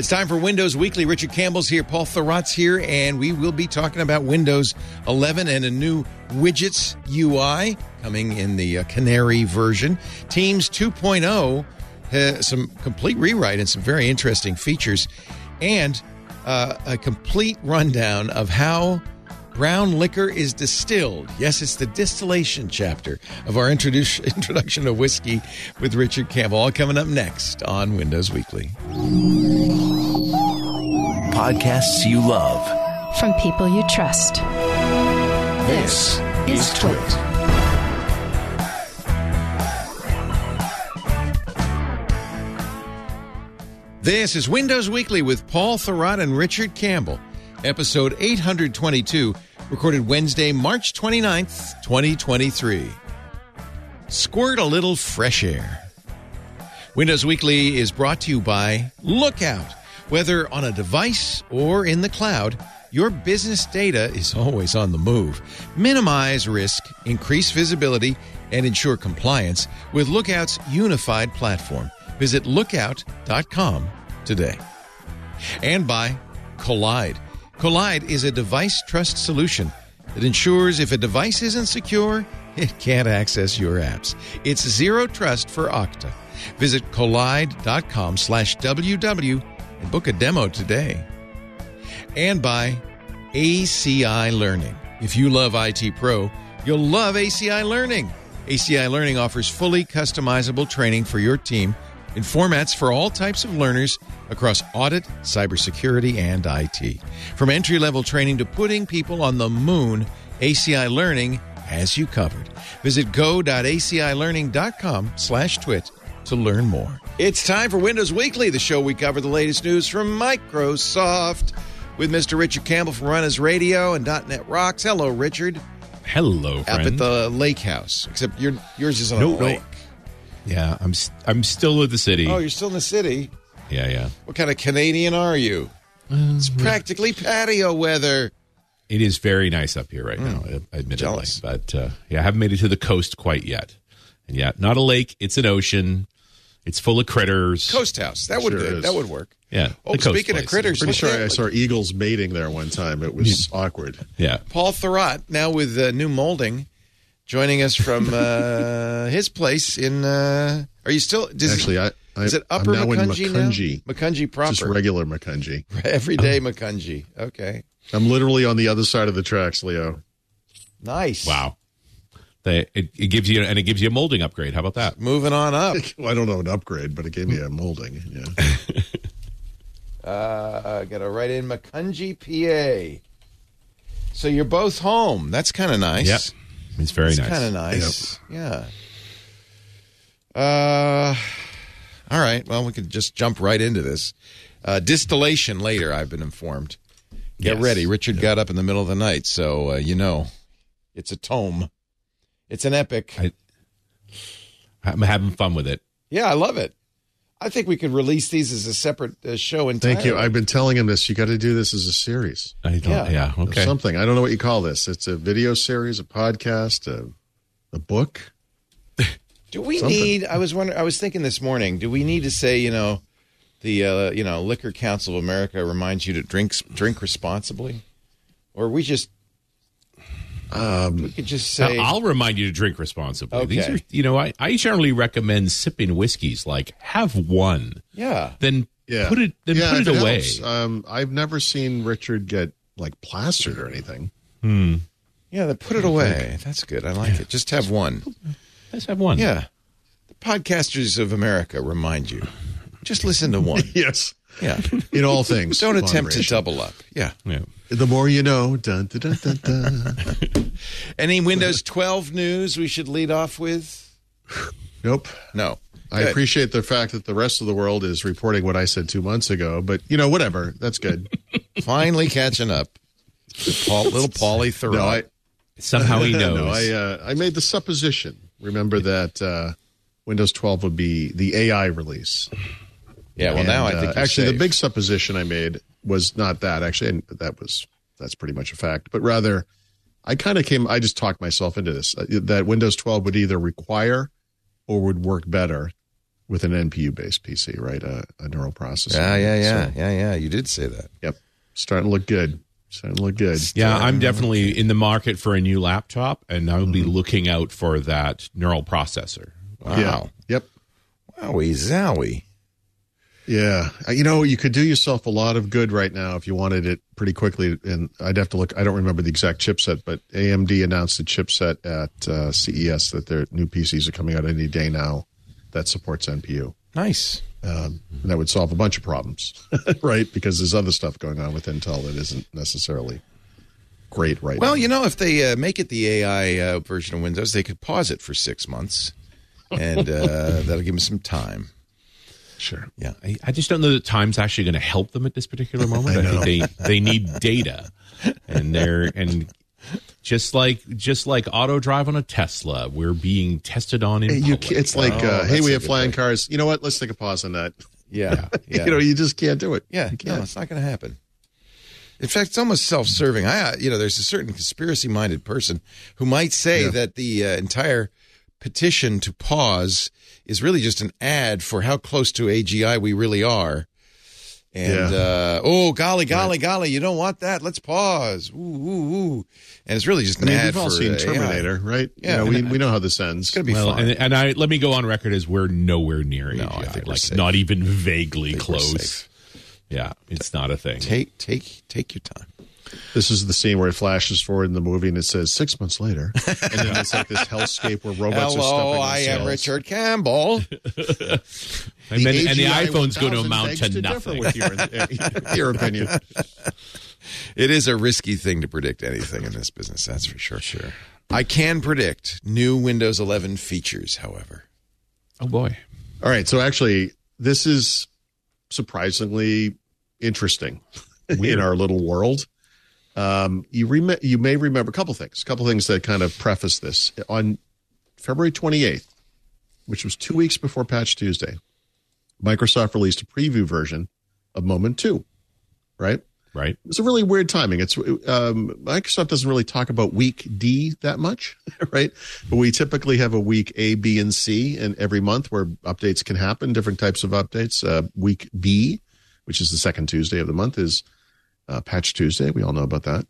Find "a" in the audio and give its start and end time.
5.62-5.70, 16.86-16.96, 54.58-54.64, 60.64-60.72, 78.24-78.32, 80.92-80.96, 90.06-90.14, 129.36-129.40, 144.76-144.80, 173.88-173.90, 177.38-177.50, 201.10-201.16, 208.66-208.74, 211.86-211.92, 215.06-215.16, 215.98-216.04, 216.86-217.08, 217.74-217.78, 288.52-288.56, 297.82-298.04, 298.18-298.28, 305.34-305.40, 315.06-315.10, 328.50-328.56, 351.96-352.02, 356.90-356.94, 363.98-364.02, 390.50-390.56, 407.66-407.76, 424.70-424.72, 425.22-425.24, 433.02-433.06, 436.78-436.84, 443.14-443.20, 443.56-443.74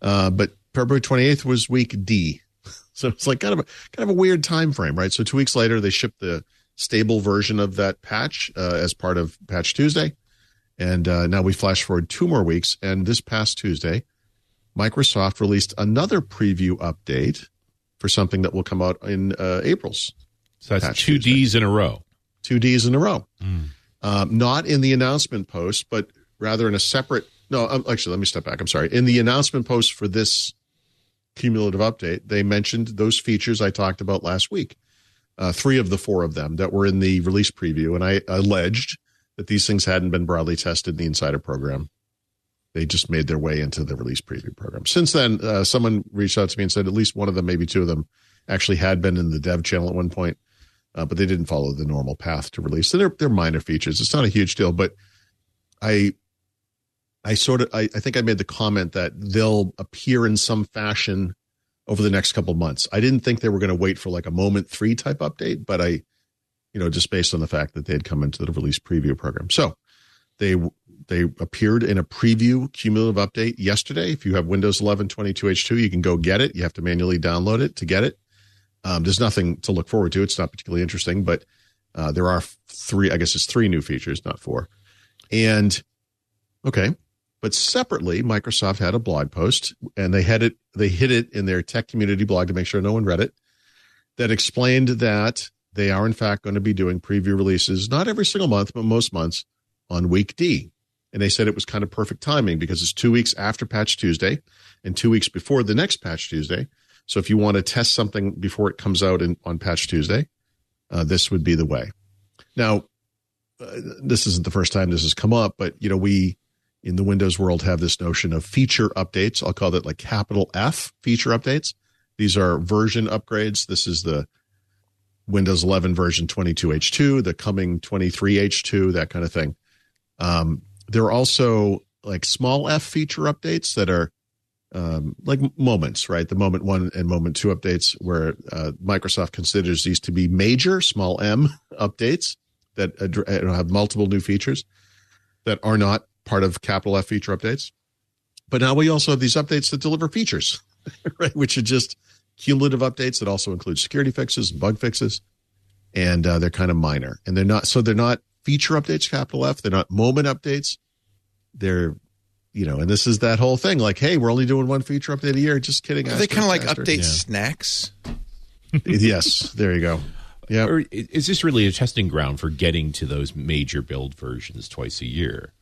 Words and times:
Uh, 0.00 0.30
but 0.30 0.52
February 0.74 1.00
28th 1.00 1.44
was 1.44 1.68
week 1.68 1.94
D, 2.04 2.40
so 2.92 3.08
it's 3.08 3.26
like 3.26 3.40
kind 3.40 3.52
of 3.52 3.60
a 3.60 3.64
kind 3.96 4.08
of 4.08 4.10
a 4.10 4.18
weird 4.18 4.42
time 4.42 4.72
frame, 4.72 4.96
right? 4.96 5.12
So 5.12 5.22
two 5.22 5.36
weeks 5.36 5.54
later, 5.54 5.80
they 5.80 5.90
shipped 5.90 6.20
the 6.20 6.44
stable 6.76 7.20
version 7.20 7.60
of 7.60 7.76
that 7.76 8.02
patch 8.02 8.50
uh, 8.56 8.74
as 8.74 8.94
part 8.94 9.18
of 9.18 9.38
Patch 9.46 9.74
Tuesday. 9.74 10.14
And 10.78 11.06
uh, 11.06 11.26
now 11.26 11.42
we 11.42 11.52
flash 11.52 11.82
forward 11.84 12.08
two 12.08 12.26
more 12.26 12.42
weeks. 12.42 12.78
And 12.82 13.06
this 13.06 13.20
past 13.20 13.58
Tuesday, 13.58 14.04
Microsoft 14.76 15.38
released 15.38 15.74
another 15.76 16.20
preview 16.20 16.72
update 16.78 17.46
for 18.00 18.08
something 18.08 18.42
that 18.42 18.54
will 18.54 18.62
come 18.64 18.80
out 18.82 18.96
in 19.02 19.32
uh, 19.34 19.60
April's 19.62 20.12
So 20.58 20.74
that's 20.74 20.86
Patch 20.86 21.04
two 21.04 21.18
Tuesday. 21.18 21.32
D's 21.34 21.54
in 21.54 21.62
a 21.62 21.68
row. 21.68 22.02
two 22.42 22.58
Ds 22.58 22.86
in 22.86 22.94
a 22.94 22.98
row. 22.98 23.28
Um, 24.00 24.36
not 24.36 24.66
in 24.66 24.80
the 24.80 24.92
announcement 24.92 25.46
post, 25.46 25.86
but 25.90 26.08
rather 26.40 26.66
in 26.66 26.74
a 26.74 26.80
separate. 26.80 27.28
No, 27.52 27.68
um, 27.68 27.84
actually, 27.88 28.12
let 28.12 28.20
me 28.20 28.26
step 28.26 28.44
back. 28.44 28.60
I'm 28.60 28.66
sorry. 28.66 28.92
In 28.92 29.04
the 29.04 29.18
announcement 29.18 29.66
post 29.66 29.92
for 29.92 30.08
this 30.08 30.52
cumulative 31.36 31.80
update, 31.80 32.22
they 32.26 32.42
mentioned 32.42 32.88
those 32.88 33.20
features 33.20 33.60
I 33.60 33.70
talked 33.70 34.00
about 34.00 34.24
last 34.24 34.50
week. 34.50 34.76
Uh, 35.38 35.52
three 35.52 35.78
of 35.78 35.88
the 35.88 35.98
four 35.98 36.24
of 36.24 36.34
them 36.34 36.56
that 36.56 36.72
were 36.72 36.86
in 36.86 36.98
the 36.98 37.20
release 37.20 37.50
preview, 37.50 37.94
and 37.94 38.04
I 38.04 38.20
alleged 38.28 38.98
that 39.36 39.46
these 39.46 39.66
things 39.66 39.84
hadn't 39.84 40.10
been 40.10 40.26
broadly 40.26 40.56
tested 40.56 40.94
in 40.94 40.98
the 40.98 41.06
Insider 41.06 41.38
program. 41.38 41.88
They 42.74 42.86
just 42.86 43.10
made 43.10 43.28
their 43.28 43.38
way 43.38 43.60
into 43.60 43.84
the 43.84 43.96
release 43.96 44.20
preview 44.20 44.56
program. 44.56 44.86
Since 44.86 45.12
then, 45.12 45.40
uh, 45.42 45.64
someone 45.64 46.04
reached 46.12 46.38
out 46.38 46.50
to 46.50 46.58
me 46.58 46.64
and 46.64 46.72
said 46.72 46.86
at 46.86 46.92
least 46.92 47.16
one 47.16 47.28
of 47.28 47.34
them, 47.34 47.46
maybe 47.46 47.66
two 47.66 47.82
of 47.82 47.86
them, 47.86 48.08
actually 48.48 48.76
had 48.76 49.00
been 49.00 49.16
in 49.16 49.30
the 49.30 49.38
dev 49.38 49.62
channel 49.62 49.88
at 49.88 49.94
one 49.94 50.10
point 50.10 50.36
uh, 50.94 51.04
but 51.04 51.18
they 51.18 51.26
didn't 51.26 51.46
follow 51.46 51.72
the 51.72 51.84
normal 51.84 52.16
path 52.16 52.50
to 52.52 52.62
release. 52.62 52.90
So 52.90 52.98
they're 52.98 53.14
they're 53.18 53.28
minor 53.28 53.60
features. 53.60 54.00
It's 54.00 54.14
not 54.14 54.24
a 54.24 54.28
huge 54.28 54.54
deal, 54.54 54.72
but 54.72 54.94
I 55.80 56.14
I 57.24 57.34
sort 57.34 57.62
of 57.62 57.68
I, 57.72 57.82
I 57.94 58.00
think 58.00 58.16
I 58.16 58.22
made 58.22 58.38
the 58.38 58.44
comment 58.44 58.92
that 58.92 59.12
they'll 59.16 59.74
appear 59.78 60.26
in 60.26 60.36
some 60.36 60.64
fashion 60.64 61.34
over 61.88 62.02
the 62.02 62.10
next 62.10 62.32
couple 62.32 62.54
months. 62.54 62.88
I 62.92 63.00
didn't 63.00 63.20
think 63.20 63.40
they 63.40 63.48
were 63.48 63.58
going 63.58 63.68
to 63.68 63.74
wait 63.74 63.98
for 63.98 64.10
like 64.10 64.26
a 64.26 64.30
moment 64.30 64.68
three 64.68 64.94
type 64.94 65.18
update, 65.18 65.66
but 65.66 65.80
I, 65.80 66.02
you 66.72 66.80
know, 66.80 66.88
just 66.88 67.10
based 67.10 67.34
on 67.34 67.40
the 67.40 67.46
fact 67.46 67.74
that 67.74 67.86
they 67.86 67.92
had 67.92 68.04
come 68.04 68.22
into 68.22 68.44
the 68.44 68.52
release 68.52 68.78
preview 68.78 69.16
program. 69.16 69.50
So 69.50 69.76
they 70.38 70.56
they 71.08 71.22
appeared 71.22 71.82
in 71.82 71.98
a 71.98 72.04
preview 72.04 72.72
cumulative 72.72 73.16
update 73.16 73.56
yesterday. 73.58 74.12
If 74.12 74.24
you 74.24 74.34
have 74.34 74.46
Windows 74.46 74.80
11 74.80 75.08
22H2, 75.08 75.80
you 75.80 75.90
can 75.90 76.00
go 76.00 76.16
get 76.16 76.40
it. 76.40 76.54
You 76.54 76.62
have 76.62 76.72
to 76.74 76.82
manually 76.82 77.18
download 77.18 77.60
it 77.60 77.76
to 77.76 77.84
get 77.84 78.04
it. 78.04 78.18
Um, 78.84 79.02
there's 79.02 79.20
nothing 79.20 79.58
to 79.58 79.72
look 79.72 79.88
forward 79.88 80.12
to. 80.12 80.22
It's 80.22 80.38
not 80.38 80.50
particularly 80.50 80.82
interesting, 80.82 81.24
but 81.24 81.44
uh, 81.94 82.12
there 82.12 82.28
are 82.28 82.42
three. 82.68 83.10
I 83.10 83.16
guess 83.16 83.34
it's 83.34 83.46
three 83.46 83.68
new 83.68 83.82
features, 83.82 84.24
not 84.24 84.40
four. 84.40 84.68
And 85.30 85.82
okay, 86.66 86.94
but 87.42 87.54
separately, 87.54 88.22
Microsoft 88.22 88.78
had 88.78 88.94
a 88.94 89.00
blog 89.00 89.32
post, 89.32 89.74
and 89.96 90.14
they 90.14 90.22
had 90.22 90.44
it. 90.44 90.56
They 90.74 90.88
hid 90.88 91.10
it 91.10 91.30
in 91.32 91.44
their 91.44 91.60
tech 91.60 91.88
community 91.88 92.24
blog 92.24 92.48
to 92.48 92.54
make 92.54 92.66
sure 92.66 92.80
no 92.80 92.92
one 92.92 93.04
read 93.04 93.20
it. 93.20 93.34
That 94.16 94.30
explained 94.30 94.88
that 94.88 95.50
they 95.72 95.90
are 95.90 96.06
in 96.06 96.12
fact 96.12 96.42
going 96.42 96.54
to 96.54 96.60
be 96.60 96.72
doing 96.72 97.00
preview 97.00 97.36
releases, 97.36 97.90
not 97.90 98.06
every 98.06 98.24
single 98.24 98.48
month, 98.48 98.72
but 98.72 98.84
most 98.84 99.12
months 99.12 99.44
on 99.90 100.08
week 100.08 100.36
D. 100.36 100.70
And 101.12 101.20
they 101.20 101.28
said 101.28 101.48
it 101.48 101.54
was 101.54 101.64
kind 101.64 101.82
of 101.82 101.90
perfect 101.90 102.22
timing 102.22 102.58
because 102.58 102.80
it's 102.80 102.92
two 102.92 103.10
weeks 103.10 103.34
after 103.34 103.66
Patch 103.66 103.96
Tuesday 103.96 104.40
and 104.84 104.96
two 104.96 105.10
weeks 105.10 105.28
before 105.28 105.62
the 105.62 105.74
next 105.74 105.98
Patch 105.98 106.30
Tuesday. 106.30 106.68
So 107.06 107.18
if 107.18 107.28
you 107.28 107.36
want 107.36 107.56
to 107.56 107.62
test 107.62 107.92
something 107.92 108.32
before 108.32 108.70
it 108.70 108.78
comes 108.78 109.02
out 109.02 109.20
in, 109.20 109.36
on 109.44 109.58
Patch 109.58 109.88
Tuesday, 109.88 110.28
uh, 110.90 111.04
this 111.04 111.30
would 111.30 111.42
be 111.42 111.54
the 111.54 111.66
way. 111.66 111.90
Now, 112.56 112.84
uh, 113.60 113.80
this 114.02 114.26
isn't 114.26 114.44
the 114.44 114.50
first 114.50 114.72
time 114.72 114.90
this 114.90 115.02
has 115.02 115.14
come 115.14 115.32
up, 115.32 115.54
but 115.58 115.74
you 115.80 115.88
know 115.88 115.96
we 115.96 116.38
in 116.82 116.96
the 116.96 117.04
Windows 117.04 117.38
world 117.38 117.62
have 117.62 117.80
this 117.80 118.00
notion 118.00 118.32
of 118.32 118.44
feature 118.44 118.88
updates. 118.90 119.42
I'll 119.42 119.52
call 119.52 119.70
that 119.72 119.86
like 119.86 119.98
capital 119.98 120.50
F 120.54 120.92
feature 121.02 121.30
updates. 121.30 121.74
These 122.18 122.36
are 122.36 122.58
version 122.58 123.06
upgrades. 123.06 123.66
This 123.66 123.86
is 123.86 124.02
the 124.02 124.26
Windows 125.26 125.62
11 125.64 125.94
version 125.94 126.26
22H2, 126.26 127.22
the 127.22 127.34
coming 127.34 127.80
23H2, 127.80 128.92
that 128.92 129.10
kind 129.10 129.24
of 129.24 129.32
thing. 129.32 129.56
Um, 130.18 130.62
there 130.88 131.04
are 131.04 131.12
also 131.12 131.80
like 132.04 132.24
small 132.24 132.68
F 132.68 132.82
feature 132.82 133.22
updates 133.22 133.74
that 133.74 133.88
are 133.88 134.10
um, 134.74 135.14
like 135.24 135.40
moments, 135.58 136.08
right? 136.08 136.28
The 136.28 136.34
moment 136.34 136.64
one 136.64 136.90
and 136.94 137.06
moment 137.06 137.36
two 137.36 137.54
updates, 137.54 137.94
where 138.00 138.34
uh, 138.50 138.72
Microsoft 138.82 139.32
considers 139.32 139.84
these 139.84 140.00
to 140.00 140.12
be 140.12 140.28
major, 140.28 140.80
small 140.80 141.20
m 141.20 141.50
updates 141.78 142.36
that 142.76 142.92
uh, 143.00 143.52
have 143.52 143.70
multiple 143.70 144.06
new 144.06 144.20
features 144.20 144.64
that 145.44 145.58
are 145.62 145.76
not 145.76 146.06
part 146.32 146.44
of 146.44 146.62
capital 146.62 146.96
F 146.96 147.04
feature 147.04 147.36
updates. 147.36 147.72
But 148.48 148.62
now 148.62 148.72
we 148.72 148.88
also 148.88 149.10
have 149.12 149.20
these 149.20 149.34
updates 149.34 149.70
that 149.70 149.82
deliver 149.82 150.08
features, 150.08 150.62
right? 151.18 151.36
Which 151.36 151.58
are 151.58 151.62
just 151.62 151.94
cumulative 152.38 152.80
updates 152.80 153.18
that 153.18 153.28
also 153.28 153.52
include 153.52 153.78
security 153.78 154.10
fixes 154.10 154.50
and 154.50 154.58
bug 154.58 154.78
fixes. 154.78 155.20
And 155.92 156.26
uh, 156.26 156.38
they're 156.38 156.48
kind 156.48 156.70
of 156.70 156.78
minor. 156.78 157.18
And 157.26 157.36
they're 157.36 157.44
not, 157.44 157.66
so 157.66 157.82
they're 157.82 157.94
not 157.94 158.20
feature 158.44 158.80
updates, 158.80 159.10
capital 159.10 159.44
F. 159.44 159.60
They're 159.60 159.70
not 159.70 159.90
moment 159.90 160.26
updates. 160.26 160.78
They're, 161.52 161.96
you 162.54 162.64
know, 162.64 162.78
and 162.80 162.88
this 162.88 163.06
is 163.06 163.18
that 163.18 163.38
whole 163.38 163.58
thing 163.58 163.78
like, 163.78 163.98
hey, 163.98 164.16
we're 164.16 164.32
only 164.32 164.46
doing 164.46 164.66
one 164.66 164.80
feature 164.80 165.14
update 165.14 165.34
a 165.34 165.40
year. 165.40 165.60
Just 165.60 165.82
kidding. 165.82 166.08
Are 166.08 166.14
they 166.14 166.26
kind 166.26 166.44
of 166.44 166.48
like 166.48 166.62
Asterisk, 166.62 166.80
update 166.90 167.00
asterisk. 167.00 167.26
snacks? 167.26 167.92
yes, 168.86 169.52
there 169.52 169.74
you 169.74 169.82
go. 169.82 170.00
Yeah. 170.48 170.64
Or 170.64 170.82
is 170.90 171.26
this 171.26 171.44
really 171.44 171.66
a 171.66 171.72
testing 171.72 172.08
ground 172.08 172.40
for 172.40 172.48
getting 172.48 172.90
to 172.92 173.04
those 173.04 173.36
major 173.36 173.82
build 173.82 174.14
versions 174.14 174.66
twice 174.66 175.02
a 175.02 175.06
year? 175.06 175.52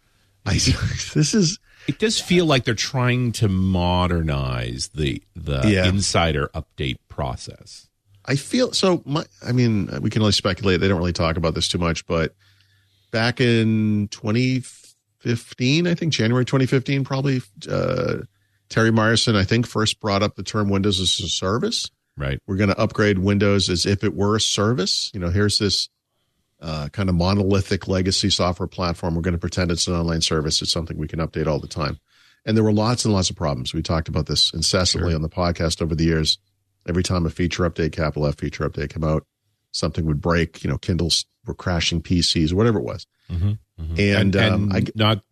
I, 0.46 0.54
this 1.14 1.34
is, 1.34 1.58
It 1.86 1.98
does 1.98 2.20
feel 2.20 2.46
like 2.46 2.64
they're 2.64 2.74
trying 2.74 3.32
to 3.32 3.48
modernize 3.48 4.88
the 4.94 5.22
the 5.34 5.62
Yeah. 5.66 5.86
insider 5.86 6.48
update 6.54 6.96
process. 7.08 7.88
I 8.26 8.36
feel 8.36 8.72
so. 8.72 9.02
My, 9.06 9.24
I 9.46 9.52
mean, 9.52 9.88
we 10.02 10.10
can 10.10 10.22
only 10.22 10.32
speculate. 10.32 10.80
They 10.80 10.88
don't 10.88 10.98
really 10.98 11.12
talk 11.12 11.36
about 11.36 11.54
this 11.54 11.68
too 11.68 11.78
much, 11.78 12.06
but 12.06 12.34
back 13.10 13.40
in 13.40 14.08
2015, 14.08 15.86
I 15.86 15.94
think 15.94 16.12
January 16.12 16.44
2015, 16.44 17.04
probably 17.04 17.42
uh, 17.68 18.18
Terry 18.68 18.90
Myerson, 18.90 19.34
I 19.36 19.44
think, 19.44 19.66
first 19.66 20.00
brought 20.00 20.22
up 20.22 20.36
the 20.36 20.42
term 20.42 20.68
Windows 20.68 21.00
as 21.00 21.18
a 21.24 21.28
service. 21.28 21.90
Right. 22.16 22.38
We're 22.46 22.56
going 22.56 22.68
to 22.70 22.78
upgrade 22.78 23.18
Windows 23.18 23.68
as 23.70 23.86
if 23.86 24.04
it 24.04 24.14
were 24.14 24.36
a 24.36 24.40
service. 24.40 25.10
You 25.14 25.20
know, 25.20 25.30
here's 25.30 25.58
this 25.58 25.88
uh, 26.60 26.88
kind 26.92 27.08
of 27.08 27.14
monolithic 27.14 27.88
legacy 27.88 28.30
software 28.30 28.66
platform. 28.66 29.14
We're 29.14 29.22
going 29.22 29.32
to 29.32 29.38
pretend 29.38 29.70
it's 29.70 29.86
an 29.86 29.94
online 29.94 30.20
service. 30.20 30.60
It's 30.62 30.72
something 30.72 30.98
we 30.98 31.08
can 31.08 31.20
update 31.20 31.46
all 31.46 31.58
the 31.58 31.68
time. 31.68 31.98
And 32.44 32.56
there 32.56 32.64
were 32.64 32.72
lots 32.72 33.04
and 33.04 33.12
lots 33.12 33.30
of 33.30 33.36
problems. 33.36 33.74
We 33.74 33.82
talked 33.82 34.08
about 34.08 34.26
this 34.26 34.52
incessantly 34.52 35.14
on 35.14 35.22
the 35.22 35.28
podcast 35.28 35.82
over 35.82 35.94
the 35.94 36.04
years. 36.04 36.38
Every 36.88 37.02
time 37.02 37.26
a 37.26 37.30
feature 37.30 37.68
update, 37.68 37.92
capital 37.92 38.26
F 38.26 38.36
feature 38.38 38.68
update 38.68 38.92
came 38.92 39.04
out, 39.04 39.26
something 39.72 40.06
would 40.06 40.20
break. 40.20 40.64
You 40.64 40.70
know, 40.70 40.78
Kindles 40.78 41.26
were 41.46 41.54
crashing 41.54 42.02
PCs, 42.02 42.52
whatever 42.52 42.78
it 42.78 42.84
was. 42.84 43.06
And, 43.98 44.34
um, 44.36 44.72
I, 44.72 44.84
not 44.94 45.22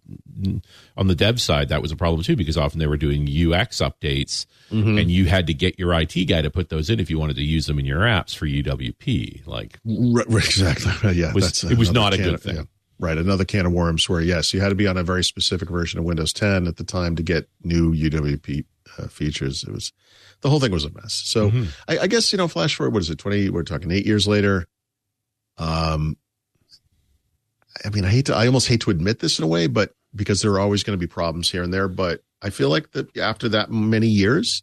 on 0.97 1.07
the 1.07 1.15
dev 1.15 1.41
side, 1.41 1.69
that 1.69 1.83
was 1.83 1.91
a 1.93 1.97
problem 1.97 2.23
too, 2.23 2.37
because 2.37 2.57
often 2.57 2.79
they 2.79 2.87
were 2.87 2.97
doing 2.97 3.23
UX 3.23 3.79
updates, 3.81 4.47
Mm-hmm. 4.71 4.99
and 4.99 5.11
you 5.11 5.25
had 5.25 5.47
to 5.47 5.55
get 5.55 5.79
your 5.79 5.95
IT 5.99 6.13
guy 6.29 6.43
to 6.43 6.51
put 6.51 6.69
those 6.69 6.91
in 6.91 7.01
if 7.01 7.09
you 7.09 7.19
wanted 7.19 7.37
to 7.37 7.43
use 7.43 7.65
them 7.67 7.79
in 7.79 7.87
your 7.87 8.01
apps 8.01 8.37
for 8.37 8.45
UWP. 8.47 9.47
Like, 9.47 9.79
Right, 9.85 10.27
right, 10.29 10.45
exactly. 10.45 11.13
Yeah, 11.15 11.33
Was- 11.33 11.65
it 11.65 11.79
was 11.79 11.91
not 11.91 12.13
a 12.13 12.19
good 12.19 12.35
of- 12.35 12.43
thing. 12.43 12.57
yeah. 12.57 12.63
Right, 13.01 13.17
another 13.17 13.45
can 13.47 13.65
of 13.65 13.73
worms. 13.73 14.09
Where 14.09 14.21
yes, 14.21 14.53
you 14.53 14.61
had 14.61 14.69
to 14.71 14.75
be 14.75 14.87
on 14.89 14.97
a 14.99 15.05
very 15.05 15.23
specific 15.25 15.71
version 15.71 15.99
of 16.01 16.05
Windows 16.05 16.33
10 16.33 16.67
at 16.67 16.77
the 16.77 16.85
time 16.85 17.15
to 17.17 17.23
get 17.23 17.49
new 17.63 17.95
UWP 17.95 18.65
uh, 18.99 19.07
features. 19.07 19.63
It 19.63 19.71
was 19.73 19.93
the 20.41 20.51
whole 20.51 20.59
thing 20.61 20.73
was 20.73 20.85
a 20.85 20.91
mess. 20.91 21.15
So 21.15 21.51
Mhm. 21.51 21.69
I, 21.87 21.99
I 22.01 22.07
guess 22.09 22.33
you 22.33 22.37
know, 22.39 22.49
flash 22.49 22.75
forward. 22.75 22.93
What 22.93 23.01
is 23.03 23.09
it? 23.11 23.19
Twenty? 23.19 23.51
We're 23.51 23.63
talking 23.63 23.91
eight 23.93 24.05
years 24.05 24.27
later. 24.29 24.67
Um, 25.59 26.17
I 27.85 27.91
mean, 27.91 28.05
I 28.05 28.09
hate 28.11 28.27
to. 28.27 28.35
I 28.35 28.47
almost 28.47 28.69
hate 28.69 28.81
to 28.83 28.91
admit 28.91 29.21
this 29.21 29.39
in 29.39 29.45
a 29.45 29.49
way, 29.49 29.67
but 29.69 29.93
because 30.15 30.43
there 30.43 30.53
are 30.53 30.61
always 30.61 30.83
going 30.83 30.99
to 30.99 31.01
be 31.01 31.07
problems 31.07 31.51
here 31.51 31.63
and 31.63 31.73
there. 31.73 31.89
But 31.89 32.23
I 32.43 32.51
feel 32.51 32.71
like 32.71 32.93
that 32.93 33.17
after 33.17 33.49
that 33.51 33.71
many 33.71 34.09
years, 34.09 34.63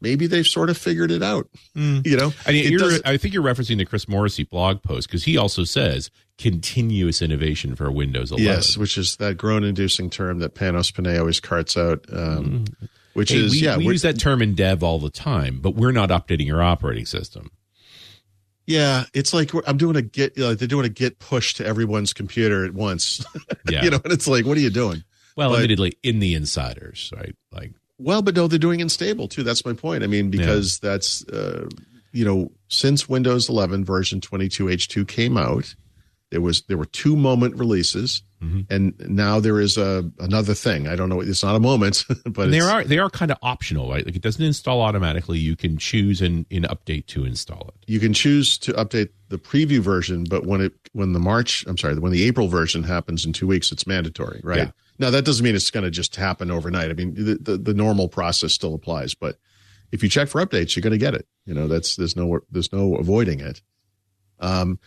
maybe 0.00 0.26
they've 0.26 0.46
sort 0.46 0.68
of 0.70 0.76
figured 0.76 1.10
it 1.10 1.22
out. 1.22 1.48
You 1.74 2.16
know, 2.16 2.32
I, 2.46 2.52
mean, 2.52 2.70
you're, 2.70 2.92
I 3.04 3.16
think 3.16 3.32
you're 3.32 3.42
referencing 3.42 3.78
the 3.78 3.84
Chris 3.84 4.08
Morrissey 4.08 4.44
blog 4.44 4.82
post 4.82 5.08
because 5.08 5.24
he 5.24 5.36
also 5.36 5.64
says 5.64 6.10
continuous 6.38 7.22
innovation 7.22 7.74
for 7.76 7.90
Windows 7.90 8.30
11. 8.32 8.44
Yes, 8.44 8.76
which 8.76 8.98
is 8.98 9.16
that 9.16 9.36
groan-inducing 9.36 10.10
term 10.10 10.40
that 10.40 10.54
Panos 10.54 10.92
Panay 10.94 11.18
always 11.18 11.40
carts 11.40 11.76
out, 11.76 12.04
um, 12.12 12.64
which 13.14 13.30
Hey, 13.30 13.44
is 13.44 13.52
we, 13.52 13.58
yeah, 13.58 13.76
we 13.76 13.84
use 13.84 14.02
that 14.02 14.18
term 14.18 14.42
in 14.42 14.54
dev 14.54 14.82
all 14.82 14.98
the 14.98 15.10
time, 15.10 15.60
but 15.60 15.74
we're 15.74 15.92
not 15.92 16.10
updating 16.10 16.46
your 16.46 16.62
operating 16.62 17.06
system. 17.06 17.50
Yeah. 18.66 19.04
It's 19.14 19.32
like 19.34 19.50
I'm 19.66 19.76
doing 19.76 19.96
a 19.96 20.02
git. 20.02 20.36
You 20.36 20.44
know, 20.44 20.54
they're 20.54 20.68
doing 20.68 20.86
a 20.86 20.90
git 20.90 21.18
push 21.18 21.54
to 21.54 21.66
everyone's 21.66 22.12
computer 22.12 22.64
at 22.64 22.74
once. 22.74 23.24
Yeah. 23.68 23.84
you 23.84 23.90
know, 23.90 24.00
and 24.02 24.12
it's 24.12 24.26
like, 24.26 24.44
what 24.44 24.56
are 24.56 24.60
you 24.60 24.70
doing? 24.70 25.04
well, 25.36 25.50
but- 25.50 25.56
admittedly, 25.56 25.96
in 26.02 26.18
the 26.18 26.34
insiders, 26.34 27.10
right? 27.16 27.34
Like, 27.52 27.72
Well, 27.98 28.20
but 28.22 28.34
no, 28.34 28.48
they're 28.48 28.58
doing 28.58 28.82
unstable 28.82 29.28
too. 29.28 29.42
That's 29.44 29.64
my 29.64 29.72
point. 29.72 30.02
I 30.02 30.08
mean, 30.08 30.30
because 30.30 30.78
that's 30.80 31.26
uh, 31.28 31.68
you 32.12 32.24
know, 32.24 32.50
since 32.68 33.08
Windows 33.08 33.48
11 33.48 33.84
version 33.84 34.20
22 34.20 34.66
H2 34.66 35.08
came 35.08 35.36
out, 35.36 35.74
there 36.32 36.40
was 36.40 36.62
there 36.62 36.76
were 36.78 36.86
two 36.86 37.14
moment 37.14 37.54
releases, 37.56 38.22
Mm-hmm. 38.42 38.62
and 38.74 38.94
now 39.08 39.38
there 39.38 39.60
is 39.60 39.78
a 39.78 40.10
another 40.18 40.52
thing. 40.52 40.88
I 40.88 40.96
don't 40.96 41.08
know. 41.08 41.20
It's 41.20 41.44
not 41.44 41.54
a 41.54 41.60
moment, 41.60 42.04
but 42.24 42.50
they 42.50 42.58
are 42.58 42.82
they 42.82 42.98
are 42.98 43.08
kind 43.08 43.30
of 43.30 43.38
optional, 43.40 43.88
right? 43.88 44.04
Like, 44.04 44.16
it 44.16 44.22
doesn't 44.22 44.44
install 44.44 44.80
automatically. 44.80 45.38
You 45.38 45.54
can 45.54 45.78
choose 45.78 46.20
in 46.20 46.44
in 46.50 46.64
update 46.64 47.06
to 47.14 47.24
install 47.24 47.68
it. 47.68 47.84
you 47.88 48.00
can 48.00 48.12
choose 48.12 48.58
to 48.58 48.72
update 48.72 49.10
the 49.28 49.38
preview 49.38 49.78
version, 49.78 50.24
but 50.28 50.44
when 50.44 50.60
it 50.60 50.72
when 50.92 51.12
the 51.12 51.20
March, 51.20 51.64
I'm 51.68 51.78
sorry, 51.78 51.96
when 52.00 52.10
the 52.10 52.24
April 52.24 52.48
version 52.48 52.82
happens 52.82 53.24
in 53.24 53.32
two 53.32 53.46
weeks, 53.46 53.70
it's 53.70 53.86
mandatory, 53.86 54.40
right? 54.42 54.58
Yeah. 54.58 54.70
Now 54.98 55.10
that 55.10 55.24
doesn't 55.24 55.44
mean 55.44 55.54
it's 55.54 55.70
going 55.70 55.84
to 55.84 55.90
just 55.92 56.16
happen 56.16 56.50
overnight. 56.50 56.90
I 56.90 56.94
mean, 56.94 57.14
the, 57.14 57.38
the 57.40 57.56
the 57.58 57.74
normal 57.74 58.08
process 58.08 58.52
still 58.52 58.74
applies, 58.74 59.14
but 59.14 59.36
if 59.92 60.02
you 60.02 60.08
check 60.08 60.26
for 60.28 60.44
updates, 60.44 60.74
you're 60.74 60.82
going 60.82 60.90
to 60.90 60.98
get 60.98 61.14
it. 61.14 61.28
You 61.46 61.54
know, 61.54 61.68
that's 61.68 61.94
there's 61.94 62.16
no 62.16 62.40
there's 62.50 62.72
no 62.72 62.96
avoiding 62.96 63.38
it. 63.38 63.62
Um, 64.40 64.80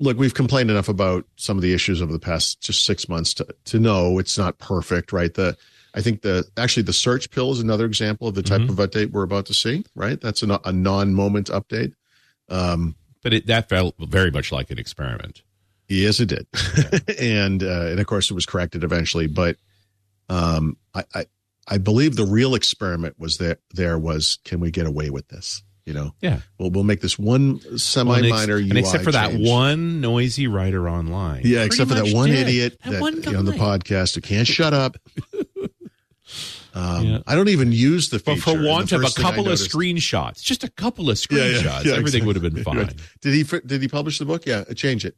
look, 0.00 0.18
we've 0.18 0.34
complained 0.34 0.70
enough 0.70 0.88
about 0.88 1.24
some 1.36 1.56
of 1.56 1.62
the 1.62 1.72
issues 1.72 2.02
over 2.02 2.12
the 2.12 2.18
past 2.18 2.60
just 2.60 2.84
six 2.84 3.08
months 3.08 3.32
to 3.34 3.46
to 3.66 3.78
know 3.78 4.18
it's 4.18 4.36
not 4.36 4.58
perfect, 4.58 5.12
right? 5.12 5.32
The 5.32 5.56
I 5.94 6.00
think 6.02 6.22
the 6.22 6.44
actually 6.56 6.84
the 6.84 6.92
search 6.92 7.30
pill 7.30 7.52
is 7.52 7.60
another 7.60 7.84
example 7.86 8.26
of 8.28 8.34
the 8.34 8.42
type 8.42 8.62
of 8.62 8.76
update 8.76 9.10
we're 9.12 9.22
about 9.24 9.46
to 9.46 9.54
see, 9.54 9.84
right? 9.94 10.20
That's 10.20 10.42
a, 10.42 10.60
a 10.64 10.72
non-moment 10.72 11.48
update. 11.48 11.94
Um, 12.48 12.94
But 13.22 13.32
it, 13.34 13.46
that 13.46 13.68
felt 13.68 13.94
very 13.98 14.30
much 14.30 14.50
like 14.52 14.70
an 14.70 14.78
experiment. 14.78 15.42
yes, 15.88 16.20
it 16.20 16.26
did, 16.26 16.46
and 17.20 17.62
uh, 17.62 17.86
and 17.86 18.00
of 18.00 18.06
course 18.06 18.30
it 18.30 18.34
was 18.34 18.46
corrected 18.46 18.84
eventually. 18.84 19.26
But 19.26 19.56
um, 20.28 20.76
I, 20.94 21.04
I 21.14 21.24
I 21.68 21.78
believe 21.78 22.16
the 22.16 22.24
real 22.24 22.54
experiment 22.54 23.16
was 23.18 23.38
that 23.38 23.58
There 23.74 23.98
was 23.98 24.38
can 24.44 24.60
we 24.60 24.70
get 24.70 24.86
away 24.86 25.10
with 25.10 25.28
this? 25.28 25.62
You 25.90 25.94
know, 25.94 26.14
Yeah. 26.20 26.38
Well, 26.56 26.70
we'll 26.70 26.84
make 26.84 27.00
this 27.00 27.18
one 27.18 27.58
semi-minor 27.76 28.28
and, 28.28 28.44
ex- 28.46 28.48
UI 28.48 28.70
and 28.70 28.78
except 28.78 29.02
for 29.02 29.10
that 29.10 29.32
one 29.34 30.00
noisy 30.00 30.46
writer 30.46 30.88
online. 30.88 31.42
Yeah, 31.44 31.58
Pretty 31.58 31.66
except 31.66 31.88
for 31.90 31.96
that 31.96 32.14
one 32.14 32.28
did. 32.30 32.46
idiot 32.46 32.78
That 32.84 32.92
that, 32.92 33.00
one 33.00 33.14
on 33.36 33.44
the 33.44 33.52
podcast 33.52 34.14
who 34.14 34.20
can't 34.20 34.46
shut 34.46 34.72
up. 34.72 34.96
Um, 36.72 37.04
Yeah. 37.04 37.18
I 37.26 37.34
don't 37.34 37.48
even 37.48 37.72
use 37.72 38.10
the 38.10 38.20
feature. 38.20 38.40
But 38.44 38.58
for 38.58 38.62
want 38.64 38.92
of 38.92 39.00
a 39.00 39.02
first 39.02 39.16
thing 39.16 39.26
I 39.26 39.30
couple 39.30 39.48
of 39.48 39.58
screenshots, 39.58 40.40
just 40.40 40.62
a 40.62 40.68
couple 40.70 41.10
of 41.10 41.16
screenshots, 41.16 41.84
yeah, 41.84 41.92
yeah, 41.92 41.96
everything 41.96 42.24
would 42.26 42.36
have 42.36 42.44
been 42.44 42.62
fine. 42.70 42.76
Right. 42.76 42.94
Did 43.20 43.34
he 43.34 43.42
did 43.66 43.82
he 43.82 43.88
publish 43.88 44.20
the 44.20 44.24
book? 44.24 44.46
Yeah, 44.46 44.62
change 44.76 45.04
it. 45.04 45.16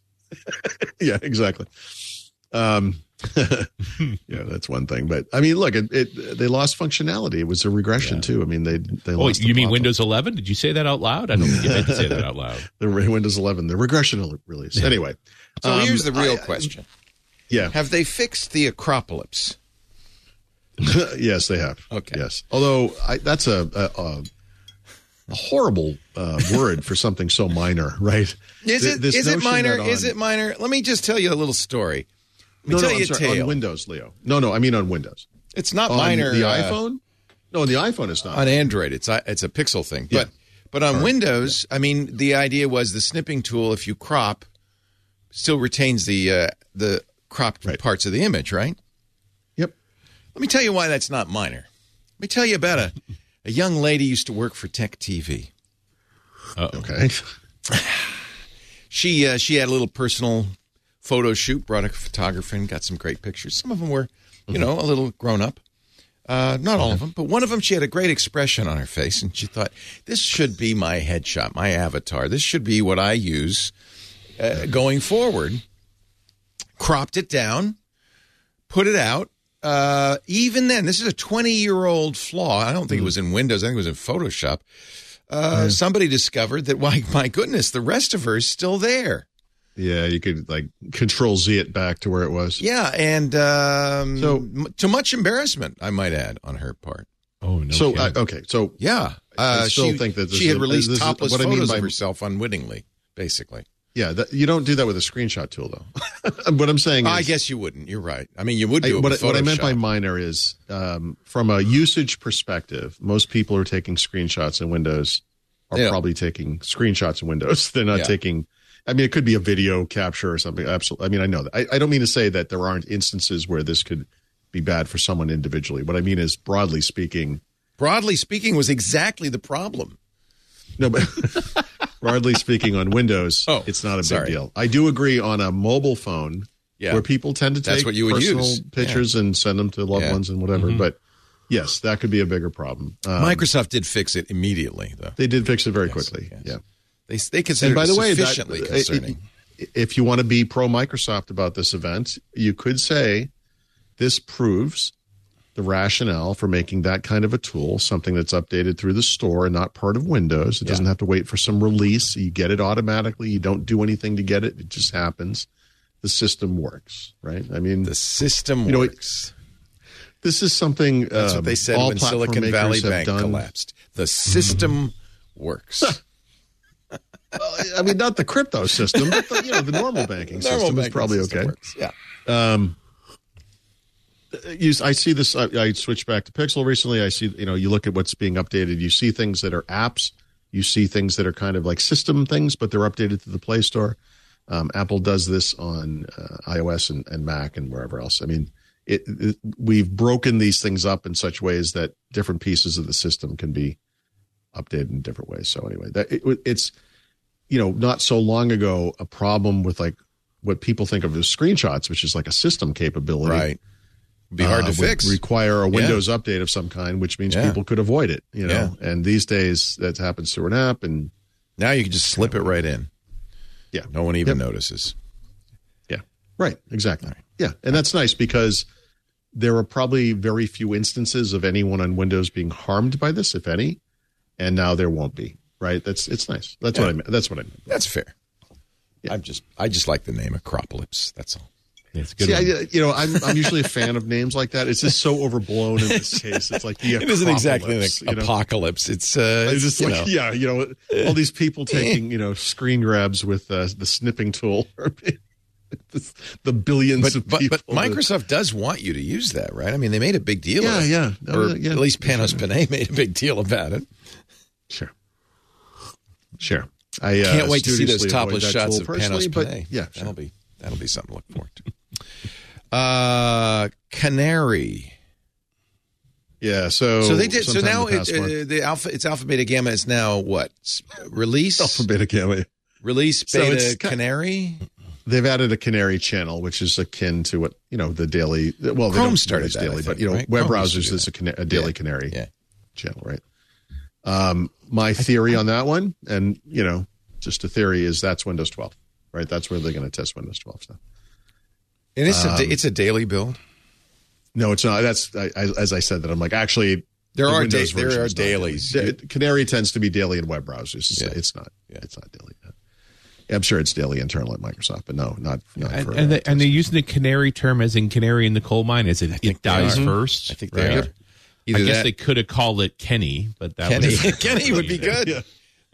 yeah, 1.02 1.18
exactly. 1.20 1.66
Um, 2.52 2.96
yeah, 3.36 4.42
that's 4.44 4.68
one 4.68 4.86
thing. 4.86 5.06
But 5.06 5.26
I 5.32 5.40
mean, 5.40 5.54
look, 5.56 5.74
it, 5.76 5.92
it 5.92 6.38
they 6.38 6.48
lost 6.48 6.76
functionality. 6.78 7.36
It 7.40 7.46
was 7.46 7.64
a 7.64 7.70
regression 7.70 8.20
too. 8.20 8.42
I 8.42 8.46
mean, 8.46 8.64
they 8.64 8.78
they 8.78 9.12
Oh, 9.14 9.18
lost. 9.26 9.40
the 9.40 9.46
you 9.46 9.54
mean. 9.54 9.70
Windows 9.70 10.00
11? 10.00 10.34
Did 10.34 10.48
you 10.48 10.54
say 10.56 10.72
that 10.72 10.86
out 10.86 11.00
loud? 11.00 11.30
I 11.30 11.36
don't 11.36 11.46
think 11.48 11.62
you 11.64 11.68
meant 11.70 11.86
to 11.86 11.94
say 11.94 12.08
that 12.08 12.24
out 12.24 12.34
loud. 12.36 12.58
the 12.80 12.88
Windows 12.88 13.38
11, 13.38 13.68
the 13.68 13.76
regression 13.76 14.38
release. 14.46 14.82
Anyway, 14.82 15.14
So 15.62 15.72
um, 15.72 15.80
here's 15.86 16.02
the 16.04 16.12
real 16.12 16.34
I- 16.34 16.44
question: 16.44 16.84
Yeah, 17.48 17.70
Have 17.70 17.90
they 17.90 18.02
fixed 18.04 18.50
the 18.52 18.70
aCropalypse? 18.70 19.56
yes, 21.18 21.48
they 21.48 21.58
have. 21.58 21.78
Okay. 21.92 22.16
Yes, 22.18 22.42
although 22.50 22.92
I, 23.06 23.18
that's 23.18 23.46
a 23.46 23.68
a, 23.74 24.00
a, 24.02 24.22
a 25.28 25.34
horrible 25.34 25.96
uh, 26.16 26.40
word 26.54 26.84
for 26.84 26.96
something 26.96 27.28
so 27.28 27.48
minor, 27.48 27.94
right? 28.00 28.34
Is 28.64 28.82
Th- 28.82 28.96
it 28.96 29.00
this 29.00 29.14
is 29.14 29.26
it 29.26 29.42
minor? 29.44 29.76
that 29.76 29.86
Is 29.86 30.04
on- 30.04 30.10
it 30.10 30.16
minor? 30.16 30.54
Let 30.58 30.70
me 30.70 30.82
just 30.82 31.04
tell 31.04 31.18
you 31.18 31.32
a 31.32 31.36
little 31.36 31.54
story. 31.54 32.06
Let 32.64 32.68
me 32.68 32.74
No, 32.74 32.80
tell 32.80 32.90
no, 32.90 32.96
you 32.96 32.96
I'm 32.96 33.02
a 33.02 33.14
sorry, 33.14 33.30
tale. 33.34 33.42
on 33.42 33.48
Windows, 33.48 33.88
Leo. 33.88 34.14
No, 34.24 34.38
no, 34.38 34.52
I 34.52 34.58
mean 34.58 34.74
on 34.74 34.88
Windows. 34.88 35.26
it's 35.56 35.74
not 35.74 35.90
On 35.90 35.96
minor. 35.96 36.32
the 36.34 36.48
uh, 36.48 36.62
iPhone. 36.70 37.00
No, 37.52 37.66
the 37.66 37.74
iPhone 37.74 38.08
is 38.10 38.24
not. 38.24 38.38
on 38.38 38.48
Android. 38.48 38.92
It's 38.92 39.08
a, 39.08 39.22
it's 39.26 39.42
a 39.42 39.48
pixel 39.48 39.86
thing. 39.86 40.08
Yeah. 40.10 40.24
But 40.24 40.30
but 40.70 40.82
on 40.82 41.02
Windows, 41.02 41.66
I 41.70 41.76
mean, 41.78 42.16
the 42.16 42.34
idea 42.34 42.66
was 42.68 42.92
the 42.92 43.00
snipping 43.02 43.42
tool, 43.42 43.72
if 43.74 43.86
you 43.86 43.94
crop, 43.94 44.46
still 45.30 45.58
retains 45.58 46.06
the 46.06 46.30
uh, 46.32 46.48
the 46.74 47.02
cropped 47.28 47.64
Right. 47.66 47.78
parts 47.78 48.06
of 48.06 48.12
the 48.12 48.22
image, 48.22 48.52
right? 48.52 48.78
Yep. 49.56 49.72
Let 50.34 50.40
me 50.40 50.46
tell 50.48 50.62
you 50.62 50.72
why 50.72 50.88
that's 50.88 51.10
not 51.10 51.28
minor. 51.28 51.66
Let 52.16 52.20
me 52.20 52.28
tell 52.28 52.46
you 52.46 52.54
about 52.54 52.78
a, 52.78 52.92
a 53.44 53.50
young 53.50 53.76
lady 53.76 54.04
used 54.04 54.26
to 54.28 54.32
work 54.32 54.54
for 54.54 54.68
Tech 54.68 54.98
TV. 54.98 55.50
oh 56.56 56.70
Okay. 56.74 57.10
She 58.88 59.26
uh, 59.26 59.38
she 59.38 59.54
had 59.56 59.68
a 59.68 59.72
little 59.72 59.88
personal 59.88 60.46
photo 61.02 61.34
shoot, 61.34 61.66
brought 61.66 61.84
a 61.84 61.88
photographer 61.90 62.56
and 62.56 62.68
got 62.68 62.82
some 62.84 62.96
great 62.96 63.20
pictures. 63.20 63.56
Some 63.56 63.70
of 63.70 63.80
them 63.80 63.90
were, 63.90 64.08
you 64.46 64.58
know, 64.58 64.78
a 64.78 64.82
little 64.82 65.10
grown 65.12 65.42
up. 65.42 65.60
Uh, 66.28 66.56
not 66.60 66.78
all 66.78 66.92
of 66.92 67.00
them, 67.00 67.12
but 67.14 67.24
one 67.24 67.42
of 67.42 67.50
them, 67.50 67.58
she 67.58 67.74
had 67.74 67.82
a 67.82 67.88
great 67.88 68.08
expression 68.08 68.68
on 68.68 68.78
her 68.78 68.86
face, 68.86 69.20
and 69.22 69.36
she 69.36 69.46
thought, 69.46 69.72
"This 70.06 70.20
should 70.20 70.56
be 70.56 70.72
my 70.72 71.00
headshot, 71.00 71.54
my 71.54 71.70
avatar. 71.70 72.28
This 72.28 72.42
should 72.42 72.62
be 72.62 72.80
what 72.80 72.98
I 72.98 73.12
use 73.12 73.72
uh, 74.38 74.66
going 74.66 75.00
forward." 75.00 75.62
Cropped 76.78 77.16
it 77.16 77.28
down, 77.28 77.76
put 78.68 78.86
it 78.86 78.96
out. 78.96 79.30
Uh, 79.62 80.18
even 80.26 80.68
then, 80.68 80.86
this 80.86 81.00
is 81.00 81.06
a 81.06 81.12
20 81.12 81.50
year 81.50 81.84
old 81.86 82.16
flaw. 82.16 82.58
I 82.60 82.72
don't 82.72 82.88
think 82.88 83.00
it 83.00 83.04
was 83.04 83.18
in 83.18 83.32
Windows. 83.32 83.62
I 83.62 83.68
think 83.68 83.74
it 83.74 83.76
was 83.76 83.86
in 83.86 83.94
Photoshop. 83.94 84.60
Uh, 85.28 85.68
Somebody 85.68 86.08
discovered 86.08 86.66
that, 86.66 86.78
why, 86.80 87.02
my 87.12 87.28
goodness, 87.28 87.70
the 87.70 87.80
rest 87.80 88.14
of 88.14 88.24
her 88.24 88.36
is 88.36 88.48
still 88.48 88.78
there. 88.78 89.26
Yeah, 89.76 90.04
you 90.06 90.20
could 90.20 90.48
like 90.48 90.66
control 90.92 91.36
Z 91.36 91.58
it 91.58 91.72
back 91.72 92.00
to 92.00 92.10
where 92.10 92.22
it 92.24 92.30
was. 92.30 92.60
Yeah, 92.60 92.90
and 92.96 93.34
um, 93.34 94.18
So- 94.18 94.36
m- 94.36 94.74
to 94.78 94.88
much 94.88 95.14
embarrassment, 95.14 95.78
I 95.80 95.90
might 95.90 96.12
add, 96.12 96.38
on 96.44 96.56
her 96.56 96.74
part. 96.74 97.08
Oh 97.40 97.58
no. 97.58 97.72
so 97.72 97.96
uh, 97.96 98.12
okay, 98.16 98.42
so 98.46 98.72
Yeah, 98.78 99.14
I 99.36 99.42
uh, 99.60 99.64
still 99.64 99.90
she, 99.92 99.98
think 99.98 100.14
that 100.14 100.30
this 100.30 100.38
she 100.38 100.46
had 100.46 100.58
a- 100.58 100.60
released 100.60 100.88
this 100.90 101.00
topless 101.00 101.32
what 101.32 101.40
I 101.40 101.44
mean 101.44 101.54
photos 101.54 101.70
by- 101.70 101.76
of 101.78 101.82
herself 101.82 102.22
unwittingly, 102.22 102.84
basically. 103.16 103.64
yeah, 103.96 104.12
that, 104.12 104.32
you 104.32 104.46
don't 104.46 104.64
do 104.64 104.74
that 104.76 104.86
with 104.86 104.96
a 104.96 105.00
screenshot 105.00 105.50
tool 105.50 105.68
though. 105.68 106.30
what 106.54 106.68
I'm 106.68 106.78
saying 106.78 107.06
is, 107.06 107.12
I 107.12 107.22
guess 107.22 107.50
you 107.50 107.58
wouldn't. 107.58 107.88
You're 107.88 108.00
right. 108.00 108.28
I 108.38 108.44
mean, 108.44 108.58
you 108.58 108.68
would 108.68 108.84
I- 108.84 108.88
do 108.90 108.98
it 108.98 109.02
what, 109.02 109.10
with 109.12 109.24
I- 109.24 109.26
what 109.26 109.36
I 109.36 109.40
meant 109.40 109.60
by 109.60 109.72
minor 109.72 110.16
is 110.18 110.54
um, 110.68 111.16
from 111.24 111.50
a 111.50 111.60
usage 111.62 112.20
perspective, 112.20 112.96
most 113.00 113.28
people 113.30 113.56
are 113.56 113.64
taking 113.64 113.96
screenshots 113.96 114.60
in 114.60 114.70
Windows 114.70 115.22
are 115.72 115.78
Yeah. 115.78 115.88
probably 115.88 116.14
taking 116.14 116.58
screenshots 116.60 117.22
in 117.22 117.28
Windows. 117.28 117.70
They're 117.72 117.84
not 117.84 118.00
Yeah. 118.00 118.04
taking. 118.04 118.46
I 118.86 118.92
mean, 118.94 119.04
it 119.04 119.12
could 119.12 119.24
be 119.24 119.34
a 119.34 119.38
video 119.38 119.84
capture 119.84 120.32
or 120.32 120.38
something. 120.38 120.66
Absolutely. 120.66 121.06
I 121.06 121.08
mean, 121.08 121.20
I 121.20 121.26
know 121.26 121.42
that. 121.44 121.54
I, 121.54 121.76
I 121.76 121.78
don't 121.78 121.90
mean 121.90 122.00
to 122.00 122.06
say 122.06 122.28
that 122.30 122.48
there 122.48 122.66
aren't 122.66 122.88
instances 122.88 123.46
where 123.46 123.62
this 123.62 123.82
could 123.82 124.06
be 124.50 124.60
bad 124.60 124.88
for 124.88 124.98
someone 124.98 125.30
individually. 125.30 125.82
What 125.82 125.96
I 125.96 126.00
mean 126.00 126.18
is, 126.18 126.36
broadly 126.36 126.80
speaking, 126.80 127.40
Broadly 127.78 128.16
speaking, 128.16 128.54
was 128.54 128.68
exactly 128.68 129.28
the 129.28 129.38
problem. 129.38 129.98
no, 130.78 130.90
but 130.90 131.02
broadly 132.00 132.34
speaking, 132.34 132.76
on 132.76 132.90
Windows, 132.90 133.44
Oh, 133.48 133.64
it's 133.66 133.82
not 133.82 133.94
a 133.94 133.96
big 133.98 134.04
sorry. 134.06 134.26
deal. 134.30 134.52
I 134.54 134.66
do 134.66 134.88
agree 134.88 135.18
on 135.18 135.40
a 135.40 135.50
mobile 135.50 135.96
phone 135.96 136.44
Yeah. 136.78 136.92
where 136.92 137.02
people 137.02 137.34
tend 137.34 137.56
to 137.56 137.62
take 137.62 137.84
what 137.86 137.94
you 137.94 138.06
would 138.06 138.16
personal 138.16 138.44
use. 138.44 138.60
pictures 138.72 139.14
and 139.14 139.36
send 139.36 139.58
them 139.58 139.70
to 139.70 139.84
loved 139.84 140.04
Yeah. 140.04 140.12
ones 140.12 140.28
and 140.28 140.40
whatever. 140.40 140.70
But 140.72 140.98
yes, 141.48 141.80
that 141.80 142.00
could 142.00 142.10
be 142.10 142.20
a 142.20 142.26
bigger 142.26 142.50
problem. 142.50 142.98
Um, 143.06 143.22
Microsoft 143.22 143.68
did 143.70 143.86
fix 143.86 144.14
it 144.16 144.30
immediately, 144.30 144.94
though. 144.98 145.12
they 145.16 145.26
did 145.26 145.46
fix 145.46 145.66
it 145.66 145.72
very 145.72 145.86
Yes, 145.86 145.92
quickly. 145.94 146.28
yes. 146.30 146.42
Yeah. 146.44 146.56
They 147.12 147.18
they 147.30 147.42
consider 147.42 147.66
And 147.68 147.74
by 147.74 147.84
it 147.84 147.88
the 147.88 147.94
way, 147.96 148.14
that- 148.14 148.16
sufficiently 148.22 148.60
it- 148.60 148.68
concerning. 148.86 149.18
it- 149.58 149.68
if 149.74 149.96
you 149.98 150.02
want 150.02 150.18
to 150.18 150.24
be 150.24 150.44
pro 150.46 150.66
Microsoft 150.66 151.28
about 151.30 151.54
this 151.54 151.74
event, 151.74 152.16
you 152.34 152.54
could 152.54 152.80
say 152.80 153.28
this 153.98 154.18
proves 154.18 154.92
the 155.54 155.62
rationale 155.62 156.32
for 156.32 156.48
making 156.48 156.80
that 156.82 157.02
kind 157.02 157.24
of 157.26 157.34
a 157.34 157.38
tool 157.38 157.78
something 157.78 158.14
that's 158.14 158.32
updated 158.32 158.78
through 158.78 158.94
the 158.94 159.02
store 159.02 159.44
and 159.44 159.52
not 159.54 159.74
part 159.74 159.94
of 159.98 160.06
Windows. 160.06 160.62
It 160.62 160.64
doesn't 160.64 160.86
have 160.86 160.96
to 160.98 161.04
wait 161.04 161.28
for 161.28 161.36
some 161.36 161.62
release. 161.62 162.16
You 162.16 162.30
get 162.30 162.50
it 162.50 162.60
automatically. 162.60 163.28
You 163.28 163.38
don't 163.38 163.66
do 163.66 163.82
anything 163.82 164.16
to 164.16 164.22
get 164.22 164.42
it. 164.42 164.58
It 164.58 164.70
just 164.70 164.94
happens. 164.94 165.46
The 166.00 166.08
system 166.08 166.56
works, 166.56 167.12
right? 167.20 167.44
I 167.54 167.60
mean, 167.60 167.82
the 167.82 167.94
system 167.94 168.64
You 168.64 168.72
know, 168.72 168.78
works. 168.78 169.34
this 170.22 170.42
is 170.42 170.54
something 170.54 171.04
That's 171.08 171.32
um, 171.34 171.38
what 171.38 171.44
they 171.44 171.54
said 171.54 171.76
when 171.76 171.98
Silicon 171.98 172.50
Valley 172.50 172.80
Bank 172.80 173.06
collapsed. 173.06 173.74
The 173.94 174.06
system 174.06 174.94
works. 175.36 175.84
I 177.76 177.82
mean, 177.82 177.96
not 177.96 178.16
the 178.16 178.24
crypto 178.24 178.66
system, 178.66 179.10
but 179.10 179.28
the, 179.28 179.42
you 179.44 179.52
know, 179.52 179.62
the 179.62 179.72
normal 179.72 180.06
banking 180.06 180.40
Normal 180.40 180.60
system 180.60 180.78
is 180.78 180.88
probably 180.88 181.18
system 181.18 181.38
okay. 181.38 181.46
works. 181.46 181.76
Yeah. 181.76 181.90
you, 184.58 184.72
I 184.82 184.92
see 184.92 185.12
this. 185.12 185.36
I, 185.36 185.44
I 185.58 185.72
switched 185.72 186.06
back 186.06 186.24
to 186.24 186.32
Pixel 186.32 186.64
recently. 186.64 187.02
I 187.02 187.08
see, 187.08 187.28
you 187.38 187.46
know, 187.46 187.54
you 187.54 187.70
look 187.70 187.86
at 187.86 187.94
what's 187.94 188.14
being 188.14 188.34
updated. 188.34 188.78
You 188.78 188.90
see 188.90 189.10
things 189.10 189.40
that 189.40 189.54
are 189.54 189.62
apps. 189.62 190.12
You 190.50 190.62
see 190.62 190.86
things 190.86 191.16
that 191.16 191.26
are 191.26 191.32
kind 191.32 191.56
of 191.56 191.64
like 191.64 191.80
system 191.80 192.26
things, 192.26 192.56
but 192.56 192.70
they're 192.70 192.80
updated 192.80 193.22
to 193.22 193.30
the 193.30 193.38
Play 193.38 193.62
Store. 193.62 193.96
Um, 194.48 194.70
Apple 194.74 194.98
does 194.98 195.26
this 195.26 195.54
on 195.54 196.06
uh, 196.18 196.36
iOS 196.50 196.90
and, 196.90 197.06
and 197.08 197.24
Mac 197.24 197.56
and 197.56 197.70
wherever 197.70 198.00
else. 198.00 198.20
I 198.20 198.26
mean, 198.26 198.50
it, 198.86 199.02
it, 199.06 199.36
we've 199.56 199.90
broken 199.90 200.38
these 200.38 200.60
things 200.60 200.84
up 200.84 201.06
in 201.06 201.14
such 201.14 201.40
ways 201.40 201.72
that 201.72 201.94
different 202.12 202.40
pieces 202.40 202.76
of 202.76 202.86
the 202.86 202.92
system 202.92 203.36
can 203.36 203.52
be 203.52 203.78
updated 204.54 204.90
in 204.90 205.00
different 205.00 205.30
ways. 205.30 205.48
So 205.48 205.60
anyway, 205.66 205.90
that 205.92 206.10
it, 206.10 206.22
it's 206.44 206.72
you 207.52 207.58
know 207.58 207.70
not 207.72 208.00
so 208.00 208.18
long 208.18 208.50
ago 208.50 208.94
a 208.98 209.04
problem 209.04 209.62
with 209.62 209.78
like 209.78 209.96
what 210.40 210.60
people 210.60 210.86
think 210.86 211.04
of 211.04 211.14
as 211.16 211.26
screenshots, 211.26 211.88
which 211.90 212.02
is 212.02 212.14
like 212.14 212.26
a 212.26 212.32
system 212.32 212.72
capability 212.74 213.30
Right. 213.30 213.60
Be 214.34 214.44
hard 214.44 214.64
uh, 214.64 214.68
to 214.68 214.72
fix. 214.72 215.06
require 215.08 215.60
a 215.62 215.68
Windows 215.68 216.08
update 216.08 216.40
of 216.40 216.48
some 216.48 216.70
kind, 216.70 217.00
which 217.02 217.18
means 217.18 217.34
Yeah. 217.34 217.46
people 217.46 217.64
could 217.64 217.78
avoid 217.78 218.08
it. 218.10 218.24
You 218.32 218.46
know, 218.46 218.74
and 218.80 219.04
these 219.04 219.26
days 219.26 219.76
that 219.78 219.98
happens 219.98 220.32
through 220.34 220.46
an 220.46 220.54
app, 220.54 220.82
and 220.82 221.10
now 221.58 221.72
you 221.72 221.82
can 221.82 221.92
just 221.92 222.06
slip 222.08 222.34
it 222.34 222.40
right 222.40 222.64
in. 222.64 222.88
yeah, 223.72 223.82
No 223.92 224.02
one 224.02 224.16
even 224.16 224.38
Yep. 224.38 224.46
notices. 224.46 224.94
yeah, 225.90 226.00
right, 226.38 226.56
exactly, 226.70 227.12
yeah, 227.38 227.52
and 227.62 227.74
that's 227.74 227.92
nice 227.92 228.14
because 228.14 228.64
there 229.34 229.54
are 229.56 229.64
probably 229.64 230.12
very 230.12 230.46
few 230.46 230.74
instances 230.74 231.34
of 231.34 231.44
anyone 231.44 231.80
on 231.82 231.94
Windows 231.96 232.30
being 232.30 232.50
harmed 232.50 232.98
by 232.98 233.12
this, 233.12 233.34
if 233.34 233.46
any, 233.46 233.80
and 234.38 234.56
now 234.56 234.74
there 234.74 234.90
won't 234.90 235.14
be. 235.14 235.36
Right? 235.62 235.82
That's 235.84 236.08
it's 236.08 236.28
nice. 236.28 236.56
That's 236.60 236.76
what 236.78 236.88
I 236.88 236.92
meant. 236.92 237.06
That's 237.08 237.30
what 237.30 237.38
I 237.38 237.42
meant. 237.42 237.64
That's 237.66 237.86
fair. 237.86 238.16
I'm 239.08 239.22
just 239.22 239.44
I 239.56 239.68
just 239.68 239.86
like 239.86 240.02
the 240.04 240.12
name 240.12 240.32
aCropalypse. 240.34 241.14
That's 241.14 241.36
all. 241.36 241.48
It's 241.94 242.12
a 242.12 242.16
good. 242.16 242.26
See. 242.28 242.34
I, 242.34 242.66
you 242.70 242.80
know, 242.80 242.90
I'm 242.92 243.14
I'm 243.22 243.36
usually 243.36 243.60
a 243.60 243.68
fan 243.68 243.94
of 243.96 244.08
names 244.08 244.34
like 244.34 244.50
that. 244.52 244.66
It's 244.66 244.80
just 244.80 244.98
so 245.00 245.22
overblown 245.22 245.80
in 245.80 245.88
this 245.88 246.20
case. 246.20 246.50
It's 246.50 246.64
like 246.64 246.78
the 246.78 246.94
It 247.02 247.08
isn't 247.08 247.28
exactly 247.28 247.76
an 247.76 247.82
you 248.00 248.14
know? 248.16 248.22
apocalypse. 248.22 248.88
It's 248.88 249.16
uh 249.16 249.50
It's 249.52 249.62
just 249.62 249.80
you 249.80 249.88
like, 249.88 250.00
know. 250.00 250.06
yeah, 250.06 250.32
you 250.32 250.46
know, 250.48 251.06
all 251.06 251.12
these 251.14 251.30
people 251.30 251.64
taking, 251.66 252.10
you 252.10 252.18
know, 252.18 252.34
screen 252.34 252.80
grabs 252.80 253.24
with 253.24 253.48
uh, 253.50 253.68
the 253.76 253.86
snipping 253.86 254.32
tool. 254.32 254.66
the, 254.78 256.12
the 256.44 256.52
billions 256.52 257.02
But, 257.02 257.14
of 257.14 257.28
but, 257.28 257.40
people. 257.40 257.58
but 257.66 257.76
Microsoft 257.76 258.26
does 258.26 258.52
want 258.54 258.80
you 258.80 258.94
to 258.94 259.00
use 259.00 259.30
that, 259.32 259.54
right? 259.54 259.72
I 259.72 259.76
mean, 259.76 259.90
they 259.92 259.98
made 260.00 260.16
a 260.16 260.20
big 260.20 260.40
deal. 260.40 260.64
Yeah, 260.64 260.78
of 260.78 260.84
it. 260.84 260.88
yeah. 260.88 261.12
No, 261.20 261.34
or 261.34 261.48
no, 261.48 261.54
yeah. 261.54 261.70
at 261.72 261.78
least 261.78 262.00
Panos 262.00 262.36
Panay 262.36 262.66
made 262.70 262.90
a 262.90 262.92
big 262.94 263.14
deal 263.14 263.38
about 263.38 263.72
it. 263.72 263.86
Sure. 264.70 264.90
Sure. 266.42 266.66
I 267.00 267.20
uh, 267.20 267.32
Can't 267.32 267.48
wait 267.48 267.64
to 267.64 267.70
see 267.70 267.84
those 267.84 268.04
topless 268.06 268.50
shots 268.50 268.78
of 268.78 268.86
Panos 268.86 269.32
but 269.32 269.46
Panay. 269.46 269.66
Yeah, 269.70 269.84
sure. 269.84 269.90
that'll 269.94 270.12
be 270.12 270.32
that'll 270.58 270.76
be 270.76 270.88
something 270.88 271.08
to 271.10 271.14
look 271.14 271.28
forward 271.32 271.50
to. 271.56 271.72
Uh, 272.72 273.68
Canary. 273.90 274.94
yeah. 276.40 276.70
So, 276.70 277.02
So 277.02 277.16
they 277.16 277.28
did. 277.28 277.44
So 277.44 277.60
now 277.60 277.84
the 277.84 277.98
it, 278.00 278.08
uh, 278.14 278.48
the 278.48 278.62
alpha. 278.62 278.88
It's 278.88 279.04
alpha 279.04 279.26
beta 279.26 279.44
gamma 279.44 279.68
is 279.70 279.86
now 279.86 280.18
what 280.20 280.50
release 281.10 281.60
Alpha 281.60 281.84
Beta 281.84 282.06
Gamma. 282.06 282.46
release 282.82 283.24
beta 283.24 283.76
ki- 283.78 283.88
canary. 283.88 284.56
They've 285.06 285.26
added 285.26 285.52
a 285.52 285.58
canary 285.58 285.98
channel, 285.98 286.40
which 286.40 286.62
is 286.62 286.78
akin 286.78 287.24
to 287.24 287.40
what 287.40 287.52
you 287.70 287.76
know 287.76 287.92
the 287.92 288.06
daily. 288.06 288.54
Well, 288.58 288.88
they 288.88 288.96
Chrome 288.96 289.08
don't 289.08 289.16
started 289.18 289.52
daily, 289.52 289.82
but 289.82 289.98
you 290.00 290.06
know, 290.06 290.14
right? 290.14 290.28
web 290.30 290.46
Chrome 290.46 290.62
browsers 290.62 290.90
is 290.92 291.06
a, 291.06 291.40
a 291.42 291.44
daily 291.44 291.66
Yeah. 291.66 291.72
canary 291.72 292.10
Yeah. 292.10 292.26
channel, 292.74 293.02
right? 293.04 293.20
Um, 294.04 294.50
my 294.68 294.94
theory 294.94 295.34
on 295.36 295.46
that 295.46 295.66
one, 295.66 295.94
and 296.08 296.40
you 296.44 296.64
know, 296.64 296.86
just 297.20 297.44
a 297.44 297.48
theory, 297.48 297.84
is 297.84 298.00
that's 298.00 298.26
Windows 298.26 298.50
12, 298.50 298.76
right? 299.12 299.28
That's 299.28 299.48
where 299.50 299.60
they're 299.60 299.72
going 299.72 299.88
to 299.88 299.90
test 299.90 300.16
Windows 300.16 300.38
12 300.40 300.62
stuff. 300.64 300.76
And 301.96 302.08
it's 302.08 302.24
Um, 302.24 302.40
a, 302.40 302.42
it's 302.42 302.64
a 302.64 302.70
daily 302.70 303.04
build. 303.04 303.38
No, 304.34 304.50
it's 304.52 304.64
not. 304.64 304.80
That's 304.82 305.14
I, 305.14 305.30
I, 305.36 305.42
as 305.58 305.72
I 305.72 305.80
said 305.80 306.02
that. 306.02 306.10
I'm 306.10 306.18
like 306.18 306.32
actually 306.32 306.84
There 307.14 307.26
the 307.26 307.32
are 307.32 307.46
da- 307.46 307.66
there 307.74 308.00
are 308.00 308.04
is 308.06 308.12
not 308.16 308.22
daily. 308.24 308.56
dailies. 308.72 309.06
Canary 309.10 309.44
tends 309.44 309.72
to 309.72 309.78
be 309.80 309.90
daily 309.90 310.18
in 310.18 310.26
web 310.26 310.46
browsers. 310.46 310.90
It's, 310.90 311.02
Yeah. 311.02 311.08
it's 311.14 311.36
not. 311.36 311.52
Yeah. 311.68 311.78
It's 311.82 311.96
not 311.98 312.10
daily. 312.12 312.32
I'm 313.30 313.42
sure 313.42 313.58
it's 313.58 313.72
daily 313.72 313.98
internal 314.00 314.34
at 314.34 314.40
Microsoft, 314.40 314.82
but 314.86 314.94
no, 314.94 315.16
not. 315.18 315.40
not 315.56 315.72
and, 315.72 315.86
for, 315.86 315.92
and, 315.92 316.12
they, 316.12 316.20
and 316.26 316.38
they're 316.40 316.46
using 316.48 316.74
the 316.74 316.82
canary 316.82 317.32
term 317.32 317.62
as 317.62 317.74
in 317.76 317.88
canary 317.88 318.26
in 318.26 318.34
the 318.34 318.40
coal 318.42 318.62
mine. 318.64 318.86
As 318.88 319.00
it, 319.00 319.08
think 319.10 319.24
it 319.24 319.42
dies 319.42 319.78
are. 319.78 319.84
first. 319.84 320.30
I 320.30 320.34
think 320.34 320.52
they 320.52 320.68
right? 320.68 320.86
are. 320.88 320.92
Either 321.46 321.58
I 321.58 321.62
guess 321.62 321.76
that, 321.78 321.82
they 321.84 321.92
could 321.92 322.16
have 322.16 322.26
called 322.28 322.60
it 322.60 322.78
Kenny, 322.78 323.28
but 323.38 323.56
that 323.56 323.68
Kenny. 323.70 323.86
was 323.88 324.16
Kenny 324.20 324.52
would 324.52 324.68
be 324.68 324.78
good. 324.78 325.08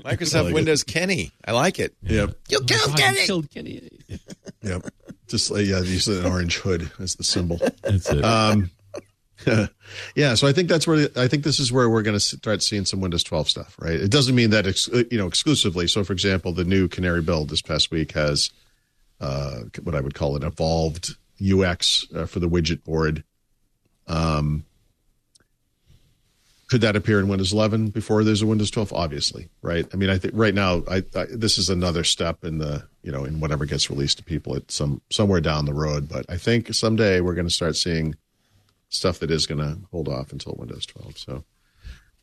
Yeah. 0.01 0.13
Microsoft 0.13 0.45
like 0.45 0.51
it. 0.51 0.55
Windows 0.55 0.85
Kenny. 0.85 1.33
I 1.45 1.51
like 1.51 1.81
it. 1.81 1.93
Yep. 2.03 2.31
You 2.49 2.61
killed 2.61 2.91
God, 2.91 2.99
Kenny. 2.99 3.21
you 3.21 3.27
killed 3.27 3.51
Kenny. 3.51 3.89
Yep. 4.63 4.87
Just 5.27 5.51
uh, 5.51 5.57
yeah, 5.57 5.81
use 5.81 6.07
an 6.09 6.25
orange 6.25 6.59
hood 6.59 6.91
as 7.01 7.15
the 7.15 7.25
symbol. 7.25 7.59
That's 7.83 8.09
it. 8.11 8.25
Um, 8.25 8.71
yeah, 10.15 10.35
so 10.35 10.47
I 10.47 10.53
think 10.53 10.69
that's 10.69 10.87
where 10.87 11.09
I 11.17 11.29
think 11.29 11.45
this 11.45 11.61
is 11.61 11.73
where 11.73 11.89
we're 11.89 12.03
going 12.03 12.17
to 12.17 12.21
start 12.21 12.63
seeing 12.63 12.85
some 12.85 13.01
Windows 13.01 13.23
12 13.23 13.49
stuff, 13.49 13.77
right? 13.81 13.95
It 13.95 14.11
doesn't 14.11 14.35
mean 14.35 14.51
that 14.51 14.67
ex, 14.67 14.89
uh, 14.89 15.05
you 15.11 15.19
know 15.19 15.27
exclusively. 15.27 15.87
So, 15.87 16.03
for 16.05 16.13
example, 16.13 16.53
the 16.53 16.65
new 16.65 16.89
Canary 16.89 17.23
build 17.23 17.51
this 17.51 17.63
past 17.63 17.91
week 17.91 18.13
has 18.13 18.51
uh, 19.21 19.61
what 19.83 19.95
I 19.95 20.01
would 20.01 20.15
call 20.15 20.37
an 20.37 20.43
evolved 20.43 21.17
UX 21.41 22.07
uh, 22.15 22.27
for 22.27 22.41
the 22.41 22.49
widget 22.49 22.85
board. 22.85 23.25
Um, 24.07 24.65
could 26.69 26.83
that 26.83 26.97
appear 26.97 27.19
in 27.19 27.29
Windows 27.29 27.53
11 27.53 27.89
before 27.89 28.23
there's 28.23 28.43
a 28.43 28.47
Windows 28.47 28.71
12? 28.71 28.93
Obviously, 28.93 29.49
right? 29.63 29.87
I 29.93 29.97
mean, 29.97 30.11
I 30.11 30.19
think 30.19 30.35
right 30.37 30.55
now, 30.55 30.83
I, 30.89 31.03
I 31.17 31.27
this 31.31 31.59
is 31.59 31.69
another 31.69 32.05
step 32.05 32.45
in 32.45 32.59
the 32.59 32.87
you 33.03 33.11
know 33.11 33.25
in 33.25 33.41
whatever 33.41 33.65
gets 33.65 33.91
released 33.91 34.19
to 34.19 34.25
people 34.25 34.55
at 34.55 34.71
some 34.71 35.01
somewhere 35.11 35.41
down 35.41 35.65
the 35.65 35.75
road. 35.75 36.09
But 36.09 36.27
I 36.29 36.37
think 36.37 36.73
someday 36.75 37.21
we're 37.21 37.35
going 37.35 37.49
to 37.49 37.55
start 37.55 37.77
seeing 37.77 38.15
stuff 38.91 39.19
that 39.21 39.31
is 39.31 39.47
going 39.47 39.61
to 39.61 39.79
hold 39.91 40.09
off 40.09 40.33
until 40.33 40.57
Windows 40.59 40.87
12. 40.87 41.19
So 41.19 41.45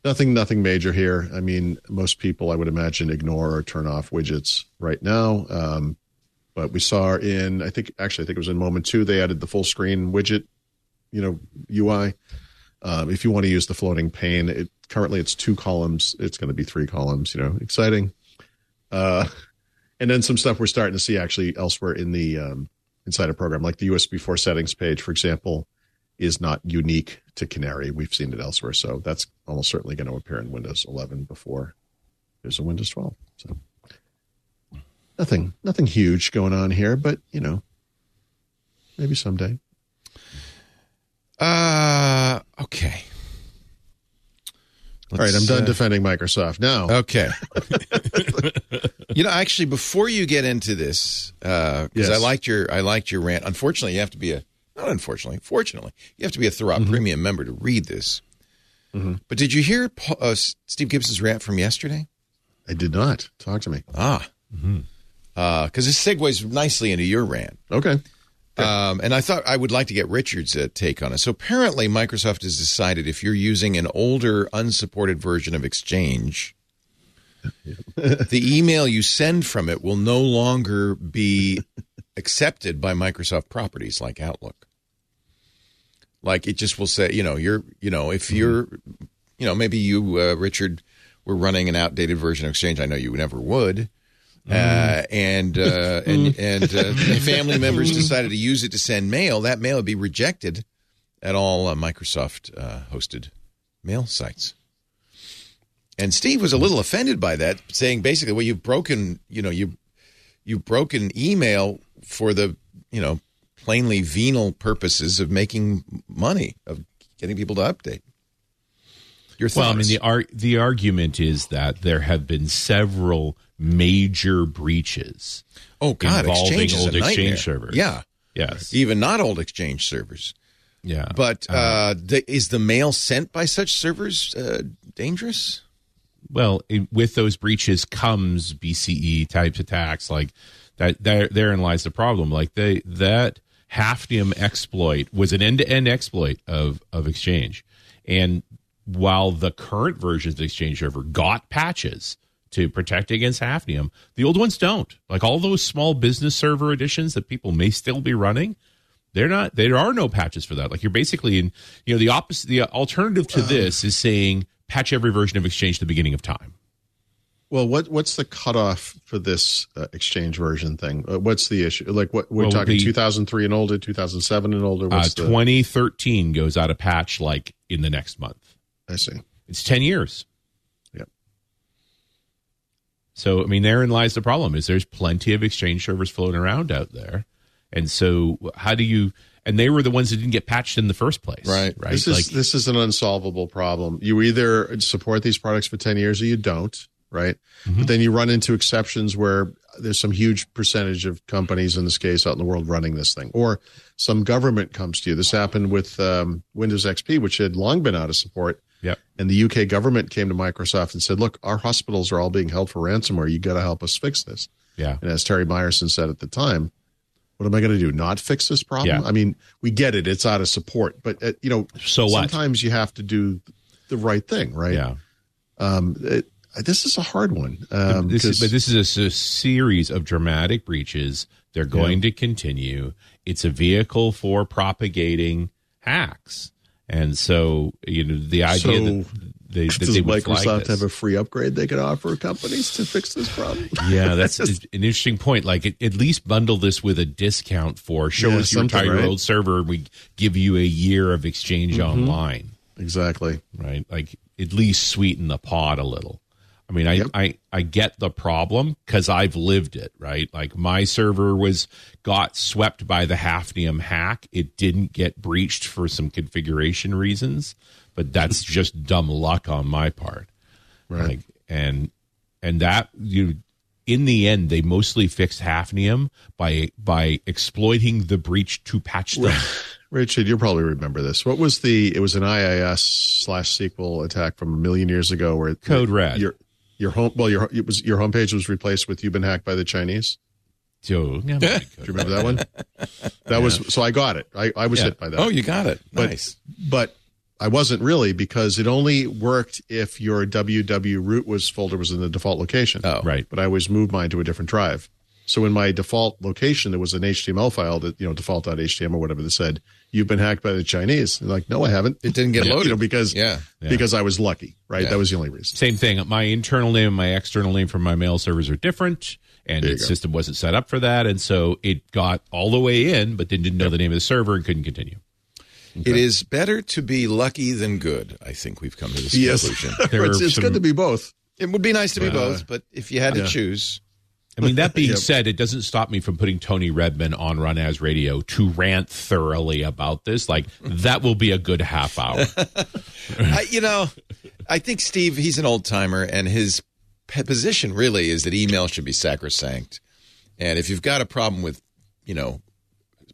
nothing, 0.04 0.34
nothing 0.34 0.62
major 0.62 0.92
here. 0.92 1.28
I 1.34 1.40
mean, 1.40 1.78
most 1.88 2.18
people, 2.18 2.50
I 2.50 2.56
would 2.56 2.68
imagine, 2.68 3.10
ignore 3.10 3.54
or 3.54 3.62
turn 3.62 3.86
off 3.86 4.10
widgets 4.10 4.64
right 4.78 5.02
now. 5.02 5.46
Um, 5.50 5.96
but 6.54 6.72
we 6.72 6.80
saw 6.80 7.16
in, 7.16 7.62
I 7.62 7.70
think, 7.70 7.92
actually, 7.98 8.24
I 8.24 8.26
think 8.26 8.36
it 8.36 8.40
was 8.40 8.48
in 8.48 8.56
Moment 8.56 8.86
Two, 8.86 9.04
they 9.04 9.20
added 9.20 9.40
the 9.40 9.46
full 9.46 9.64
screen 9.64 10.12
widget, 10.12 10.46
you 11.12 11.20
know, 11.20 11.38
UI. 11.70 12.14
Um, 12.82 13.10
if 13.10 13.24
you 13.24 13.30
want 13.30 13.44
to 13.44 13.50
use 13.50 13.66
the 13.66 13.74
floating 13.74 14.10
pane, 14.10 14.48
it 14.48 14.70
currently 14.88 15.20
it's 15.20 15.34
two 15.34 15.56
columns. 15.56 16.14
It's 16.18 16.38
going 16.38 16.48
to 16.48 16.54
be 16.54 16.64
three 16.64 16.86
columns. 16.86 17.34
You 17.34 17.42
know, 17.42 17.58
exciting. 17.60 18.12
Uh, 18.92 19.26
and 20.00 20.10
then 20.10 20.22
some 20.22 20.36
stuff 20.36 20.60
we're 20.60 20.66
starting 20.66 20.92
to 20.92 20.98
see 20.98 21.16
actually 21.18 21.56
elsewhere 21.56 21.92
in 21.92 22.12
the 22.12 22.38
um, 22.38 22.68
Insider 23.06 23.34
program, 23.34 23.62
like 23.62 23.76
the 23.76 23.88
USB 23.88 24.20
4 24.20 24.36
settings 24.36 24.74
page, 24.74 25.00
for 25.00 25.12
example, 25.12 25.66
is 26.18 26.40
not 26.40 26.60
unique 26.64 27.22
to 27.36 27.46
Canary. 27.46 27.90
We've 27.90 28.12
seen 28.12 28.32
it 28.32 28.40
elsewhere, 28.40 28.72
so 28.72 29.00
that's 29.04 29.26
almost 29.46 29.70
certainly 29.70 29.96
going 29.96 30.08
to 30.08 30.16
appear 30.16 30.38
in 30.38 30.50
Windows 30.50 30.84
11 30.88 31.24
before 31.24 31.76
there's 32.42 32.58
a 32.58 32.62
Windows 32.62 32.90
12. 32.90 33.14
So 33.36 33.56
nothing, 35.18 35.54
nothing 35.62 35.86
huge 35.86 36.32
going 36.32 36.52
on 36.52 36.70
here, 36.70 36.96
but 36.96 37.20
you 37.30 37.40
know, 37.40 37.62
maybe 38.98 39.14
someday. 39.14 39.58
Uh, 41.38 42.40
okay. 42.62 43.04
All 45.12 45.18
right, 45.18 45.32
I'm 45.34 45.46
done 45.46 45.62
uh, 45.62 45.66
defending 45.66 46.02
Microsoft 46.02 46.58
now. 46.58 46.88
Okay. 46.90 47.28
you 49.14 49.22
know, 49.22 49.30
actually, 49.30 49.66
before 49.66 50.08
you 50.08 50.26
get 50.26 50.44
into 50.44 50.74
this, 50.74 51.32
uh, 51.42 51.84
because 51.84 52.08
Yes. 52.08 52.18
I 52.18 52.20
liked 52.20 52.46
your 52.46 52.72
I 52.72 52.80
liked 52.80 53.12
your 53.12 53.20
rant. 53.20 53.44
Unfortunately, 53.44 53.94
you 53.94 54.00
have 54.00 54.10
to 54.10 54.18
be 54.18 54.32
a 54.32 54.42
not 54.76 54.88
unfortunately, 54.88 55.38
fortunately, 55.42 55.92
you 56.16 56.24
have 56.24 56.32
to 56.32 56.38
be 56.40 56.46
a 56.46 56.50
Thurrott 56.50 56.88
Premium 56.90 57.22
member 57.22 57.44
to 57.44 57.52
read 57.52 57.84
this. 57.86 58.20
But 59.28 59.36
did 59.36 59.52
you 59.52 59.62
hear 59.62 59.90
Paul, 59.90 60.16
uh, 60.22 60.34
Steve 60.34 60.88
Gibson's 60.88 61.20
rant 61.20 61.42
from 61.42 61.58
yesterday? 61.58 62.08
I 62.66 62.72
did 62.72 62.92
not. 62.92 63.28
Talk 63.38 63.60
to 63.62 63.70
me. 63.70 63.82
Ah, 63.94 64.26
because 65.34 65.84
this 65.86 66.02
segues 66.02 66.44
nicely 66.50 66.92
into 66.92 67.04
your 67.04 67.24
rant. 67.26 67.58
Okay. 67.70 67.98
Um, 68.58 69.00
and 69.02 69.14
I 69.14 69.20
thought 69.20 69.42
I 69.46 69.56
would 69.56 69.70
like 69.70 69.86
to 69.88 69.94
get 69.94 70.08
Richard's 70.08 70.56
uh, 70.56 70.68
take 70.72 71.02
on 71.02 71.12
it. 71.12 71.18
So 71.18 71.30
apparently, 71.30 71.88
Microsoft 71.88 72.42
has 72.42 72.56
decided 72.56 73.06
if 73.06 73.22
you're 73.22 73.34
using 73.34 73.76
an 73.76 73.86
older, 73.94 74.48
unsupported 74.52 75.20
version 75.20 75.54
of 75.54 75.64
Exchange, 75.64 76.56
the 77.96 78.42
email 78.42 78.88
you 78.88 79.02
send 79.02 79.44
from 79.46 79.68
it 79.68 79.82
will 79.82 79.96
no 79.96 80.20
longer 80.20 80.94
be 80.94 81.60
accepted 82.16 82.80
by 82.80 82.94
Microsoft 82.94 83.48
properties 83.50 84.00
like 84.00 84.20
Outlook. 84.20 84.66
Like 86.22 86.46
it 86.46 86.56
just 86.56 86.78
will 86.78 86.86
say, 86.86 87.12
you 87.12 87.22
know, 87.22 87.36
you're, 87.36 87.62
you 87.80 87.90
know, 87.90 88.10
if 88.10 88.30
you're, 88.30 88.68
you 89.38 89.46
know, 89.46 89.54
maybe 89.54 89.78
you, 89.78 90.18
uh, 90.18 90.34
Richard, 90.34 90.82
were 91.24 91.36
running 91.36 91.68
an 91.68 91.76
outdated 91.76 92.16
version 92.16 92.46
of 92.46 92.50
Exchange. 92.50 92.80
I 92.80 92.86
know 92.86 92.96
you 92.96 93.12
never 93.12 93.38
would. 93.38 93.90
Uh, 94.48 95.02
and 95.10 95.58
uh, 95.58 96.02
and 96.06 96.38
and 96.38 96.74
uh, 96.74 96.94
family 97.20 97.58
members 97.58 97.90
decided 97.90 98.30
to 98.30 98.36
use 98.36 98.62
it 98.62 98.72
to 98.72 98.78
send 98.78 99.10
mail. 99.10 99.40
That 99.40 99.58
mail 99.58 99.76
would 99.76 99.84
be 99.84 99.94
rejected 99.94 100.64
at 101.22 101.34
all 101.34 101.66
uh, 101.66 101.74
Microsoft 101.74 102.56
uh, 102.56 102.82
hosted 102.92 103.30
mail 103.82 104.06
sites. 104.06 104.54
And 105.98 106.12
Steve 106.12 106.42
was 106.42 106.52
a 106.52 106.58
little 106.58 106.78
offended 106.78 107.18
by 107.18 107.36
that, 107.36 107.60
saying 107.72 108.02
basically, 108.02 108.32
"Well, 108.34 108.42
you've 108.42 108.62
broken, 108.62 109.18
you 109.28 109.42
know, 109.42 109.50
you 109.50 109.76
you've 110.44 110.64
broken 110.64 111.10
email 111.18 111.80
for 112.04 112.34
the, 112.34 112.56
you 112.92 113.00
know, 113.00 113.20
plainly 113.56 114.02
venal 114.02 114.52
purposes 114.52 115.18
of 115.18 115.30
making 115.30 116.02
money, 116.06 116.56
of 116.66 116.84
getting 117.18 117.36
people 117.36 117.56
to 117.56 117.62
update." 117.62 118.02
Your 119.38 119.48
thoughts? 119.48 119.56
Well, 119.56 119.70
I 119.70 119.76
mean, 119.76 119.88
the 119.88 119.98
ar- 119.98 120.24
the 120.32 120.58
argument 120.58 121.18
is 121.18 121.46
that 121.48 121.82
there 121.82 122.00
have 122.00 122.26
been 122.26 122.46
several 122.46 123.36
major 123.58 124.44
breaches. 124.46 125.44
oh 125.80 125.94
God, 125.94 126.24
involving 126.26 126.60
Exchange 126.60 126.74
old 126.82 126.94
Exchange 126.96 127.42
servers. 127.42 127.74
Yeah, 127.76 128.02
Yes. 128.34 128.74
even 128.74 129.00
not 129.00 129.20
old 129.20 129.38
Exchange 129.38 129.86
servers. 129.88 130.34
Yeah. 130.82 131.06
But 131.16 131.46
uh, 131.48 131.94
the, 131.96 132.22
is 132.30 132.48
the 132.48 132.58
mail 132.58 132.92
sent 132.92 133.32
by 133.32 133.44
such 133.46 133.72
servers 133.72 134.34
uh, 134.34 134.62
dangerous? 134.94 135.62
well, 136.30 136.60
it, 136.68 136.92
with 136.92 137.14
those 137.14 137.36
breaches 137.36 137.84
comes 137.84 138.52
BCE 138.52 139.28
types 139.28 139.58
attacks. 139.60 140.10
Like 140.10 140.30
that, 140.76 141.02
there, 141.02 141.28
therein 141.28 141.60
lies 141.60 141.84
the 141.84 141.90
problem. 141.90 142.30
Like 142.30 142.54
they, 142.54 142.80
that 142.84 143.40
Hafnium 143.72 144.36
exploit 144.36 145.08
was 145.12 145.32
an 145.32 145.42
end 145.42 145.58
to 145.58 145.68
end 145.68 145.88
exploit 145.88 146.38
of, 146.46 146.80
of 146.92 147.06
Exchange. 147.06 147.64
And 148.06 148.42
while 148.84 149.32
the 149.32 149.50
current 149.50 149.98
versions 149.98 150.34
of 150.36 150.40
Exchange 150.42 150.78
Server 150.78 151.02
got 151.02 151.48
patches 151.48 152.16
to 152.56 152.70
protect 152.70 153.10
against 153.10 153.42
Hafnium, 153.42 153.90
the 154.14 154.24
old 154.24 154.38
ones 154.38 154.56
don't. 154.56 154.96
Like 155.10 155.22
all 155.22 155.38
those 155.38 155.62
small 155.62 155.92
business 155.92 156.34
server 156.34 156.72
editions 156.72 157.12
that 157.12 157.28
people 157.28 157.52
may 157.52 157.68
still 157.68 158.00
be 158.00 158.14
running, 158.14 158.56
they're 159.12 159.28
not. 159.28 159.54
There 159.54 159.76
are 159.76 159.92
no 159.92 160.08
patches 160.08 160.46
for 160.46 160.54
that. 160.54 160.70
Like 160.70 160.82
you're 160.82 160.90
basically 160.90 161.38
in. 161.38 161.52
You 161.84 161.94
know, 161.94 161.98
the 161.98 162.08
opposite. 162.08 162.48
The 162.48 162.62
alternative 162.62 163.26
to 163.28 163.42
this 163.42 163.84
is 163.84 163.94
saying 163.94 164.46
patch 164.68 164.92
every 164.92 165.12
version 165.12 165.36
of 165.36 165.44
Exchange 165.44 165.76
at 165.76 165.80
the 165.80 165.86
beginning 165.86 166.14
of 166.14 166.22
time. 166.22 166.54
Well, 167.50 167.68
what 167.68 167.88
what's 167.88 168.16
the 168.16 168.24
cutoff 168.24 168.98
for 169.04 169.18
this 169.18 169.66
uh, 169.76 169.86
exchange 169.92 170.38
version 170.38 170.78
thing? 170.78 171.04
Uh, 171.06 171.18
what's 171.18 171.48
the 171.48 171.62
issue? 171.64 171.84
Like, 171.92 172.12
what 172.12 172.32
we're 172.32 172.44
Well, 172.44 172.52
talking 172.52 172.78
2003 172.78 173.44
and 173.44 173.54
older, 173.54 173.78
2007 173.78 174.52
and 174.54 174.64
older. 174.64 174.86
Uh, 174.92 175.02
the? 175.02 175.10
2013 175.10 176.32
goes 176.32 176.56
out 176.56 176.70
of 176.70 176.78
patch 176.78 177.20
like 177.20 177.54
in 177.68 177.82
the 177.82 177.90
next 177.90 178.18
month. 178.18 178.54
I 178.88 178.96
see. 178.96 179.20
It's 179.46 179.62
10 179.62 179.82
years. 179.82 180.26
So, 183.16 183.42
I 183.42 183.46
mean, 183.46 183.62
therein 183.62 183.88
lies 183.88 184.12
the 184.12 184.20
problem 184.20 184.54
is 184.54 184.66
there's 184.66 184.84
plenty 184.84 185.32
of 185.32 185.42
exchange 185.42 185.86
servers 185.86 186.10
floating 186.10 186.38
around 186.38 186.70
out 186.70 186.92
there. 186.92 187.24
And 187.72 187.90
so 187.90 188.38
how 188.54 188.74
do 188.74 188.84
you, 188.84 189.10
and 189.46 189.58
they 189.58 189.70
were 189.70 189.82
the 189.82 189.90
ones 189.90 190.10
that 190.10 190.16
didn't 190.16 190.32
get 190.32 190.46
patched 190.46 190.76
in 190.76 190.86
the 190.86 190.94
first 190.94 191.22
place. 191.22 191.46
Right. 191.46 191.74
Right. 191.78 191.92
This 191.92 192.06
is 192.06 192.28
this 192.28 192.54
is 192.54 192.68
an 192.68 192.76
unsolvable 192.76 193.46
problem. 193.46 194.00
You 194.02 194.20
either 194.20 194.78
support 194.80 195.22
these 195.22 195.38
products 195.38 195.66
for 195.66 195.78
10 195.78 195.96
years 195.96 196.20
or 196.20 196.26
you 196.26 196.36
don't, 196.36 196.76
right? 197.10 197.36
Mm-hmm. 197.64 197.78
But 197.78 197.88
then 197.88 198.00
you 198.02 198.12
run 198.12 198.28
into 198.28 198.52
exceptions 198.52 199.16
where 199.16 199.50
there's 199.80 199.98
some 199.98 200.12
huge 200.12 200.52
percentage 200.52 201.06
of 201.06 201.26
companies 201.26 201.78
in 201.78 201.86
this 201.86 201.96
case 201.96 202.26
out 202.26 202.32
in 202.32 202.38
the 202.38 202.44
world 202.44 202.68
running 202.68 202.96
this 202.96 203.14
thing, 203.14 203.30
or 203.32 203.60
some 203.96 204.24
government 204.24 204.74
comes 204.74 205.00
to 205.00 205.10
you. 205.10 205.16
This 205.16 205.30
happened 205.30 205.70
with 205.70 205.98
um, 205.98 206.42
Windows 206.52 206.84
XP, 206.84 207.18
which 207.20 207.38
had 207.38 207.56
long 207.56 207.82
been 207.82 207.94
out 207.94 208.10
of 208.10 208.16
support. 208.16 208.62
Yep. 208.82 208.98
And 209.18 209.30
the 209.30 209.44
UK 209.44 209.68
government 209.68 210.10
came 210.10 210.28
to 210.28 210.34
Microsoft 210.34 210.92
and 210.94 211.02
said, 211.02 211.18
"Look, 211.20 211.38
our 211.42 211.56
hospitals 211.58 212.12
are 212.12 212.20
all 212.20 212.30
being 212.30 212.48
held 212.50 212.70
for 212.70 212.80
ransomware. 212.80 213.30
You 213.30 213.38
got 213.38 213.54
to 213.54 213.60
help 213.62 213.82
us 213.82 213.96
fix 213.96 214.22
this." 214.24 214.48
Yeah. 214.76 214.98
And 215.00 215.10
as 215.10 215.24
Terry 215.24 215.46
Myerson 215.46 215.90
said 215.90 216.10
at 216.10 216.18
the 216.18 216.26
time, 216.26 216.70
what 217.38 217.46
am 217.46 217.54
I 217.54 217.60
going 217.60 217.72
to 217.72 217.78
do? 217.78 217.92
Not 217.92 218.20
fix 218.20 218.48
this 218.48 218.62
problem? 218.62 219.02
Yeah. 219.02 219.08
I 219.08 219.12
mean, 219.12 219.34
we 219.62 219.70
get 219.70 219.94
it; 219.94 220.06
it's 220.06 220.26
out 220.26 220.40
of 220.40 220.48
support, 220.48 221.02
but 221.02 221.22
uh, 221.22 221.32
you 221.42 221.50
know, 221.50 221.66
So 221.80 222.04
what? 222.06 222.30
sometimes 222.30 222.62
you 222.62 222.70
have 222.70 222.92
to 222.94 223.02
do 223.02 223.40
the 223.88 223.96
right 223.96 224.26
thing, 224.26 224.54
right? 224.54 224.74
Yeah. 224.74 224.94
Um, 225.58 225.96
it, 226.02 226.26
this 226.62 226.84
is 226.86 226.96
a 226.98 227.02
hard 227.02 227.32
one. 227.32 227.58
Um, 227.70 228.08
this 228.08 228.24
is, 228.24 228.40
but 228.40 228.50
this 228.50 228.68
is 228.68 228.96
a 228.98 229.10
series 229.10 229.90
of 229.90 230.04
dramatic 230.04 230.64
breaches. 230.64 231.26
They're 231.52 231.64
going 231.64 232.00
to 232.02 232.12
continue. 232.12 232.92
It's 233.24 233.44
a 233.44 233.50
vehicle 233.50 234.12
for 234.12 234.44
propagating 234.44 235.50
hacks, 235.80 236.52
and 236.88 237.16
so 237.18 237.72
you 237.86 238.04
know 238.04 238.18
the 238.18 238.44
idea 238.44 238.78
So, 238.78 238.84
that 238.84 239.06
they, 239.48 239.68
that 239.68 239.78
does 239.78 239.94
they 239.94 240.00
would 240.00 240.22
flag 240.24 240.38
Microsoft 240.46 240.66
have 240.66 240.82
a 240.82 240.88
free 240.88 241.16
upgrade 241.16 241.54
they 241.54 241.66
could 241.66 241.78
offer 241.78 242.14
companies 242.16 242.72
to 242.74 242.84
fix 242.84 243.14
this 243.14 243.32
problem? 243.34 243.68
yeah, 243.88 244.14
that's 244.14 244.38
an 244.40 244.56
interesting 244.72 245.16
point. 245.18 245.44
Like, 245.44 245.64
at, 245.80 245.94
least 245.94 246.26
bundle 246.28 246.56
this 246.58 246.82
with 246.82 246.98
a 246.98 247.06
discount 247.06 247.78
for 247.78 248.10
show 248.10 248.28
Yeah, 248.30 248.38
us 248.38 248.52
your 248.52 248.62
entire 248.62 248.90
right? 248.90 248.98
Mm-hmm. 248.98 249.08
old 249.08 249.20
server, 249.20 249.58
and 249.60 249.68
we 249.68 249.84
give 250.16 250.36
you 250.36 250.56
a 250.56 250.60
year 250.64 251.12
of 251.12 251.24
exchange 251.24 251.78
online. 251.78 252.50
exactly. 252.78 253.40
right? 253.56 253.86
Like 253.90 254.18
at 254.38 254.52
least 254.52 254.88
sweeten 254.88 255.28
the 255.28 255.38
pot 255.38 255.78
a 255.78 255.84
little. 255.84 256.20
I 256.68 256.72
mean, 256.72 256.86
I 256.86 256.94
Yep. 256.94 257.06
I, 257.14 257.38
I 257.52 257.62
get 257.62 257.98
the 257.98 258.10
problem 258.10 258.76
because 258.84 259.08
I've 259.08 259.36
lived 259.36 259.76
it, 259.76 259.92
right? 259.98 260.28
Like 260.32 260.56
my 260.56 260.84
server 260.84 261.36
was 261.36 261.68
got 262.02 262.36
swept 262.36 262.86
by 262.86 263.06
the 263.06 263.14
Hafnium 263.14 263.80
hack. 263.80 264.26
It 264.32 264.56
didn't 264.56 264.92
get 264.92 265.20
breached 265.20 265.66
for 265.66 265.86
some 265.86 266.10
configuration 266.10 266.94
reasons, 266.94 267.54
but 267.94 268.12
that's 268.12 268.42
just 268.44 268.82
dumb 268.82 269.08
luck 269.08 269.48
on 269.48 269.66
my 269.66 269.90
part. 269.90 270.28
Right. 270.88 271.08
Like, 271.08 271.20
and 271.48 271.90
and 272.42 272.60
that 272.60 272.88
you 272.98 273.36
in 273.86 274.04
the 274.04 274.26
end 274.26 274.50
they 274.50 274.62
mostly 274.62 275.06
fixed 275.06 275.40
Hafnium 275.40 276.10
by 276.36 276.70
by 276.76 277.20
exploiting 277.26 278.04
the 278.04 278.18
breach 278.18 278.64
to 278.64 278.80
patch 278.80 279.16
them. 279.16 279.38
Richard, 279.90 280.26
you'll 280.26 280.38
probably 280.38 280.64
remember 280.64 281.00
this. 281.00 281.24
What 281.24 281.38
was 281.38 281.60
the? 281.60 281.94
It 281.94 282.00
was 282.00 282.16
an 282.16 282.24
IIS 282.24 282.82
slash 283.22 283.56
SQL 283.56 284.04
attack 284.04 284.36
from 284.36 284.52
a 284.52 284.56
million 284.56 284.88
years 284.88 285.12
ago, 285.12 285.36
where 285.36 285.54
Code 285.54 285.88
Red. 285.88 286.18
Your 286.18 286.34
your 286.78 286.90
home 286.90 287.12
well 287.16 287.30
your 287.30 287.48
it 287.52 287.66
was 287.66 287.82
your 287.84 287.98
homepage 287.98 288.32
was 288.32 288.48
replaced 288.48 288.88
with 288.88 289.02
"You've 289.02 289.12
been 289.12 289.22
hacked 289.22 289.44
by 289.44 289.54
the 289.54 289.64
Chinese." 289.64 290.18
So, 290.82 291.20
yeah, 291.24 291.38
Do 291.38 291.46
you 291.78 291.84
remember 291.86 292.10
that 292.10 292.24
one? 292.24 292.40
That 293.24 293.42
was 293.42 293.74
so 293.74 293.82
I 293.82 293.90
got 293.90 294.16
it. 294.16 294.28
I, 294.36 294.52
I 294.56 294.68
was 294.68 294.80
hit 294.80 295.00
by 295.00 295.08
that. 295.08 295.18
Oh, 295.18 295.28
you 295.28 295.42
got 295.42 295.66
it. 295.66 295.80
But- 295.92 296.10
nice. 296.10 296.36
but 296.70 296.94
I 297.40 297.48
wasn't 297.48 297.82
really 297.82 298.12
because 298.12 298.60
it 298.60 298.68
only 298.68 299.08
worked 299.08 299.60
if 299.68 300.00
your 300.00 300.24
www 300.26 301.04
root 301.04 301.26
was 301.26 301.48
folder 301.50 301.76
was 301.76 301.90
in 301.90 302.00
the 302.00 302.08
default 302.08 302.38
location. 302.38 302.82
Oh. 302.84 303.00
right. 303.02 303.26
But 303.28 303.40
I 303.40 303.44
always 303.46 303.68
moved 303.68 303.90
mine 303.90 304.10
to 304.10 304.20
a 304.20 304.24
different 304.24 304.48
drive. 304.48 304.88
So 305.26 305.44
in 305.44 305.52
my 305.52 305.72
default 305.72 306.22
location, 306.22 306.70
there 306.70 306.78
was 306.78 306.94
an 306.94 307.02
HTML 307.02 307.52
file 307.52 307.80
that 307.80 308.00
you 308.00 308.06
know 308.06 308.14
default.html 308.14 308.94
or 308.94 308.98
whatever 308.98 309.22
that 309.22 309.32
said 309.32 309.60
you've 309.90 310.06
been 310.06 310.18
hacked 310.18 310.42
by 310.42 310.52
the 310.52 310.64
Chinese. 310.64 311.20
And 311.20 311.30
like, 311.30 311.48
no, 311.48 311.64
I 311.64 311.70
haven't. 311.70 311.98
It 312.02 312.12
didn't 312.14 312.32
get 312.32 312.44
You 312.44 312.50
know, 312.50 312.56
loaded. 312.56 312.78
because 312.78 313.14
Yeah. 313.14 313.38
because 313.60 313.94
I 313.94 314.02
was 314.02 314.18
lucky, 314.20 314.56
right? 314.68 314.82
Yeah. 314.84 314.90
That 314.90 314.98
was 314.98 315.10
the 315.10 315.16
only 315.16 315.30
reason. 315.30 315.56
Same 315.56 315.76
thing. 315.76 316.00
My 316.08 316.22
internal 316.22 316.72
name 316.72 316.88
and 316.88 316.96
my 316.96 317.14
external 317.14 317.52
name 317.52 317.68
for 317.68 317.78
my 317.78 317.94
mail 317.94 318.18
servers 318.18 318.48
are 318.50 318.56
different, 318.56 319.16
and 319.46 319.62
There 319.62 319.70
you 319.70 319.74
its 319.74 319.84
go. 319.84 319.88
system 319.88 320.12
wasn't 320.12 320.36
set 320.36 320.54
up 320.54 320.68
for 320.68 320.78
that, 320.80 321.06
and 321.06 321.20
so 321.20 321.58
it 321.62 321.90
got 321.92 322.22
all 322.30 322.50
the 322.50 322.60
way 322.60 322.92
in, 323.00 323.16
but 323.16 323.28
then 323.28 323.42
didn't 323.42 323.58
know 323.58 323.68
the 323.70 323.78
name 323.78 323.90
of 323.92 323.96
the 323.96 324.00
server 324.00 324.34
and 324.34 324.44
couldn't 324.44 324.64
continue. 324.64 324.96
It 325.74 325.96
is 325.96 326.22
better 326.22 326.62
to 326.62 326.80
be 326.82 327.06
lucky 327.06 327.52
than 327.52 327.78
good. 327.78 328.16
I 328.24 328.32
think 328.32 328.62
we've 328.62 328.76
come 328.76 328.92
to 328.92 329.02
this 329.02 329.14
Yes, 329.14 329.42
conclusion. 329.46 329.74
It's, 330.10 330.20
it's 330.22 330.34
some- 330.34 330.42
good 330.44 330.54
to 330.54 330.60
be 330.60 330.72
both. 330.72 331.12
It 331.38 331.50
would 331.50 331.60
be 331.60 331.74
nice 331.74 331.92
to 331.94 332.00
be 332.00 332.08
both, 332.08 332.46
but 332.46 332.62
if 332.72 332.90
you 332.90 333.00
had 333.00 333.12
to 333.12 333.20
Yeah. 333.20 333.26
choose, 333.26 333.82
I 334.38 334.42
mean, 334.42 334.56
that 334.56 334.74
being 334.74 334.90
Yep. 334.90 334.98
said, 334.98 335.26
it 335.26 335.36
doesn't 335.36 335.62
stop 335.62 335.90
me 335.90 336.00
from 336.00 336.16
putting 336.16 336.38
Tony 336.38 336.70
Redmond 336.70 337.14
on 337.14 337.40
Run 337.40 337.58
As 337.58 337.80
Radio 337.80 338.20
to 338.22 338.48
rant 338.50 338.88
thoroughly 338.88 339.62
about 339.62 340.04
this. 340.04 340.28
Like 340.28 340.46
that 340.60 341.02
will 341.02 341.14
be 341.14 341.30
a 341.30 341.38
good 341.38 341.60
half 341.60 341.98
hour. 341.98 342.24
I, 343.18 343.46
you 343.50 343.60
know, 343.60 343.86
I 344.48 344.58
think 344.58 344.80
Steve, 344.80 345.16
he's 345.16 345.38
an 345.38 345.46
old 345.46 345.64
timer, 345.64 346.02
and 346.02 346.28
his 346.28 346.62
position 347.06 347.72
really 347.72 348.10
is 348.10 348.24
that 348.24 348.34
email 348.34 348.66
should 348.66 348.84
be 348.84 348.92
sacrosanct. 348.92 349.80
And 350.38 350.58
if 350.58 350.68
you've 350.68 350.82
got 350.82 351.00
a 351.00 351.06
problem 351.06 351.42
with, 351.42 351.62
you 352.04 352.14
know, 352.14 352.40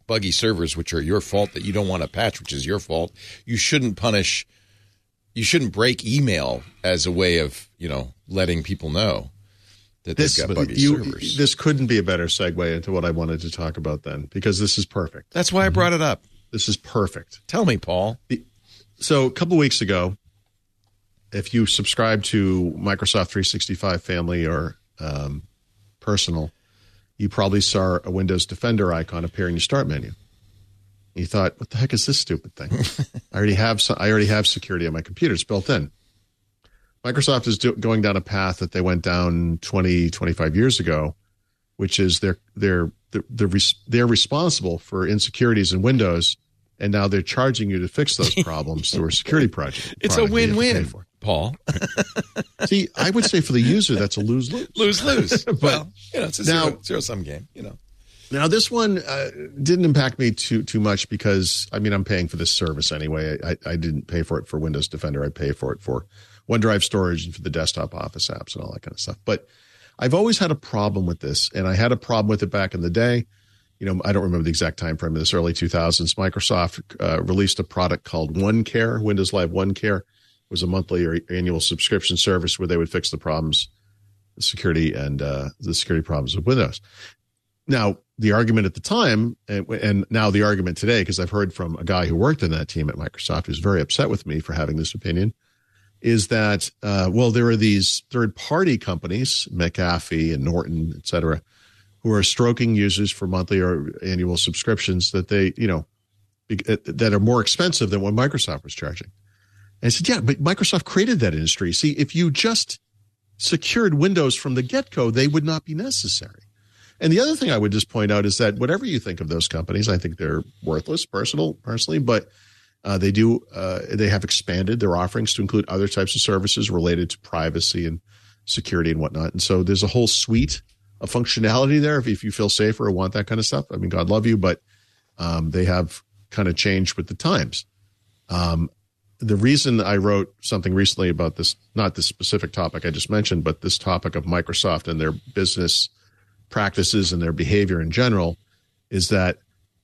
buggy 0.06 0.32
servers, 0.32 0.76
which 0.76 0.92
are 0.92 1.00
your 1.00 1.20
fault 1.20 1.52
that 1.52 1.62
you 1.64 1.72
don't 1.72 1.88
want 1.88 2.02
to 2.02 2.08
patch, 2.08 2.40
which 2.40 2.52
is 2.52 2.66
your 2.66 2.78
fault, 2.80 3.12
you 3.46 3.56
shouldn't 3.56 3.96
punish. 3.96 4.46
You 5.34 5.44
shouldn't 5.44 5.72
break 5.72 6.04
email 6.04 6.62
as 6.84 7.06
a 7.06 7.10
way 7.12 7.38
of, 7.38 7.70
you 7.78 7.88
know, 7.88 8.12
letting 8.28 8.62
people 8.62 8.90
know 8.90 9.30
that 10.04 10.16
This 10.16 10.36
they've 10.36 10.48
got 10.48 10.56
buggy 10.56 10.74
you, 10.74 11.02
servers. 11.04 11.36
this 11.36 11.54
couldn't 11.54 11.86
be 11.86 11.98
a 11.98 12.02
better 12.02 12.26
segue 12.26 12.74
into 12.76 12.90
what 12.92 13.04
I 13.04 13.10
wanted 13.10 13.40
to 13.42 13.50
talk 13.50 13.76
about 13.76 14.02
then 14.02 14.28
because 14.32 14.58
this 14.58 14.78
is 14.78 14.86
perfect. 14.86 15.32
That's 15.32 15.52
why 15.52 15.66
I 15.66 15.68
brought 15.68 15.92
it 15.92 16.00
up. 16.02 16.24
This 16.50 16.68
is 16.68 16.76
perfect. 16.76 17.46
Tell 17.46 17.64
me, 17.64 17.76
Paul. 17.78 18.18
So 18.96 19.26
a 19.26 19.30
couple 19.30 19.56
weeks 19.56 19.80
ago, 19.80 20.16
if 21.32 21.54
you 21.54 21.66
subscribe 21.66 22.22
to 22.24 22.74
Microsoft 22.76 23.28
365 23.28 24.02
Family 24.02 24.46
or 24.46 24.76
um, 25.00 25.44
Personal, 26.00 26.50
you 27.16 27.28
probably 27.28 27.60
saw 27.60 27.98
a 28.04 28.10
Windows 28.10 28.44
Defender 28.44 28.92
icon 28.92 29.24
appear 29.24 29.48
in 29.48 29.54
your 29.54 29.60
Start 29.60 29.86
menu. 29.86 30.12
You 31.14 31.26
thought, 31.26 31.58
"What 31.60 31.70
the 31.70 31.76
heck 31.76 31.92
is 31.92 32.06
this 32.06 32.18
stupid 32.18 32.54
thing?" 32.56 32.70
I 33.32 33.36
already 33.36 33.54
have 33.54 33.80
some, 33.80 33.96
I 34.00 34.10
already 34.10 34.26
have 34.26 34.46
security 34.46 34.86
on 34.86 34.92
my 34.92 35.02
computer; 35.02 35.32
it's 35.34 35.44
built 35.44 35.70
in. 35.70 35.90
Microsoft 37.04 37.46
is 37.46 37.58
do, 37.58 37.72
going 37.74 38.00
down 38.00 38.16
a 38.16 38.20
path 38.20 38.58
that 38.58 38.72
they 38.72 38.80
went 38.80 39.02
down 39.02 39.58
20, 39.62 40.10
25 40.10 40.54
years 40.56 40.78
ago, 40.78 41.14
which 41.76 41.98
is 41.98 42.20
they're 42.20 42.38
they're 42.54 42.92
they're 43.10 43.24
they're, 43.28 43.48
res, 43.48 43.74
they're 43.88 44.06
responsible 44.06 44.78
for 44.78 45.06
insecurities 45.06 45.72
in 45.72 45.82
Windows, 45.82 46.36
and 46.78 46.92
now 46.92 47.08
they're 47.08 47.22
charging 47.22 47.70
you 47.70 47.80
to 47.80 47.88
fix 47.88 48.16
those 48.16 48.34
problems 48.44 48.90
through 48.90 49.08
a 49.08 49.12
security 49.12 49.48
project. 49.48 49.94
It's 50.00 50.14
a 50.14 50.18
product 50.26 50.34
that 50.34 50.40
you 50.40 50.46
have 50.46 50.56
to 50.56 50.60
pay 50.60 50.72
win-win, 50.72 50.84
for. 50.86 51.06
Paul. 51.20 51.56
See, 52.66 52.88
I 52.96 53.10
would 53.10 53.24
say 53.24 53.40
for 53.40 53.52
the 53.52 53.60
user, 53.60 53.94
that's 53.94 54.16
a 54.16 54.20
lose 54.20 54.52
lose. 54.52 54.68
lose 54.76 55.04
lose. 55.04 55.44
well, 55.62 55.92
you 56.14 56.20
know, 56.20 56.26
it's 56.26 56.38
a 56.38 56.44
Now- 56.44 56.64
zero, 56.68 56.80
zero 56.82 57.00
sum 57.00 57.22
game. 57.22 57.48
You 57.54 57.62
know, 57.62 57.78
Now, 58.30 58.48
this 58.48 58.70
one 58.70 58.98
uh, 58.98 59.30
didn't 59.62 59.84
impact 59.84 60.18
me 60.18 60.30
too 60.30 60.62
too 60.62 60.80
much 60.80 61.08
because 61.08 61.68
I 61.72 61.78
mean 61.80 61.92
I'm 61.92 62.04
paying 62.04 62.28
for 62.28 62.36
this 62.36 62.52
service 62.52 62.92
anyway. 62.92 63.38
I, 63.44 63.56
I 63.66 63.76
didn't 63.76 64.06
pay 64.06 64.22
for 64.22 64.38
it 64.38 64.46
for 64.46 64.58
Windows 64.58 64.86
Defender. 64.88 65.24
I 65.24 65.28
pay 65.30 65.52
for 65.52 65.72
it 65.72 65.80
for 65.82 66.06
OneDrive 66.48 66.82
storage 66.82 67.24
and 67.24 67.34
for 67.34 67.42
the 67.42 67.50
desktop 67.50 67.94
Office 67.94 68.28
apps 68.28 68.54
and 68.54 68.64
all 68.64 68.72
that 68.72 68.82
kind 68.82 68.92
of 68.92 69.00
stuff. 69.00 69.18
But 69.24 69.46
I've 69.98 70.14
always 70.14 70.38
had 70.38 70.50
a 70.50 70.56
problem 70.56 71.06
with 71.06 71.20
this, 71.20 71.50
and 71.54 71.66
I 71.66 71.74
had 71.74 71.92
a 71.92 71.96
problem 71.96 72.28
with 72.28 72.42
it 72.42 72.50
back 72.50 72.74
in 72.74 72.80
the 72.80 72.90
day. 72.90 73.26
You 73.78 73.86
know, 73.86 74.00
I 74.04 74.12
don't 74.12 74.22
remember 74.22 74.44
the 74.44 74.50
exact 74.50 74.78
time 74.78 74.96
frame 74.96 75.14
of 75.14 75.18
this 75.18 75.34
early 75.34 75.52
2000s. 75.52 76.14
Microsoft 76.14 76.82
uh, 77.00 77.22
released 77.22 77.58
a 77.58 77.64
product 77.64 78.04
called 78.04 78.36
OneCare, 78.36 79.02
Windows 79.02 79.32
Live 79.32 79.50
OneCare. 79.50 79.98
It 79.98 80.50
was 80.50 80.62
a 80.62 80.66
monthly 80.66 81.04
or 81.04 81.18
annual 81.30 81.60
subscription 81.60 82.16
service 82.16 82.58
where 82.58 82.68
they 82.68 82.76
would 82.76 82.90
fix 82.90 83.10
the 83.10 83.18
problems, 83.18 83.68
the 84.36 84.42
security 84.42 84.92
and 84.92 85.20
uh, 85.20 85.48
the 85.60 85.74
security 85.74 86.04
problems 86.04 86.36
with 86.36 86.46
Windows. 86.46 86.80
Now, 87.66 87.98
the 88.18 88.32
argument 88.32 88.66
at 88.66 88.74
the 88.74 88.80
time, 88.80 89.36
and, 89.48 89.68
and 89.68 90.04
now 90.10 90.30
the 90.30 90.42
argument 90.42 90.76
today, 90.76 91.00
because 91.00 91.18
I've 91.18 91.30
heard 91.30 91.52
from 91.52 91.76
a 91.76 91.84
guy 91.84 92.06
who 92.06 92.16
worked 92.16 92.42
in 92.42 92.50
that 92.50 92.68
team 92.68 92.88
at 92.88 92.96
Microsoft 92.96 93.46
who's 93.46 93.58
very 93.58 93.80
upset 93.80 94.10
with 94.10 94.26
me 94.26 94.40
for 94.40 94.52
having 94.52 94.76
this 94.76 94.94
opinion, 94.94 95.34
is 96.02 96.28
that, 96.28 96.70
uh, 96.82 97.08
well, 97.12 97.30
there 97.30 97.46
are 97.46 97.56
these 97.56 98.02
third 98.10 98.34
party 98.34 98.76
companies, 98.76 99.48
McAfee 99.52 100.34
and 100.34 100.44
Norton, 100.44 100.92
et 100.96 101.06
cetera, 101.06 101.40
who 102.00 102.12
are 102.12 102.22
stroking 102.22 102.74
users 102.74 103.10
for 103.10 103.26
monthly 103.26 103.60
or 103.60 103.92
annual 104.04 104.36
subscriptions 104.36 105.12
that 105.12 105.28
they, 105.28 105.52
you 105.56 105.68
know, 105.68 105.86
that 106.48 107.12
are 107.14 107.20
more 107.20 107.40
expensive 107.40 107.90
than 107.90 108.00
what 108.00 108.14
Microsoft 108.14 108.64
was 108.64 108.74
charging. 108.74 109.10
And 109.80 109.86
I 109.86 109.90
said, 109.90 110.08
yeah, 110.08 110.20
but 110.20 110.42
Microsoft 110.42 110.84
created 110.84 111.20
that 111.20 111.34
industry. 111.34 111.72
See, 111.72 111.92
if 111.92 112.14
you 112.14 112.30
just 112.30 112.78
secured 113.38 113.94
Windows 113.94 114.34
from 114.34 114.54
the 114.54 114.62
get 114.62 114.90
go, 114.90 115.10
they 115.10 115.28
would 115.28 115.44
not 115.44 115.64
be 115.64 115.74
necessary. 115.74 116.42
And 117.00 117.12
the 117.12 117.20
other 117.20 117.34
thing 117.36 117.50
I 117.50 117.58
would 117.58 117.72
just 117.72 117.88
point 117.88 118.12
out 118.12 118.26
is 118.26 118.38
that 118.38 118.58
whatever 118.58 118.84
you 118.84 119.00
think 119.00 119.20
of 119.20 119.28
those 119.28 119.48
companies, 119.48 119.88
I 119.88 119.98
think 119.98 120.18
they're 120.18 120.42
worthless, 120.62 121.06
personal, 121.06 121.54
personally, 121.54 121.98
but 121.98 122.28
uh, 122.84 122.98
they 122.98 123.12
do 123.12 123.40
uh, 123.54 123.80
they 123.92 124.08
have 124.08 124.24
expanded 124.24 124.80
their 124.80 124.96
offerings 124.96 125.32
to 125.34 125.42
include 125.42 125.68
other 125.68 125.88
types 125.88 126.14
of 126.14 126.20
services 126.20 126.70
related 126.70 127.10
to 127.10 127.18
privacy 127.20 127.86
and 127.86 128.00
security 128.44 128.90
and 128.90 129.00
whatnot. 129.00 129.32
And 129.32 129.42
so 129.42 129.62
there's 129.62 129.84
a 129.84 129.88
whole 129.88 130.08
suite 130.08 130.62
of 131.00 131.10
functionality 131.10 131.80
there. 131.80 131.98
If, 131.98 132.08
if 132.08 132.24
you 132.24 132.32
feel 132.32 132.48
safer 132.48 132.86
or 132.86 132.90
want 132.90 133.12
that 133.12 133.26
kind 133.26 133.38
of 133.38 133.46
stuff, 133.46 133.66
I 133.70 133.76
mean, 133.76 133.90
God 133.90 134.10
love 134.10 134.26
you, 134.26 134.36
but 134.36 134.60
um, 135.18 135.50
they 135.50 135.64
have 135.64 136.02
kind 136.30 136.48
of 136.48 136.56
changed 136.56 136.96
with 136.96 137.06
the 137.06 137.14
times. 137.14 137.66
Um, 138.28 138.70
the 139.20 139.36
reason 139.36 139.80
I 139.80 139.98
wrote 139.98 140.34
something 140.40 140.74
recently 140.74 141.08
about 141.08 141.36
this, 141.36 141.54
not 141.76 141.94
this 141.94 142.06
specific 142.06 142.50
topic 142.50 142.84
I 142.84 142.90
just 142.90 143.10
mentioned, 143.10 143.44
but 143.44 143.60
this 143.60 143.78
topic 143.78 144.16
of 144.16 144.24
Microsoft 144.24 144.88
and 144.88 145.00
their 145.00 145.12
business 145.12 145.88
practices 146.50 147.12
and 147.12 147.22
their 147.22 147.32
behavior 147.32 147.80
in 147.80 147.92
general, 147.92 148.36
is 148.90 149.08
that 149.10 149.38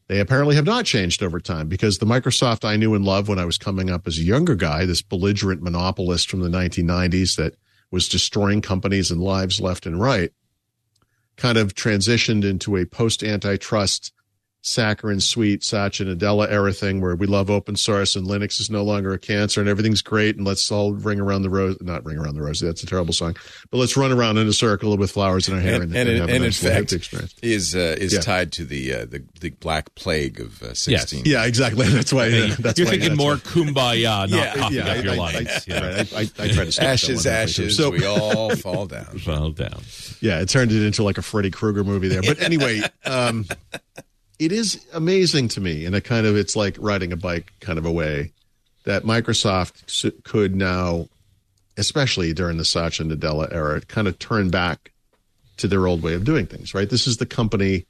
they 0.08 0.20
apparently 0.20 0.56
have 0.56 0.64
not 0.64 0.86
changed 0.86 1.22
over 1.22 1.38
time 1.38 1.68
because 1.68 1.98
the 1.98 2.06
Microsoft 2.06 2.64
I 2.64 2.76
knew 2.76 2.94
and 2.94 3.04
loved 3.04 3.28
when 3.28 3.38
I 3.38 3.44
was 3.44 3.58
coming 3.58 3.90
up 3.90 4.06
as 4.06 4.18
a 4.18 4.22
younger 4.22 4.54
guy, 4.54 4.86
this 4.86 5.02
belligerent 5.02 5.62
monopolist 5.62 6.30
from 6.30 6.40
the 6.40 6.48
1990s 6.48 7.36
that 7.36 7.56
was 7.90 8.08
destroying 8.08 8.62
companies 8.62 9.10
and 9.10 9.22
lives 9.22 9.60
left 9.60 9.86
and 9.86 10.00
right, 10.00 10.32
kind 11.36 11.58
of 11.58 11.74
transitioned 11.74 12.44
into 12.44 12.76
a 12.76 12.86
post 12.86 13.22
antitrust 13.22 14.12
saccharine 14.68 15.20
sweet 15.20 15.64
Satya 15.64 16.06
Nadella 16.06 16.50
era 16.50 16.72
thing 16.72 17.00
where 17.00 17.16
we 17.16 17.26
love 17.26 17.50
open 17.50 17.76
source 17.76 18.14
and 18.16 18.26
Linux 18.26 18.60
is 18.60 18.70
no 18.70 18.82
longer 18.84 19.12
a 19.12 19.18
cancer 19.18 19.60
and 19.60 19.68
everything's 19.68 20.02
great 20.02 20.36
and 20.36 20.46
let's 20.46 20.70
all 20.70 20.92
ring 20.92 21.20
around 21.20 21.42
the 21.42 21.50
rose 21.50 21.76
not 21.80 22.04
ring 22.04 22.18
around 22.18 22.34
the 22.34 22.42
rose 22.42 22.60
that's 22.60 22.82
a 22.82 22.86
terrible 22.86 23.12
song 23.12 23.34
but 23.70 23.78
let's 23.78 23.96
run 23.96 24.12
around 24.12 24.38
in 24.38 24.46
a 24.46 24.52
circle 24.52 24.96
with 24.96 25.10
flowers 25.10 25.48
in 25.48 25.54
our 25.54 25.60
hair 25.60 25.82
and, 25.82 25.94
and, 25.96 26.08
and, 26.08 26.18
have 26.20 26.28
and, 26.28 26.42
a 26.44 26.46
in 26.46 26.52
fact, 26.52 26.92
experience. 26.92 27.34
is 27.42 27.74
uh, 27.74 27.96
is 27.98 28.12
Yeah. 28.12 28.20
tied 28.20 28.52
to 28.52 28.64
the 28.64 28.92
uh, 28.94 29.04
the 29.06 29.24
the 29.40 29.50
Black 29.50 29.94
Plague 29.94 30.40
of 30.40 30.62
uh, 30.62 30.74
sixteen. 30.74 31.22
yeah 31.24 31.44
exactly 31.46 31.86
that's 31.90 32.12
why 32.12 32.28
Hey, 32.30 32.50
that's 32.58 32.78
You're 32.78 32.86
why, 32.86 32.90
thinking 32.92 33.10
that's 33.10 33.18
more 33.18 33.34
why- 33.34 33.40
kumbaya, 33.40 34.28
not 34.28 34.30
Yeah, 34.30 34.54
coughing 34.54 34.76
yeah, 34.78 34.86
up 34.88 35.04
your 35.04 35.12
I, 35.12 35.16
I, 35.16 35.18
lungs. 35.18 35.48
I, 35.48 35.60
yeah. 35.66 35.86
right, 35.96 36.12
I, 36.14 36.18
I, 36.18 36.22
I 36.44 36.48
try 36.48 36.64
to 36.66 36.82
Ashes, 36.84 37.26
ashes, 37.26 37.76
So, 37.76 37.90
we 37.90 38.04
all 38.04 38.54
fall 38.56 38.86
down. 38.86 39.20
Well 39.26 39.50
down. 39.52 39.80
yeah, 40.20 40.40
it 40.40 40.48
turned 40.48 40.72
it 40.72 40.84
into 40.86 41.02
like 41.02 41.18
a 41.18 41.22
Freddy 41.22 41.50
Krueger 41.50 41.84
movie 41.84 42.08
there. 42.08 42.22
But 42.22 42.40
anyway, 42.42 42.82
um, 43.04 43.46
it 44.38 44.52
is 44.52 44.86
amazing 44.92 45.48
to 45.48 45.60
me, 45.60 45.84
and 45.84 45.94
it 45.94 46.04
kind 46.04 46.26
of 46.26 46.36
it's 46.36 46.56
like 46.56 46.76
riding 46.78 47.12
a 47.12 47.16
bike 47.16 47.52
kind 47.60 47.78
of 47.78 47.84
a 47.84 47.90
way 47.90 48.32
that 48.84 49.02
Microsoft 49.02 50.22
could 50.24 50.54
now, 50.54 51.08
especially 51.76 52.32
during 52.32 52.56
the 52.56 52.64
Satya 52.64 53.06
Nadella 53.06 53.52
era, 53.52 53.80
kind 53.82 54.08
of 54.08 54.18
turn 54.18 54.50
back 54.50 54.92
to 55.56 55.66
their 55.68 55.86
old 55.86 56.02
way 56.02 56.14
of 56.14 56.24
doing 56.24 56.46
things. 56.46 56.74
Right? 56.74 56.88
This 56.88 57.06
is 57.06 57.16
the 57.16 57.26
company 57.26 57.86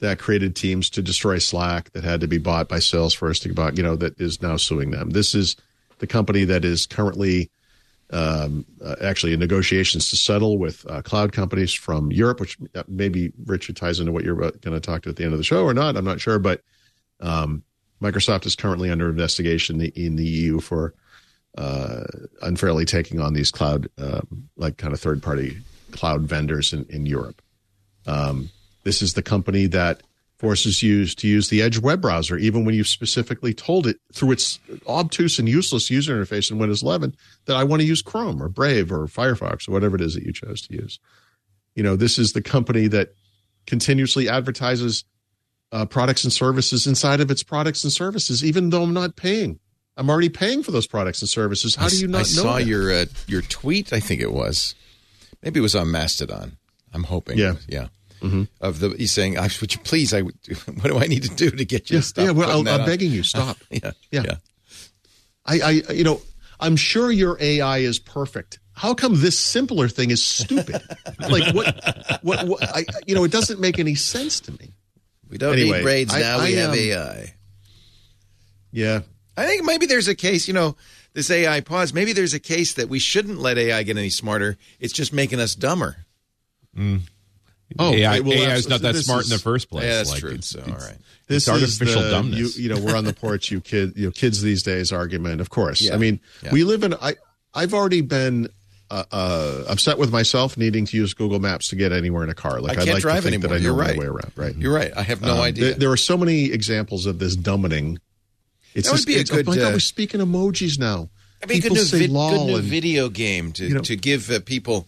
that 0.00 0.18
created 0.18 0.54
Teams 0.54 0.90
to 0.90 1.02
destroy 1.02 1.38
Slack 1.38 1.90
that 1.92 2.04
had 2.04 2.20
to 2.20 2.28
be 2.28 2.38
bought 2.38 2.68
by 2.68 2.78
Salesforce 2.78 3.40
to 3.42 3.54
buy, 3.54 3.70
you 3.70 3.82
know, 3.82 3.96
that 3.96 4.20
is 4.20 4.42
now 4.42 4.56
suing 4.56 4.90
them. 4.90 5.10
This 5.10 5.34
is 5.34 5.56
the 5.98 6.06
company 6.06 6.44
that 6.44 6.64
is 6.64 6.86
currently 6.86 7.50
um, 8.10 8.64
uh, 8.84 8.96
actually 9.02 9.32
in 9.32 9.40
negotiations 9.40 10.10
to 10.10 10.16
settle 10.16 10.58
with 10.58 10.88
uh, 10.88 11.02
cloud 11.02 11.32
companies 11.32 11.72
from 11.72 12.12
Europe, 12.12 12.40
which 12.40 12.56
uh, 12.74 12.82
maybe 12.86 13.32
Richard 13.44 13.76
ties 13.76 13.98
into 14.00 14.12
what 14.12 14.24
you're 14.24 14.36
going 14.36 14.60
to 14.60 14.80
talk 14.80 15.02
to 15.02 15.08
at 15.08 15.16
the 15.16 15.24
end 15.24 15.32
of 15.32 15.38
the 15.38 15.44
show 15.44 15.64
or 15.64 15.74
not. 15.74 15.96
I'm 15.96 16.04
not 16.04 16.20
sure, 16.20 16.38
but 16.38 16.62
um, 17.20 17.62
Microsoft 18.00 18.46
is 18.46 18.54
currently 18.54 18.90
under 18.90 19.08
investigation 19.08 19.76
in 19.76 19.80
the, 19.80 20.06
in 20.06 20.16
the 20.16 20.24
EU 20.24 20.60
for 20.60 20.94
uh, 21.58 22.04
unfairly 22.42 22.84
taking 22.84 23.20
on 23.20 23.32
these 23.32 23.50
cloud, 23.50 23.88
um, 23.98 24.48
like 24.56 24.76
kind 24.76 24.92
of 24.92 25.00
third 25.00 25.22
party 25.22 25.58
cloud 25.92 26.22
vendors 26.22 26.72
in, 26.72 26.84
in 26.90 27.06
Europe. 27.06 27.40
Um, 28.06 28.50
This 28.84 29.02
is 29.02 29.14
the 29.14 29.22
company 29.22 29.66
that 29.66 30.02
forces 30.38 30.82
you 30.82 31.06
to 31.06 31.26
use 31.26 31.48
the 31.48 31.62
Edge 31.62 31.78
web 31.78 32.00
browser, 32.02 32.36
even 32.36 32.64
when 32.64 32.74
you've 32.74 32.88
specifically 32.88 33.54
told 33.54 33.86
it 33.86 33.96
through 34.12 34.32
its 34.32 34.58
obtuse 34.86 35.38
and 35.38 35.48
useless 35.48 35.90
user 35.90 36.14
interface 36.14 36.50
in 36.50 36.58
Windows 36.58 36.82
11 36.82 37.16
that 37.46 37.56
I 37.56 37.64
want 37.64 37.80
to 37.80 37.88
use 37.88 38.02
Chrome 38.02 38.42
or 38.42 38.48
Brave 38.48 38.92
or 38.92 39.06
Firefox 39.06 39.68
or 39.68 39.72
whatever 39.72 39.96
it 39.96 40.02
is 40.02 40.14
that 40.14 40.24
you 40.24 40.32
chose 40.32 40.60
to 40.62 40.74
use. 40.74 40.98
You 41.74 41.82
know, 41.82 41.96
this 41.96 42.18
is 42.18 42.32
the 42.32 42.42
company 42.42 42.86
that 42.88 43.14
continuously 43.66 44.28
advertises 44.28 45.04
uh, 45.72 45.86
products 45.86 46.24
and 46.24 46.32
services 46.32 46.86
inside 46.86 47.20
of 47.20 47.30
its 47.30 47.42
products 47.42 47.82
and 47.82 47.92
services, 47.92 48.44
even 48.44 48.70
though 48.70 48.82
I'm 48.82 48.94
not 48.94 49.16
paying. 49.16 49.58
I'm 49.96 50.10
already 50.10 50.28
paying 50.28 50.62
for 50.62 50.70
those 50.70 50.86
products 50.86 51.22
and 51.22 51.28
services. 51.28 51.74
How 51.74 51.88
do 51.88 51.96
you 51.96 52.06
not 52.06 52.18
I 52.18 52.20
know? 52.20 52.24
saw 52.24 52.54
that? 52.56 52.66
your 52.66 52.92
uh, 52.92 53.06
your 53.26 53.42
tweet. 53.42 53.92
I 53.92 54.00
think 54.00 54.20
it 54.20 54.32
was. 54.32 54.74
Maybe 55.42 55.58
it 55.58 55.62
was 55.62 55.74
on 55.74 55.90
Mastodon. 55.90 56.58
I'm 56.92 57.04
hoping. 57.04 57.38
Yeah. 57.38 57.54
yeah. 57.68 57.88
Of 58.60 58.80
the 58.80 58.90
he's 58.98 59.12
saying, 59.12 59.38
"I 59.38 59.48
would 59.60 59.72
you 59.74 59.80
please? 59.80 60.12
I 60.14 60.22
would- 60.22 60.34
what 60.66 60.84
do 60.84 60.98
I 60.98 61.06
need 61.06 61.22
to 61.24 61.34
do 61.34 61.50
to 61.50 61.64
get 61.64 61.90
you 61.90 61.96
yeah, 61.96 62.00
to 62.00 62.06
stop?" 62.06 62.24
yeah. 62.24 62.30
Well, 62.32 62.50
I'll, 62.50 62.60
i'm 62.68 62.80
on?" 62.80 62.86
begging 62.86 63.12
you, 63.12 63.22
stop. 63.22 63.56
Yeah, 63.70 63.92
Yeah. 64.10 64.22
yeah. 64.24 64.34
I, 65.48 65.60
I, 65.88 65.92
you 65.92 66.02
know, 66.02 66.20
I'm 66.58 66.74
sure 66.76 67.10
your 67.12 67.36
AI 67.40 67.78
is 67.78 67.98
perfect. 68.00 68.58
How 68.72 68.94
come 68.94 69.20
this 69.20 69.38
simpler 69.38 69.88
thing 69.88 70.10
is 70.10 70.24
stupid? 70.24 70.82
like 71.20 71.54
what, 71.54 72.18
what, 72.22 72.46
what 72.48 72.62
I, 72.76 72.84
you 73.06 73.14
know, 73.14 73.22
it 73.24 73.30
doesn't 73.30 73.60
make 73.60 73.78
any 73.78 73.94
sense 73.94 74.40
to 74.40 74.52
me. 74.52 74.74
We 75.28 75.38
don't 75.38 75.52
Anyway, 75.54 75.78
need 75.78 75.82
grades 75.84 76.14
I- 76.14 76.20
now. 76.20 76.38
we 76.38 76.56
I, 76.58 76.60
have 76.60 76.70
um, 76.70 76.76
AI. 76.76 77.34
Yeah. 78.72 79.00
I 79.36 79.46
think 79.46 79.64
maybe 79.64 79.86
there's 79.86 80.08
a 80.08 80.14
case. 80.14 80.48
You 80.48 80.54
know, 80.54 80.76
this 81.12 81.30
AI 81.30 81.60
pause. 81.60 81.92
Maybe 81.94 82.12
there's 82.12 82.34
a 82.34 82.40
case 82.40 82.74
that 82.74 82.88
we 82.88 82.98
shouldn't 82.98 83.38
let 83.38 83.56
AI 83.58 83.82
get 83.84 83.96
any 83.96 84.10
smarter. 84.10 84.56
It's 84.80 84.92
just 84.92 85.12
making 85.12 85.40
us 85.40 85.54
dumber. 85.54 86.04
Oh, 87.78 87.92
AI, 87.92 88.20
well, 88.20 88.32
AI 88.32 88.54
is 88.54 88.68
not 88.68 88.80
that 88.82 88.94
smart 88.96 89.22
is- 89.24 89.30
in 89.30 89.36
the 89.36 89.42
first 89.42 89.68
place. 89.70 89.84
Yeah, 89.84 89.96
that's 89.96 90.10
Like, 90.10 90.20
true. 90.20 90.30
It's, 90.32 90.46
So, 90.48 90.60
it's- 90.60 90.70
all 90.82 90.88
right. 90.88 90.98
This 91.28 91.48
artificial 91.48 92.02
the, 92.02 92.10
dumbness. 92.10 92.56
You, 92.56 92.62
you 92.64 92.68
know, 92.74 92.80
we're 92.80 92.94
on 92.96 93.04
the 93.04 93.12
porch. 93.12 93.50
You 93.50 93.60
kid, 93.60 93.94
you 93.96 94.04
know, 94.06 94.10
kids 94.12 94.42
these 94.42 94.62
days 94.62 94.92
argument. 94.92 95.40
Of 95.40 95.50
course. 95.50 95.80
Yeah. 95.80 95.94
I 95.94 95.96
mean, 95.96 96.20
Yeah. 96.44 96.52
we 96.52 96.62
live 96.62 96.84
in. 96.84 96.94
I, 96.94 97.16
I've 97.52 97.74
already 97.74 98.00
been 98.02 98.48
uh, 98.88 99.02
uh, 99.10 99.64
upset 99.66 99.98
with 99.98 100.12
myself 100.12 100.56
needing 100.56 100.86
to 100.86 100.96
use 100.96 101.12
Google 101.14 101.40
Maps 101.40 101.66
to 101.70 101.76
get 101.76 101.90
anywhere 101.90 102.22
in 102.22 102.30
a 102.30 102.34
car. 102.34 102.60
Like 102.60 102.78
I 102.78 102.84
can't 102.84 102.94
like 102.94 103.02
drive 103.02 103.24
to 103.24 103.30
think 103.30 103.42
anymore. 103.42 103.58
that 103.58 103.60
I 103.60 103.64
You're 103.64 103.74
right. 103.74 103.96
my 103.96 104.00
way 104.02 104.06
around. 104.06 104.30
Right. 104.36 104.54
You're 104.56 104.72
right. 104.72 104.92
I 104.96 105.02
have 105.02 105.20
no 105.20 105.34
Um, 105.34 105.40
idea. 105.40 105.64
There, 105.70 105.74
there 105.74 105.90
are 105.90 105.96
so 105.96 106.16
many 106.16 106.44
examples 106.52 107.06
of 107.06 107.18
this 107.18 107.36
dumbing. 107.36 107.96
It's 108.76 108.86
That 108.86 108.92
would 108.92 108.98
just, 108.98 109.06
be 109.08 109.14
a 109.16 109.20
it's- 109.20 109.30
good, 109.36 109.48
Oh 109.48 109.50
my 109.50 109.56
God, 109.56 109.68
uh, 109.70 109.72
we're 109.72 109.80
speaking 109.80 110.20
emojis 110.20 110.78
now. 110.78 111.08
I 111.42 111.46
mean, 111.46 111.58
good 111.60 111.62
People 111.70 111.76
new, 111.78 111.82
say 111.82 111.98
vid- 111.98 112.10
good 112.12 112.46
new 112.46 112.56
and- 112.58 112.64
video 112.64 113.08
game 113.08 113.50
to, 113.54 113.66
you 113.66 113.74
know- 113.74 113.80
to 113.80 113.96
give 113.96 114.30
uh, 114.30 114.38
people 114.38 114.86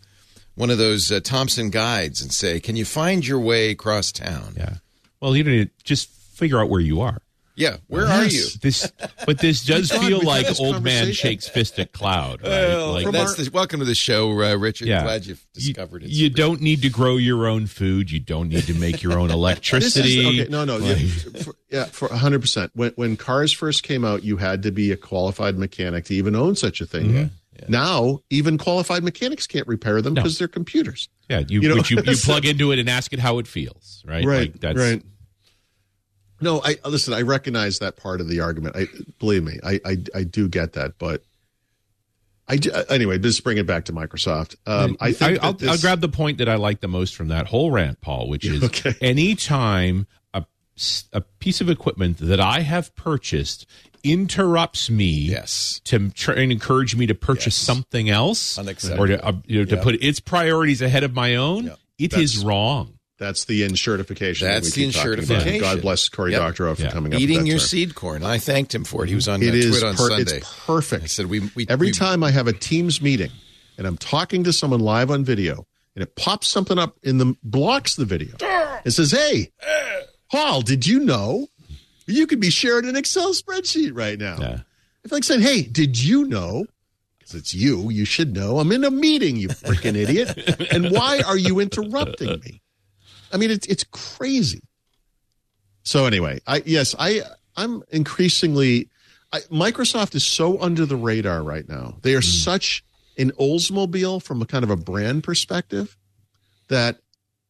one 0.59 0.71
of 0.71 0.79
those 0.79 1.11
uh, 1.11 1.21
Thomas 1.21 1.59
guides 1.59 2.21
and 2.21 2.33
say, 2.33 2.61
"Can 2.61 2.77
you 2.77 2.85
find 2.85 3.27
your 3.27 3.41
way 3.41 3.71
across 3.71 4.13
town?" 4.13 4.55
yeah. 4.57 4.75
Well, 5.21 5.35
you 5.35 5.45
need 5.45 5.71
to 5.79 5.85
just 5.85 6.09
figure 6.11 6.61
out 6.61 6.69
where 6.69 6.81
you 6.81 7.01
are. 7.01 7.23
Yeah, 7.57 7.79
where 7.89 8.07
are 8.07 8.25
you? 8.25 8.45
This, 8.63 8.93
but 9.27 9.41
this 9.41 9.65
does 9.67 9.91
feel 9.91 10.19
we've 10.21 10.23
like 10.23 10.61
old 10.61 10.85
man 10.85 11.13
shakes 11.13 11.49
fist 11.49 11.77
at 11.81 11.91
cloud. 11.93 12.41
Right? 12.43 12.49
Well, 12.51 12.93
like, 12.93 13.11
that's 13.11 13.35
the, 13.35 13.51
welcome 13.53 13.81
to 13.81 13.85
the 13.85 13.97
show, 13.97 14.31
uh, 14.31 14.57
Richard. 14.57 14.87
yeah. 14.87 15.03
Glad 15.03 15.27
you've 15.27 15.45
You- 15.55 15.75
discovered 15.75 16.05
it. 16.05 16.11
You, 16.11 16.31
don't 16.31 16.61
need 16.61 16.83
to 16.83 16.89
grow 16.89 17.17
your 17.17 17.49
own 17.49 17.67
food. 17.67 18.13
You 18.13 18.21
don't 18.21 18.49
need 18.49 18.63
to 18.65 18.75
make 18.75 19.03
your 19.03 19.15
own 19.19 19.27
This 19.27 19.35
is, 19.35 19.35
electricity. 19.35 20.27
okay, 20.43 20.47
no, 20.49 20.65
no, 20.65 20.77
yeah, 20.79 20.95
for, 21.43 21.55
yeah, 21.69 21.85
for 21.87 22.15
hundred 22.15 22.43
percent. 22.43 22.71
When 22.75 22.93
when 22.95 23.17
cars 23.17 23.51
first 23.53 23.83
came 23.83 24.05
out, 24.05 24.23
you 24.23 24.37
had 24.37 24.63
to 24.63 24.71
be 24.71 24.93
a 24.93 24.97
qualified 24.97 25.59
mechanic 25.59 26.05
to 26.05 26.15
even 26.15 26.37
own 26.37 26.55
such 26.55 26.81
a 26.81 26.87
thing. 26.87 27.07
Mm-hmm. 27.07 27.25
Now, 27.69 28.21
even 28.31 28.59
qualified 28.59 29.03
mechanics 29.03 29.47
can't 29.47 29.67
repair 29.67 30.01
them 30.03 30.15
because 30.15 30.39
they're 30.39 30.49
computers. 30.49 31.09
Yeah, 31.29 31.43
you 31.49 31.61
You 31.63 31.69
know, 31.71 31.83
you, 31.89 31.97
you 32.05 32.17
plug 32.23 32.45
into 32.47 32.73
it 32.73 32.79
and 32.79 32.89
ask 32.89 33.13
it 33.13 33.19
how 33.19 33.39
it 33.39 33.47
feels. 33.47 34.03
Right, 34.07 34.25
Like, 34.25 34.61
that's, 34.61 34.79
right. 34.79 35.03
No, 36.41 36.63
I 36.63 36.77
listen. 36.85 37.15
I 37.15 37.23
recognize 37.23 37.81
that 37.81 37.97
part 37.97 38.21
of 38.21 38.29
the 38.29 38.41
argument. 38.41 38.77
I 38.77 38.87
believe 39.19 39.43
me, 39.43 39.59
I 39.65 39.81
I, 39.85 39.97
I 40.15 40.23
do 40.23 40.49
get 40.49 40.75
that, 40.75 40.93
but 40.99 41.25
I 42.47 42.57
do, 42.59 42.71
anyway. 42.89 43.19
Just 43.19 43.43
bring 43.43 43.59
it 43.59 43.67
back 43.67 43.87
to 43.87 43.93
Microsoft. 43.93 44.55
Um, 44.65 44.97
I 45.01 45.11
think 45.13 45.43
I'll, 45.43 45.53
this- 45.55 45.69
I'll 45.69 45.79
grab 45.79 46.01
the 46.01 46.09
point 46.09 46.39
that 46.39 46.49
I 46.49 46.55
like 46.55 46.81
the 46.81 46.87
most 46.89 47.17
from 47.17 47.29
that 47.29 47.47
whole 47.49 47.73
rant, 47.73 48.01
Paul, 48.01 48.29
which 48.29 48.45
is 48.49 48.63
Okay. 48.63 48.95
anytime 49.01 50.07
a, 51.13 51.19
a 51.19 51.21
piece 51.41 51.61
of 51.61 51.69
equipment 51.71 52.19
that 52.19 52.41
I 52.41 52.61
have 52.61 52.95
purchased 52.97 53.67
interrupts 54.05 54.89
me 54.91 55.11
Yes. 55.11 55.81
to 55.85 56.11
try 56.11 56.35
and 56.37 56.53
encourage 56.53 56.95
me 56.97 57.07
to 57.07 57.15
purchase 57.15 57.59
Yes. 57.59 57.67
something 57.67 58.09
else 58.09 58.59
or 58.59 59.07
to, 59.09 59.25
uh, 59.25 59.33
you 59.47 59.59
know, 59.59 59.65
to 59.65 59.77
Yeah. 59.77 59.83
put 59.83 59.97
its 60.03 60.21
priorities 60.21 60.81
ahead 60.83 61.03
of 61.05 61.15
my 61.15 61.35
own, 61.37 61.67
Yeah. 61.67 61.73
it 61.99 62.13
is 62.15 62.35
That's- 62.35 62.45
wrong. 62.45 62.95
That's 63.19 63.47
the 63.47 63.63
enshittification. 63.63 64.41
that 64.43 64.63
That's 64.63 64.77
we 64.77 64.87
the 64.87 64.93
keep 64.93 64.95
talking 64.95 65.13
about. 65.25 65.43
enshittification. 65.47 65.61
God 65.61 65.83
bless 65.83 66.09
Cory 66.09 66.31
Yep. 66.33 66.41
Doctorow 66.41 66.75
for 66.77 66.83
Yeah. 66.83 66.91
coming 66.93 67.15
up. 67.15 67.21
Eating 67.21 67.39
with 67.39 67.45
that 67.47 67.51
your 67.51 67.59
term. 67.59 67.67
seed 67.67 67.95
corn. 67.97 68.23
I 68.23 68.39
thanked 68.39 68.73
him 68.73 68.85
for 68.85 69.03
it. 69.03 69.09
He 69.09 69.17
was 69.17 69.27
on 69.27 69.43
It 69.43 69.55
is 69.57 69.83
on 69.83 69.97
per- 69.97 70.09
Sunday. 70.11 70.37
it's 70.37 70.49
perfect. 70.65 71.03
I 71.05 71.07
said 71.09 71.27
we, 71.27 71.41
we 71.57 71.67
Every 71.69 71.89
we- 71.89 71.93
time 71.93 72.23
I 72.23 72.31
have 72.31 72.47
a 72.47 72.53
Teams 72.53 73.03
meeting 73.03 73.33
and 73.77 73.89
I'm 73.89 73.97
talking 73.99 74.45
to 74.45 74.53
someone 74.53 74.79
live 74.79 75.11
on 75.11 75.25
video 75.25 75.67
and 75.97 76.05
it 76.05 76.15
pops 76.15 76.47
something 76.47 76.79
up 76.79 76.97
in 77.03 77.19
the 77.19 77.35
blocks 77.43 77.97
the 77.97 78.05
video. 78.05 78.37
It 78.85 78.93
says, 78.93 79.11
Hey, 79.11 79.51
Paul, 80.31 80.63
did 80.63 80.87
you 80.87 81.01
know 81.01 81.49
you 82.07 82.27
could 82.27 82.41
be 82.41 82.51
sharing 82.51 82.89
an 82.89 82.97
Excel 82.97 83.33
spreadsheet 83.33 83.97
right 83.97 84.19
now? 84.19 84.37
Yeah. 84.39 84.59
If 85.05 85.13
I 85.13 85.21
said, 85.21 85.41
Hey, 85.41 85.63
did 85.63 86.03
you 86.03 86.27
know? 86.27 86.67
Because 87.19 87.35
it's 87.35 87.55
you, 87.55 87.91
you 87.91 88.05
should 88.05 88.35
know. 88.35 88.59
I'm 88.59 88.73
in 88.73 88.85
a 88.85 88.91
meeting, 88.91 89.37
you 89.37 89.49
freaking 89.49 89.97
idiot. 89.97 90.71
And 90.73 90.91
why 90.91 91.21
are 91.27 91.37
you 91.37 91.61
interrupting 91.61 92.41
me? 92.41 92.63
I 93.33 93.37
mean, 93.37 93.51
it's 93.51 93.67
it's 93.67 93.85
crazy. 93.85 94.63
So 95.83 96.07
anyway, 96.07 96.41
I 96.47 96.63
yes, 96.65 96.95
I 96.99 97.23
I'm 97.57 97.83
increasingly 97.91 98.89
I, 99.33 99.41
Microsoft 99.51 100.15
is 100.15 100.25
so 100.25 100.61
under 100.61 100.87
the 100.87 100.97
radar 100.97 101.43
right 101.43 101.69
now. 101.69 101.97
They 102.03 102.15
are 102.15 102.21
hmm. 102.21 102.23
such 102.23 102.85
an 103.19 103.33
Oldsmobile 103.33 104.23
from 104.23 104.41
a 104.43 104.47
kind 104.47 104.65
of 104.65 104.71
a 104.71 104.77
brand 104.77 105.25
perspective 105.25 105.97
that 106.69 107.01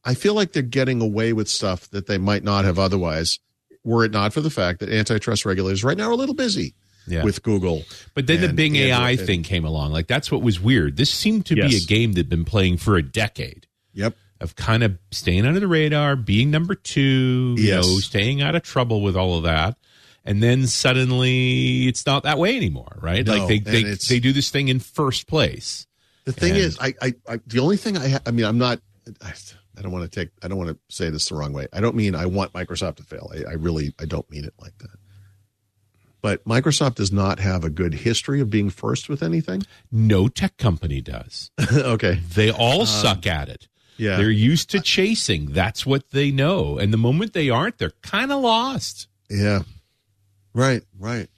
I 0.09 0.14
feel 0.14 0.35
like 0.35 0.53
they're 0.53 0.62
getting 0.62 1.01
away 1.01 1.33
with 1.33 1.49
stuff 1.49 1.88
that 1.90 2.07
they 2.07 2.18
might 2.18 2.42
not 2.42 2.64
have 2.64 2.79
otherwise, 2.79 3.38
were 3.85 4.05
it 4.05 4.11
not 4.12 4.33
for 4.33 4.40
the 4.40 4.51
fact 4.51 4.81
that 4.81 4.88
antitrust 4.88 5.44
regulators 5.44 5.85
right 5.85 5.97
now 5.97 6.09
are 6.09 6.12
a 6.12 6.16
little 6.16 6.35
busy 6.35 6.75
Yeah. 7.07 7.23
with 7.25 7.42
Google. 7.42 7.85
But 8.14 8.27
then 8.27 8.40
the 8.40 8.49
and 8.49 8.57
Bing 8.57 8.77
AI 8.77 9.11
Android. 9.11 9.27
thing 9.27 9.42
came 9.42 9.64
along. 9.64 9.92
Like 9.92 10.07
that's 10.07 10.31
what 10.33 10.42
was 10.42 10.59
weird. 10.61 10.97
This 10.97 11.11
seemed 11.11 11.47
to 11.47 11.55
be 11.55 11.77
a 11.77 11.81
game 11.81 12.12
that'd 12.12 12.29
been 12.29 12.44
playing 12.44 12.79
for 12.79 12.97
a 12.97 13.03
decade. 13.03 13.66
Yep. 13.94 14.14
of 14.40 14.55
kind 14.55 14.85
of 14.85 14.97
staying 15.11 15.44
under 15.47 15.59
the 15.59 15.66
radar, 15.66 16.14
being 16.14 16.51
number 16.53 16.75
two, 16.77 17.57
you 17.59 17.73
know, 17.73 17.83
staying 17.83 18.40
out 18.40 18.55
of 18.55 18.62
trouble 18.62 19.03
with 19.03 19.16
all 19.16 19.37
of 19.37 19.42
that. 19.42 19.77
And 20.25 20.40
then 20.42 20.66
suddenly 20.68 21.88
it's 21.88 22.07
not 22.07 22.23
that 22.23 22.38
way 22.38 22.57
anymore, 22.57 22.99
right? 23.01 23.27
No, 23.27 23.33
like 23.47 23.49
they 23.64 23.83
they, 23.83 23.94
they 24.09 24.21
do 24.21 24.33
this 24.33 24.51
thing 24.51 24.68
in 24.68 24.79
first 24.79 25.27
place. 25.27 25.87
The 26.25 26.33
thing 26.33 26.51
And- 26.53 26.61
is, 26.61 26.79
I, 26.79 26.94
I, 27.03 27.14
I, 27.29 27.40
the 27.47 27.59
only 27.61 27.77
thing 27.77 27.97
I, 27.97 28.09
ha- 28.11 28.21
I 28.27 28.31
mean, 28.31 28.44
I'm 28.44 28.59
not, 28.59 28.81
I, 29.23 29.33
I 29.78 29.82
don't 29.82 29.92
want 29.92 30.10
to 30.10 30.20
take, 30.20 30.30
I 30.42 30.48
don't 30.48 30.58
want 30.58 30.70
to 30.70 30.78
say 30.94 31.10
this 31.10 31.28
the 31.28 31.36
wrong 31.36 31.52
way. 31.52 31.68
I 31.72 31.80
don't 31.80 31.94
mean 31.94 32.14
I 32.14 32.26
want 32.26 32.52
Microsoft 32.52 32.96
to 32.96 33.02
fail. 33.04 33.30
I, 33.32 33.50
I 33.50 33.54
really, 33.54 33.94
I 34.00 34.04
don't 34.04 34.28
mean 34.30 34.44
it 34.44 34.54
like 34.60 34.76
that. 34.78 34.96
But 36.20 36.44
Microsoft 36.44 36.96
does 36.96 37.12
not 37.12 37.38
have 37.38 37.62
a 37.62 37.70
good 37.70 37.94
history 37.94 38.40
of 38.40 38.50
being 38.50 38.70
first 38.70 39.08
with 39.08 39.22
anything. 39.22 39.62
No 39.92 40.26
tech 40.26 40.56
company 40.56 41.00
does. 41.00 41.50
okay. 41.72 42.20
They 42.34 42.50
all 42.50 42.86
suck 42.86 43.26
at 43.26 43.48
it. 43.48 43.62
Um, 43.64 44.04
Yeah. 44.04 44.16
They're 44.16 44.30
used 44.30 44.70
to 44.70 44.80
chasing. 44.80 45.52
That's 45.52 45.86
what 45.86 46.10
they 46.10 46.30
know. 46.32 46.76
And 46.78 46.92
the 46.92 46.98
moment 46.98 47.34
they 47.34 47.50
aren't, 47.50 47.78
they're 47.78 47.92
kind 48.02 48.32
of 48.32 48.40
lost. 48.40 49.06
Yeah. 49.30 49.60
Right, 50.54 50.82
right. 50.98 51.28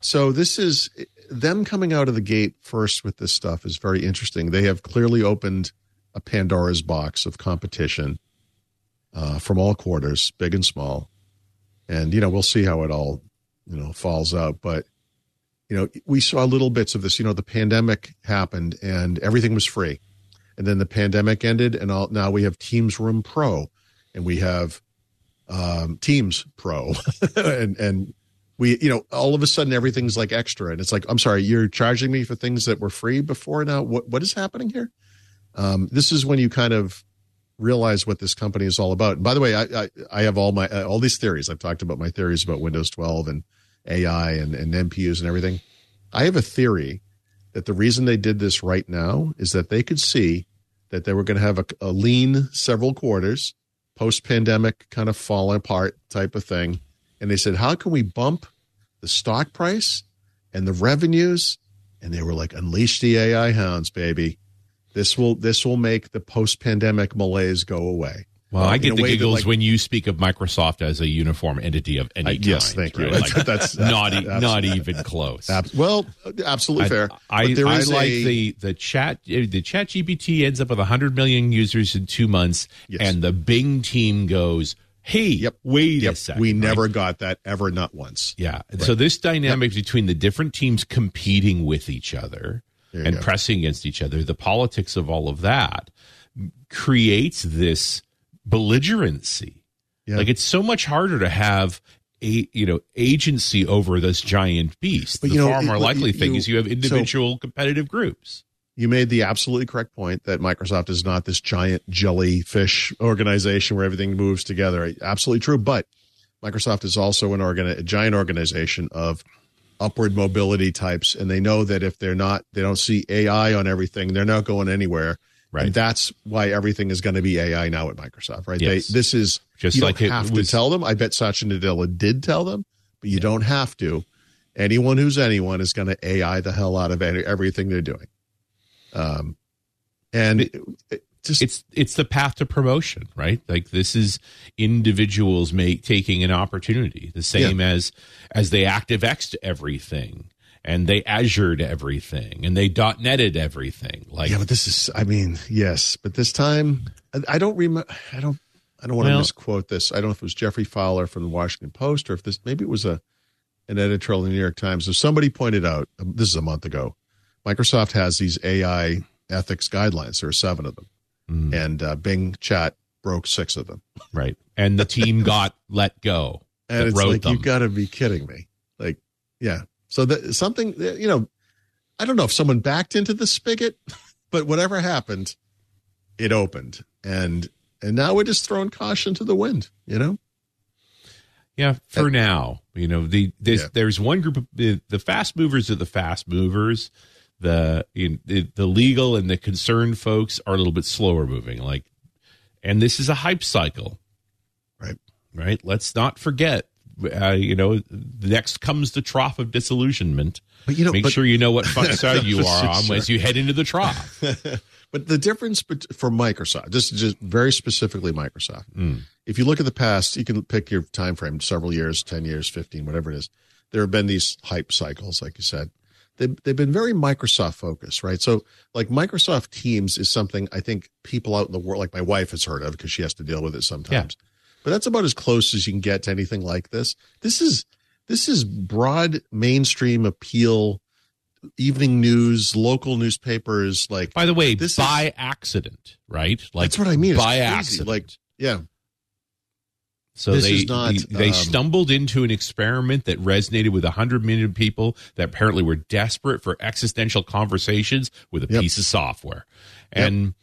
So 0.00 0.30
this 0.30 0.58
is 0.58 0.90
them 1.30 1.64
coming 1.64 1.92
out 1.92 2.08
of 2.08 2.14
the 2.14 2.20
gate 2.20 2.54
first 2.60 3.02
with 3.02 3.16
this 3.16 3.32
stuff 3.32 3.64
is 3.66 3.76
very 3.78 4.04
interesting. 4.04 4.50
They 4.50 4.62
have 4.62 4.82
clearly 4.82 5.22
opened 5.22 5.72
a 6.14 6.20
Pandora's 6.20 6.82
box 6.82 7.26
of 7.26 7.38
competition 7.38 8.18
uh, 9.14 9.38
from 9.38 9.58
all 9.58 9.74
quarters, 9.74 10.32
big 10.38 10.54
and 10.54 10.64
small. 10.64 11.08
And 11.88 12.12
you 12.12 12.20
know, 12.20 12.28
we'll 12.28 12.42
see 12.42 12.64
how 12.64 12.82
it 12.82 12.90
all, 12.90 13.22
you 13.66 13.76
know, 13.76 13.92
falls 13.92 14.34
out. 14.34 14.60
But 14.60 14.84
you 15.68 15.76
know, 15.76 15.88
we 16.06 16.20
saw 16.20 16.44
little 16.44 16.70
bits 16.70 16.94
of 16.94 17.02
this. 17.02 17.18
You 17.18 17.24
know, 17.24 17.32
the 17.32 17.42
pandemic 17.42 18.14
happened 18.24 18.76
and 18.82 19.18
everything 19.20 19.54
was 19.54 19.66
free. 19.66 20.00
And 20.56 20.66
then 20.66 20.78
the 20.78 20.86
pandemic 20.86 21.44
ended 21.44 21.74
and 21.74 21.90
all 21.90 22.08
now 22.08 22.30
we 22.30 22.42
have 22.42 22.58
Teams 22.58 22.98
Room 22.98 23.22
Pro 23.22 23.70
and 24.14 24.24
we 24.24 24.38
have 24.38 24.82
um, 25.48 25.98
Teams 25.98 26.46
Pro, 26.56 26.92
and 27.36 27.76
and 27.78 28.14
we 28.58 28.78
you 28.80 28.90
know 28.90 29.04
all 29.12 29.34
of 29.34 29.42
a 29.42 29.46
sudden 29.46 29.72
everything's 29.72 30.16
like 30.16 30.32
extra, 30.32 30.70
and 30.72 30.80
it's 30.80 30.92
like 30.92 31.04
I'm 31.08 31.18
sorry, 31.18 31.42
you're 31.42 31.68
charging 31.68 32.10
me 32.10 32.24
for 32.24 32.34
things 32.34 32.66
that 32.66 32.80
were 32.80 32.90
free 32.90 33.20
before 33.20 33.64
now. 33.64 33.82
What 33.82 34.08
what 34.08 34.22
is 34.22 34.34
happening 34.34 34.70
here? 34.70 34.90
Um, 35.58 35.88
this 35.92 36.12
is 36.12 36.24
when 36.24 36.38
you 36.38 36.48
kind 36.48 36.72
of 36.72 37.04
realize 37.58 38.06
what 38.06 38.20
this 38.20 38.34
company 38.34 38.64
is 38.64 38.78
all 38.78 38.92
about. 38.92 39.14
And 39.14 39.24
by 39.24 39.34
the 39.34 39.40
way, 39.40 39.54
I 39.54 39.62
I, 39.62 39.88
I 40.10 40.22
have 40.22 40.38
all 40.38 40.52
my 40.52 40.68
uh, 40.68 40.84
all 40.84 41.00
these 41.00 41.18
theories. 41.18 41.50
I've 41.50 41.58
talked 41.58 41.82
about 41.82 41.98
my 41.98 42.10
theories 42.10 42.44
about 42.44 42.60
Windows 42.60 42.88
12 42.90 43.28
and 43.28 43.44
AI 43.86 44.32
and 44.32 44.54
and 44.54 44.72
NPUs 44.72 45.18
and 45.18 45.28
everything. 45.28 45.60
I 46.12 46.24
have 46.24 46.36
a 46.36 46.42
theory 46.42 47.02
that 47.52 47.66
the 47.66 47.72
reason 47.72 48.04
they 48.04 48.16
did 48.16 48.38
this 48.38 48.62
right 48.62 48.88
now 48.88 49.34
is 49.36 49.52
that 49.52 49.68
they 49.68 49.82
could 49.82 50.00
see 50.00 50.46
that 50.90 51.04
they 51.04 51.12
were 51.12 51.24
going 51.24 51.36
to 51.36 51.42
have 51.42 51.58
a, 51.58 51.66
a 51.80 51.92
lean 51.92 52.48
several 52.52 52.94
quarters 52.94 53.54
post 53.96 54.22
pandemic 54.24 54.88
kind 54.90 55.08
of 55.08 55.16
falling 55.16 55.56
apart 55.56 55.98
type 56.08 56.34
of 56.34 56.44
thing. 56.44 56.80
And 57.20 57.30
they 57.30 57.36
said, 57.36 57.56
how 57.56 57.74
can 57.74 57.90
we 57.90 58.02
bump 58.02 58.46
the 59.00 59.08
stock 59.08 59.52
price 59.52 60.04
and 60.52 60.68
the 60.68 60.72
revenues? 60.72 61.58
And 62.00 62.14
they 62.14 62.22
were 62.22 62.32
like, 62.32 62.52
unleash 62.52 63.00
the 63.00 63.18
AI 63.18 63.50
hounds, 63.50 63.90
baby. 63.90 64.38
This 64.98 65.16
will 65.16 65.36
this 65.36 65.64
will 65.64 65.76
make 65.76 66.10
the 66.10 66.18
post 66.18 66.58
pandemic 66.58 67.14
malaise 67.14 67.62
go 67.62 67.76
away. 67.86 68.26
Well, 68.50 68.64
I 68.64 68.78
get 68.78 68.96
the 68.96 69.02
that, 69.02 69.08
giggles 69.08 69.34
like- 69.40 69.46
when 69.46 69.60
you 69.60 69.78
speak 69.78 70.08
of 70.08 70.16
Microsoft 70.16 70.82
as 70.82 71.00
a 71.00 71.06
uniform 71.06 71.60
entity 71.62 71.98
of 71.98 72.10
any 72.16 72.26
I- 72.30 72.32
kind. 72.34 72.46
yes, 72.46 72.72
thank 72.74 72.96
you. 72.98 73.04
right? 73.04 73.20
Like, 73.20 73.44
That's- 73.44 73.76
not 73.78 74.12
e- 74.12 74.24
that's- 74.24 74.42
not 74.42 74.64
even 74.64 74.96
close. 75.04 75.48
Ab- 75.50 75.68
well, 75.74 76.04
absolutely 76.44 76.86
I, 76.86 76.88
fair. 76.88 77.08
I, 77.30 77.42
I 77.42 77.44
is 77.44 77.88
like 77.90 78.08
a- 78.08 78.24
the 78.24 78.56
the 78.58 78.74
chat 78.74 79.20
the 79.24 79.62
chat 79.62 79.88
GPT 79.90 80.44
ends 80.44 80.60
up 80.60 80.70
with 80.70 80.80
100 80.80 81.14
million 81.14 81.52
users 81.52 81.94
in 81.94 82.06
two 82.06 82.26
months, 82.26 82.66
Yes. 82.88 83.02
and 83.02 83.22
the 83.22 83.32
Bing 83.32 83.82
team 83.82 84.26
goes, 84.26 84.74
"Hey, 85.02 85.28
Yep. 85.28 85.58
wait 85.62 86.02
Yep, 86.02 86.12
a 86.12 86.16
second, 86.16 86.40
we 86.40 86.48
right? 86.54 86.56
never 86.56 86.88
got 86.88 87.20
that 87.20 87.38
ever, 87.44 87.70
not 87.70 87.94
once. 87.94 88.34
Yeah. 88.36 88.62
And 88.68 88.82
So 88.82 88.96
this 88.96 89.16
dynamic 89.18 89.74
between 89.74 90.06
the 90.06 90.14
different 90.14 90.54
teams 90.54 90.82
competing 90.82 91.64
with 91.64 91.88
each 91.88 92.14
other 92.16 92.64
you 92.64 92.67
and 92.92 93.16
go. 93.16 93.20
pressing 93.20 93.58
against 93.58 93.84
each 93.86 94.00
other, 94.02 94.22
the 94.22 94.34
politics 94.34 94.96
of 94.96 95.08
all 95.10 95.28
of 95.28 95.40
that 95.42 95.90
creates 96.70 97.42
this 97.42 98.02
belligerency. 98.48 99.62
Yeah. 100.06 100.16
Like 100.16 100.28
it's 100.28 100.42
so 100.42 100.62
much 100.62 100.86
harder 100.86 101.18
to 101.18 101.28
have 101.28 101.80
a 102.22 102.48
you 102.52 102.66
know 102.66 102.80
agency 102.96 103.66
over 103.66 104.00
this 104.00 104.20
giant 104.20 104.78
beast. 104.80 105.20
But, 105.20 105.30
the 105.30 105.36
know, 105.36 105.48
far 105.48 105.62
more 105.62 105.74
but 105.76 105.82
likely 105.82 106.08
you- 106.08 106.18
thing 106.18 106.32
you- 106.32 106.38
is 106.38 106.48
you 106.48 106.56
have 106.56 106.66
so- 106.66 106.72
individual 106.72 107.38
competitive 107.38 107.88
groups. 107.88 108.44
You 108.76 108.88
made 108.88 109.08
the 109.08 109.22
absolutely 109.22 109.66
correct 109.66 109.92
point 109.94 110.22
that 110.24 110.38
Microsoft 110.40 110.88
is 110.88 111.04
not 111.04 111.24
this 111.24 111.40
giant 111.40 111.82
jellyfish 111.90 112.92
organization 113.00 113.76
where 113.76 113.84
everything 113.84 114.16
moves 114.16 114.44
together. 114.44 114.94
Absolutely 115.02 115.40
true. 115.40 115.58
But 115.58 115.86
Microsoft 116.44 116.84
is 116.84 116.96
also 116.96 117.34
an 117.34 117.40
organ, 117.40 117.66
a 117.66 117.82
giant 117.82 118.14
organization 118.14 118.88
of 118.92 119.24
upward 119.80 120.14
mobility 120.16 120.72
types, 120.72 121.14
and 121.14 121.30
they 121.30 121.40
know 121.40 121.64
that 121.64 121.82
if 121.82 121.98
they're 121.98 122.14
not, 122.14 122.44
they 122.52 122.60
don't 122.62 122.78
see 122.78 123.04
AI 123.08 123.54
on 123.54 123.66
everything, 123.66 124.12
they're 124.12 124.24
not 124.24 124.44
going 124.44 124.68
anywhere. 124.68 125.16
Right. 125.50 125.66
And 125.66 125.74
that's 125.74 126.12
why 126.24 126.50
everything 126.50 126.90
is 126.90 127.00
going 127.00 127.14
to 127.14 127.22
be 127.22 127.38
AI 127.38 127.68
now 127.70 127.88
at 127.88 127.96
Microsoft, 127.96 128.46
right? 128.48 128.60
Yes. 128.60 128.88
They, 128.88 128.92
this 128.98 129.14
is 129.14 129.40
Just 129.56 129.76
you 129.76 129.82
like 129.82 129.96
don't 129.98 130.10
have 130.10 130.30
was- 130.30 130.46
to 130.46 130.50
tell 130.50 130.68
them. 130.68 130.84
I 130.84 130.94
bet 130.94 131.14
Satya 131.14 131.48
Nadella 131.48 131.96
did 131.96 132.22
tell 132.22 132.44
them, 132.44 132.64
but 133.00 133.08
you 133.08 133.18
don't 133.20 133.42
have 133.42 133.76
to. 133.78 134.04
Anyone 134.54 134.98
who's 134.98 135.16
anyone 135.16 135.60
is 135.60 135.72
going 135.72 135.88
to 135.88 135.96
AI 136.06 136.40
the 136.40 136.52
hell 136.52 136.76
out 136.76 136.90
of 136.90 137.00
any, 137.00 137.24
everything 137.24 137.68
they're 137.68 137.80
doing. 137.80 138.08
Um, 138.92 139.36
and 140.12 140.50
just 141.22 141.42
it's 141.42 141.64
it's 141.72 141.94
the 141.94 142.04
path 142.04 142.34
to 142.36 142.46
promotion 142.46 143.08
right 143.16 143.40
like 143.48 143.70
this 143.70 143.94
is 143.96 144.18
individuals 144.56 145.52
make 145.52 145.82
taking 145.82 146.22
an 146.22 146.30
opportunity 146.30 147.10
the 147.14 147.22
same 147.22 147.60
as 147.60 147.92
as 148.32 148.50
they 148.50 148.64
activex 148.64 149.34
everything 149.42 150.30
and 150.64 150.86
they 150.86 151.00
azured 151.02 151.60
everything 151.60 152.44
and 152.44 152.56
they 152.56 152.68
netted 153.00 153.36
everything 153.36 154.06
like 154.10 154.30
yeah, 154.30 154.38
but 154.38 154.48
this 154.48 154.68
is. 154.68 154.90
I 154.94 155.04
mean, 155.04 155.38
yes, 155.48 155.96
but 155.96 156.14
this 156.14 156.32
time 156.32 156.90
I, 157.26 157.38
don't 157.38 157.56
remember. 157.56 157.90
I 158.12 158.20
don't. 158.20 158.38
I 158.80 158.86
don't 158.86 158.96
want 158.96 159.08
to 159.08 159.18
misquote 159.18 159.68
this. 159.68 159.90
I 159.90 159.96
don't 159.96 160.04
know 160.04 160.10
if 160.10 160.18
it 160.18 160.22
was 160.22 160.34
Geoffrey 160.34 160.64
Fowler 160.64 161.06
from 161.06 161.22
the 161.24 161.28
Washington 161.28 161.70
Post 161.70 162.10
or 162.10 162.12
if 162.12 162.22
this 162.22 162.38
maybe 162.44 162.64
it 162.64 162.68
was 162.68 162.84
a 162.84 163.00
an 163.68 163.78
editorial 163.78 164.24
in 164.24 164.30
the 164.30 164.34
New 164.34 164.40
York 164.40 164.56
Times. 164.56 164.84
So 164.84 164.92
somebody 164.92 165.30
pointed 165.30 165.64
out 165.64 165.88
this 165.98 166.28
is 166.28 166.36
a 166.36 166.42
month 166.42 166.64
ago. 166.64 166.94
Microsoft 167.46 167.92
has 167.92 168.18
these 168.18 168.38
AI 168.44 168.98
ethics 169.30 169.68
guidelines. 169.68 170.20
There 170.20 170.28
are 170.28 170.32
seven 170.32 170.66
of 170.66 170.76
them, 170.76 170.86
Mm. 171.30 171.54
and 171.54 171.82
uh, 171.82 171.94
Bing 171.96 172.34
Chat 172.40 172.76
broke 173.02 173.26
six 173.26 173.56
of 173.56 173.66
them. 173.66 173.82
right 174.12 174.36
and 174.56 174.78
the 174.78 174.84
team 174.84 175.22
got 175.24 175.54
let 175.68 176.00
go 176.00 176.42
And 176.68 176.88
it's 176.88 176.96
like 176.96 177.22
them 177.22 177.32
you 177.34 177.38
got 177.38 177.58
to 177.58 177.68
be 177.68 177.86
kidding 177.86 178.26
me. 178.26 178.48
Like, 178.78 178.98
yeah. 179.40 179.62
So 179.88 180.04
that 180.04 180.34
something 180.34 180.74
you 180.78 181.06
know, 181.06 181.28
I 181.98 182.04
don't 182.04 182.16
know 182.16 182.24
if 182.24 182.32
someone 182.32 182.60
backed 182.60 182.94
into 182.96 183.14
the 183.14 183.26
spigot, 183.26 183.78
but 184.30 184.46
whatever 184.46 184.80
happened, 184.80 185.34
it 186.18 186.32
opened, 186.32 186.84
and 187.04 187.48
and 187.82 187.94
now 187.96 188.14
we're 188.14 188.24
just 188.24 188.46
throwing 188.46 188.70
caution 188.70 189.14
to 189.14 189.24
the 189.24 189.34
wind. 189.36 189.70
You 189.86 189.98
know. 189.98 190.18
Yeah, 191.56 191.74
for 191.88 192.08
now, 192.10 192.60
you 192.74 192.86
know 192.86 193.06
the 193.06 193.32
this, 193.40 193.62
Yeah. 193.62 193.68
there's 193.72 193.98
one 193.98 194.20
group 194.20 194.36
of 194.36 194.46
the, 194.52 194.80
the 194.88 194.98
fast 195.00 195.36
movers 195.36 195.70
are 195.70 195.74
the 195.74 195.86
fast 195.86 196.28
movers. 196.28 196.90
The, 197.40 197.86
in, 197.94 198.18
the 198.24 198.48
the 198.56 198.66
legal 198.66 199.14
and 199.16 199.30
the 199.30 199.36
concerned 199.36 199.98
folks 199.98 200.40
are 200.46 200.54
a 200.54 200.56
little 200.58 200.72
bit 200.72 200.84
slower 200.84 201.26
moving. 201.26 201.62
Like, 201.62 201.84
and 202.62 202.82
this 202.82 202.98
is 202.98 203.08
a 203.08 203.14
hype 203.14 203.44
cycle, 203.44 203.98
Right. 204.80 204.96
Right. 205.34 205.60
Let's 205.64 205.94
not 205.94 206.18
forget. 206.18 206.68
Uh, 207.00 207.30
you 207.30 207.54
know, 207.54 207.80
next 208.20 208.60
comes 208.60 208.90
the 208.92 209.02
trough 209.02 209.38
of 209.38 209.52
disillusionment. 209.52 210.40
But 210.66 210.76
you 210.76 210.84
know, 210.84 210.90
Make 210.90 211.04
but- 211.04 211.12
sure 211.12 211.24
you 211.24 211.38
know 211.38 211.52
what 211.52 211.64
fuck 211.66 211.86
side 211.92 212.24
you 212.24 212.44
are 212.44 212.68
on 212.68 212.82
Sure. 212.82 212.96
as 212.96 213.08
you 213.08 213.20
head 213.20 213.36
into 213.36 213.52
the 213.52 213.64
trough. 213.64 214.22
But 214.90 215.06
the 215.06 215.18
difference 215.18 215.60
for 215.92 216.08
Microsoft, 216.08 216.70
this 216.70 216.90
is 216.90 216.98
just 216.98 217.18
very 217.18 217.52
specifically 217.52 218.10
Microsoft. 218.10 218.64
Mm. 218.74 219.00
If 219.26 219.36
you 219.38 219.44
look 219.44 219.60
at 219.60 219.66
the 219.66 219.70
past, 219.70 220.16
you 220.16 220.24
can 220.24 220.42
pick 220.44 220.70
your 220.70 220.80
time 220.80 221.14
frame, 221.14 221.40
several 221.40 221.74
years, 221.74 222.02
10 222.02 222.24
years, 222.24 222.48
15, 222.48 222.86
whatever 222.86 223.12
it 223.12 223.16
is. 223.18 223.28
There 223.70 223.82
have 223.82 223.90
been 223.90 224.06
these 224.06 224.38
hype 224.44 224.72
cycles, 224.72 225.20
like 225.20 225.36
you 225.36 225.44
said. 225.44 225.70
They've, 226.18 226.36
they've 226.42 226.54
been 226.56 226.72
very 226.72 226.92
Microsoft 226.92 227.54
focused, 227.54 228.02
right? 228.02 228.20
So 228.20 228.44
like 228.74 228.88
Microsoft 228.88 229.50
Teams 229.50 229.96
is 229.98 230.10
something 230.10 230.48
I 230.52 230.60
think 230.60 230.90
people 231.04 231.34
out 231.34 231.46
in 231.46 231.52
the 231.52 231.58
world, 231.58 231.80
like 231.80 231.94
my 231.94 232.00
wife 232.00 232.32
has 232.32 232.44
heard 232.44 232.62
of 232.62 232.72
because 232.72 232.90
she 232.90 233.02
has 233.02 233.14
to 233.14 233.22
deal 233.24 233.42
with 233.42 233.54
it 233.54 233.62
sometimes. 233.62 234.16
Yeah. 234.20 234.26
But 234.64 234.70
that's 234.72 234.86
about 234.86 235.04
as 235.04 235.14
close 235.14 235.54
as 235.54 235.66
you 235.66 235.72
can 235.72 235.80
get 235.80 236.02
to 236.02 236.10
anything 236.10 236.42
like 236.42 236.70
this. 236.70 236.94
This 237.20 237.40
is, 237.40 237.64
this 238.08 238.28
is 238.28 238.44
broad 238.44 239.20
mainstream 239.32 240.04
appeal, 240.04 240.80
evening 241.56 242.00
news, 242.00 242.56
local 242.56 242.96
newspapers, 242.96 243.86
like 243.88 244.12
By 244.12 244.26
the 244.26 244.34
way, 244.34 244.54
This 244.54 244.72
is- 244.72 244.76
by 244.78 245.14
accident, 245.16 245.96
right? 246.08 246.42
Like 246.52 246.70
That's 246.70 246.78
what 246.78 246.88
I 246.88 246.96
mean. 246.96 247.16
By 247.16 247.38
accident. 247.38 247.88
Like, 247.88 248.06
yeah, 248.38 248.58
So 250.18 250.32
This 250.32 250.44
they 250.44 250.64
not, 250.64 250.94
they, 251.10 251.28
um, 251.28 251.32
stumbled 251.32 251.90
into 251.92 252.24
an 252.24 252.30
experiment 252.32 253.04
that 253.04 253.20
resonated 253.20 253.68
with 253.68 253.84
100 253.84 254.24
million 254.24 254.52
people 254.52 254.96
that 255.14 255.28
apparently 255.28 255.62
were 255.62 255.76
desperate 255.76 256.42
for 256.42 256.56
existential 256.58 257.22
conversations 257.22 258.10
with 258.32 258.42
a 258.42 258.52
Yep. 258.52 258.62
piece 258.62 258.78
of 258.78 258.84
software. 258.84 259.46
And 259.92 260.34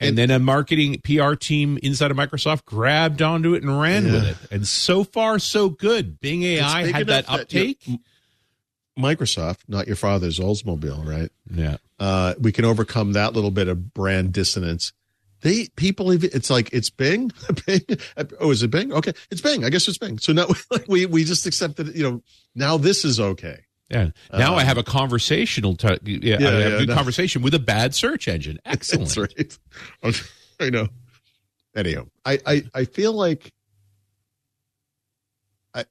and, 0.00 0.08
And- 0.10 0.18
then 0.18 0.30
a 0.32 0.38
marketing 0.40 1.00
PR 1.04 1.34
team 1.34 1.78
inside 1.82 2.10
of 2.10 2.16
Microsoft 2.16 2.64
grabbed 2.66 3.22
onto 3.22 3.54
it 3.54 3.62
and 3.62 3.80
ran 3.80 4.04
Yeah. 4.06 4.12
with 4.12 4.24
it. 4.24 4.36
And 4.50 4.66
so 4.68 5.04
far 5.04 5.38
so 5.38 5.68
good. 5.70 6.20
Bing 6.20 6.42
AI 6.42 6.88
had 6.88 7.06
that 7.06 7.24
enough 7.24 7.26
that, 7.26 7.40
uptake. 7.42 7.88
Microsoft, 8.98 9.58
not 9.68 9.86
your 9.86 9.96
father's 9.96 10.38
Oldsmobile, 10.38 11.06
right? 11.06 11.30
yeah. 11.54 11.76
Uh, 11.98 12.34
we 12.38 12.52
can 12.52 12.64
overcome 12.64 13.12
that 13.12 13.32
little 13.32 13.50
bit 13.52 13.68
of 13.68 13.94
brand 13.94 14.32
dissonance. 14.32 14.92
They 15.42 15.68
people, 15.76 16.12
even 16.12 16.30
it's 16.32 16.50
like 16.50 16.72
it's 16.72 16.88
Bing, 16.90 17.30
Bing. 17.66 17.80
Oh, 18.40 18.50
is 18.50 18.62
it 18.62 18.70
Bing? 18.70 18.92
Okay, 18.92 19.12
it's 19.30 19.40
Bing. 19.40 19.64
I 19.64 19.70
guess 19.70 19.86
it's 19.88 19.98
Bing. 19.98 20.18
So 20.18 20.32
now, 20.32 20.46
like 20.70 20.84
we 20.88 21.04
we 21.06 21.24
just 21.24 21.46
accept 21.46 21.76
that 21.76 21.94
You 21.94 22.02
know, 22.04 22.22
now 22.54 22.76
this 22.78 23.04
is 23.04 23.18
okay. 23.20 23.64
Yeah. 23.90 24.10
Now 24.32 24.54
I 24.54 24.64
have 24.64 24.78
a 24.78 24.82
conversational 24.82 25.76
t- 25.76 25.88
yeah, 26.04 26.38
Yeah, 26.40 26.48
I 26.48 26.52
have 26.52 26.60
yeah, 26.60 26.66
a 26.76 26.78
good 26.78 26.88
no. 26.88 26.94
conversation 26.94 27.42
with 27.42 27.52
a 27.52 27.58
bad 27.58 27.94
search 27.94 28.26
engine. 28.26 28.58
Excellent. 28.64 29.14
That's 29.14 29.18
right. 30.02 30.22
I 30.60 30.70
know. 30.70 30.88
Anyhow, 31.76 32.06
I, 32.24 32.38
I, 32.46 32.62
I 32.74 32.84
feel 32.86 33.12
like 33.12 33.52
I, 35.74 35.84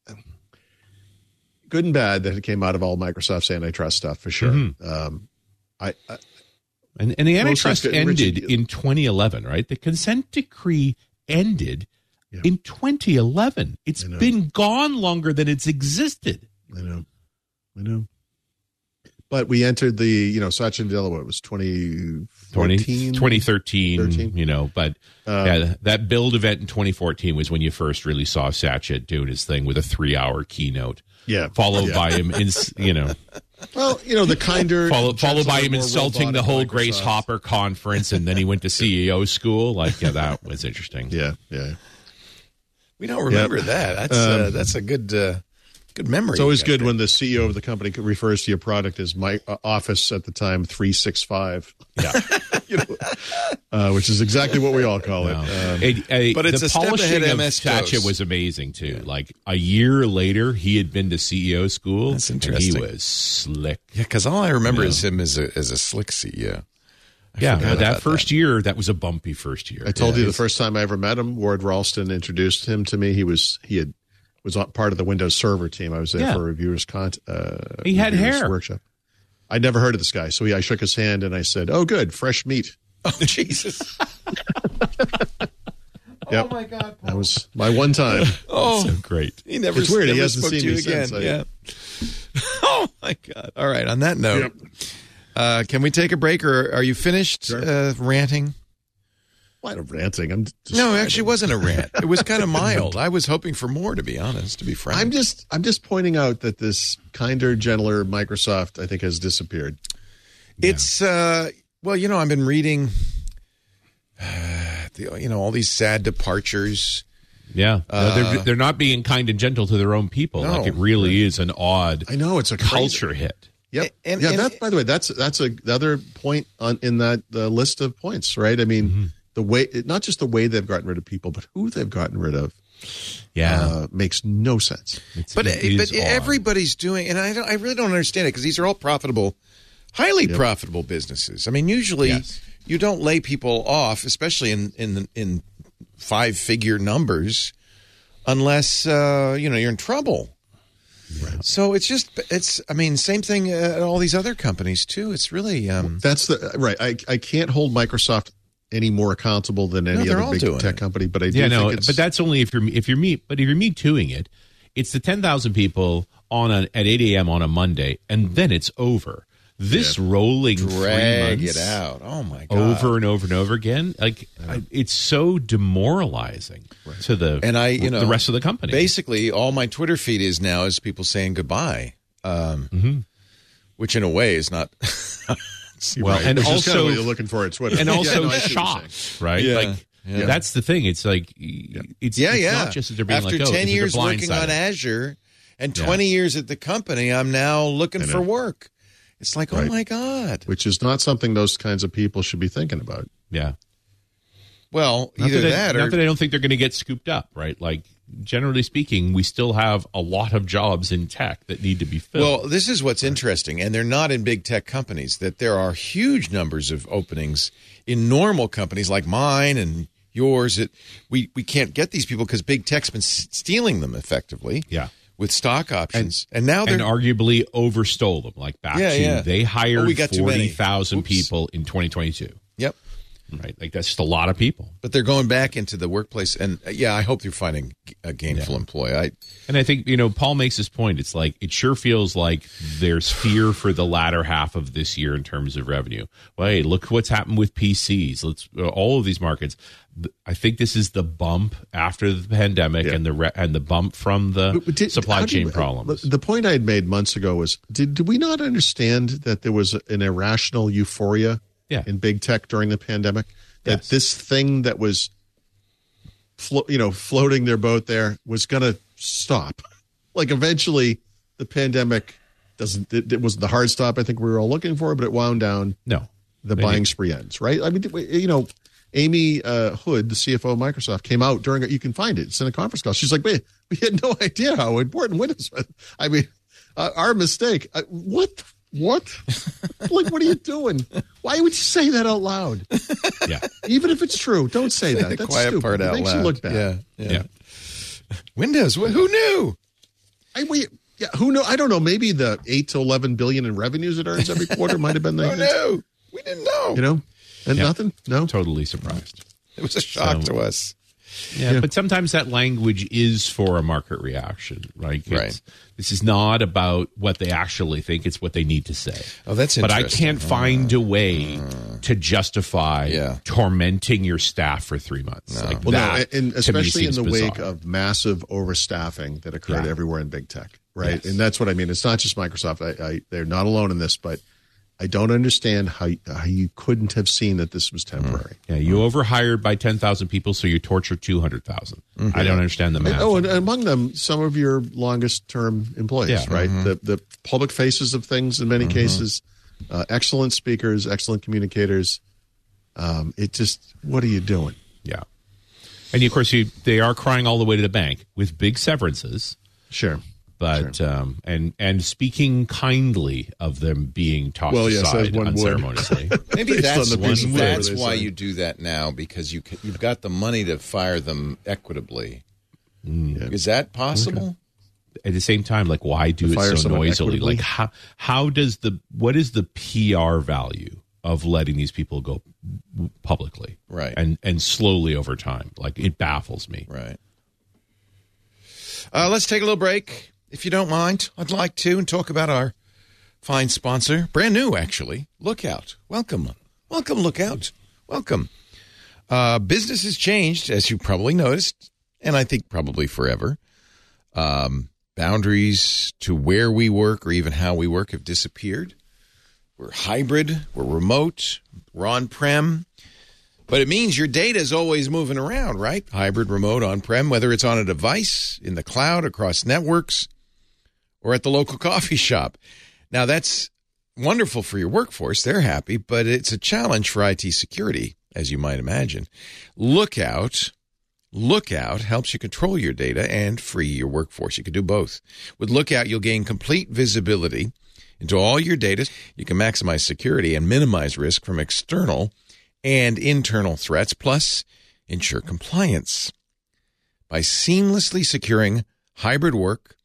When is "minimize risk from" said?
440.48-441.38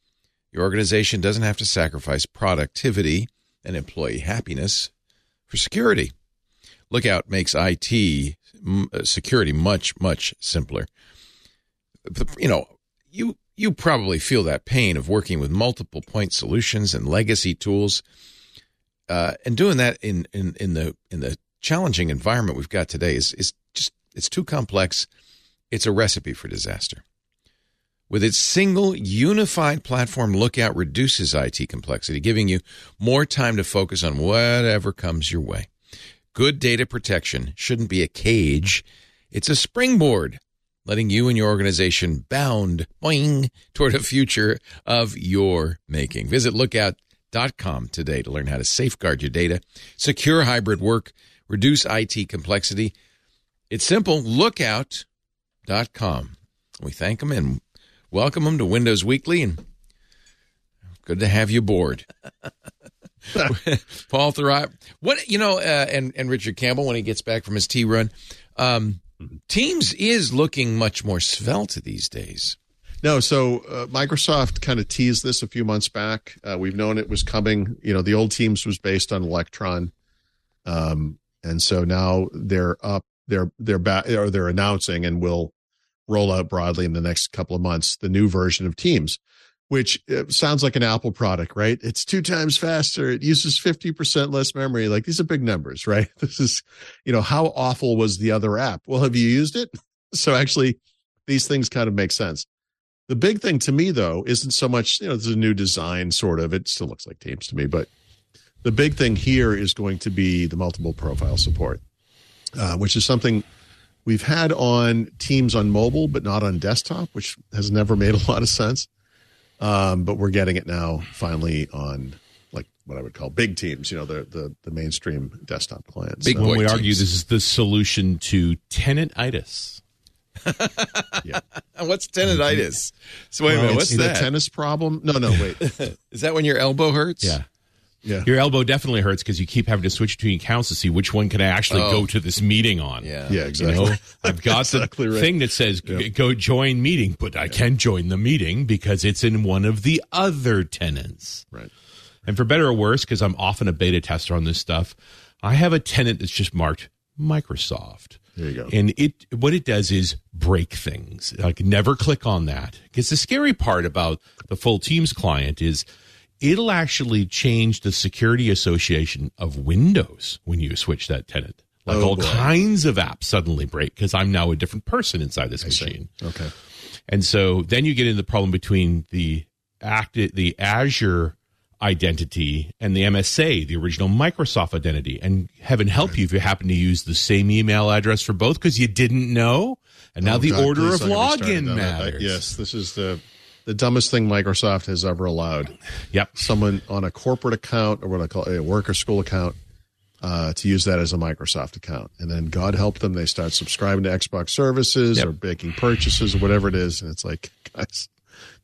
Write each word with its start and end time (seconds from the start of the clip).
your 0.57 0.65
organization 0.65 1.21
doesn't 1.21 1.43
have 1.43 1.59
to 1.59 1.67
sacrifice 1.67 2.25
productivity 2.25 3.29
and 3.63 3.77
employee 3.77 4.21
happiness 4.21 4.91
for 5.45 5.59
security. 5.59 6.13
Lookout 6.91 7.29
makes 7.29 7.55
IT 7.55 8.37
uh, 8.67 9.05
security 9.05 9.53
much, 9.53 9.93
much 10.01 10.35
simpler. 10.41 10.87
You 12.39 12.49
know, 12.49 12.65
you 13.11 13.37
you 13.59 13.71
probably 13.73 14.19
feel 14.19 14.43
that 14.45 14.65
pain 14.65 14.97
of 14.97 15.11
working 15.11 15.41
with 15.41 15.51
multiple 15.51 16.01
point 16.01 16.33
solutions 16.33 16.95
and 16.95 17.07
legacy 17.07 17.55
tools, 17.55 18.03
uh, 19.11 19.35
and 19.45 19.57
doing 19.59 19.77
that 19.77 19.99
in, 20.01 20.27
in 20.33 20.55
in 20.59 20.73
the 20.73 20.97
in 21.11 21.21
the 21.21 21.37
challenging 21.61 22.09
environment 22.09 22.57
we've 22.57 22.69
got 22.69 22.89
today 22.89 23.15
is 23.15 23.35
is 23.35 23.53
just 23.75 23.93
it's 24.15 24.31
too 24.31 24.45
complex. 24.45 25.07
It's 25.71 25.87
a 25.87 25.93
recipe 25.93 26.33
for 26.33 26.49
disaster. 26.49 27.05
With 28.09 28.23
its 28.23 28.39
single 28.39 28.95
unified 28.97 29.83
platform, 29.83 30.33
Lookout 30.33 30.77
reduces 30.77 31.35
IT 31.35 31.69
complexity, 31.69 32.21
giving 32.21 32.47
you 32.49 32.61
more 33.01 33.27
time 33.27 33.57
to 33.57 33.65
focus 33.65 34.05
on 34.05 34.19
whatever 34.19 34.93
comes 34.93 35.33
your 35.33 35.41
way. 35.41 35.67
Good 36.33 36.61
data 36.61 36.87
protection 36.87 37.53
shouldn't 37.57 37.91
be 37.91 38.03
a 38.03 38.09
cage, 38.09 38.85
it's 39.31 39.49
a 39.49 39.57
springboard, 39.57 40.39
letting 40.85 41.11
you 41.11 41.29
and 41.29 41.37
your 41.37 41.49
organization 41.49 42.25
bound 42.29 42.87
boing, 43.03 43.51
toward 43.75 43.97
a 43.97 43.99
future 43.99 44.59
of 44.87 45.19
your 45.19 45.81
making. 45.89 46.29
Visit 46.29 46.55
lookout.com 46.55 47.89
today 47.89 48.23
to 48.23 48.31
learn 48.31 48.47
how 48.47 48.59
to 48.59 48.65
safeguard 48.65 49.21
your 49.21 49.31
data, 49.31 49.61
secure 49.97 50.45
hybrid 50.45 50.81
work, 50.81 51.13
reduce 51.49 51.85
IT 51.85 52.29
complexity. 52.29 52.95
It's 53.69 53.85
simple. 53.85 54.23
Lookout.com. 54.23 55.07
We 56.81 56.93
thank 56.93 57.21
them 57.21 57.33
and 57.33 57.61
welcome 58.11 58.45
them 58.45 58.59
to 58.59 58.65
Windows 58.65 59.05
Weekly 59.05 59.43
and 59.43 59.65
good 61.05 61.21
to 61.21 61.29
have 61.29 61.51
you 61.51 61.61
aboard. 61.61 62.05
Paul 64.09 64.33
Thurrott, 64.33 64.73
what 65.01 65.27
you 65.29 65.39
know, 65.39 65.59
uh, 65.59 65.87
and 65.91 66.13
and 66.17 66.31
Richard 66.31 66.57
Campbell 66.57 66.87
when 66.87 66.97
he 66.97 67.03
gets 67.03 67.23
back 67.23 67.45
from 67.45 67.55
his 67.55 67.67
tea 67.67 67.85
run, 67.85 68.11
um, 68.57 69.01
Teams 69.49 69.95
is 69.95 70.33
looking 70.33 70.77
much 70.77 71.05
more 71.05 71.21
svelte 71.21 71.83
these 71.83 72.09
days. 72.09 72.57
No, 73.03 73.21
so 73.21 73.59
uh, 73.69 73.87
Microsoft 73.87 74.61
kind 74.61 74.81
of 74.81 74.89
teased 74.89 75.23
this 75.23 75.43
a 75.43 75.49
few 75.49 75.65
months 75.65 75.89
back. 75.89 76.39
Uh, 76.43 76.57
we've 76.59 76.77
known 76.77 76.99
it 76.99 77.09
was 77.09 77.23
coming. 77.23 77.77
You 77.83 77.95
know, 77.95 78.03
the 78.03 78.15
old 78.15 78.33
Teams 78.33 78.67
was 78.67 78.79
based 78.79 79.13
on 79.13 79.23
Electron, 79.23 79.93
um, 80.65 81.19
and 81.43 81.61
so 81.61 81.85
now 81.85 82.29
they're 82.33 82.77
up. 82.85 83.05
They're 83.29 83.51
they're 83.59 83.79
back 83.79 84.09
or 84.09 84.31
they're 84.31 84.49
announcing 84.49 85.05
and 85.05 85.21
will 85.21 85.53
roll 86.09 86.33
out 86.33 86.49
broadly 86.49 86.85
in 86.85 86.93
the 86.93 87.01
next 87.01 87.29
couple 87.33 87.57
of 87.57 87.63
months 87.63 87.97
the 87.97 88.09
new 88.09 88.29
version 88.29 88.67
of 88.67 88.77
Teams, 88.77 89.19
which 89.69 90.03
uh, 90.11 90.25
sounds 90.29 90.63
like 90.63 90.77
an 90.77 90.83
Apple 90.83 91.13
product, 91.13 91.57
right? 91.57 91.79
It's 91.83 92.05
two 92.05 92.23
times 92.23 92.57
faster. 92.57 93.11
It 93.11 93.23
uses 93.23 93.59
fifty 93.59 93.93
percent 93.93 94.31
less 94.31 94.55
memory. 94.55 94.89
Like 94.89 95.05
these 95.05 95.21
are 95.21 95.25
big 95.25 95.43
numbers, 95.43 95.87
right? 95.87 96.09
This 96.19 96.41
is, 96.41 96.63
you 97.05 97.13
know, 97.13 97.23
how 97.23 97.47
awful 97.57 97.97
was 97.97 98.19
the 98.19 98.33
other 98.33 98.59
app? 98.59 98.83
Well, 98.87 99.03
have 99.03 99.17
you 99.17 99.29
used 99.29 99.57
it? 99.57 99.71
So 100.15 100.37
actually, 100.37 100.79
these 101.27 101.49
things 101.49 101.69
kind 101.69 101.89
of 101.89 101.95
make 101.95 102.13
sense. 102.13 102.47
The 103.09 103.17
big 103.17 103.41
thing 103.41 103.59
to 103.61 103.73
me, 103.73 103.91
though, 103.91 104.25
isn't 104.27 104.53
so 104.53 104.69
much, 104.69 105.01
you 105.01 105.09
know, 105.09 105.17
there's 105.17 105.27
a 105.27 105.37
new 105.37 105.53
design, 105.53 106.11
sort 106.13 106.41
of. 106.41 106.55
It 106.55 106.69
still 106.69 106.87
looks 106.87 107.07
like 107.07 107.19
Teams 107.19 107.49
to 107.49 107.57
me, 107.57 107.67
but 107.67 107.89
the 108.63 108.73
big 108.73 108.95
thing 108.95 109.15
here 109.15 109.55
is 109.55 109.75
going 109.75 109.99
to 110.01 110.11
be 110.11 110.47
the 110.47 110.57
multiple 110.57 110.93
profile 110.93 111.37
support, 111.37 111.81
uh, 112.59 112.77
which 112.77 112.97
is 112.97 113.05
something 113.05 113.45
we've 114.07 114.23
had 114.23 114.53
on 114.53 115.11
Teams 115.19 115.55
on 115.55 115.69
mobile, 115.71 116.09
but 116.09 116.23
not 116.23 116.43
on 116.43 116.59
desktop, 116.59 117.11
which 117.13 117.37
has 117.53 117.71
never 117.71 117.95
made 117.97 118.15
a 118.15 118.31
lot 118.31 118.41
of 118.41 118.49
sense. 118.49 118.89
Um, 119.61 120.05
but 120.05 120.15
we're 120.17 120.31
getting 120.31 120.57
it 120.57 120.67
now 120.67 121.03
finally 121.13 121.69
on 121.73 122.15
like 122.53 122.67
what 122.87 122.97
I 122.99 123.03
would 123.03 123.15
call 123.15 123.29
big 123.31 123.57
teams, 123.57 123.91
you 123.91 123.97
know, 123.99 124.05
the 124.07 124.23
the, 124.25 124.55
the 124.63 124.71
mainstream 124.71 125.39
desktop 125.45 125.87
clients. 125.87 126.25
Big 126.27 126.37
So, 126.37 126.43
boy. 126.43 126.49
When 126.51 126.59
we 126.59 126.65
teams. 126.65 126.73
argue 126.73 126.93
this 126.95 127.13
is 127.13 127.25
the 127.25 127.41
solution 127.41 128.19
to 128.19 128.57
tenantitis. 128.71 129.81
yeah. 131.25 131.41
What's 131.81 132.07
tendonitis? 132.09 132.93
So 133.31 133.47
wait 133.47 133.55
a 133.55 133.57
Well, 133.57 133.63
minute, 133.65 133.77
what's 133.77 133.91
the 133.91 133.97
that? 133.99 134.17
tennis 134.17 134.49
problem? 134.51 135.01
No, 135.03 135.15
no, 135.15 135.31
wait. 135.31 135.57
Is 136.13 136.21
that 136.21 136.35
when 136.35 136.45
your 136.45 136.59
elbow 136.59 136.93
hurts? 136.93 137.25
Yeah. 137.25 137.43
Yeah. 138.07 138.23
Your 138.27 138.39
elbow 138.39 138.63
definitely 138.65 139.01
hurts 139.03 139.23
because 139.23 139.41
you 139.41 139.47
keep 139.47 139.67
having 139.67 139.83
to 139.83 139.91
switch 139.91 140.17
between 140.17 140.37
accounts 140.41 140.69
to 140.69 140.75
see 140.75 140.89
which 140.89 141.13
one 141.13 141.29
can 141.29 141.41
I 141.41 141.47
actually 141.47 141.83
Oh. 141.83 141.91
go 141.91 142.07
to 142.07 142.21
this 142.21 142.41
meeting 142.41 142.81
on. 142.81 143.05
Yeah. 143.05 143.27
Yeah, 143.31 143.43
You 143.43 143.49
exactly. 143.49 143.85
know, 143.85 143.95
I've 144.25 144.41
got 144.43 144.61
Exactly 144.73 145.07
the 145.07 145.13
right. 145.15 145.21
thing 145.21 145.39
that 145.41 145.51
says 145.51 145.83
Yeah. 145.85 146.09
go 146.09 146.33
join 146.35 146.81
meeting, 146.81 147.17
but 147.19 147.37
I 147.37 147.49
can't 147.49 147.77
join 147.79 148.09
the 148.09 148.17
meeting 148.17 148.65
because 148.65 149.05
it's 149.05 149.25
in 149.25 149.43
one 149.43 149.65
of 149.65 149.83
the 149.83 150.03
other 150.13 150.63
tenants. 150.65 151.45
Right. 151.51 151.71
And 152.27 152.37
for 152.37 152.45
better 152.45 152.67
or 152.67 152.73
worse, 152.73 153.05
because 153.05 153.23
I'm 153.23 153.35
often 153.39 153.69
a 153.69 153.73
beta 153.73 154.01
tester 154.01 154.35
on 154.35 154.45
this 154.45 154.59
stuff, 154.59 154.95
I 155.43 155.55
have 155.55 155.73
a 155.73 155.79
tenant 155.79 156.21
that's 156.21 156.33
just 156.33 156.55
marked 156.55 156.89
Microsoft. 157.41 158.19
There 158.37 158.49
you 158.51 158.55
go. 158.55 158.69
And 158.73 158.93
it 158.99 159.27
what 159.35 159.55
it 159.55 159.65
does 159.65 159.91
is 159.91 160.17
break 160.35 160.75
things. 160.75 161.35
Like 161.39 161.61
never 161.61 161.97
click 161.97 162.27
on 162.27 162.45
that. 162.47 162.79
Because 162.85 163.09
the 163.09 163.17
scary 163.17 163.55
part 163.55 163.87
about 163.87 164.21
the 164.49 164.57
full 164.57 164.79
Teams 164.79 165.13
client 165.15 165.63
is 165.63 165.85
it'll 166.41 166.71
actually 166.71 167.27
change 167.27 167.81
the 167.81 167.93
security 167.93 168.51
association 168.51 169.31
of 169.39 169.59
Windows 169.59 170.39
when 170.45 170.61
you 170.61 170.75
switch 170.77 171.09
that 171.09 171.27
tenant. 171.29 171.63
Like 171.87 171.99
Oh, 171.99 172.03
all 172.09 172.17
boy. 172.17 172.23
kinds 172.25 172.85
of 172.85 172.97
apps 172.97 173.25
suddenly 173.25 173.65
break 173.65 173.95
because 173.95 174.13
I'm 174.15 174.33
now 174.33 174.51
a 174.51 174.57
different 174.57 174.85
person 174.87 175.23
inside 175.23 175.51
this 175.51 175.65
machine. 175.65 176.09
Okay. 176.23 176.49
And 177.09 177.25
so 177.25 177.63
then 177.63 177.85
you 177.85 177.95
get 177.95 178.07
into 178.09 178.17
the 178.17 178.25
problem 178.27 178.51
between 178.51 179.07
the 179.11 179.45
act 179.81 180.15
the 180.15 180.55
Azure 180.59 181.37
identity 181.81 182.73
and 182.81 182.97
the 182.97 183.03
MSA, 183.03 183.67
the 183.69 183.77
original 183.77 184.09
Microsoft 184.09 184.75
identity. 184.75 185.19
And 185.23 185.49
heaven 185.61 185.89
help 185.89 186.17
you 186.19 186.25
if 186.25 186.33
you 186.33 186.41
happen 186.41 186.69
to 186.69 186.75
use 186.75 187.05
the 187.05 187.15
same 187.15 187.51
email 187.51 187.91
address 187.91 188.23
for 188.23 188.33
both 188.33 188.57
because 188.59 188.79
you 188.79 188.89
didn't 188.89 189.33
know. 189.33 189.79
And 190.15 190.25
now 190.25 190.37
Oh, 190.37 190.39
the 190.39 190.51
God, 190.51 190.65
order 190.65 190.95
of 190.95 191.01
don't 191.01 191.09
get 191.11 191.11
me 191.11 191.15
started 191.37 191.65
login. 191.65 191.71
I- 191.73 191.75
matters. 191.77 192.23
yes, 192.23 192.57
this 192.57 192.75
is 192.75 192.95
the 192.95 193.21
the 193.67 193.75
dumbest 193.75 194.11
thing 194.11 194.29
Microsoft 194.29 194.87
has 194.87 195.05
ever 195.05 195.27
allowed. 195.27 195.77
Yep. 196.13 196.39
Someone 196.39 196.81
on 196.89 197.05
a 197.05 197.11
corporate 197.11 197.53
account 197.53 198.03
or 198.03 198.09
what 198.09 198.23
I 198.23 198.27
call 198.27 198.49
a 198.49 198.61
work 198.63 198.89
or 198.89 198.95
school 198.95 199.21
account 199.21 199.55
uh, 200.23 200.53
to 200.55 200.69
use 200.69 200.85
that 200.85 200.99
as 200.99 201.13
a 201.13 201.17
Microsoft 201.17 201.77
account, 201.77 202.11
and 202.19 202.31
then 202.31 202.47
God 202.47 202.75
help 202.75 203.01
them, 203.01 203.13
they 203.13 203.27
start 203.27 203.53
subscribing 203.53 204.05
to 204.05 204.09
Xbox 204.11 204.49
services 204.51 205.19
Yep. 205.19 205.27
or 205.27 205.37
making 205.43 205.73
purchases 205.73 206.35
or 206.35 206.39
whatever 206.39 206.69
it 206.69 206.75
is, 206.75 207.03
and 207.03 207.11
it's 207.11 207.25
like, 207.25 207.51
guys, 207.77 208.09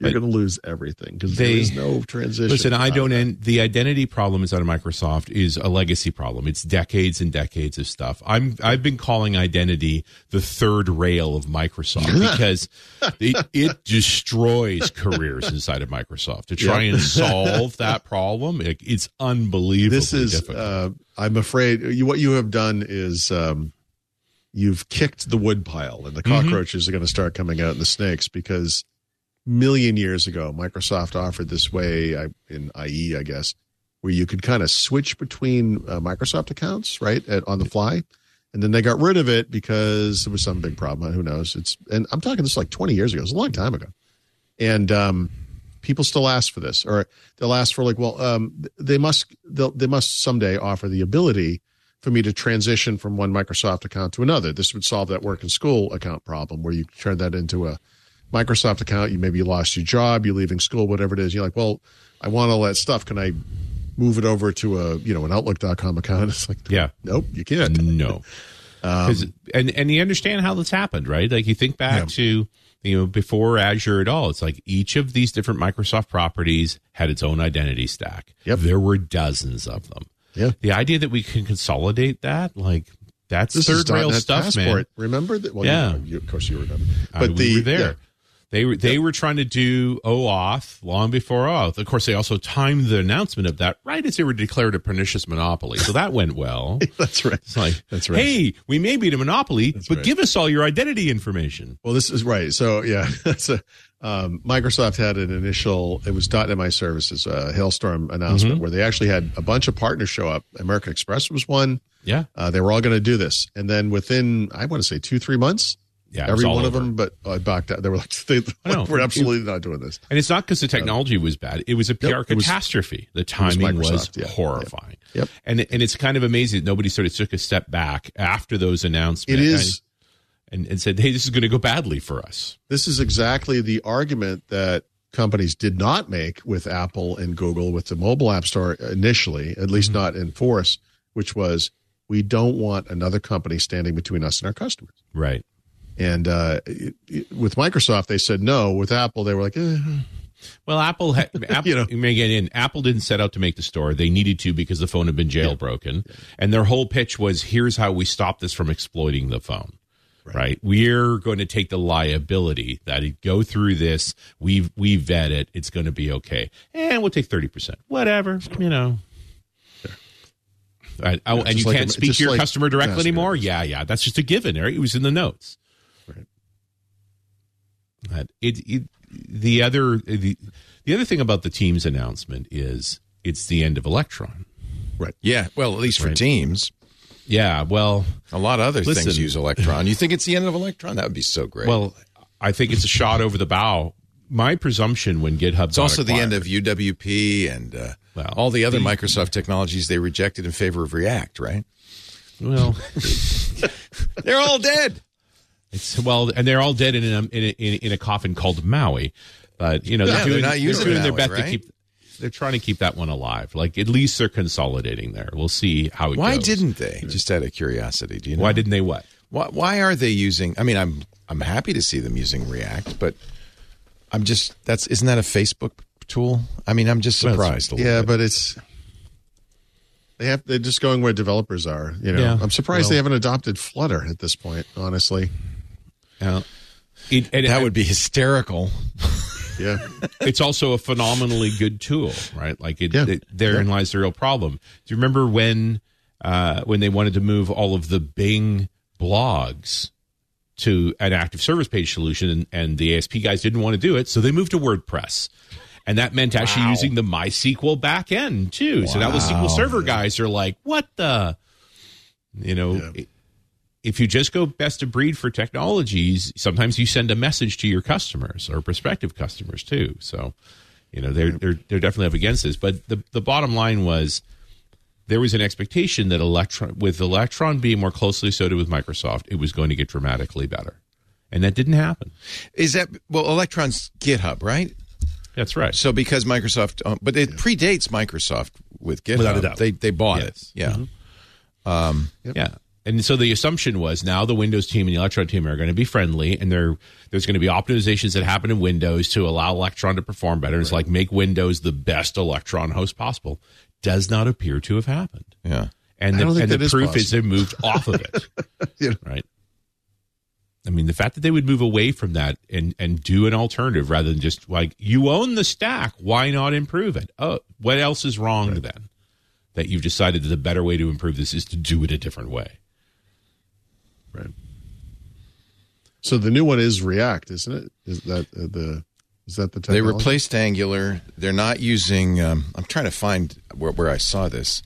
you're 0.02 0.20
going 0.20 0.30
to 0.30 0.36
lose 0.38 0.58
everything 0.64 1.14
because 1.14 1.36
there 1.36 1.46
is 1.50 1.74
no 1.74 2.02
transition. 2.02 2.48
Listen, 2.50 2.72
I 2.72 2.90
don't 2.90 3.12
end 3.12 3.42
the 3.42 3.60
identity 3.60 4.06
problem 4.06 4.42
is 4.42 4.52
out 4.52 4.60
of 4.60 4.66
Microsoft 4.66 5.30
is 5.30 5.56
a 5.56 5.68
legacy 5.68 6.10
problem. 6.10 6.46
It's 6.46 6.62
decades 6.62 7.20
and 7.20 7.32
decades 7.32 7.78
of 7.78 7.86
stuff. 7.86 8.22
I'm 8.26 8.56
I've 8.62 8.82
been 8.82 8.96
calling 8.96 9.36
identity 9.36 10.04
the 10.30 10.40
third 10.40 10.88
rail 10.88 11.36
of 11.36 11.46
Microsoft 11.46 12.12
because 12.32 12.68
it, 13.20 13.46
it 13.52 13.84
destroys 13.84 14.90
careers 14.90 15.48
inside 15.48 15.82
of 15.82 15.88
Microsoft. 15.88 16.46
To 16.46 16.56
try 16.56 16.82
Yep. 16.82 16.94
and 16.94 17.02
solve 17.02 17.76
that 17.78 18.04
problem, 18.04 18.60
it, 18.60 18.78
it's 18.82 19.08
unbelievable. 19.20 19.94
this 19.96 20.12
is 20.12 20.48
uh, 20.48 20.90
i'm 21.18 21.36
afraid 21.36 21.82
you, 21.82 22.06
what 22.06 22.18
you 22.18 22.32
have 22.32 22.50
done 22.50 22.84
is 22.88 23.30
um, 23.30 23.72
you've 24.52 24.88
kicked 24.88 25.28
the 25.30 25.36
woodpile 25.36 26.06
and 26.06 26.16
the 26.16 26.22
Mm-hmm. 26.22 26.48
cockroaches 26.48 26.88
are 26.88 26.92
going 26.92 27.02
to 27.02 27.08
start 27.08 27.34
coming 27.34 27.60
out 27.60 27.72
and 27.72 27.80
the 27.80 27.84
snakes 27.86 28.28
because 28.28 28.84
million 29.44 29.96
years 29.96 30.26
ago 30.26 30.52
microsoft 30.56 31.16
offered 31.16 31.48
this 31.48 31.72
way 31.72 32.16
I- 32.16 32.28
in 32.48 32.70
ie 32.86 33.16
i 33.16 33.22
guess 33.22 33.54
where 34.00 34.12
you 34.12 34.26
could 34.26 34.42
kind 34.42 34.62
of 34.62 34.70
switch 34.70 35.18
between 35.18 35.76
uh, 35.88 36.00
microsoft 36.00 36.50
accounts 36.50 37.00
right 37.00 37.26
at, 37.28 37.46
on 37.48 37.58
the 37.58 37.64
fly 37.64 38.02
and 38.54 38.62
then 38.62 38.70
they 38.70 38.82
got 38.82 39.00
rid 39.00 39.16
of 39.16 39.28
it 39.28 39.50
because 39.50 40.24
there 40.24 40.32
was 40.32 40.42
some 40.42 40.60
big 40.60 40.76
problem 40.76 41.12
who 41.12 41.22
knows? 41.22 41.56
It's 41.56 41.76
and 41.90 42.06
i'm 42.12 42.20
talking 42.20 42.44
this 42.44 42.56
like 42.56 42.70
20 42.70 42.94
years 42.94 43.14
ago 43.14 43.22
it's 43.22 43.32
a 43.32 43.36
long 43.36 43.52
time 43.52 43.74
ago. 43.74 43.86
And 44.58 44.92
um, 44.92 45.30
people 45.80 46.04
still 46.04 46.28
ask 46.28 46.52
for 46.52 46.60
this, 46.60 46.84
or 46.84 47.06
they'll 47.36 47.54
ask 47.54 47.74
for 47.74 47.84
like, 47.84 47.98
well, 47.98 48.20
um, 48.20 48.64
they 48.78 48.98
must 48.98 49.34
they'll, 49.44 49.72
they 49.72 49.86
must 49.86 50.22
someday 50.22 50.56
offer 50.56 50.88
the 50.88 51.00
ability 51.00 51.60
for 52.00 52.10
me 52.10 52.22
to 52.22 52.32
transition 52.32 52.98
from 52.98 53.16
one 53.16 53.32
Microsoft 53.32 53.84
account 53.84 54.12
to 54.14 54.22
another. 54.22 54.52
This 54.52 54.74
would 54.74 54.84
solve 54.84 55.08
that 55.08 55.22
work 55.22 55.42
and 55.42 55.50
school 55.50 55.92
account 55.92 56.24
problem 56.24 56.62
where 56.62 56.72
you 56.72 56.84
turn 56.84 57.18
that 57.18 57.34
into 57.34 57.66
a 57.66 57.78
Microsoft 58.32 58.80
account. 58.80 59.12
You 59.12 59.18
maybe 59.18 59.38
you 59.38 59.44
lost 59.44 59.76
your 59.76 59.84
job, 59.84 60.24
you're 60.26 60.34
leaving 60.34 60.60
school, 60.60 60.86
whatever 60.88 61.14
it 61.14 61.20
is. 61.20 61.34
You're 61.34 61.44
like, 61.44 61.56
well, 61.56 61.80
I 62.20 62.28
want 62.28 62.50
all 62.50 62.62
that 62.62 62.76
stuff. 62.76 63.04
Can 63.04 63.18
I 63.18 63.32
move 63.96 64.16
it 64.18 64.24
over 64.24 64.52
to 64.52 64.78
a 64.78 64.96
you 64.96 65.12
know 65.14 65.24
an 65.24 65.32
Outlook.com 65.32 65.98
account? 65.98 66.22
It's 66.30 66.48
like, 66.48 66.70
yeah. 66.70 66.88
nope, 67.04 67.26
you 67.32 67.44
can't. 67.44 67.80
No. 67.80 68.22
Um, 68.84 69.06
'Cause- 69.06 69.26
and 69.54 69.70
and 69.76 69.92
you 69.92 70.00
understand 70.02 70.40
how 70.40 70.54
this 70.54 70.68
happened, 70.70 71.06
right? 71.06 71.30
Like 71.30 71.46
you 71.46 71.54
think 71.54 71.76
back 71.76 72.08
to 72.08 72.48
you 72.82 72.98
know 72.98 73.06
before 73.06 73.56
Azure 73.56 74.00
at 74.00 74.08
all. 74.08 74.28
It's 74.28 74.42
like 74.42 74.60
each 74.66 74.96
of 74.96 75.12
these 75.12 75.30
different 75.30 75.60
Microsoft 75.60 76.08
properties 76.08 76.80
had 76.90 77.08
its 77.08 77.22
own 77.22 77.38
identity 77.38 77.86
stack. 77.86 78.34
Yep. 78.44 78.58
There 78.58 78.80
were 78.80 78.98
dozens 78.98 79.68
of 79.68 79.88
them. 79.88 80.02
Yeah. 80.34 80.50
The 80.62 80.72
idea 80.72 80.98
that 80.98 81.10
we 81.12 81.22
can 81.22 81.44
consolidate 81.44 82.22
that, 82.22 82.56
like 82.56 82.86
that's 83.28 83.54
This 83.54 83.68
is 83.68 83.84
third 83.84 83.90
rail 83.94 84.10
stuff, 84.10 84.46
Passport. 84.46 84.66
man. 84.66 84.86
Remember 84.96 85.38
that? 85.38 85.54
Well, 85.54 85.64
Yeah. 85.64 85.94
you, 85.98 86.02
you, 86.04 86.16
of 86.16 86.26
course 86.26 86.48
you 86.48 86.58
remember. 86.58 86.84
I- 87.14 87.20
But 87.20 87.30
we 87.30 87.34
the 87.36 87.54
were 87.54 87.60
there. 87.60 87.78
yeah. 87.78 87.92
They 88.52 88.66
were 88.66 88.76
they 88.76 88.98
were 88.98 89.12
trying 89.12 89.36
to 89.36 89.46
do 89.46 89.98
OAuth 90.00 90.84
long 90.84 91.10
before 91.10 91.46
OAuth. 91.46 91.78
Of 91.78 91.86
course, 91.86 92.04
they 92.04 92.12
also 92.12 92.36
timed 92.36 92.86
the 92.86 92.98
announcement 92.98 93.48
of 93.48 93.56
that 93.56 93.78
right 93.82 94.04
as 94.04 94.18
they 94.18 94.24
were 94.24 94.34
declared 94.34 94.74
a 94.74 94.78
pernicious 94.78 95.26
monopoly. 95.26 95.78
So 95.78 95.92
that 95.92 96.12
went 96.12 96.34
well. 96.34 96.78
that's 96.98 97.24
right. 97.24 97.32
It's 97.32 97.56
like, 97.56 97.82
That's 97.88 98.10
right. 98.10 98.20
Hey, 98.20 98.54
we 98.66 98.78
may 98.78 98.98
be 98.98 99.08
a 99.08 99.16
monopoly, 99.16 99.72
but 99.72 99.96
right. 99.96 100.04
give 100.04 100.18
us 100.18 100.36
all 100.36 100.50
your 100.50 100.64
identity 100.64 101.10
information. 101.10 101.78
Well, 101.82 101.94
this 101.94 102.10
is 102.10 102.24
right. 102.24 102.52
So 102.52 102.82
yeah, 102.82 103.08
um, 104.02 104.40
Microsoft 104.44 104.98
had 104.98 105.16
an 105.16 105.34
initial. 105.34 106.02
It 106.06 106.12
was 106.12 106.30
.NET 106.30 106.56
My 106.58 106.68
Services 106.68 107.26
uh, 107.26 107.52
Hailstorm 107.54 108.10
announcement 108.10 108.60
where 108.60 108.70
they 108.70 108.82
actually 108.82 109.08
had 109.08 109.32
a 109.38 109.42
bunch 109.42 109.66
of 109.66 109.76
partners 109.76 110.10
show 110.10 110.28
up. 110.28 110.44
American 110.58 110.92
Express 110.92 111.30
was 111.30 111.48
one. 111.48 111.80
Yeah, 112.04 112.24
Uh, 112.34 112.50
they 112.50 112.60
were 112.60 112.72
all 112.72 112.80
going 112.80 112.96
to 112.96 113.00
do 113.00 113.16
this, 113.16 113.46
and 113.54 113.70
then 113.70 113.88
within 113.88 114.50
I 114.52 114.66
want 114.66 114.82
to 114.82 114.86
say 114.86 114.98
two 114.98 115.20
three 115.20 115.36
months, 115.36 115.76
yeah. 116.12 116.30
every 116.30 116.46
one 116.46 116.64
of 116.64 116.72
them, 116.72 116.94
but 116.94 117.16
uh, 117.24 117.38
backed 117.38 117.70
out. 117.70 117.82
They 117.82 117.88
were 117.88 117.96
like, 117.96 118.10
they, 118.26 118.42
I 118.64 118.74
like, 118.74 118.88
we're 118.88 119.00
absolutely 119.00 119.50
not 119.50 119.62
doing 119.62 119.80
this. 119.80 119.98
And 120.10 120.18
it's 120.18 120.30
not 120.30 120.44
because 120.44 120.60
the 120.60 120.68
technology 120.68 121.16
was 121.16 121.36
bad; 121.36 121.64
it 121.66 121.74
was 121.74 121.90
a 121.90 121.94
PR 121.94 122.08
Yep, 122.08 122.30
it 122.30 122.34
was- 122.36 122.44
catastrophe. 122.44 123.08
the 123.14 123.24
timing 123.24 123.78
was, 123.78 123.90
Microsoft, 123.90 124.18
yeah. 124.18 124.26
horrifying. 124.26 124.96
Yep. 125.14 125.28
And 125.44 125.60
and 125.70 125.82
it's 125.82 125.96
kind 125.96 126.16
of 126.16 126.22
amazing 126.22 126.60
that 126.60 126.66
nobody 126.66 126.88
sort 126.88 127.06
of 127.06 127.14
took 127.14 127.32
a 127.32 127.38
step 127.38 127.70
back 127.70 128.10
after 128.16 128.56
those 128.58 128.84
announcements. 128.84 129.40
It 129.40 129.44
is. 129.44 129.82
and, 130.50 130.66
and 130.66 130.80
said, 130.80 130.98
"Hey, 130.98 131.12
this 131.12 131.24
is 131.24 131.30
going 131.30 131.42
to 131.42 131.48
go 131.48 131.58
badly 131.58 131.98
for 131.98 132.20
us." 132.20 132.58
This 132.68 132.86
is 132.86 133.00
exactly 133.00 133.60
the 133.60 133.80
argument 133.82 134.48
that 134.48 134.84
companies 135.12 135.54
did 135.54 135.78
not 135.78 136.08
make 136.08 136.40
with 136.44 136.66
Apple 136.66 137.16
and 137.16 137.36
Google 137.36 137.72
with 137.72 137.86
the 137.86 137.96
mobile 137.96 138.30
app 138.30 138.46
store 138.46 138.74
initially, 138.74 139.54
at 139.58 139.70
least 139.70 139.92
not 139.92 140.16
in 140.16 140.32
force, 140.32 140.78
which 141.12 141.36
was 141.36 141.70
we 142.08 142.22
don't 142.22 142.58
want 142.58 142.88
another 142.90 143.20
company 143.20 143.58
standing 143.58 143.94
between 143.94 144.24
us 144.24 144.40
and 144.40 144.46
our 144.46 144.52
customers. 144.52 144.94
Right. 145.14 145.44
And 145.98 146.26
uh, 146.28 146.60
it- 146.66 146.94
it- 147.08 147.32
with 147.32 147.54
Microsoft, 147.56 148.06
they 148.06 148.18
said 148.18 148.42
no. 148.42 148.72
With 148.72 148.90
Apple, 148.92 149.24
they 149.24 149.34
were 149.34 149.42
like, 149.42 149.56
eh, 149.56 149.76
Well, 150.66 150.80
Apple, 150.80 151.12
ha- 151.14 151.26
Apple 151.48 151.68
You 151.68 151.74
know. 151.76 151.86
you 151.88 151.96
may 151.96 152.14
get 152.14 152.30
in. 152.30 152.48
Apple 152.54 152.82
didn't 152.82 153.02
set 153.02 153.20
out 153.20 153.32
to 153.34 153.38
make 153.38 153.56
the 153.56 153.62
store; 153.62 153.94
they 153.94 154.10
needed 154.10 154.38
to 154.40 154.52
because 154.52 154.78
the 154.80 154.86
phone 154.86 155.06
had 155.06 155.16
been 155.16 155.28
jailbroken, 155.28 156.04
and 156.38 156.52
their 156.52 156.64
whole 156.64 156.86
pitch 156.86 157.18
was, 157.18 157.42
"Here's 157.44 157.76
how 157.76 157.92
we 157.92 158.04
stop 158.04 158.40
this 158.40 158.52
from 158.52 158.70
exploiting 158.70 159.28
the 159.28 159.40
phone." 159.40 159.74
Right. 160.24 160.58
We're 160.62 161.18
going 161.18 161.38
to 161.38 161.46
take 161.46 161.68
the 161.68 161.78
liability 161.78 162.78
that 162.84 163.02
it 163.02 163.20
go 163.22 163.42
through 163.42 163.74
this. 163.74 164.14
We 164.38 164.70
we 164.76 164.94
vet 164.96 165.30
it. 165.32 165.48
It's 165.52 165.68
going 165.68 165.86
to 165.86 165.92
be 165.92 166.10
okay, 166.12 166.50
and 166.72 167.02
we'll 167.02 167.10
take 167.10 167.26
thirty 167.26 167.48
percent. 167.48 167.78
Whatever, 167.88 168.40
you 168.58 168.68
know. 168.70 168.98
Right. 171.02 171.20
Oh, 171.26 171.42
and 171.42 171.58
you 171.58 171.64
like 171.64 171.76
can't 171.78 171.90
a- 171.90 171.92
speak 171.92 172.14
to 172.14 172.22
your 172.22 172.30
like 172.32 172.40
customer 172.40 172.68
directly 172.68 173.00
anymore. 173.00 173.34
Yeah, 173.34 173.62
yeah, 173.62 173.84
that's 173.84 174.02
just 174.02 174.18
a 174.18 174.22
given. 174.22 174.60
Right? 174.60 174.72
It 174.74 174.78
was 174.78 174.94
in 174.94 175.02
the 175.02 175.10
notes. 175.10 175.58
It, 178.40 178.58
it 178.68 178.82
the 179.10 179.62
other 179.62 179.98
the, 179.98 180.36
the 180.84 180.94
other 180.94 181.04
thing 181.04 181.20
about 181.20 181.42
the 181.42 181.50
team's 181.50 181.84
announcement 181.86 182.46
is 182.50 183.00
it's 183.24 183.46
the 183.46 183.62
end 183.64 183.78
of 183.78 183.84
Electron. 183.86 184.44
Right. 184.98 185.14
Yeah, 185.20 185.48
well, 185.56 185.72
at 185.74 185.80
least 185.80 186.00
for 186.00 186.08
Right. 186.08 186.16
teams. 186.16 186.70
Yeah, 187.26 187.62
well, 187.62 188.04
A 188.32 188.38
lot 188.38 188.58
of 188.60 188.66
other 188.66 188.82
Listen. 188.82 189.04
things 189.04 189.18
use 189.18 189.36
Electron. 189.36 189.86
You 189.86 189.94
think 189.94 190.12
it's 190.12 190.24
the 190.24 190.34
end 190.36 190.44
of 190.46 190.54
Electron? 190.54 190.96
That 190.96 191.04
would 191.04 191.14
be 191.14 191.22
so 191.22 191.46
great. 191.46 191.68
well, 191.68 191.94
I 192.40 192.50
think 192.52 192.72
it's 192.72 192.84
a 192.84 192.88
shot 192.88 193.20
over 193.20 193.38
the 193.38 193.46
bow. 193.46 193.94
My 194.28 194.56
presumption 194.56 195.20
when 195.20 195.38
GitHub 195.38 195.68
it's 195.68 195.78
also 195.78 196.02
the 196.02 196.14
end 196.14 196.32
of 196.32 196.44
UWP 196.44 197.48
and 197.54 197.74
uh, 197.76 197.88
Well, 198.16 198.32
all 198.36 198.50
the 198.50 198.64
other 198.64 198.80
Microsoft 198.80 199.30
technologies 199.30 199.86
they 199.88 199.98
rejected 199.98 200.44
in 200.46 200.52
favor 200.52 200.82
of 200.82 200.94
React, 200.94 201.38
right? 201.38 201.64
well, 202.40 202.74
They're 204.24 204.40
all 204.40 204.58
dead. 204.58 205.00
It's 205.72 205.98
well, 206.00 206.30
and 206.34 206.46
they're 206.46 206.60
all 206.60 206.74
dead 206.74 206.94
in 206.94 207.04
a 207.04 207.18
in 207.34 207.54
a, 207.58 207.74
in 207.86 207.92
a, 207.92 207.98
coffin 207.98 208.34
called 208.34 208.64
Maui. 208.64 209.12
But 209.58 209.86
you 209.86 209.96
know 209.96 210.06
they're 210.06 210.14
Yeah, 210.14 210.24
they're 210.24 210.28
doing, 210.32 210.42
not 210.42 210.48
they're 210.50 210.58
using 210.58 210.84
doing 210.84 211.02
their 211.02 211.12
Maui, 211.12 211.16
best 211.28 211.36
to 211.36 211.42
keep. 211.50 211.72
They're 212.20 212.30
trying 212.30 212.52
to 212.52 212.58
keep 212.58 212.78
that 212.78 212.96
one 212.96 213.08
alive. 213.08 213.54
Like 213.54 213.78
at 213.78 213.88
least 213.88 214.18
they're 214.18 214.28
consolidating 214.28 215.12
there. 215.12 215.30
We'll 215.32 215.48
see 215.48 215.88
how 215.92 216.12
it 216.12 216.18
Why 216.18 216.36
goes. 216.36 216.44
didn't 216.44 216.76
they? 216.76 217.00
Just 217.08 217.30
out 217.30 217.42
of 217.42 217.52
curiosity, 217.52 218.18
do 218.18 218.30
you 218.30 218.36
know? 218.36 218.42
Why 218.42 218.52
didn't 218.52 218.70
they 218.70 218.80
what? 218.80 219.04
Why, 219.30 219.48
why 219.50 219.80
are 219.80 219.94
they 219.96 220.10
using? 220.10 220.54
I 220.58 220.62
mean, 220.62 220.76
I'm 220.76 221.02
I'm 221.28 221.40
happy 221.40 221.72
to 221.72 221.82
see 221.82 221.98
them 222.00 222.16
using 222.16 222.48
React, 222.48 222.98
but 222.98 223.14
I'm 224.12 224.24
just 224.24 224.62
that's 224.66 224.86
isn't 224.88 225.06
that 225.06 225.18
a 225.18 225.22
Facebook 225.22 225.72
tool? 226.06 226.42
I 226.66 226.74
mean, 226.74 226.88
I'm 226.88 227.00
just 227.00 227.24
Well, 227.24 227.32
surprised 227.34 227.72
a 227.72 227.76
little 227.76 227.90
yeah, 227.90 228.00
bit. 228.02 228.06
but 228.08 228.20
it's 228.20 228.56
they 230.18 230.26
have 230.26 230.44
they're 230.44 230.58
just 230.58 230.80
going 230.80 231.02
where 231.02 231.12
developers 231.12 231.66
are. 231.66 231.94
You 232.02 232.12
know, 232.12 232.20
Yeah. 232.20 232.38
I'm 232.40 232.50
surprised 232.50 232.84
Well- 232.84 232.90
they 232.90 232.96
haven't 232.96 233.14
adopted 233.14 233.58
Flutter 233.58 234.04
at 234.06 234.18
this 234.20 234.36
point. 234.36 234.66
Honestly, 234.76 235.30
Uh, 236.22 236.42
it, 237.10 237.28
and 237.32 237.46
that 237.46 237.62
would 237.62 237.72
be 237.72 237.82
hysterical. 237.82 238.70
yeah. 239.58 239.78
it's 240.20 240.40
also 240.40 240.72
a 240.72 240.78
phenomenally 240.78 241.50
good 241.58 241.80
tool, 241.80 242.12
right? 242.34 242.58
Like 242.60 242.80
it, 242.80 242.94
Yeah. 242.94 243.06
it 243.08 243.24
therein 243.32 243.66
lies 243.68 243.92
the 243.92 243.98
real 243.98 244.12
problem. 244.12 244.52
Do 244.86 244.94
you 244.94 244.96
remember 244.96 245.26
when 245.26 245.80
uh, 246.24 246.62
when 246.64 246.80
they 246.80 246.88
wanted 246.88 247.14
to 247.14 247.20
move 247.20 247.50
all 247.50 247.74
of 247.74 247.88
the 247.88 247.98
Bing 248.00 248.68
blogs 249.00 249.90
to 250.58 250.94
an 251.00 251.12
active 251.12 251.42
service 251.42 251.66
page 251.66 251.92
solution, 251.92 252.30
and, 252.30 252.46
and 252.52 252.78
the 252.78 252.96
ASP 252.96 253.16
guys 253.22 253.42
didn't 253.42 253.60
want 253.60 253.74
to 253.74 253.78
do 253.78 253.96
it, 253.96 254.06
so 254.06 254.20
they 254.20 254.30
moved 254.30 254.52
to 254.52 254.58
WordPress. 254.58 255.28
And 255.84 255.98
that 255.98 256.14
meant 256.14 256.36
actually 256.36 256.68
using 256.68 256.94
the 256.94 257.02
MySQL 257.02 257.80
backend 257.80 258.52
too. 258.52 258.86
So 258.86 259.00
now 259.00 259.10
the 259.10 259.18
SQL 259.18 259.50
Server 259.50 259.82
guys 259.82 260.20
are 260.20 260.28
like, 260.28 260.56
"What 260.62 260.86
the?" 260.94 261.36
You 262.38 262.54
know, 262.54 262.92
if 263.84 263.98
you 263.98 264.06
just 264.06 264.32
go 264.32 264.46
best 264.46 264.82
of 264.82 264.90
breed 264.92 265.18
for 265.18 265.30
technologies, 265.30 266.32
sometimes 266.36 266.78
you 266.78 266.86
send 266.86 267.10
a 267.10 267.16
message 267.16 267.56
to 267.58 267.68
your 267.68 267.82
customers 267.82 268.48
or 268.50 268.60
prospective 268.62 269.14
customers 269.14 269.62
too. 269.62 269.96
So 269.98 270.34
You 270.92 271.00
know, 271.02 271.10
they're 271.12 271.32
they're 271.32 271.58
they're 271.68 271.80
definitely 271.80 272.06
up 272.06 272.14
against 272.14 272.42
this. 272.42 272.56
But 272.56 272.86
the 272.88 273.02
the 273.12 273.20
bottom 273.20 273.54
line 273.54 273.84
was 273.84 274.22
there 275.08 275.20
was 275.20 275.34
an 275.34 275.40
expectation 275.40 276.10
that 276.10 276.20
Electron 276.20 276.78
with 276.78 277.00
Electron 277.00 277.58
being 277.58 277.80
more 277.80 277.90
closely 277.90 278.28
associated 278.28 278.56
with 278.56 278.68
Microsoft, 278.70 279.24
it 279.28 279.36
was 279.36 279.52
going 279.52 279.68
to 279.70 279.74
get 279.76 279.88
dramatically 279.88 280.46
better. 280.46 280.76
And 281.32 281.42
that 281.44 281.54
didn't 281.54 281.72
happen. 281.72 282.10
Is 282.54 282.74
that 282.74 282.88
well? 283.08 283.24
Electron's 283.26 283.90
GitHub, 284.00 284.42
right? 284.42 284.72
That's 285.34 285.56
right. 285.56 285.74
So 285.74 285.92
because 285.92 286.26
Microsoft, 286.26 286.82
uh, 286.84 286.96
but 287.00 287.16
it 287.16 287.30
predates 287.38 287.88
Microsoft 287.88 288.50
with 288.78 289.02
GitHub. 289.02 289.18
Without 289.18 289.38
a 289.38 289.40
doubt. 289.40 289.56
They 289.56 289.70
they 289.70 289.90
bought 289.90 290.20
Yes. 290.22 290.52
it. 290.54 290.60
Yeah. 290.60 290.76
Um. 291.64 292.10
Yeah. 292.22 292.48
And 292.84 293.04
so 293.04 293.16
the 293.16 293.30
assumption 293.30 293.78
was 293.78 294.02
now 294.02 294.24
the 294.24 294.34
Windows 294.34 294.66
team 294.66 294.88
and 294.88 294.96
the 294.96 294.98
Electron 294.98 295.28
team 295.28 295.46
are 295.46 295.56
going 295.56 295.68
to 295.68 295.74
be 295.74 295.84
friendly, 295.84 296.38
and 296.38 296.50
there 296.50 296.76
there's 297.10 297.26
going 297.26 297.34
to 297.34 297.40
be 297.40 297.46
optimizations 297.46 298.14
that 298.14 298.24
happen 298.24 298.50
in 298.50 298.58
Windows 298.58 299.08
to 299.10 299.26
allow 299.26 299.52
Electron 299.52 299.96
to 299.96 300.02
perform 300.02 300.40
better. 300.40 300.60
It's 300.60 300.72
like 300.72 300.88
make 300.88 301.12
Windows 301.12 301.60
the 301.60 301.72
best 301.72 302.16
Electron 302.16 302.72
host 302.72 302.96
possible. 302.96 303.40
Does 303.82 304.10
not 304.10 304.26
appear 304.28 304.60
to 304.60 304.76
have 304.76 304.86
happened. 304.86 305.34
Yeah. 305.44 305.68
And 305.98 306.18
the, 306.18 306.26
and 306.26 306.36
the 306.36 306.46
that 306.46 306.62
is 306.62 306.72
proof 306.72 306.96
is 306.96 307.10
they 307.10 307.20
moved 307.20 307.54
off 307.62 307.88
of 307.88 308.00
it. 308.00 308.28
You 308.78 308.90
know. 308.90 308.96
Right. 309.04 309.24
I 310.66 310.70
mean, 310.70 310.86
the 310.86 310.92
fact 310.92 311.14
that 311.14 311.20
they 311.20 311.30
would 311.30 311.46
move 311.46 311.60
away 311.60 311.92
from 311.92 312.12
that 312.14 312.38
and 312.50 312.74
and 312.78 313.00
do 313.00 313.26
an 313.26 313.34
alternative 313.34 313.90
rather 313.90 314.10
than 314.10 314.20
just 314.20 314.48
like 314.48 314.74
you 314.78 315.08
own 315.08 315.34
the 315.34 315.44
stack, 315.44 315.92
why 315.98 316.30
not 316.30 316.54
improve 316.54 316.96
it? 316.96 317.10
Oh, 317.18 317.40
what 317.60 317.78
else 317.78 318.04
is 318.04 318.18
wrong 318.18 318.54
then? 318.54 318.88
That 319.54 319.68
you've 319.68 319.82
decided 319.82 320.22
that 320.22 320.28
the 320.28 320.36
better 320.36 320.64
way 320.64 320.76
to 320.76 320.88
improve 320.88 321.16
this 321.16 321.34
is 321.34 321.44
to 321.46 321.56
do 321.56 321.82
it 321.84 321.92
a 321.92 321.98
different 321.98 322.30
way. 322.30 322.58
Right. 324.12 324.30
So 326.00 326.18
the 326.18 326.30
new 326.30 326.44
one 326.44 326.58
is 326.58 326.82
React, 326.82 327.30
isn't 327.30 327.52
it? 327.52 327.72
Is 327.86 328.00
that 328.02 328.26
uh, 328.36 328.48
the 328.50 328.84
is 329.26 329.36
that 329.36 329.52
the 329.52 329.60
technology? 329.60 329.80
They 329.80 329.80
replaced 329.80 330.34
Angular. 330.34 331.00
They're 331.16 331.32
not 331.32 331.60
using. 331.60 332.20
Um, 332.20 332.46
I'm 332.54 332.64
trying 332.64 332.86
to 332.86 332.90
find 332.90 333.40
where, 333.54 333.72
where 333.72 333.88
I 333.88 333.98
saw 333.98 334.28
this. 334.28 334.62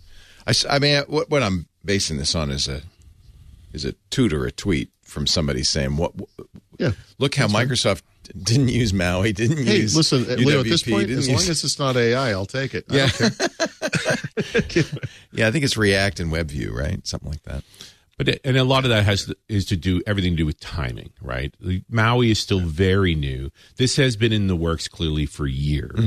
I, 0.46 0.54
I 0.68 0.78
mean, 0.78 1.02
what, 1.08 1.30
what 1.30 1.42
I'm 1.42 1.66
basing 1.84 2.16
this 2.16 2.34
on 2.34 2.50
is 2.50 2.68
a 2.68 2.82
is 3.72 3.84
a 3.84 3.92
tweet 4.10 4.32
or 4.32 4.46
a 4.46 4.52
tweet 4.52 4.90
from 5.02 5.26
somebody 5.26 5.62
saying, 5.62 5.98
"What? 5.98 6.14
Yeah. 6.78 6.92
Look 7.18 7.34
how 7.34 7.48
Microsoft 7.48 8.02
didn't 8.42 8.68
use 8.68 8.92
Maui, 8.92 9.32
didn't 9.32 9.66
Hey, 9.66 9.80
use 9.80 9.96
listen, 9.96 10.24
uh, 10.30 10.34
Leo. 10.34 10.60
At 10.60 10.64
this 10.66 10.82
point, 10.82 11.10
as 11.10 11.28
long 11.28 11.36
as 11.36 11.62
it's 11.64 11.78
not 11.78 11.96
AI, 11.96 12.30
I'll 12.30 12.46
take 12.46 12.74
it. 12.74 12.86
I 12.90 12.96
yeah, 12.96 13.08
don't 13.18 14.68
care. 14.68 14.84
yeah. 15.32 15.48
I 15.48 15.50
think 15.50 15.64
it's 15.64 15.76
React 15.76 16.20
and 16.20 16.32
WebView, 16.32 16.72
right? 16.72 17.06
Something 17.06 17.30
like 17.30 17.42
that. 17.42 17.62
But 18.18 18.28
it, 18.28 18.40
and 18.44 18.56
a 18.56 18.64
lot 18.64 18.84
of 18.84 18.90
that 18.90 19.04
has 19.04 19.26
to, 19.26 19.36
is 19.48 19.66
to 19.66 19.76
do 19.76 20.00
everything 20.06 20.32
to 20.32 20.36
do 20.38 20.46
with 20.46 20.58
timing, 20.58 21.10
right? 21.20 21.54
Maui 21.90 22.30
is 22.30 22.38
still 22.38 22.60
very 22.60 23.14
new. 23.14 23.50
This 23.76 23.96
has 23.96 24.16
been 24.16 24.32
in 24.32 24.46
the 24.46 24.56
works 24.56 24.88
clearly 24.88 25.26
for 25.26 25.46
years, 25.46 26.00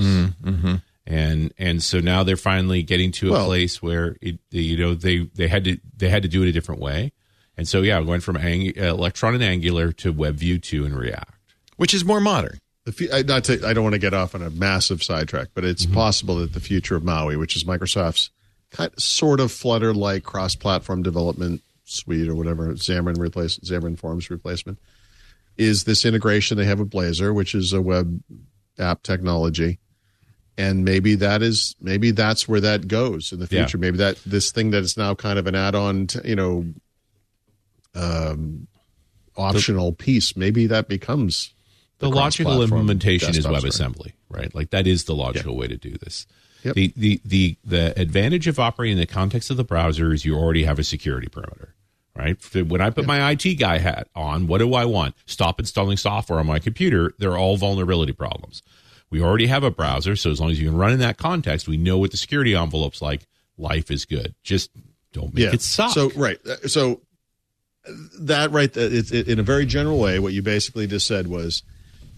and 1.05 1.53
and 1.57 1.83
so 1.83 1.99
now 1.99 2.23
they're 2.23 2.37
finally 2.37 2.83
getting 2.83 3.11
to 3.13 3.29
a 3.29 3.31
Well- 3.33 3.45
place 3.47 3.81
where 3.81 4.15
it, 4.21 4.39
you 4.51 4.77
know 4.77 4.93
they 4.95 5.29
they 5.35 5.47
had 5.47 5.63
to 5.65 5.77
they 5.97 6.09
had 6.09 6.23
to 6.23 6.29
do 6.29 6.43
it 6.43 6.49
a 6.49 6.51
different 6.51 6.81
way, 6.81 7.11
and 7.57 7.67
so 7.67 7.81
yeah, 7.81 8.01
going 8.01 8.21
from 8.21 8.37
Ang, 8.37 8.75
Electron 8.75 9.33
and 9.35 9.43
Angular 9.43 9.91
to 9.93 10.13
WebView 10.13 10.61
two 10.61 10.85
and 10.85 10.97
React. 10.97 11.33
Which 11.77 11.93
is 11.93 12.03
more 12.03 12.19
modern. 12.19 12.59
The 12.85 13.23
not 13.27 13.43
to, 13.45 13.65
I 13.67 13.73
don't 13.73 13.83
want 13.83 13.93
to 13.93 13.99
get 13.99 14.13
off 14.13 14.33
on 14.35 14.41
a 14.41 14.49
massive 14.49 15.03
sidetrack, 15.03 15.49
but 15.53 15.63
Mm-hmm. 15.63 15.71
it's 15.71 15.85
possible 15.85 16.37
that 16.37 16.53
the 16.53 16.59
future 16.59 16.95
of 16.95 17.03
Maui, 17.03 17.35
which 17.37 17.55
is 17.55 17.63
Microsoft's 17.65 18.31
kind 18.71 18.91
sort 18.99 19.39
of 19.39 19.51
Flutter 19.51 19.93
like 19.93 20.23
cross 20.23 20.55
platform 20.55 21.03
development 21.03 21.61
suite 21.89 22.29
or 22.29 22.35
whatever, 22.35 22.73
Xamarin 22.73 23.17
replace 23.17 23.57
Xamarin 23.59 23.97
Forms 23.97 24.29
replacement, 24.29 24.79
is 25.57 25.83
this 25.83 26.05
integration 26.05 26.57
they 26.57 26.65
have 26.65 26.79
with 26.79 26.89
Blazor, 26.89 27.33
which 27.33 27.53
is 27.55 27.73
a 27.73 27.81
web 27.81 28.21
app 28.77 29.03
technology. 29.03 29.79
And 30.57 30.83
maybe 30.83 31.15
that 31.15 31.41
is 31.41 31.75
maybe 31.79 32.11
that's 32.11 32.47
where 32.47 32.59
that 32.61 32.87
goes 32.87 33.31
in 33.31 33.39
the 33.39 33.47
Yeah. 33.49 33.63
future. 33.65 33.77
Maybe 33.77 33.97
that 33.97 34.17
this 34.25 34.51
thing 34.51 34.71
that 34.71 34.83
is 34.83 34.97
now 34.97 35.15
kind 35.15 35.39
of 35.39 35.47
an 35.47 35.55
add-on, 35.55 36.07
to, 36.07 36.21
you 36.25 36.35
know, 36.35 36.65
um, 37.95 38.67
optional 39.37 39.93
piece. 39.93 40.35
Maybe 40.35 40.67
that 40.67 40.87
becomes 40.87 41.53
the, 41.99 42.09
the 42.09 42.15
logical 42.15 42.61
implementation 42.61 43.29
is. 43.29 43.45
WebAssembly, 43.45 44.13
right? 44.29 44.53
Like 44.53 44.71
that 44.71 44.85
is 44.85 45.05
the 45.05 45.15
logical 45.15 45.55
way 45.55 45.67
to 45.67 45.77
do 45.77 45.91
this. 45.91 46.27
Yep. 46.63 46.75
The, 46.75 46.93
the 46.97 47.21
the 47.23 47.57
the 47.63 47.99
advantage 47.99 48.47
of 48.47 48.59
operating 48.59 48.97
in 48.97 48.99
the 48.99 49.05
context 49.05 49.49
of 49.49 49.55
the 49.55 49.63
browser 49.63 50.13
is 50.13 50.25
you 50.25 50.35
already 50.35 50.65
have 50.65 50.77
a 50.77 50.83
security 50.83 51.27
perimeter, 51.27 51.73
right? 52.19 52.37
When 52.67 52.81
I 52.81 52.89
put 52.89 53.05
my 53.05 53.31
IT 53.31 53.55
guy 53.55 53.77
hat 53.77 54.07
on, 54.15 54.47
what 54.47 54.59
do 54.59 54.73
I 54.73 54.85
want? 54.85 55.15
Stop 55.25 55.59
installing 55.59 55.97
software 55.97 56.39
on 56.39 56.45
my 56.45 56.59
computer. 56.59 57.13
They're 57.17 57.37
all 57.37 57.57
vulnerability 57.57 58.13
problems. 58.13 58.61
We 59.09 59.21
already 59.21 59.47
have 59.47 59.63
a 59.63 59.71
browser, 59.71 60.15
so 60.15 60.29
as 60.29 60.39
long 60.39 60.51
as 60.51 60.59
you 60.59 60.67
can 60.67 60.77
run 60.77 60.91
in 60.91 60.99
that 60.99 61.17
context, 61.17 61.67
we 61.67 61.77
know 61.77 61.97
what 61.97 62.11
the 62.11 62.17
security 62.17 62.55
envelope's 62.55 63.01
like. 63.01 63.21
Life 63.57 63.89
is 63.89 64.05
good. 64.05 64.35
Just 64.43 64.69
don't 65.13 65.33
make 65.33 65.53
it 65.53 65.61
suck. 65.61 65.91
So 65.91 66.11
right, 66.11 66.39
Uh, 66.45 66.67
so 66.67 67.01
that 68.19 68.51
right, 68.51 68.71
that 68.73 68.93
it's 68.93 69.11
it, 69.11 69.27
in 69.27 69.39
a 69.39 69.43
very 69.43 69.65
general 69.65 69.99
way. 69.99 70.19
What 70.19 70.33
you 70.33 70.41
basically 70.41 70.85
just 70.85 71.07
said 71.07 71.27
was 71.27 71.63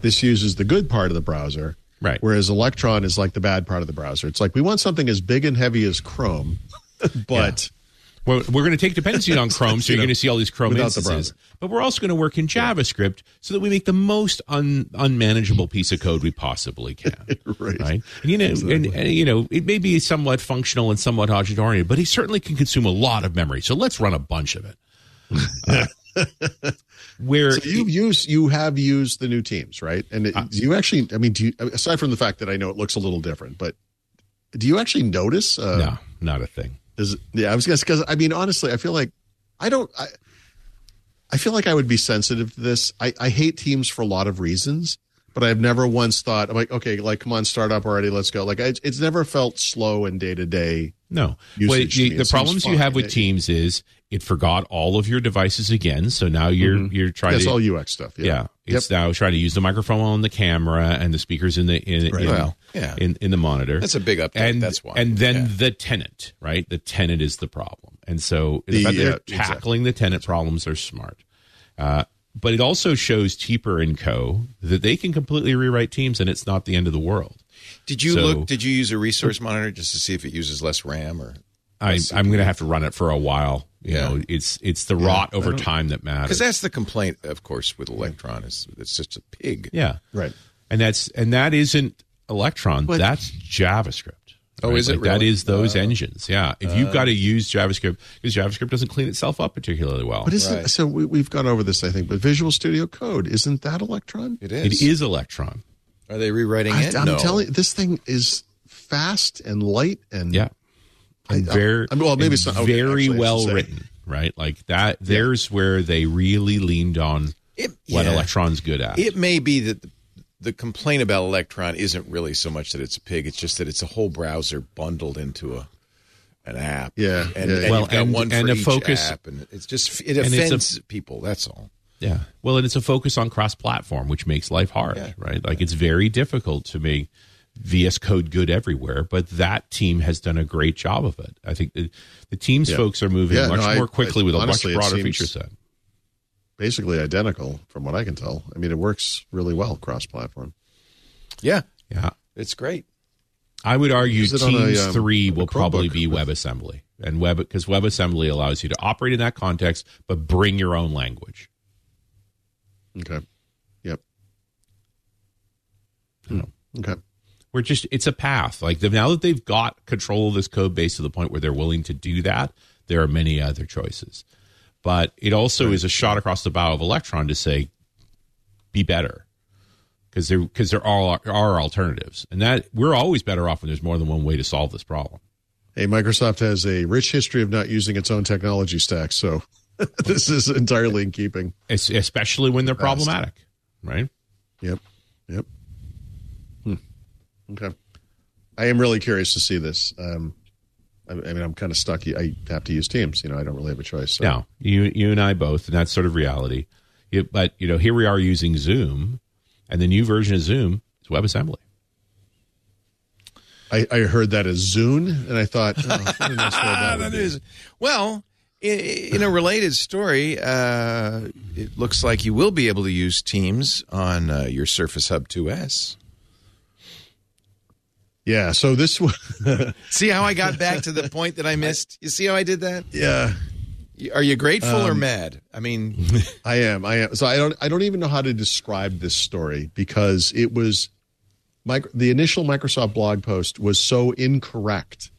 this 0.02 0.22
uses 0.22 0.56
the 0.56 0.64
good 0.64 0.90
part 0.90 1.10
of 1.10 1.14
the 1.14 1.20
browser, 1.22 1.76
Right. 2.02 2.20
Whereas 2.20 2.50
Electron 2.50 3.04
is 3.04 3.16
like 3.16 3.32
the 3.32 3.40
bad 3.40 3.64
part 3.64 3.80
of 3.80 3.86
the 3.86 3.92
browser. 3.92 4.26
It's 4.26 4.40
like 4.40 4.56
we 4.56 4.60
want 4.60 4.80
something 4.80 5.08
as 5.08 5.20
big 5.20 5.44
and 5.44 5.56
heavy 5.56 5.84
as 5.84 6.00
Chrome, 6.00 6.58
but 7.28 7.70
Well, 8.24 8.42
we're 8.52 8.62
going 8.62 8.70
to 8.70 8.76
take 8.76 8.94
dependency 8.94 9.36
on 9.36 9.50
Chrome, 9.50 9.80
so 9.80 9.92
You 9.92 9.96
you're 9.96 10.02
know, 10.02 10.06
going 10.06 10.14
to 10.14 10.14
see 10.14 10.28
all 10.28 10.36
these 10.36 10.50
Chrome 10.50 10.76
instances. 10.76 11.34
But 11.58 11.70
we're 11.70 11.82
also 11.82 12.00
going 12.00 12.10
to 12.10 12.14
work 12.14 12.38
in 12.38 12.46
JavaScript 12.46 13.22
so 13.40 13.52
that 13.54 13.60
we 13.60 13.68
make 13.68 13.84
the 13.84 13.92
most 13.92 14.40
un, 14.48 14.88
unmanageable 14.94 15.66
piece 15.66 15.90
of 15.90 16.00
code 16.00 16.22
we 16.22 16.30
possibly 16.30 16.94
can. 16.94 17.14
Right. 17.58 18.02
And, 18.22 18.30
you 18.30 18.38
know, 18.38 18.46
and, 18.46 18.86
and, 18.86 19.08
you 19.08 19.24
know, 19.24 19.46
it 19.50 19.66
may 19.66 19.78
be 19.78 19.98
somewhat 19.98 20.40
functional 20.40 20.90
and 20.90 20.98
somewhat 20.98 21.30
object 21.30 21.58
oriented, 21.58 21.88
but 21.88 21.98
it 21.98 22.06
certainly 22.06 22.40
can 22.40 22.56
consume 22.56 22.84
a 22.84 22.90
lot 22.90 23.24
of 23.24 23.34
memory. 23.36 23.60
So 23.60 23.74
let's 23.74 24.00
run 24.00 24.14
a 24.14 24.18
bunch 24.18 24.56
of 24.56 24.64
it. 24.64 24.76
Uh, 25.68 25.86
where 27.18 27.52
So 27.52 27.68
you 27.68 27.86
use 27.86 28.26
you 28.26 28.48
have 28.48 28.78
used 28.78 29.20
the 29.20 29.28
new 29.28 29.42
teams, 29.42 29.82
right? 29.82 30.04
And 30.10 30.26
it, 30.26 30.34
do 30.50 30.58
you 30.58 30.74
actually? 30.74 31.08
I 31.12 31.18
mean, 31.18 31.32
do 31.32 31.46
you, 31.46 31.52
aside 31.58 31.98
from 31.98 32.10
the 32.10 32.16
fact 32.16 32.38
that 32.40 32.48
I 32.48 32.56
know 32.56 32.70
it 32.70 32.76
looks 32.76 32.94
a 32.94 33.00
little 33.00 33.20
different, 33.20 33.58
but 33.58 33.76
do 34.52 34.66
you 34.66 34.78
actually 34.78 35.04
notice? 35.04 35.58
Uh, 35.58 35.78
no, 35.78 35.98
not 36.20 36.42
a 36.42 36.46
thing. 36.46 36.78
Is 37.02 37.16
yeah, 37.32 37.52
I 37.52 37.54
was 37.54 37.66
gonna 37.66 37.78
because 37.78 38.04
I 38.08 38.14
mean 38.14 38.32
honestly, 38.32 38.72
I 38.72 38.76
feel 38.76 38.92
like 38.92 39.12
I 39.60 39.68
don't. 39.68 39.90
I, 39.98 40.06
I 41.30 41.38
feel 41.38 41.52
like 41.52 41.66
I 41.66 41.72
would 41.72 41.88
be 41.88 41.96
sensitive 41.96 42.54
to 42.54 42.60
this. 42.60 42.92
I, 43.00 43.14
I 43.18 43.30
hate 43.30 43.56
teams 43.56 43.88
for 43.88 44.02
a 44.02 44.06
lot 44.06 44.26
of 44.26 44.38
reasons, 44.38 44.98
but 45.32 45.42
I've 45.42 45.60
never 45.60 45.86
once 45.86 46.20
thought 46.20 46.50
I'm 46.50 46.56
like, 46.56 46.70
okay, 46.70 46.98
like 46.98 47.20
come 47.20 47.32
on, 47.32 47.44
start 47.44 47.72
up 47.72 47.86
already, 47.86 48.10
let's 48.10 48.30
go. 48.30 48.44
Like 48.44 48.60
I, 48.60 48.74
it's 48.82 49.00
never 49.00 49.24
felt 49.24 49.58
slow 49.58 50.04
and 50.04 50.20
day 50.20 50.34
to 50.34 50.44
day. 50.44 50.92
No. 51.08 51.36
Well, 51.58 51.78
the, 51.78 52.16
the 52.16 52.28
problems 52.30 52.64
you 52.66 52.76
have 52.78 52.94
with 52.94 53.10
Teams 53.10 53.48
is 53.48 53.82
it 54.12 54.22
forgot 54.22 54.64
all 54.70 54.98
of 54.98 55.08
your 55.08 55.20
devices 55.20 55.70
again. 55.70 56.10
So 56.10 56.28
now 56.28 56.48
you're 56.48 56.76
you're 56.92 57.10
trying 57.10 57.32
That's 57.32 57.44
to 57.46 57.50
all 57.50 57.76
UX 57.78 57.92
stuff. 57.92 58.12
yeah, 58.18 58.46
Yeah. 58.66 58.76
it's 58.76 58.90
now 58.90 59.10
trying 59.12 59.32
to 59.32 59.38
use 59.38 59.54
the 59.54 59.60
microphone 59.60 60.00
on 60.00 60.20
the 60.20 60.28
camera 60.28 60.98
and 61.00 61.12
the 61.14 61.18
speakers 61.18 61.56
in 61.58 61.66
the 61.66 61.78
in 61.82 62.14
in, 62.14 62.26
Well, 62.26 62.56
yeah. 62.74 62.94
in, 62.98 63.16
in 63.20 63.30
the 63.30 63.36
monitor. 63.38 63.80
That's 63.80 63.94
a 63.94 64.00
big 64.00 64.18
update. 64.18 64.36
and 64.36 64.62
That's 64.62 64.84
why. 64.84 64.92
And 64.96 65.16
then 65.18 65.34
Yeah. 65.34 65.48
the 65.56 65.70
tenant, 65.70 66.34
right? 66.40 66.68
The 66.68 66.78
tenant 66.78 67.22
is 67.22 67.38
the 67.38 67.48
problem, 67.48 67.96
and 68.06 68.22
so 68.22 68.62
the, 68.66 68.72
The, 68.78 68.84
fact 68.84 68.96
they're 68.98 69.06
exactly. 69.16 69.36
tackling 69.38 69.82
the 69.84 69.92
tenant 69.92 70.24
problems 70.24 70.66
are 70.66 70.76
smart. 70.76 71.24
Uh, 71.78 72.04
but 72.34 72.52
it 72.54 72.60
also 72.60 72.94
shows 72.94 73.34
Teper 73.36 73.82
and 73.82 73.96
Co. 73.98 74.42
that 74.62 74.82
they 74.82 74.96
can 74.96 75.12
completely 75.12 75.54
rewrite 75.54 75.90
Teams, 75.90 76.20
and 76.20 76.28
it's 76.30 76.46
not 76.46 76.64
the 76.66 76.76
end 76.76 76.86
of 76.86 76.92
the 76.92 76.98
world. 76.98 77.42
Did 77.86 78.02
you 78.02 78.12
So- 78.12 78.20
look? 78.20 78.46
Did 78.46 78.62
you 78.62 78.72
use 78.72 78.90
a 78.90 78.98
resource 78.98 79.40
monitor 79.40 79.70
just 79.70 79.90
to 79.92 79.98
see 79.98 80.14
if 80.14 80.24
it 80.24 80.32
uses 80.34 80.62
less 80.62 80.84
RAM 80.84 81.20
or? 81.20 81.34
I, 81.80 81.98
I'm 82.14 82.26
going 82.26 82.38
to 82.38 82.44
have 82.44 82.58
to 82.58 82.64
run 82.64 82.84
it 82.84 82.94
for 82.94 83.10
a 83.10 83.16
while. 83.18 83.66
You 83.84 83.94
Yeah. 83.94 84.08
know, 84.08 84.22
it's 84.28 84.58
it's 84.62 84.84
the 84.84 84.96
rot 84.96 85.34
over 85.34 85.52
time 85.52 85.88
that 85.88 86.04
matters. 86.04 86.24
Because 86.28 86.38
that's 86.38 86.60
the 86.60 86.70
complaint, 86.70 87.18
of 87.24 87.42
course, 87.42 87.76
with 87.78 87.88
Electron 87.90 88.44
is 88.44 88.66
it's 88.78 88.96
just 88.96 89.16
a 89.16 89.20
pig. 89.20 89.68
yeah, 89.72 89.98
Right. 90.12 90.32
and 90.70 90.80
that's 90.80 91.08
and 91.08 91.32
that 91.32 91.52
isn't 91.54 92.02
Electron. 92.30 92.86
But- 92.86 92.98
that's 92.98 93.30
JavaScript. 93.30 94.12
Oh, 94.64 94.76
is 94.76 94.88
it 94.88 95.00
Like, 95.00 95.10
really? 95.14 95.28
is 95.28 95.42
those 95.44 95.74
uh, 95.74 95.80
engines. 95.80 96.28
Yeah. 96.28 96.54
If 96.60 96.76
you've 96.76 96.90
uh. 96.90 96.92
got 96.92 97.06
to 97.06 97.12
use 97.12 97.50
JavaScript 97.50 97.96
because 98.20 98.32
JavaScript 98.36 98.70
doesn't 98.70 98.88
clean 98.88 99.08
itself 99.08 99.40
up 99.40 99.54
particularly 99.54 100.04
well. 100.04 100.22
But 100.24 100.34
isn't 100.34 100.54
Right. 100.56 100.70
so 100.70 100.86
we, 100.86 101.04
we've 101.04 101.30
gone 101.30 101.48
over 101.48 101.64
this, 101.64 101.82
I 101.82 101.90
think. 101.90 102.06
But 102.08 102.18
Visual 102.20 102.52
Studio 102.52 102.86
Code 102.86 103.26
isn't 103.26 103.62
that 103.62 103.80
Electron? 103.80 104.38
It 104.40 104.52
it 104.52 104.72
is. 104.72 104.80
is 104.82 105.02
Electron. 105.02 105.64
Are 106.08 106.16
they 106.18 106.30
rewriting 106.30 106.74
I, 106.74 106.84
it? 106.84 106.94
I'm 106.94 107.06
no. 107.06 107.18
telling 107.18 107.46
you, 107.48 107.52
this 107.52 107.72
thing 107.72 107.98
is 108.06 108.44
fast 108.68 109.40
and 109.40 109.64
light 109.64 109.98
and 110.12 110.32
Yeah. 110.32 110.48
And 111.32 111.46
very, 111.46 111.86
I 111.90 111.94
mean, 111.94 112.04
well, 112.04 112.16
maybe 112.16 112.26
and 112.26 112.32
it's 112.34 112.46
not- 112.46 112.56
okay, 112.58 112.72
very 112.82 113.04
actually, 113.04 113.18
well 113.18 113.46
written, 113.48 113.88
right? 114.06 114.36
Like 114.36 114.64
that. 114.66 114.98
There's 115.00 115.50
where 115.50 115.82
they 115.82 116.06
really 116.06 116.58
leaned 116.58 116.98
on 116.98 117.34
It, 117.56 117.70
what 117.88 118.04
yeah. 118.06 118.12
Electron's 118.12 118.60
good 118.60 118.80
at. 118.80 118.98
It 118.98 119.16
may 119.16 119.38
be 119.38 119.60
that 119.60 119.82
the, 119.82 119.90
the 120.40 120.52
complaint 120.52 121.02
about 121.02 121.24
Electron 121.24 121.74
isn't 121.76 122.06
really 122.08 122.34
so 122.34 122.50
much 122.50 122.72
that 122.72 122.80
it's 122.80 122.96
a 122.96 123.00
pig; 123.00 123.26
it's 123.26 123.36
just 123.36 123.58
that 123.58 123.68
it's 123.68 123.82
a 123.82 123.86
whole 123.86 124.08
browser 124.08 124.60
bundled 124.60 125.18
into 125.18 125.56
a 125.56 125.68
an 126.44 126.56
app. 126.56 126.92
Yeah, 126.96 127.28
and, 127.36 127.50
yeah. 127.50 127.56
and 127.58 127.70
Well, 127.70 127.88
and- 127.90 128.12
one 128.12 128.32
and 128.32 128.50
a 128.50 128.56
focus- 128.56 129.10
app, 129.10 129.26
and 129.26 129.46
it's 129.52 129.66
just 129.66 130.00
it 130.00 130.16
it's 130.16 130.32
a- 130.32 130.36
offends 130.44 130.78
people. 130.88 131.20
That's 131.20 131.46
all. 131.46 131.70
Yeah. 132.00 132.18
Well, 132.42 132.56
and 132.56 132.66
it's 132.66 132.74
a 132.74 132.80
focus 132.80 133.16
on 133.16 133.30
cross-platform, 133.30 134.08
which 134.08 134.26
makes 134.26 134.50
life 134.50 134.70
hard, 134.70 134.96
Yeah. 134.96 135.12
right? 135.16 135.44
Like 135.46 135.60
it's 135.60 135.72
very 135.74 136.08
difficult 136.08 136.64
to 136.64 136.80
make 136.80 137.06
VS 137.56 137.98
Code 137.98 138.30
good 138.30 138.48
everywhere, 138.50 139.04
but 139.04 139.28
that 139.30 139.70
team 139.70 140.00
has 140.00 140.20
done 140.20 140.38
a 140.38 140.44
great 140.44 140.74
job 140.76 141.04
of 141.04 141.18
it. 141.18 141.38
I 141.44 141.54
think 141.54 141.74
the, 141.74 141.90
the 142.30 142.36
Teams 142.36 142.70
Yeah. 142.70 142.76
folks 142.76 143.02
are 143.02 143.08
moving 143.10 143.36
Yeah, 143.36 143.48
much 143.48 143.60
no, 143.60 143.66
I- 143.66 143.76
more 143.76 143.88
quickly 143.88 144.22
I- 144.22 144.24
with 144.26 144.34
a 144.34 144.38
honestly, 144.38 144.72
it 144.72 144.76
much 144.76 144.90
broader 144.90 145.02
feature 145.02 145.26
set. 145.26 145.50
Basically 146.56 146.98
identical 146.98 147.60
from 147.68 147.84
what 147.84 147.94
I 147.94 148.04
can 148.04 148.14
tell. 148.14 148.44
I 148.54 148.58
mean, 148.58 148.70
it 148.70 148.78
works 148.78 149.24
really 149.32 149.52
well 149.54 149.76
cross 149.76 150.06
platform. 150.06 150.54
Yeah, 151.40 151.62
Yeah. 151.90 152.10
it's 152.36 152.54
great. 152.54 152.86
I 153.64 153.76
would 153.76 153.90
argue 153.92 154.18
Use 154.20 154.32
it 154.32 154.42
on 154.42 154.54
a, 154.54 154.66
Teams 154.66 154.80
um, 154.86 154.92
3 154.92 155.30
will 155.30 155.46
probably 155.46 155.88
be 155.88 156.06
with- 156.06 156.18
WebAssembly. 156.28 156.80
And 157.04 157.20
web 157.20 157.36
because 157.38 157.66
WebAssembly 157.66 158.30
allows 158.30 158.62
you 158.62 158.68
to 158.68 158.76
operate 158.80 159.12
in 159.12 159.18
that 159.18 159.34
context 159.34 159.86
but 160.06 160.26
bring 160.26 160.58
your 160.58 160.76
own 160.76 160.92
language. 160.92 161.50
Okay. 163.00 163.26
Yep. 163.82 164.00
Hmm. 166.28 166.40
Okay. 166.78 166.94
We're 167.52 167.62
just 167.62 167.86
it's 167.90 168.06
a 168.06 168.12
path. 168.12 168.62
Like 168.62 168.80
the, 168.80 168.88
now 168.88 169.10
that 169.10 169.20
they've 169.20 169.44
got 169.44 169.84
control 169.86 170.28
of 170.28 170.34
this 170.34 170.48
code 170.48 170.74
base 170.74 170.96
to 170.96 171.02
the 171.02 171.10
point 171.10 171.30
where 171.30 171.40
they're 171.40 171.52
willing 171.52 171.82
to 171.84 171.94
do 171.94 172.22
that, 172.22 172.52
there 172.86 173.02
are 173.02 173.08
many 173.08 173.40
other 173.40 173.66
choices. 173.66 174.24
But 174.82 175.12
it 175.16 175.32
also 175.32 175.70
is 175.70 175.84
a 175.84 175.88
shot 175.88 176.18
across 176.18 176.42
the 176.42 176.50
bow 176.50 176.72
of 176.72 176.80
Electron 176.80 177.28
to 177.28 177.34
say, 177.36 177.68
be 178.72 178.82
better, 178.82 179.26
because 180.10 180.28
there 180.28 180.40
because 180.40 180.70
there 180.70 180.84
are 180.84 181.20
are 181.26 181.60
alternatives, 181.60 182.26
and 182.30 182.42
that 182.42 182.66
we're 182.74 182.94
always 182.94 183.22
better 183.22 183.48
off 183.48 183.62
when 183.62 183.68
there's 183.68 183.82
more 183.82 183.98
than 183.98 184.08
one 184.08 184.24
way 184.24 184.36
to 184.36 184.42
solve 184.42 184.72
this 184.72 184.82
problem. 184.82 185.20
Hey, 185.74 185.86
Microsoft 185.86 186.40
has 186.40 186.66
a 186.66 186.84
rich 186.84 187.12
history 187.12 187.42
of 187.42 187.48
not 187.50 187.68
using 187.68 187.96
its 187.96 188.10
own 188.10 188.24
technology 188.24 188.78
stack, 188.78 189.12
so 189.12 189.42
this 190.04 190.28
is 190.28 190.48
entirely 190.48 191.02
in 191.02 191.12
keeping. 191.12 191.54
Es- 191.68 191.90
especially 191.90 192.50
when 192.50 192.64
they're 192.64 192.74
problematic, 192.74 193.34
right? 193.84 194.08
Yep. 194.60 194.80
Yep. 195.28 195.46
Okay. 197.52 197.74
I 198.58 198.66
am 198.66 198.78
really 198.78 198.98
curious 198.98 199.32
to 199.34 199.40
see 199.40 199.58
this. 199.58 199.94
Um, 199.98 200.34
I, 201.08 201.12
I 201.12 201.32
mean, 201.32 201.42
I'm 201.42 201.54
kind 201.54 201.72
of 201.72 201.76
stuck. 201.76 202.06
I 202.06 202.34
have 202.48 202.64
to 202.64 202.72
use 202.72 202.88
Teams. 202.88 203.22
You 203.24 203.30
know, 203.30 203.38
I 203.38 203.42
don't 203.42 203.54
really 203.56 203.70
have 203.70 203.80
a 203.80 203.84
choice. 203.84 204.12
So. 204.12 204.24
Now, 204.24 204.46
you 204.58 204.92
you 204.94 205.10
and 205.10 205.20
I 205.20 205.34
both, 205.34 205.66
and 205.66 205.76
that's 205.76 205.90
sort 205.90 206.06
of 206.06 206.14
reality. 206.14 206.66
You, 207.10 207.24
but 207.24 207.54
you 207.58 207.68
know, 207.68 207.78
here 207.78 207.94
we 207.94 208.06
are 208.06 208.18
using 208.18 208.56
Zoom, 208.56 209.20
and 209.68 209.80
the 209.80 209.86
new 209.86 210.04
version 210.04 210.34
of 210.34 210.40
Zoom 210.40 210.82
is 211.02 211.08
WebAssembly. 211.08 211.56
I, 213.70 213.86
I 213.90 213.98
heard 214.00 214.30
that 214.30 214.46
as 214.46 214.74
Zune, 214.74 215.28
and 215.28 215.38
I 215.38 215.46
thought, 215.46 215.76
oh, 215.78 215.88
nice 215.88 216.18
that 216.18 216.98
that 216.98 217.12
be. 217.12 217.40
well. 217.78 218.24
In 218.60 219.24
a 219.24 219.28
related 219.28 219.74
story, 219.74 220.38
uh, 220.38 221.22
it 221.56 221.76
looks 221.76 222.04
like 222.04 222.24
you 222.24 222.32
will 222.32 222.52
be 222.52 222.68
able 222.68 222.84
to 222.84 222.92
use 222.92 223.20
Teams 223.20 223.82
on 223.88 224.30
uh, 224.30 224.44
your 224.44 224.66
Surface 224.66 225.08
Hub 225.08 225.26
2S. 225.26 225.96
Yeah. 228.24 228.52
So 228.52 228.74
this 228.74 229.00
was, 229.00 229.14
See 229.90 230.08
how 230.08 230.22
I 230.22 230.34
got 230.34 230.58
back 230.58 230.82
to 230.82 230.92
the 230.92 231.08
point 231.08 231.36
that 231.36 231.46
I 231.46 231.56
missed? 231.66 231.98
You 232.00 232.08
see 232.08 232.26
how 232.26 232.34
I 232.34 232.42
did 232.44 232.60
that? 232.60 232.84
yeah, 232.92 233.32
Are 234.14 234.22
you 234.22 234.36
grateful 234.36 234.86
or 234.86 234.94
mad? 234.94 235.40
I 235.52 235.60
mean, 235.60 235.96
I 236.44 236.56
am. 236.56 236.84
I 236.84 236.96
am. 236.98 237.14
So 237.14 237.26
I 237.26 237.36
don't. 237.36 237.54
I 237.60 237.68
don't 237.68 237.82
even 237.82 238.00
know 238.00 238.08
how 238.08 238.22
to 238.22 238.32
describe 238.32 239.00
this 239.00 239.16
story 239.16 239.70
because 239.74 240.32
it 240.36 240.54
was, 240.54 240.88
mic- 241.64 241.90
the 241.92 242.10
initial 242.10 242.44
Microsoft 242.44 242.94
blog 242.94 243.22
post 243.22 243.58
was 243.58 243.80
so 243.80 244.12
incorrect 244.12 245.10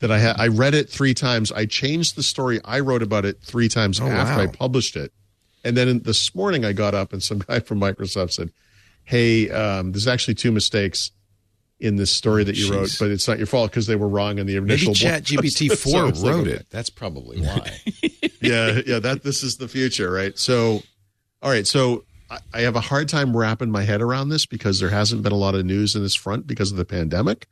that 0.00 0.10
I 0.10 0.18
had. 0.18 0.36
I 0.38 0.46
read 0.46 0.74
it 0.74 0.88
three 0.88 1.14
times. 1.14 1.50
I 1.52 1.66
changed 1.66 2.16
the 2.16 2.22
story 2.22 2.60
I 2.64 2.80
wrote 2.80 3.02
about 3.02 3.24
it 3.24 3.40
three 3.42 3.68
times 3.68 4.00
after 4.00 4.36
wow. 4.36 4.40
I 4.42 4.46
published 4.46 4.96
it, 4.96 5.12
and 5.64 5.76
then 5.76 5.98
this 6.00 6.34
morning 6.34 6.64
I 6.64 6.72
got 6.72 6.94
up 6.94 7.12
and 7.12 7.22
some 7.22 7.40
guy 7.40 7.60
from 7.60 7.80
Microsoft 7.80 8.32
said, 8.32 8.50
"Hey, 9.04 9.50
um, 9.50 9.92
there's 9.92 10.06
actually 10.06 10.34
two 10.36 10.52
mistakes." 10.52 11.10
In 11.78 11.96
this 11.96 12.10
story 12.10 12.42
that 12.42 12.56
you 12.56 12.72
wrote, 12.72 12.96
but 12.98 13.10
it's 13.10 13.28
not 13.28 13.36
your 13.36 13.46
fault 13.46 13.70
because 13.70 13.86
they 13.86 13.96
were 13.96 14.08
wrong 14.08 14.38
in 14.38 14.46
the 14.46 14.56
initial. 14.56 14.94
blog 14.94 14.96
Chat 14.96 15.24
GPT 15.24 15.68
post. 15.68 15.82
So 15.86 15.90
4 15.90 16.04
like, 16.06 16.24
wrote 16.24 16.46
it. 16.48 16.66
That's 16.70 16.88
probably 16.88 17.38
why. 17.42 17.70
yeah, 18.40 18.80
yeah. 18.86 18.98
That 18.98 19.20
this 19.22 19.42
is 19.42 19.58
the 19.58 19.68
future, 19.68 20.10
right? 20.10 20.38
So, 20.38 20.82
all 21.42 21.50
right. 21.50 21.66
So 21.66 22.04
I, 22.30 22.38
I 22.54 22.60
have 22.60 22.76
a 22.76 22.80
hard 22.80 23.10
time 23.10 23.36
wrapping 23.36 23.70
my 23.70 23.82
head 23.82 24.00
around 24.00 24.30
this 24.30 24.46
because 24.46 24.80
there 24.80 24.88
hasn't 24.88 25.22
been 25.22 25.32
a 25.32 25.36
lot 25.36 25.54
of 25.54 25.66
news 25.66 25.94
in 25.94 26.02
this 26.02 26.14
front 26.14 26.46
because 26.46 26.70
of 26.70 26.78
the 26.78 26.86
pandemic. 26.86 27.46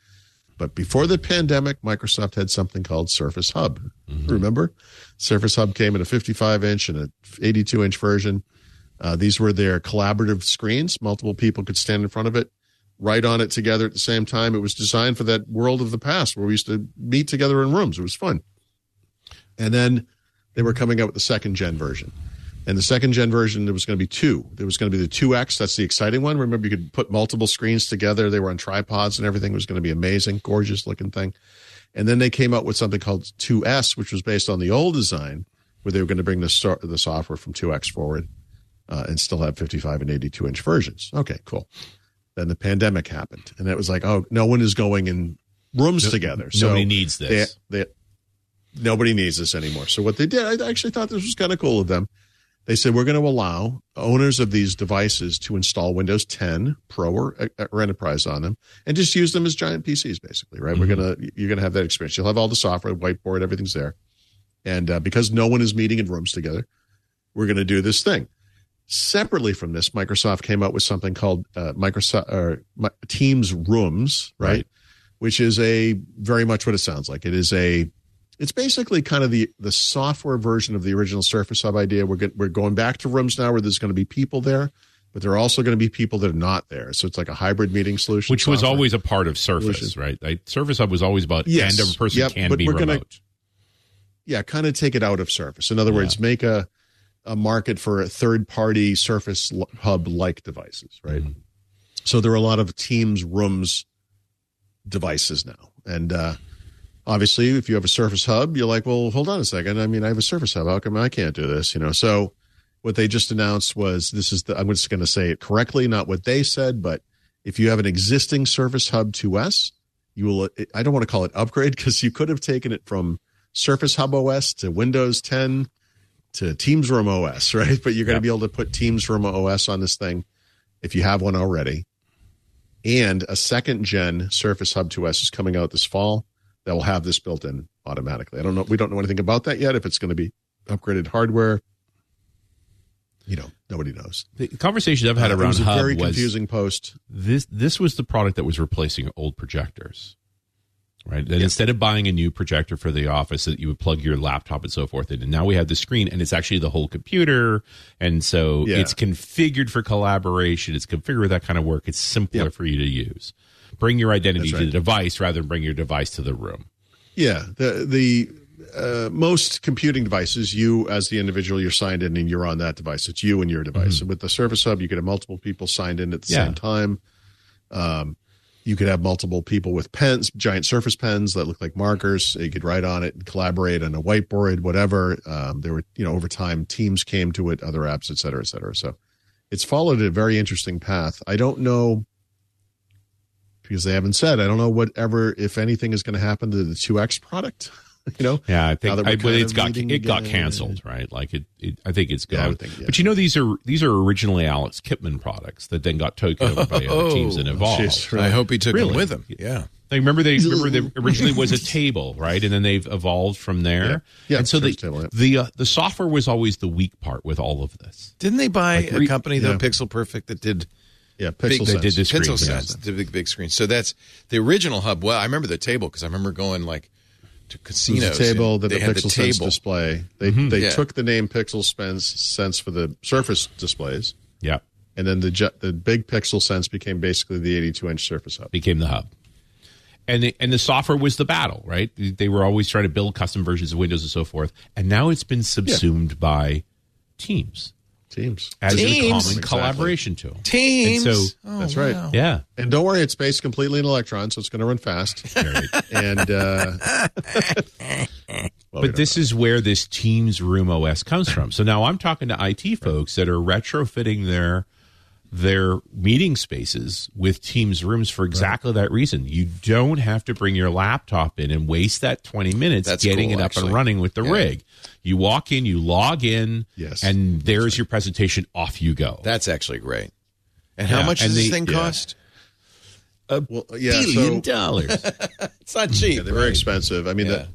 But 0.56 0.74
before 0.74 1.06
the 1.06 1.18
pandemic, 1.18 1.82
Microsoft 1.82 2.36
had 2.36 2.48
something 2.48 2.82
called 2.82 3.10
Surface 3.10 3.50
Hub. 3.50 3.80
Remember, 4.26 4.72
Surface 5.18 5.56
Hub 5.56 5.74
came 5.74 5.94
in 5.96 6.00
a 6.00 6.04
55 6.04 6.62
inch 6.64 6.88
and 6.88 6.96
a 6.98 7.08
82 7.42 7.84
inch 7.84 7.96
version. 7.98 8.42
Uh, 9.00 9.16
these 9.16 9.40
were 9.40 9.52
their 9.52 9.80
collaborative 9.80 10.44
screens. 10.44 10.96
Multiple 11.02 11.34
people 11.34 11.64
could 11.64 11.76
stand 11.76 12.04
in 12.04 12.08
front 12.08 12.28
of 12.28 12.36
it, 12.36 12.50
write 12.98 13.24
on 13.24 13.40
it 13.40 13.50
together 13.50 13.86
at 13.86 13.92
the 13.92 13.98
same 13.98 14.24
time. 14.24 14.54
It 14.54 14.60
was 14.60 14.74
designed 14.74 15.16
for 15.16 15.24
that 15.24 15.48
world 15.48 15.80
of 15.80 15.90
the 15.90 15.98
past 15.98 16.36
where 16.36 16.46
we 16.46 16.54
used 16.54 16.66
to 16.66 16.86
meet 16.96 17.28
together 17.28 17.62
in 17.62 17.72
rooms. 17.72 17.98
It 17.98 18.02
was 18.02 18.14
fun. 18.14 18.42
And 19.58 19.72
then 19.72 20.06
they 20.54 20.62
were 20.62 20.72
coming 20.72 21.00
out 21.00 21.06
with 21.06 21.14
the 21.14 21.20
second 21.20 21.56
gen 21.56 21.76
version. 21.76 22.12
And 22.66 22.78
the 22.78 22.82
second 22.82 23.12
gen 23.12 23.30
version, 23.30 23.66
there 23.66 23.74
was 23.74 23.84
going 23.84 23.98
to 23.98 24.02
be 24.02 24.06
two. 24.06 24.46
There 24.54 24.64
was 24.64 24.78
going 24.78 24.90
to 24.90 24.96
be 24.96 25.02
the 25.02 25.08
2X. 25.08 25.58
That's 25.58 25.76
the 25.76 25.84
exciting 25.84 26.22
one. 26.22 26.38
Remember, 26.38 26.66
you 26.66 26.76
could 26.76 26.92
put 26.92 27.10
multiple 27.10 27.46
screens 27.46 27.86
together. 27.86 28.30
They 28.30 28.40
were 28.40 28.50
on 28.50 28.56
tripods 28.56 29.18
and 29.18 29.26
everything. 29.26 29.52
It 29.52 29.56
was 29.56 29.66
going 29.66 29.76
to 29.76 29.82
be 29.82 29.90
amazing, 29.90 30.40
gorgeous 30.42 30.86
looking 30.86 31.10
thing. 31.10 31.34
And 31.94 32.08
then 32.08 32.18
they 32.18 32.30
came 32.30 32.54
out 32.54 32.64
with 32.64 32.76
something 32.76 33.00
called 33.00 33.24
2S, 33.38 33.96
which 33.96 34.12
was 34.12 34.22
based 34.22 34.48
on 34.48 34.60
the 34.60 34.70
old 34.70 34.94
design, 34.94 35.44
where 35.82 35.92
they 35.92 36.00
were 36.00 36.06
going 36.06 36.18
to 36.18 36.24
bring 36.24 36.40
the, 36.40 36.48
so- 36.48 36.78
the 36.82 36.98
software 36.98 37.36
from 37.36 37.52
2X 37.52 37.92
forward 37.92 38.28
uh, 38.88 39.04
and 39.08 39.20
still 39.20 39.38
have 39.38 39.58
55 39.58 40.00
and 40.00 40.10
82 40.10 40.46
inch 40.46 40.60
versions. 40.62 41.10
Okay, 41.12 41.38
cool. 41.44 41.68
Then 42.36 42.48
the 42.48 42.56
pandemic 42.56 43.08
happened, 43.08 43.52
and 43.58 43.68
it 43.68 43.76
was 43.76 43.88
like, 43.88 44.04
oh, 44.04 44.24
no 44.30 44.44
one 44.46 44.60
is 44.60 44.74
going 44.74 45.06
in 45.06 45.38
rooms 45.74 46.10
together. 46.10 46.50
So 46.50 46.68
Nobody 46.68 46.84
needs 46.84 47.18
this. 47.18 47.56
They, 47.70 47.84
they, 47.84 47.90
nobody 48.80 49.14
needs 49.14 49.38
this 49.38 49.54
anymore. 49.54 49.86
So 49.86 50.02
what 50.02 50.16
they 50.16 50.26
did, 50.26 50.60
I 50.60 50.68
actually 50.68 50.90
thought 50.90 51.10
this 51.10 51.22
was 51.22 51.34
kind 51.34 51.52
of 51.52 51.58
cool 51.58 51.80
of 51.80 51.86
them. 51.86 52.08
They 52.66 52.76
said 52.76 52.94
we're 52.94 53.04
going 53.04 53.20
to 53.20 53.28
allow 53.28 53.80
owners 53.94 54.40
of 54.40 54.50
these 54.50 54.74
devices 54.74 55.38
to 55.40 55.54
install 55.54 55.92
Windows 55.92 56.24
10 56.24 56.76
Pro 56.88 57.12
or, 57.12 57.36
or 57.70 57.82
Enterprise 57.82 58.26
on 58.26 58.40
them 58.40 58.56
and 58.86 58.96
just 58.96 59.14
use 59.14 59.32
them 59.32 59.44
as 59.44 59.54
giant 59.54 59.84
PCs, 59.84 60.18
basically. 60.20 60.60
Right? 60.60 60.76
We're 60.76 60.86
gonna 60.86 61.14
you're 61.34 61.50
gonna 61.50 61.60
have 61.60 61.74
that 61.74 61.84
experience. 61.84 62.16
You'll 62.16 62.26
have 62.26 62.38
all 62.38 62.48
the 62.48 62.56
software, 62.56 62.94
whiteboard, 62.94 63.42
everything's 63.42 63.74
there, 63.74 63.96
and 64.64 64.90
uh, 64.90 65.00
because 65.00 65.30
no 65.30 65.46
one 65.46 65.60
is 65.60 65.74
meeting 65.74 65.98
in 65.98 66.06
rooms 66.06 66.32
together, 66.32 66.66
we're 67.34 67.46
going 67.46 67.56
to 67.56 67.64
do 67.64 67.82
this 67.82 68.02
thing. 68.02 68.28
Separately 68.86 69.54
from 69.54 69.72
this, 69.72 69.90
Microsoft 69.90 70.42
came 70.42 70.62
out 70.62 70.74
with 70.74 70.82
something 70.82 71.14
called 71.14 71.46
uh, 71.56 71.72
Microsoft 71.72 72.30
or 72.30 72.62
Mi- 72.76 72.90
Teams 73.08 73.52
Rooms, 73.54 74.32
right? 74.38 74.48
Right. 74.48 74.66
Which 75.20 75.40
is 75.40 75.58
a 75.58 75.94
very 76.18 76.44
much 76.44 76.66
what 76.66 76.74
it 76.74 76.78
sounds 76.78 77.08
like. 77.08 77.24
It 77.24 77.32
is 77.32 77.52
a 77.52 77.90
it's 78.38 78.52
basically 78.52 79.00
kind 79.00 79.24
of 79.24 79.30
the 79.30 79.48
the 79.58 79.72
software 79.72 80.36
version 80.36 80.74
of 80.74 80.82
the 80.82 80.92
original 80.92 81.22
Surface 81.22 81.62
Hub 81.62 81.76
idea. 81.76 82.04
We're 82.04 82.16
get, 82.16 82.36
we're 82.36 82.48
going 82.48 82.74
back 82.74 82.98
to 82.98 83.08
rooms 83.08 83.38
now 83.38 83.52
where 83.52 83.60
there's 83.62 83.78
going 83.78 83.88
to 83.90 83.94
be 83.94 84.04
people 84.04 84.42
there, 84.42 84.70
but 85.14 85.22
there 85.22 85.30
are 85.32 85.38
also 85.38 85.62
going 85.62 85.72
to 85.72 85.78
be 85.82 85.88
people 85.88 86.18
that 86.18 86.30
are 86.30 86.34
not 86.34 86.68
there. 86.68 86.92
So 86.92 87.06
it's 87.06 87.16
like 87.16 87.28
a 87.28 87.34
hybrid 87.34 87.72
meeting 87.72 87.96
solution, 87.96 88.34
which 88.34 88.46
was 88.46 88.62
always 88.62 88.92
a 88.92 88.98
part 88.98 89.26
of 89.28 89.38
Surface, 89.38 89.78
Solution. 89.78 90.00
right? 90.02 90.18
Like 90.20 90.40
Surface 90.44 90.76
Hub 90.76 90.90
was 90.90 91.02
always 91.02 91.24
about 91.24 91.46
Yes. 91.48 91.78
and 91.80 91.88
a 91.88 91.96
person 91.96 92.18
Yep, 92.18 92.32
can 92.32 92.48
but 92.50 92.58
be 92.58 92.66
we're 92.66 92.74
remote. 92.74 92.86
gonna- 92.86 93.04
yeah, 94.26 94.42
kind 94.42 94.66
of 94.66 94.74
take 94.74 94.94
it 94.94 95.02
out 95.02 95.20
of 95.20 95.30
Surface. 95.30 95.70
In 95.70 95.78
other 95.78 95.92
words, 95.92 96.18
make 96.20 96.42
a 96.42 96.66
a 97.24 97.36
market 97.36 97.78
for 97.78 98.04
third 98.06 98.48
party 98.48 98.94
Surface 98.94 99.52
Hub 99.80 100.06
like 100.06 100.42
devices, 100.42 101.00
right? 101.02 101.22
Mm-hmm. 101.22 101.40
So 102.04 102.20
there 102.20 102.32
are 102.32 102.36
a 102.36 102.40
lot 102.40 102.58
of 102.58 102.74
Teams 102.76 103.24
rooms 103.24 103.86
devices 104.86 105.46
now, 105.46 105.70
and 105.86 106.12
uh, 106.12 106.34
obviously, 107.06 107.50
if 107.50 107.68
you 107.68 107.74
have 107.74 107.84
a 107.84 107.88
Surface 107.88 108.26
Hub, 108.26 108.56
you're 108.56 108.66
like, 108.66 108.86
well, 108.86 109.10
hold 109.10 109.28
on 109.28 109.40
a 109.40 109.44
second. 109.44 109.80
I 109.80 109.86
mean, 109.86 110.04
I 110.04 110.08
have 110.08 110.18
a 110.18 110.22
Surface 110.22 110.54
Hub. 110.54 110.66
How 110.66 110.78
come 110.78 110.96
I 110.96 111.08
can't 111.08 111.34
do 111.34 111.46
this? 111.46 111.74
You 111.74 111.80
know, 111.80 111.92
so 111.92 112.34
what 112.82 112.96
they 112.96 113.08
just 113.08 113.30
announced 113.30 113.74
was 113.74 114.10
this 114.10 114.32
is 114.32 114.42
the 114.42 114.58
I'm 114.58 114.68
just 114.68 114.90
going 114.90 115.00
to 115.00 115.06
say 115.06 115.30
it 115.30 115.40
correctly, 115.40 115.88
not 115.88 116.08
what 116.08 116.24
they 116.24 116.42
said, 116.42 116.82
but 116.82 117.02
if 117.44 117.58
you 117.58 117.70
have 117.70 117.78
an 117.78 117.86
existing 117.86 118.46
Surface 118.46 118.90
Hub 118.90 119.12
2S, 119.12 119.72
you 120.14 120.26
will. 120.26 120.48
I 120.74 120.82
don't 120.82 120.92
want 120.92 121.02
to 121.02 121.10
call 121.10 121.24
it 121.24 121.32
upgrade 121.34 121.76
because 121.76 122.02
you 122.02 122.10
could 122.10 122.28
have 122.28 122.40
taken 122.40 122.72
it 122.72 122.82
from 122.84 123.20
Surface 123.52 123.96
Hub 123.96 124.14
OS 124.14 124.52
to 124.54 124.70
Windows 124.70 125.22
10 125.22 125.68
to 126.34 126.54
Teams 126.54 126.90
Room 126.90 127.08
OS, 127.08 127.54
right? 127.54 127.80
But 127.82 127.94
you're 127.94 128.04
going 128.06 128.14
to 128.14 128.16
Yep. 128.18 128.22
be 128.22 128.28
able 128.28 128.40
to 128.40 128.48
put 128.48 128.72
Teams 128.72 129.08
Room 129.08 129.24
OS 129.26 129.68
on 129.68 129.80
this 129.80 129.96
thing 129.96 130.24
if 130.82 130.94
you 130.94 131.02
have 131.02 131.20
one 131.22 131.34
already. 131.36 131.84
And 132.84 133.24
a 133.28 133.36
second 133.36 133.84
gen 133.84 134.28
Surface 134.30 134.74
Hub 134.74 134.90
2S 134.90 135.22
is 135.22 135.30
coming 135.30 135.56
out 135.56 135.70
this 135.70 135.84
fall 135.84 136.26
that 136.64 136.72
will 136.74 136.82
have 136.82 137.02
this 137.04 137.18
built 137.18 137.44
in 137.44 137.68
automatically. 137.86 138.38
I 138.40 138.42
don't 138.42 138.54
know. 138.54 138.62
We 138.62 138.76
don't 138.76 138.90
know 138.92 138.98
anything 138.98 139.20
about 139.20 139.44
that 139.44 139.58
yet. 139.58 139.74
If 139.74 139.86
it's 139.86 139.98
going 139.98 140.10
to 140.10 140.14
be 140.14 140.32
upgraded 140.68 141.06
hardware, 141.08 141.60
you 143.26 143.36
know, 143.36 143.50
nobody 143.70 143.92
knows. 143.92 144.26
The 144.36 144.48
conversations 144.48 145.08
I've 145.08 145.16
had 145.16 145.30
Uh, 145.30 145.34
it 145.34 145.40
around 145.40 145.48
was 145.48 145.60
a 145.60 145.64
Hub 145.64 145.78
very 145.78 145.94
was 145.94 146.02
confusing 146.08 146.46
post. 146.46 146.94
this 147.08 147.46
this 147.50 147.80
was 147.80 147.94
the 147.94 148.04
product 148.04 148.36
that 148.36 148.44
was 148.44 148.58
replacing 148.60 149.10
old 149.16 149.36
projectors 149.36 150.16
right 151.06 151.28
that 151.28 151.42
instead 151.42 151.68
of 151.68 151.78
buying 151.78 152.06
a 152.08 152.12
new 152.12 152.30
projector 152.30 152.76
for 152.76 152.90
the 152.90 153.06
office 153.06 153.44
that 153.44 153.58
you 153.60 153.68
would 153.68 153.78
plug 153.78 154.00
your 154.00 154.16
laptop 154.16 154.62
and 154.62 154.72
so 154.72 154.86
forth 154.86 155.10
in 155.10 155.20
and 155.22 155.30
now 155.30 155.44
we 155.44 155.54
have 155.54 155.68
the 155.68 155.74
screen 155.74 156.08
and 156.08 156.22
it's 156.22 156.32
actually 156.32 156.58
the 156.58 156.70
whole 156.70 156.88
computer 156.88 157.62
and 158.00 158.24
so 158.24 158.66
Yeah. 158.66 158.78
it's 158.78 158.94
configured 158.94 159.68
for 159.70 159.82
collaboration 159.82 160.74
it's 160.74 160.86
configured 160.86 161.22
for 161.24 161.28
that 161.28 161.42
kind 161.42 161.58
of 161.58 161.64
work 161.64 161.84
it's 161.86 161.98
simpler 161.98 162.44
Yep. 162.44 162.54
for 162.54 162.64
you 162.64 162.78
to 162.78 162.84
use 162.88 163.32
bring 163.78 163.98
your 163.98 164.12
identity 164.12 164.50
That's 164.50 164.60
to 164.60 164.66
the 164.66 164.70
device 164.72 165.20
rather 165.20 165.40
than 165.40 165.48
bring 165.48 165.62
your 165.62 165.74
device 165.74 166.10
to 166.10 166.22
the 166.22 166.32
room. 166.34 166.66
Yeah, 167.16 167.42
the 167.56 167.84
the 167.86 168.30
uh, 168.74 169.08
most 169.12 169.62
computing 169.62 170.04
devices, 170.04 170.54
you 170.54 170.88
as 170.88 171.08
the 171.08 171.18
individual, 171.18 171.60
you're 171.60 171.70
signed 171.72 172.02
in 172.02 172.16
and 172.16 172.28
you're 172.30 172.46
on 172.46 172.58
that 172.58 172.76
device. 172.76 173.08
It's 173.08 173.22
you 173.22 173.42
and 173.42 173.50
your 173.50 173.62
device. 173.64 174.00
And 174.00 174.08
with 174.08 174.20
the 174.20 174.28
Surface 174.28 174.62
Hub, 174.64 174.80
you 174.80 174.88
could 174.88 174.96
have 174.98 175.04
multiple 175.04 175.38
people 175.38 175.66
signed 175.66 175.98
in 176.00 176.12
at 176.12 176.22
the 176.22 176.32
Yeah. 176.32 176.44
same 176.44 176.54
time. 176.54 177.00
Um, 177.70 178.16
you 178.64 178.76
could 178.76 178.88
have 178.88 179.02
multiple 179.02 179.42
people 179.42 179.72
with 179.72 179.92
pens, 179.92 180.30
giant 180.36 180.64
Surface 180.64 180.96
pens 180.96 181.34
that 181.34 181.46
look 181.46 181.60
like 181.60 181.76
markers. 181.76 182.34
You 182.40 182.50
could 182.50 182.64
write 182.64 182.84
on 182.84 183.02
it 183.02 183.14
and 183.14 183.26
collaborate 183.26 183.82
on 183.82 183.94
a 183.94 184.02
whiteboard, 184.02 184.60
whatever. 184.60 185.18
Um, 185.26 185.60
there 185.60 185.74
were, 185.74 185.84
you 185.96 186.04
know, 186.04 186.14
over 186.14 186.28
time, 186.28 186.64
teams 186.64 187.04
came 187.04 187.30
to 187.32 187.50
it, 187.50 187.62
other 187.62 187.80
apps, 187.80 188.10
et 188.10 188.16
cetera, 188.16 188.40
et 188.40 188.46
cetera. 188.46 188.74
So 188.74 188.96
it's 189.50 189.64
followed 189.64 190.00
a 190.00 190.10
very 190.10 190.38
interesting 190.38 190.80
path. 190.80 191.22
I 191.26 191.36
don't 191.36 191.58
know 191.58 192.06
because 193.62 193.84
they 193.84 193.92
haven't 193.92 194.14
said. 194.14 194.40
I 194.40 194.46
don't 194.46 194.58
know 194.58 194.68
whatever, 194.68 195.34
if 195.36 195.58
anything, 195.58 195.92
is 195.92 196.02
going 196.02 196.14
to 196.14 196.20
happen 196.20 196.50
to 196.50 196.64
the 196.64 196.74
2X 196.74 197.20
product. 197.20 197.70
you 198.18 198.24
know, 198.24 198.40
Yeah, 198.48 198.68
I 198.68 198.74
think 198.74 198.98
I, 199.06 199.16
but 199.16 199.32
it's 199.34 199.52
of 199.52 199.56
got 199.56 199.76
it 199.76 200.02
got 200.04 200.24
canceled, 200.24 200.84
right? 200.84 201.10
Like 201.10 201.32
it, 201.34 201.44
it 201.58 201.78
I 201.86 201.92
think 201.92 202.10
it's 202.10 202.26
Yeah, 202.28 202.38
gone. 202.40 202.48
would 202.50 202.58
think, 202.58 202.78
yeah. 202.78 202.86
But 202.86 202.98
you 202.98 203.04
know, 203.04 203.14
these 203.14 203.36
are 203.36 203.54
these 203.64 203.82
are 203.82 203.90
originally 203.92 204.46
Alex 204.46 204.80
Kipman 204.80 205.20
products 205.20 205.68
that 205.68 205.82
then 205.82 205.96
got 205.98 206.16
taken 206.16 206.48
over 206.48 206.66
by 206.66 206.84
other 206.86 207.10
teams 207.10 207.36
and 207.36 207.48
evolved. 207.48 207.80
jeez. 207.82 208.18
I 208.18 208.30
hope 208.30 208.50
he 208.50 208.58
took 208.58 208.74
Really? 208.74 208.88
them 208.88 208.96
with 208.96 209.10
him. 209.10 209.24
Yeah. 209.28 209.64
Like 209.90 210.00
remember 210.00 210.22
they 210.22 210.38
remember 210.38 210.70
they 210.70 210.90
originally 211.00 211.32
was 211.32 211.52
a 211.52 211.58
table, 211.64 212.14
right? 212.18 212.42
And 212.42 212.52
then 212.52 212.62
they've 212.62 212.86
evolved 212.86 213.38
from 213.38 213.62
there. 213.62 213.84
Yeah. 213.86 213.98
Yeah, 214.28 214.38
and 214.38 214.48
so 214.48 214.58
the 214.60 214.72
table, 214.74 215.02
yeah. 215.02 215.08
the 215.12 215.38
uh, 215.38 215.46
the 215.56 215.66
software 215.66 216.08
was 216.08 216.26
always 216.28 216.58
the 216.58 216.68
weak 216.68 216.98
part 217.00 217.24
with 217.24 217.38
all 217.38 217.62
of 217.62 217.78
this. 217.78 218.14
Didn't 218.18 218.38
they 218.38 218.48
buy 218.48 218.80
Like, 218.80 218.92
a 218.92 219.06
company 219.06 219.38
though, 219.38 219.52
yeah. 219.52 219.58
Pixel 219.58 219.88
Perfect, 219.88 220.26
that 220.28 220.40
did 220.40 220.66
yeah, 221.18 221.30
big, 221.30 221.52
Pixel 221.60 221.66
they 221.66 221.78
did 221.78 221.94
Pixel 221.94 222.06
screen, 222.38 222.50
yeah. 222.56 222.60
Sense, 222.60 222.74
the 222.74 222.92
big 222.92 223.12
big 223.12 223.28
screen. 223.28 223.48
So 223.50 223.66
that's 223.66 223.94
the 224.30 224.38
original 224.38 224.80
hub. 224.80 225.04
Well, 225.04 225.18
I 225.18 225.24
remember 225.24 225.46
the 225.46 225.58
table 225.58 225.88
because 225.88 226.02
I 226.02 226.06
remember 226.06 226.32
going 226.32 226.64
like 226.64 226.90
to 227.54 227.64
casinos. 227.64 228.10
was 228.10 228.18
table 228.18 228.58
that 228.58 228.68
the 228.68 228.76
Pixel 228.76 229.02
the 229.04 229.10
Sense 229.10 229.38
display. 229.38 230.04
They 230.18 230.30
mm-hmm. 230.30 230.48
they 230.48 230.60
Yeah. 230.62 230.70
took 230.70 230.94
the 230.94 231.02
name 231.02 231.28
Pixel 231.28 231.64
Sense 231.64 232.04
Sense 232.04 232.58
for 232.58 232.70
the 232.70 232.94
Surface 233.02 233.48
displays, 233.58 234.14
Yeah, 234.40 234.58
and 234.96 235.06
then 235.06 235.20
the 235.20 235.52
the 235.60 235.72
big 235.72 236.06
Pixel 236.06 236.40
Sense 236.42 236.68
became 236.68 237.00
basically 237.00 237.38
the 237.38 237.56
82 237.56 237.90
inch 237.90 238.06
Surface 238.06 238.36
Hub. 238.36 238.50
became 238.50 238.78
the 238.78 238.88
hub. 238.88 239.06
And 240.06 240.22
the, 240.22 240.36
and 240.38 240.52
the 240.52 240.58
software 240.58 240.98
was 240.98 241.16
the 241.16 241.24
battle, 241.24 241.62
right? 241.64 241.90
They 241.96 242.28
were 242.28 242.44
always 242.44 242.68
trying 242.68 242.84
to 242.84 242.90
build 242.90 243.14
custom 243.14 243.42
versions 243.42 243.72
of 243.72 243.78
Windows 243.78 244.02
and 244.02 244.10
so 244.10 244.22
forth. 244.24 244.52
And 244.76 244.86
now 244.86 245.08
it's 245.08 245.24
been 245.24 245.42
subsumed 245.42 246.20
by 246.20 246.64
Teams 247.16 247.72
Teams. 248.14 248.50
as 248.62 248.74
a 248.74 248.76
Teams. 248.76 249.00
common 249.00 249.16
Exactly. 249.16 249.42
collaboration 249.42 250.14
tool. 250.14 250.36
Teams. 250.44 251.04
And 251.06 251.16
so- 251.16 251.24
Oh, 251.46 251.58
That's 251.58 251.76
right. 251.76 251.94
wow. 251.94 252.10
Yeah. 252.12 252.40
And 252.56 252.70
don't 252.70 252.84
worry, 252.84 253.00
it's 253.00 253.14
based 253.14 253.42
completely 253.42 253.78
in 253.80 253.84
Electron, 253.84 254.30
so 254.30 254.38
it's 254.40 254.48
going 254.48 254.60
to 254.60 254.66
run 254.66 254.78
fast. 254.78 255.36
and 255.92 256.30
uh, 256.30 256.72
But 258.72 258.96
this 258.96 259.16
is 259.16 259.32
where 259.34 259.60
this 259.60 259.86
Teams 259.86 260.42
Room 260.42 260.68
OS 260.70 261.02
comes 261.02 261.28
from. 261.30 261.52
So 261.52 261.62
now 261.62 261.84
I'm 261.84 261.96
talking 261.98 262.28
to 262.28 262.36
IT 262.40 262.76
folks 262.80 263.14
that 263.14 263.28
are 263.28 263.38
retrofitting 263.38 264.26
their 264.26 264.66
their 265.36 265.80
meeting 265.92 266.36
spaces 266.36 267.10
with 267.16 267.40
Teams 267.42 267.82
rooms 267.82 268.08
for 268.08 268.24
exactly 268.24 268.70
that 268.70 268.92
reason. 268.92 269.24
You 269.26 269.46
don't 269.62 269.98
have 269.98 270.24
to 270.26 270.34
bring 270.34 270.54
your 270.54 270.70
laptop 270.70 271.40
in 271.40 271.50
and 271.50 271.66
waste 271.66 272.02
that 272.02 272.22
20 272.22 272.54
minutes 272.54 272.88
That's 272.88 273.02
getting 273.02 273.30
cool, 273.30 273.40
it 273.40 273.42
up 273.42 273.46
actually. 273.46 273.64
and 273.64 273.74
running 273.74 273.98
with 273.98 274.14
the 274.14 274.22
Yeah. 274.22 274.34
ip 274.36 274.62
You 275.02 275.16
walk 275.16 275.50
in, 275.50 275.66
you 275.66 275.80
log 275.80 276.22
in, 276.22 276.66
Yes. 276.76 277.02
and 277.02 277.42
there's 277.42 277.76
your 277.76 277.84
presentation. 277.84 278.46
Off 278.54 278.80
you 278.80 278.94
go. 278.94 279.20
That's 279.24 279.48
actually 279.48 279.78
great. 279.80 280.12
And 280.78 280.86
how 280.86 281.02
much 281.04 281.20
and 281.20 281.30
does 281.30 281.36
this 281.36 281.50
thing 281.50 281.66
yeah. 281.66 281.72
cost? 281.72 282.14
well, 283.28 283.66
yeah, 283.76 283.90
Billion 283.92 284.34
so 284.44 284.52
dollars. 284.52 285.04
It's 285.62 285.74
not 285.74 285.90
cheap. 285.90 286.18
yeah, 286.18 286.22
they're 286.22 286.34
very 286.34 286.50
expensive. 286.50 287.08
I 287.08 287.14
mean, 287.14 287.26
Yeah. 287.26 287.32
the, 287.32 287.38
the, 287.38 287.48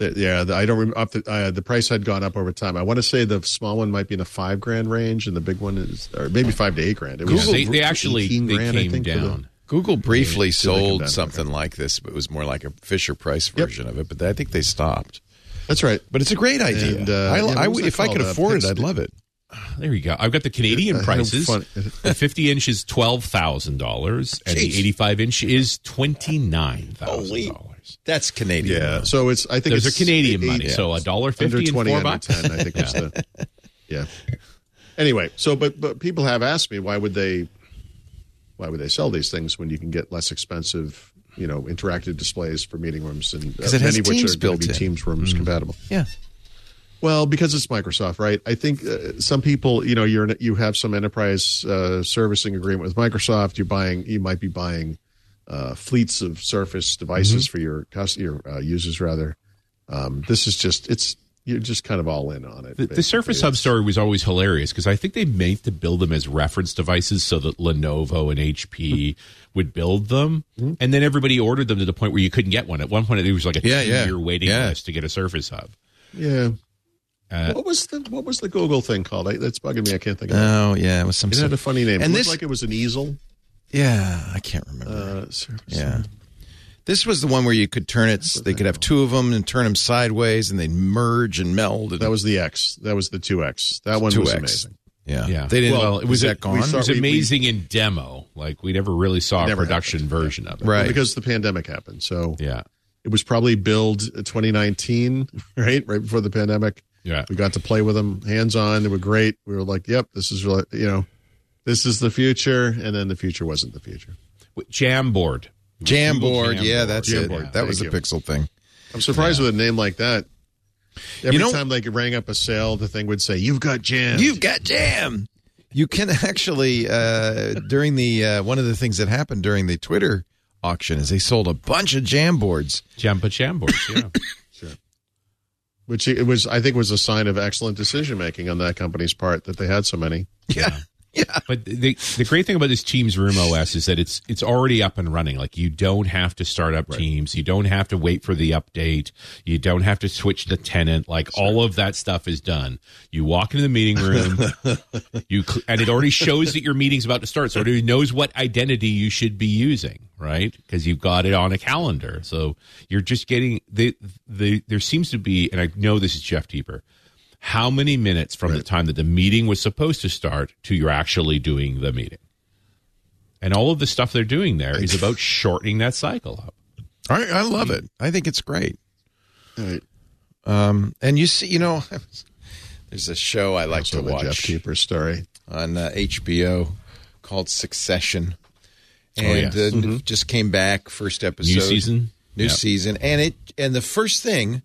yeah, 0.00 0.44
the, 0.44 0.54
I 0.54 0.66
don't 0.66 0.78
remember. 0.78 0.98
Up 0.98 1.10
the, 1.12 1.22
uh, 1.30 1.50
the 1.50 1.62
price 1.62 1.88
had 1.88 2.04
gone 2.04 2.22
up 2.22 2.36
over 2.36 2.52
time. 2.52 2.76
I 2.76 2.82
want 2.82 2.98
to 2.98 3.02
say 3.02 3.24
the 3.24 3.42
small 3.42 3.76
one 3.78 3.90
might 3.90 4.08
be 4.08 4.14
in 4.14 4.18
the 4.18 4.24
five 4.24 4.60
grand 4.60 4.90
range, 4.90 5.26
and 5.26 5.36
the 5.36 5.40
big 5.40 5.58
one 5.60 5.78
is, 5.78 6.08
or 6.16 6.28
maybe 6.28 6.50
five 6.50 6.76
to 6.76 6.82
eight 6.82 6.96
grand. 6.98 7.20
It 7.20 7.28
Yeah, 7.28 7.34
was 7.34 7.50
they, 7.50 7.64
they 7.64 7.82
actually 7.82 8.24
18 8.24 8.46
they 8.46 8.54
grand, 8.54 8.76
came 8.76 8.90
think, 8.90 9.06
for 9.08 9.14
the- 9.14 9.20
down. 9.28 9.48
Google 9.66 9.96
briefly 9.98 10.46
Yeah, 10.48 10.52
so 10.52 10.72
they 10.72 10.78
come 10.80 10.86
sold 10.88 11.00
down. 11.00 11.08
something 11.10 11.46
like 11.48 11.76
this, 11.76 12.00
but 12.00 12.10
it 12.12 12.14
was 12.14 12.30
more 12.30 12.44
like 12.44 12.64
a 12.64 12.70
Fisher 12.80 13.14
Price 13.14 13.48
Yep. 13.54 13.66
version 13.68 13.86
of 13.86 13.98
it. 13.98 14.08
But 14.08 14.22
I 14.22 14.32
think 14.32 14.50
they 14.52 14.62
stopped. 14.62 15.20
That's 15.66 15.82
right. 15.82 16.00
But 16.10 16.22
it's 16.22 16.30
a 16.30 16.36
great 16.36 16.62
idea. 16.62 16.96
And, 16.96 17.10
uh, 17.10 17.12
I, 17.12 17.36
yeah, 17.36 17.42
what 17.44 17.56
I 17.58 17.68
was 17.68 17.74
would- 17.76 17.84
that 17.84 17.88
if 17.88 18.00
I 18.00 18.08
could? 18.08 18.22
Uh, 18.22 18.28
afford 18.28 18.64
it, 18.64 18.64
I'd 18.64 18.78
love 18.78 18.98
it. 18.98 19.12
There 19.78 19.92
you 19.92 20.00
go. 20.00 20.16
I've 20.18 20.32
got 20.32 20.42
the 20.42 20.50
Canadian 20.50 20.96
I 20.96 21.02
prices. 21.04 21.46
the 22.02 22.14
50 22.14 22.50
inch 22.50 22.68
is 22.68 22.84
twelve 22.84 23.24
thousand 23.24 23.78
dollars, 23.78 24.40
and 24.46 24.56
the 24.58 24.78
85 24.78 25.20
inch 25.20 25.42
is 25.42 25.78
twenty 25.78 26.38
nine 26.38 26.92
thousand 26.94 27.48
dollars. 27.48 27.67
That's 28.04 28.30
Canadian. 28.30 28.80
Yeah. 28.82 29.02
So 29.02 29.28
it's. 29.28 29.46
I 29.48 29.60
think 29.60 29.74
Those 29.74 29.86
are 29.86 29.88
it's 29.88 29.98
Canadian 29.98 30.42
eight- 30.42 30.46
money, 30.46 30.68
so 30.68 30.92
a 30.94 31.00
dollar 31.00 31.28
under 31.28 31.32
fifty 31.38 31.58
and 31.58 31.68
twenty, 31.68 31.90
four 31.90 31.98
under 31.98 32.10
bucks. 32.10 32.26
ten. 32.26 32.50
I 32.52 32.62
think 32.64 32.76
was 32.76 32.92
the. 32.92 33.24
Yeah. 33.88 34.04
Anyway, 34.98 35.30
so 35.36 35.56
but 35.56 35.80
but 35.80 35.98
people 36.00 36.24
have 36.24 36.42
asked 36.42 36.70
me 36.70 36.78
why 36.78 36.96
would 36.98 37.14
they, 37.14 37.48
why 38.56 38.68
would 38.68 38.80
they 38.80 38.88
sell 38.88 39.08
these 39.10 39.30
things 39.30 39.58
when 39.58 39.70
you 39.70 39.78
can 39.78 39.90
get 39.90 40.12
less 40.12 40.30
expensive, 40.30 41.12
you 41.36 41.46
know, 41.46 41.62
interactive 41.62 42.16
displays 42.16 42.64
for 42.64 42.76
meeting 42.78 43.04
rooms 43.04 43.32
and 43.32 43.54
uh, 43.58 43.62
'Cause 43.62 43.74
it 43.74 43.80
has 43.80 43.94
many 43.94 44.00
of 44.00 44.06
which 44.08 44.18
Teams 44.18 44.34
are 44.34 44.38
going 44.38 44.50
built 44.58 44.60
to 44.62 44.66
be 44.68 44.72
in. 44.74 44.78
Teams 44.78 45.06
rooms 45.06 45.32
compatible. 45.32 45.74
Yeah. 45.88 46.04
Well, 47.00 47.26
because 47.26 47.54
it's 47.54 47.68
Microsoft, 47.68 48.18
right? 48.18 48.40
I 48.44 48.56
think 48.56 48.84
uh, 48.84 49.20
some 49.20 49.40
people, 49.40 49.86
you 49.86 49.94
know, 49.94 50.02
you're 50.04 50.28
you 50.40 50.56
have 50.56 50.76
some 50.76 50.94
enterprise 50.94 51.64
uh, 51.64 52.02
servicing 52.02 52.56
agreement 52.56 52.82
with 52.82 52.96
Microsoft. 52.96 53.56
You're 53.56 53.66
buying, 53.66 54.04
you 54.04 54.18
might 54.18 54.40
be 54.40 54.48
buying 54.48 54.98
uh, 55.48 55.74
fleets 55.74 56.20
of 56.22 56.40
Surface 56.42 56.96
devices 56.96 57.46
for 57.46 57.58
your 57.58 57.84
cus- 57.90 58.16
your 58.16 58.40
uh, 58.46 58.58
users. 58.58 59.00
Rather, 59.00 59.36
um, 59.88 60.22
this 60.28 60.46
is 60.46 60.56
just 60.56 60.88
it's 60.90 61.16
you're 61.44 61.58
just 61.60 61.82
kind 61.82 61.98
of 61.98 62.06
all 62.06 62.30
in 62.30 62.44
on 62.44 62.66
it. 62.66 62.76
The, 62.76 62.86
the. 62.88 63.02
Surface 63.02 63.40
Hub 63.40 63.56
story 63.56 63.80
was 63.80 63.96
always 63.96 64.22
hilarious 64.22 64.70
because 64.70 64.86
I 64.86 64.96
think 64.96 65.14
they 65.14 65.24
made 65.24 65.62
to 65.64 65.72
build 65.72 66.00
them 66.00 66.12
as 66.12 66.28
reference 66.28 66.74
devices 66.74 67.24
so 67.24 67.38
that 67.38 67.56
Lenovo 67.56 68.30
and 68.30 68.38
HP 68.38 69.16
would 69.54 69.72
build 69.72 70.08
them, 70.08 70.44
Mm-hmm. 70.60 70.74
and 70.78 70.92
then 70.92 71.02
everybody 71.02 71.40
ordered 71.40 71.68
them 71.68 71.78
to 71.78 71.86
the 71.86 71.94
point 71.94 72.12
where 72.12 72.20
you 72.20 72.28
couldn't 72.30 72.50
get 72.50 72.66
one. 72.68 72.82
At 72.82 72.90
one 72.90 73.06
point, 73.06 73.20
it 73.26 73.32
was 73.32 73.46
like 73.46 73.56
a 73.56 73.60
Yeah, 73.66 73.80
yeah. 73.80 74.04
two-year 74.04 74.18
waiting 74.18 74.50
Yeah. 74.50 74.68
list 74.68 74.84
to 74.86 74.92
get 74.92 75.04
a 75.04 75.08
Surface 75.08 75.48
Hub. 75.48 75.70
Yeah. 76.12 76.50
Uh, 77.30 77.52
what 77.54 77.64
was 77.64 77.86
the 77.88 78.00
what 78.10 78.24
was 78.24 78.38
the 78.40 78.48
Google 78.48 78.80
thing 78.82 79.04
called? 79.04 79.28
I, 79.28 79.36
that's 79.38 79.58
bugging 79.58 79.86
me. 79.86 79.94
I 79.94 79.98
can't 79.98 80.18
think 80.18 80.30
of 80.30 80.36
it. 80.36 80.40
Oh, 80.40 80.74
yeah. 80.74 81.02
It 81.02 81.06
was 81.06 81.16
some 81.16 81.30
It 81.32 81.38
had 81.38 81.52
a 81.52 81.56
funny 81.58 81.84
name. 81.84 81.96
And 82.02 82.04
it 82.04 82.08
looked 82.08 82.18
this, 82.20 82.28
like 82.28 82.42
it 82.42 82.48
was 82.48 82.62
an 82.62 82.72
easel. 82.72 83.16
Yeah, 83.70 84.20
I 84.34 84.40
can't 84.40 84.66
remember. 84.66 85.26
Uh, 85.26 85.30
Surface 85.30 85.60
yeah. 85.68 86.02
This 86.84 87.04
was 87.04 87.20
the 87.20 87.26
one 87.26 87.44
where 87.44 87.52
you 87.54 87.68
could 87.68 87.86
turn 87.86 88.08
it, 88.08 88.24
they 88.44 88.54
could 88.54 88.64
have 88.64 88.80
two 88.80 89.02
of 89.02 89.10
them 89.10 89.34
and 89.34 89.46
turn 89.46 89.64
them 89.64 89.74
sideways 89.74 90.50
and 90.50 90.58
they'd 90.58 90.70
merge 90.70 91.38
and 91.38 91.54
meld. 91.54 91.92
And, 91.92 92.00
That 92.00 92.08
was 92.10 92.22
the 92.22 92.38
X. 92.38 92.76
That 92.76 92.94
was 92.96 93.10
the 93.10 93.18
two 93.18 93.44
X. 93.44 93.80
That 93.84 93.96
one 94.00 94.04
was 94.04 94.14
2X. 94.14 94.36
amazing. 94.38 94.74
yeah. 95.04 95.26
Yeah. 95.26 95.46
They 95.48 95.60
didn't, 95.60 95.78
Well, 95.78 95.98
it 95.98 96.06
was 96.08 96.20
is 96.20 96.24
a- 96.24 96.26
that 96.28 96.40
gone? 96.40 96.54
we 96.54 96.60
It 96.60 96.62
saw- 96.64 96.78
was 96.78 96.88
we- 96.88 96.94
we- 96.94 96.98
amazing 97.00 97.42
in 97.44 97.66
demo. 97.68 98.24
Like 98.34 98.62
we 98.62 98.72
never 98.72 98.94
really 98.96 99.20
saw 99.20 99.46
a 99.46 99.54
production 99.54 99.98
happened. 100.00 100.10
version 100.10 100.46
of 100.48 100.62
it. 100.62 100.64
Right. 100.66 100.88
because 100.88 101.14
the 101.14 101.20
pandemic 101.20 101.66
happened. 101.66 102.02
So 102.02 102.36
Yeah. 102.40 102.62
it 103.04 103.10
was 103.10 103.22
probably 103.22 103.54
build 103.54 104.00
2019, 104.24 105.28
right? 105.58 105.84
Right 105.86 106.00
before 106.00 106.22
the 106.22 106.30
pandemic. 106.30 106.82
Yeah. 107.04 107.26
We 107.28 107.36
got 107.36 107.52
to 107.52 107.60
play 107.60 107.82
with 107.82 107.96
them 107.96 108.22
hands 108.22 108.56
on. 108.56 108.82
They 108.82 108.88
were 108.88 108.96
great. 108.98 109.36
We 109.46 109.54
were 109.54 109.62
like, 109.62 109.88
yep, 109.88 110.08
this 110.14 110.32
is 110.32 110.44
really, 110.46 110.64
you 110.72 110.86
know, 110.86 111.06
this 111.68 111.84
is 111.84 112.00
the 112.00 112.10
future. 112.10 112.68
And 112.68 112.94
then 112.94 113.08
the 113.08 113.16
future 113.16 113.44
wasn't 113.44 113.74
the 113.74 113.80
future. 113.80 114.16
Jamboard. 114.70 115.48
Jamboard. 115.84 116.50
Google 116.52 116.64
Yeah, 116.64 116.86
that's 116.86 117.12
it. 117.12 117.30
Jamboard. 117.30 117.52
That 117.52 117.66
was 117.66 117.78
the 117.78 117.90
Thank 117.90 118.04
Pixel 118.04 118.24
thing. 118.24 118.48
I'm 118.94 119.02
surprised 119.02 119.38
with 119.38 119.50
a 119.50 119.56
name 119.56 119.76
like 119.76 119.96
that. 119.96 120.24
Every 121.22 121.36
know- 121.38 121.52
time 121.52 121.68
like 121.68 121.84
it 121.84 121.90
rang 121.90 122.14
up 122.14 122.30
a 122.30 122.34
sale, 122.34 122.76
the 122.76 122.88
thing 122.88 123.06
would 123.06 123.20
say, 123.20 123.36
you've 123.36 123.60
got 123.60 123.82
jam. 123.82 124.18
You've 124.18 124.40
got 124.40 124.62
jam. 124.62 125.26
You 125.70 125.86
can 125.86 126.08
actually 126.24 126.88
uh, 126.88 127.54
during 127.68 127.96
the 127.96 128.24
uh, 128.24 128.42
one 128.42 128.58
of 128.58 128.64
the 128.64 128.74
things 128.74 128.96
that 128.96 129.08
happened 129.08 129.42
during 129.42 129.66
the 129.66 129.76
Twitter 129.76 130.24
auction 130.64 130.98
is 130.98 131.10
they 131.10 131.18
sold 131.18 131.46
a 131.46 131.54
bunch 131.54 131.94
of 131.94 132.02
jam 132.02 132.38
boards. 132.38 132.82
Jampa 132.96 133.28
Jamboards. 133.28 133.94
Yeah. 133.94 134.08
Sure. 134.50 134.70
Which 135.86 136.08
it 136.08 136.24
was, 136.24 136.48
I 136.48 136.60
think 136.60 136.74
was 136.74 136.90
a 136.90 136.98
sign 136.98 137.28
of 137.28 137.38
excellent 137.38 137.76
decision 137.76 138.18
making 138.18 138.48
on 138.48 138.58
that 138.58 138.74
company's 138.74 139.14
part 139.14 139.44
that 139.44 139.56
they 139.56 139.68
had 139.68 139.86
so 139.86 139.96
many. 139.96 140.26
Yeah. 140.48 140.62
Yeah. 140.70 140.78
But 141.46 141.64
the 141.64 141.96
the 142.16 142.24
great 142.24 142.46
thing 142.46 142.56
about 142.56 142.68
this 142.68 142.82
Teams 142.82 143.16
Room 143.18 143.36
OS 143.38 143.74
is 143.74 143.86
that 143.86 143.98
it's 143.98 144.20
it's 144.28 144.42
already 144.42 144.82
up 144.82 144.98
and 144.98 145.12
running. 145.12 145.36
Like 145.38 145.56
you 145.56 145.70
don't 145.70 146.06
have 146.06 146.34
to 146.36 146.44
start 146.44 146.74
up 146.74 146.90
Teams, 146.90 147.34
you 147.34 147.42
don't 147.42 147.64
have 147.64 147.88
to 147.88 147.96
wait 147.98 148.22
for 148.22 148.34
the 148.34 148.52
update, 148.52 149.10
you 149.44 149.58
don't 149.58 149.82
have 149.82 149.98
to 150.00 150.08
switch 150.08 150.46
the 150.46 150.56
tenant. 150.56 151.08
Like 151.08 151.30
all 151.36 151.62
of 151.64 151.76
that 151.76 151.96
stuff 151.96 152.28
is 152.28 152.40
done. 152.40 152.78
You 153.10 153.24
walk 153.24 153.54
into 153.54 153.62
the 153.62 153.68
meeting 153.68 153.96
room, 153.96 154.38
you 155.28 155.42
cl- 155.42 155.62
and 155.66 155.80
it 155.80 155.88
already 155.88 156.10
shows 156.10 156.52
that 156.52 156.62
your 156.62 156.74
meeting's 156.74 157.04
about 157.04 157.20
to 157.22 157.26
start, 157.26 157.52
so 157.52 157.60
it 157.60 157.66
already 157.66 157.82
knows 157.82 158.12
what 158.12 158.34
identity 158.36 158.88
you 158.88 159.10
should 159.10 159.38
be 159.38 159.46
using, 159.46 160.00
right? 160.18 160.54
Because 160.56 160.86
you've 160.86 161.00
got 161.00 161.24
it 161.26 161.32
on 161.34 161.52
a 161.52 161.58
calendar. 161.58 162.20
So 162.22 162.56
you're 162.88 163.00
just 163.00 163.26
getting 163.26 163.60
the 163.70 163.96
the 164.26 164.62
there 164.68 164.80
seems 164.80 165.10
to 165.10 165.18
be, 165.18 165.50
and 165.50 165.60
I 165.60 165.70
know 165.74 165.98
this 165.98 166.14
is 166.14 166.22
Jeff 166.22 166.46
Teper 166.46 166.82
how 167.40 167.70
many 167.70 167.96
minutes 167.96 168.34
from 168.34 168.52
the 168.52 168.62
time 168.62 168.86
that 168.86 168.96
the 168.96 169.04
meeting 169.04 169.46
was 169.46 169.60
supposed 169.60 170.00
to 170.02 170.08
start 170.08 170.52
to 170.64 170.74
you're 170.74 170.90
actually 170.90 171.38
doing 171.38 171.80
the 171.80 171.92
meeting? 171.92 172.18
And 173.40 173.54
all 173.54 173.70
of 173.70 173.78
the 173.78 173.86
stuff 173.86 174.12
they're 174.12 174.24
doing 174.24 174.58
there 174.58 174.76
is 174.82 174.94
about 174.94 175.18
shortening 175.18 175.78
that 175.78 175.94
cycle 175.94 176.42
up. 176.44 176.54
I, 177.08 177.24
I 177.26 177.42
love 177.42 177.70
it. 177.70 177.88
I 178.00 178.10
think 178.10 178.26
it's 178.26 178.40
great. 178.42 178.78
All 179.56 179.64
right. 179.64 179.82
Um, 180.44 180.94
and 181.00 181.18
you 181.18 181.26
see, 181.26 181.46
you 181.46 181.58
know, 181.58 181.82
there's 182.90 183.08
a 183.08 183.14
show 183.14 183.54
I 183.54 183.66
like 183.66 183.84
to 183.84 184.02
the 184.02 184.10
Jeff 184.12 184.24
watch 184.24 184.42
Keeper 184.42 184.74
story. 184.74 185.24
on 185.48 185.76
uh, 185.76 185.90
HBO 185.94 186.72
called 187.22 187.48
Succession, 187.48 188.34
Oh, 189.20 189.22
and 189.24 189.52
yes. 189.54 189.74
uh, 189.74 189.98
just 190.04 190.28
came 190.28 190.50
back 190.50 190.88
first 190.88 191.24
episode, 191.24 191.54
New 191.54 191.60
season? 191.60 192.10
new 192.36 192.44
Yep. 192.44 192.52
season, 192.52 192.96
and 192.98 193.20
it 193.20 193.34
and 193.58 193.74
the 193.74 193.80
first 193.82 194.22
thing 194.22 194.62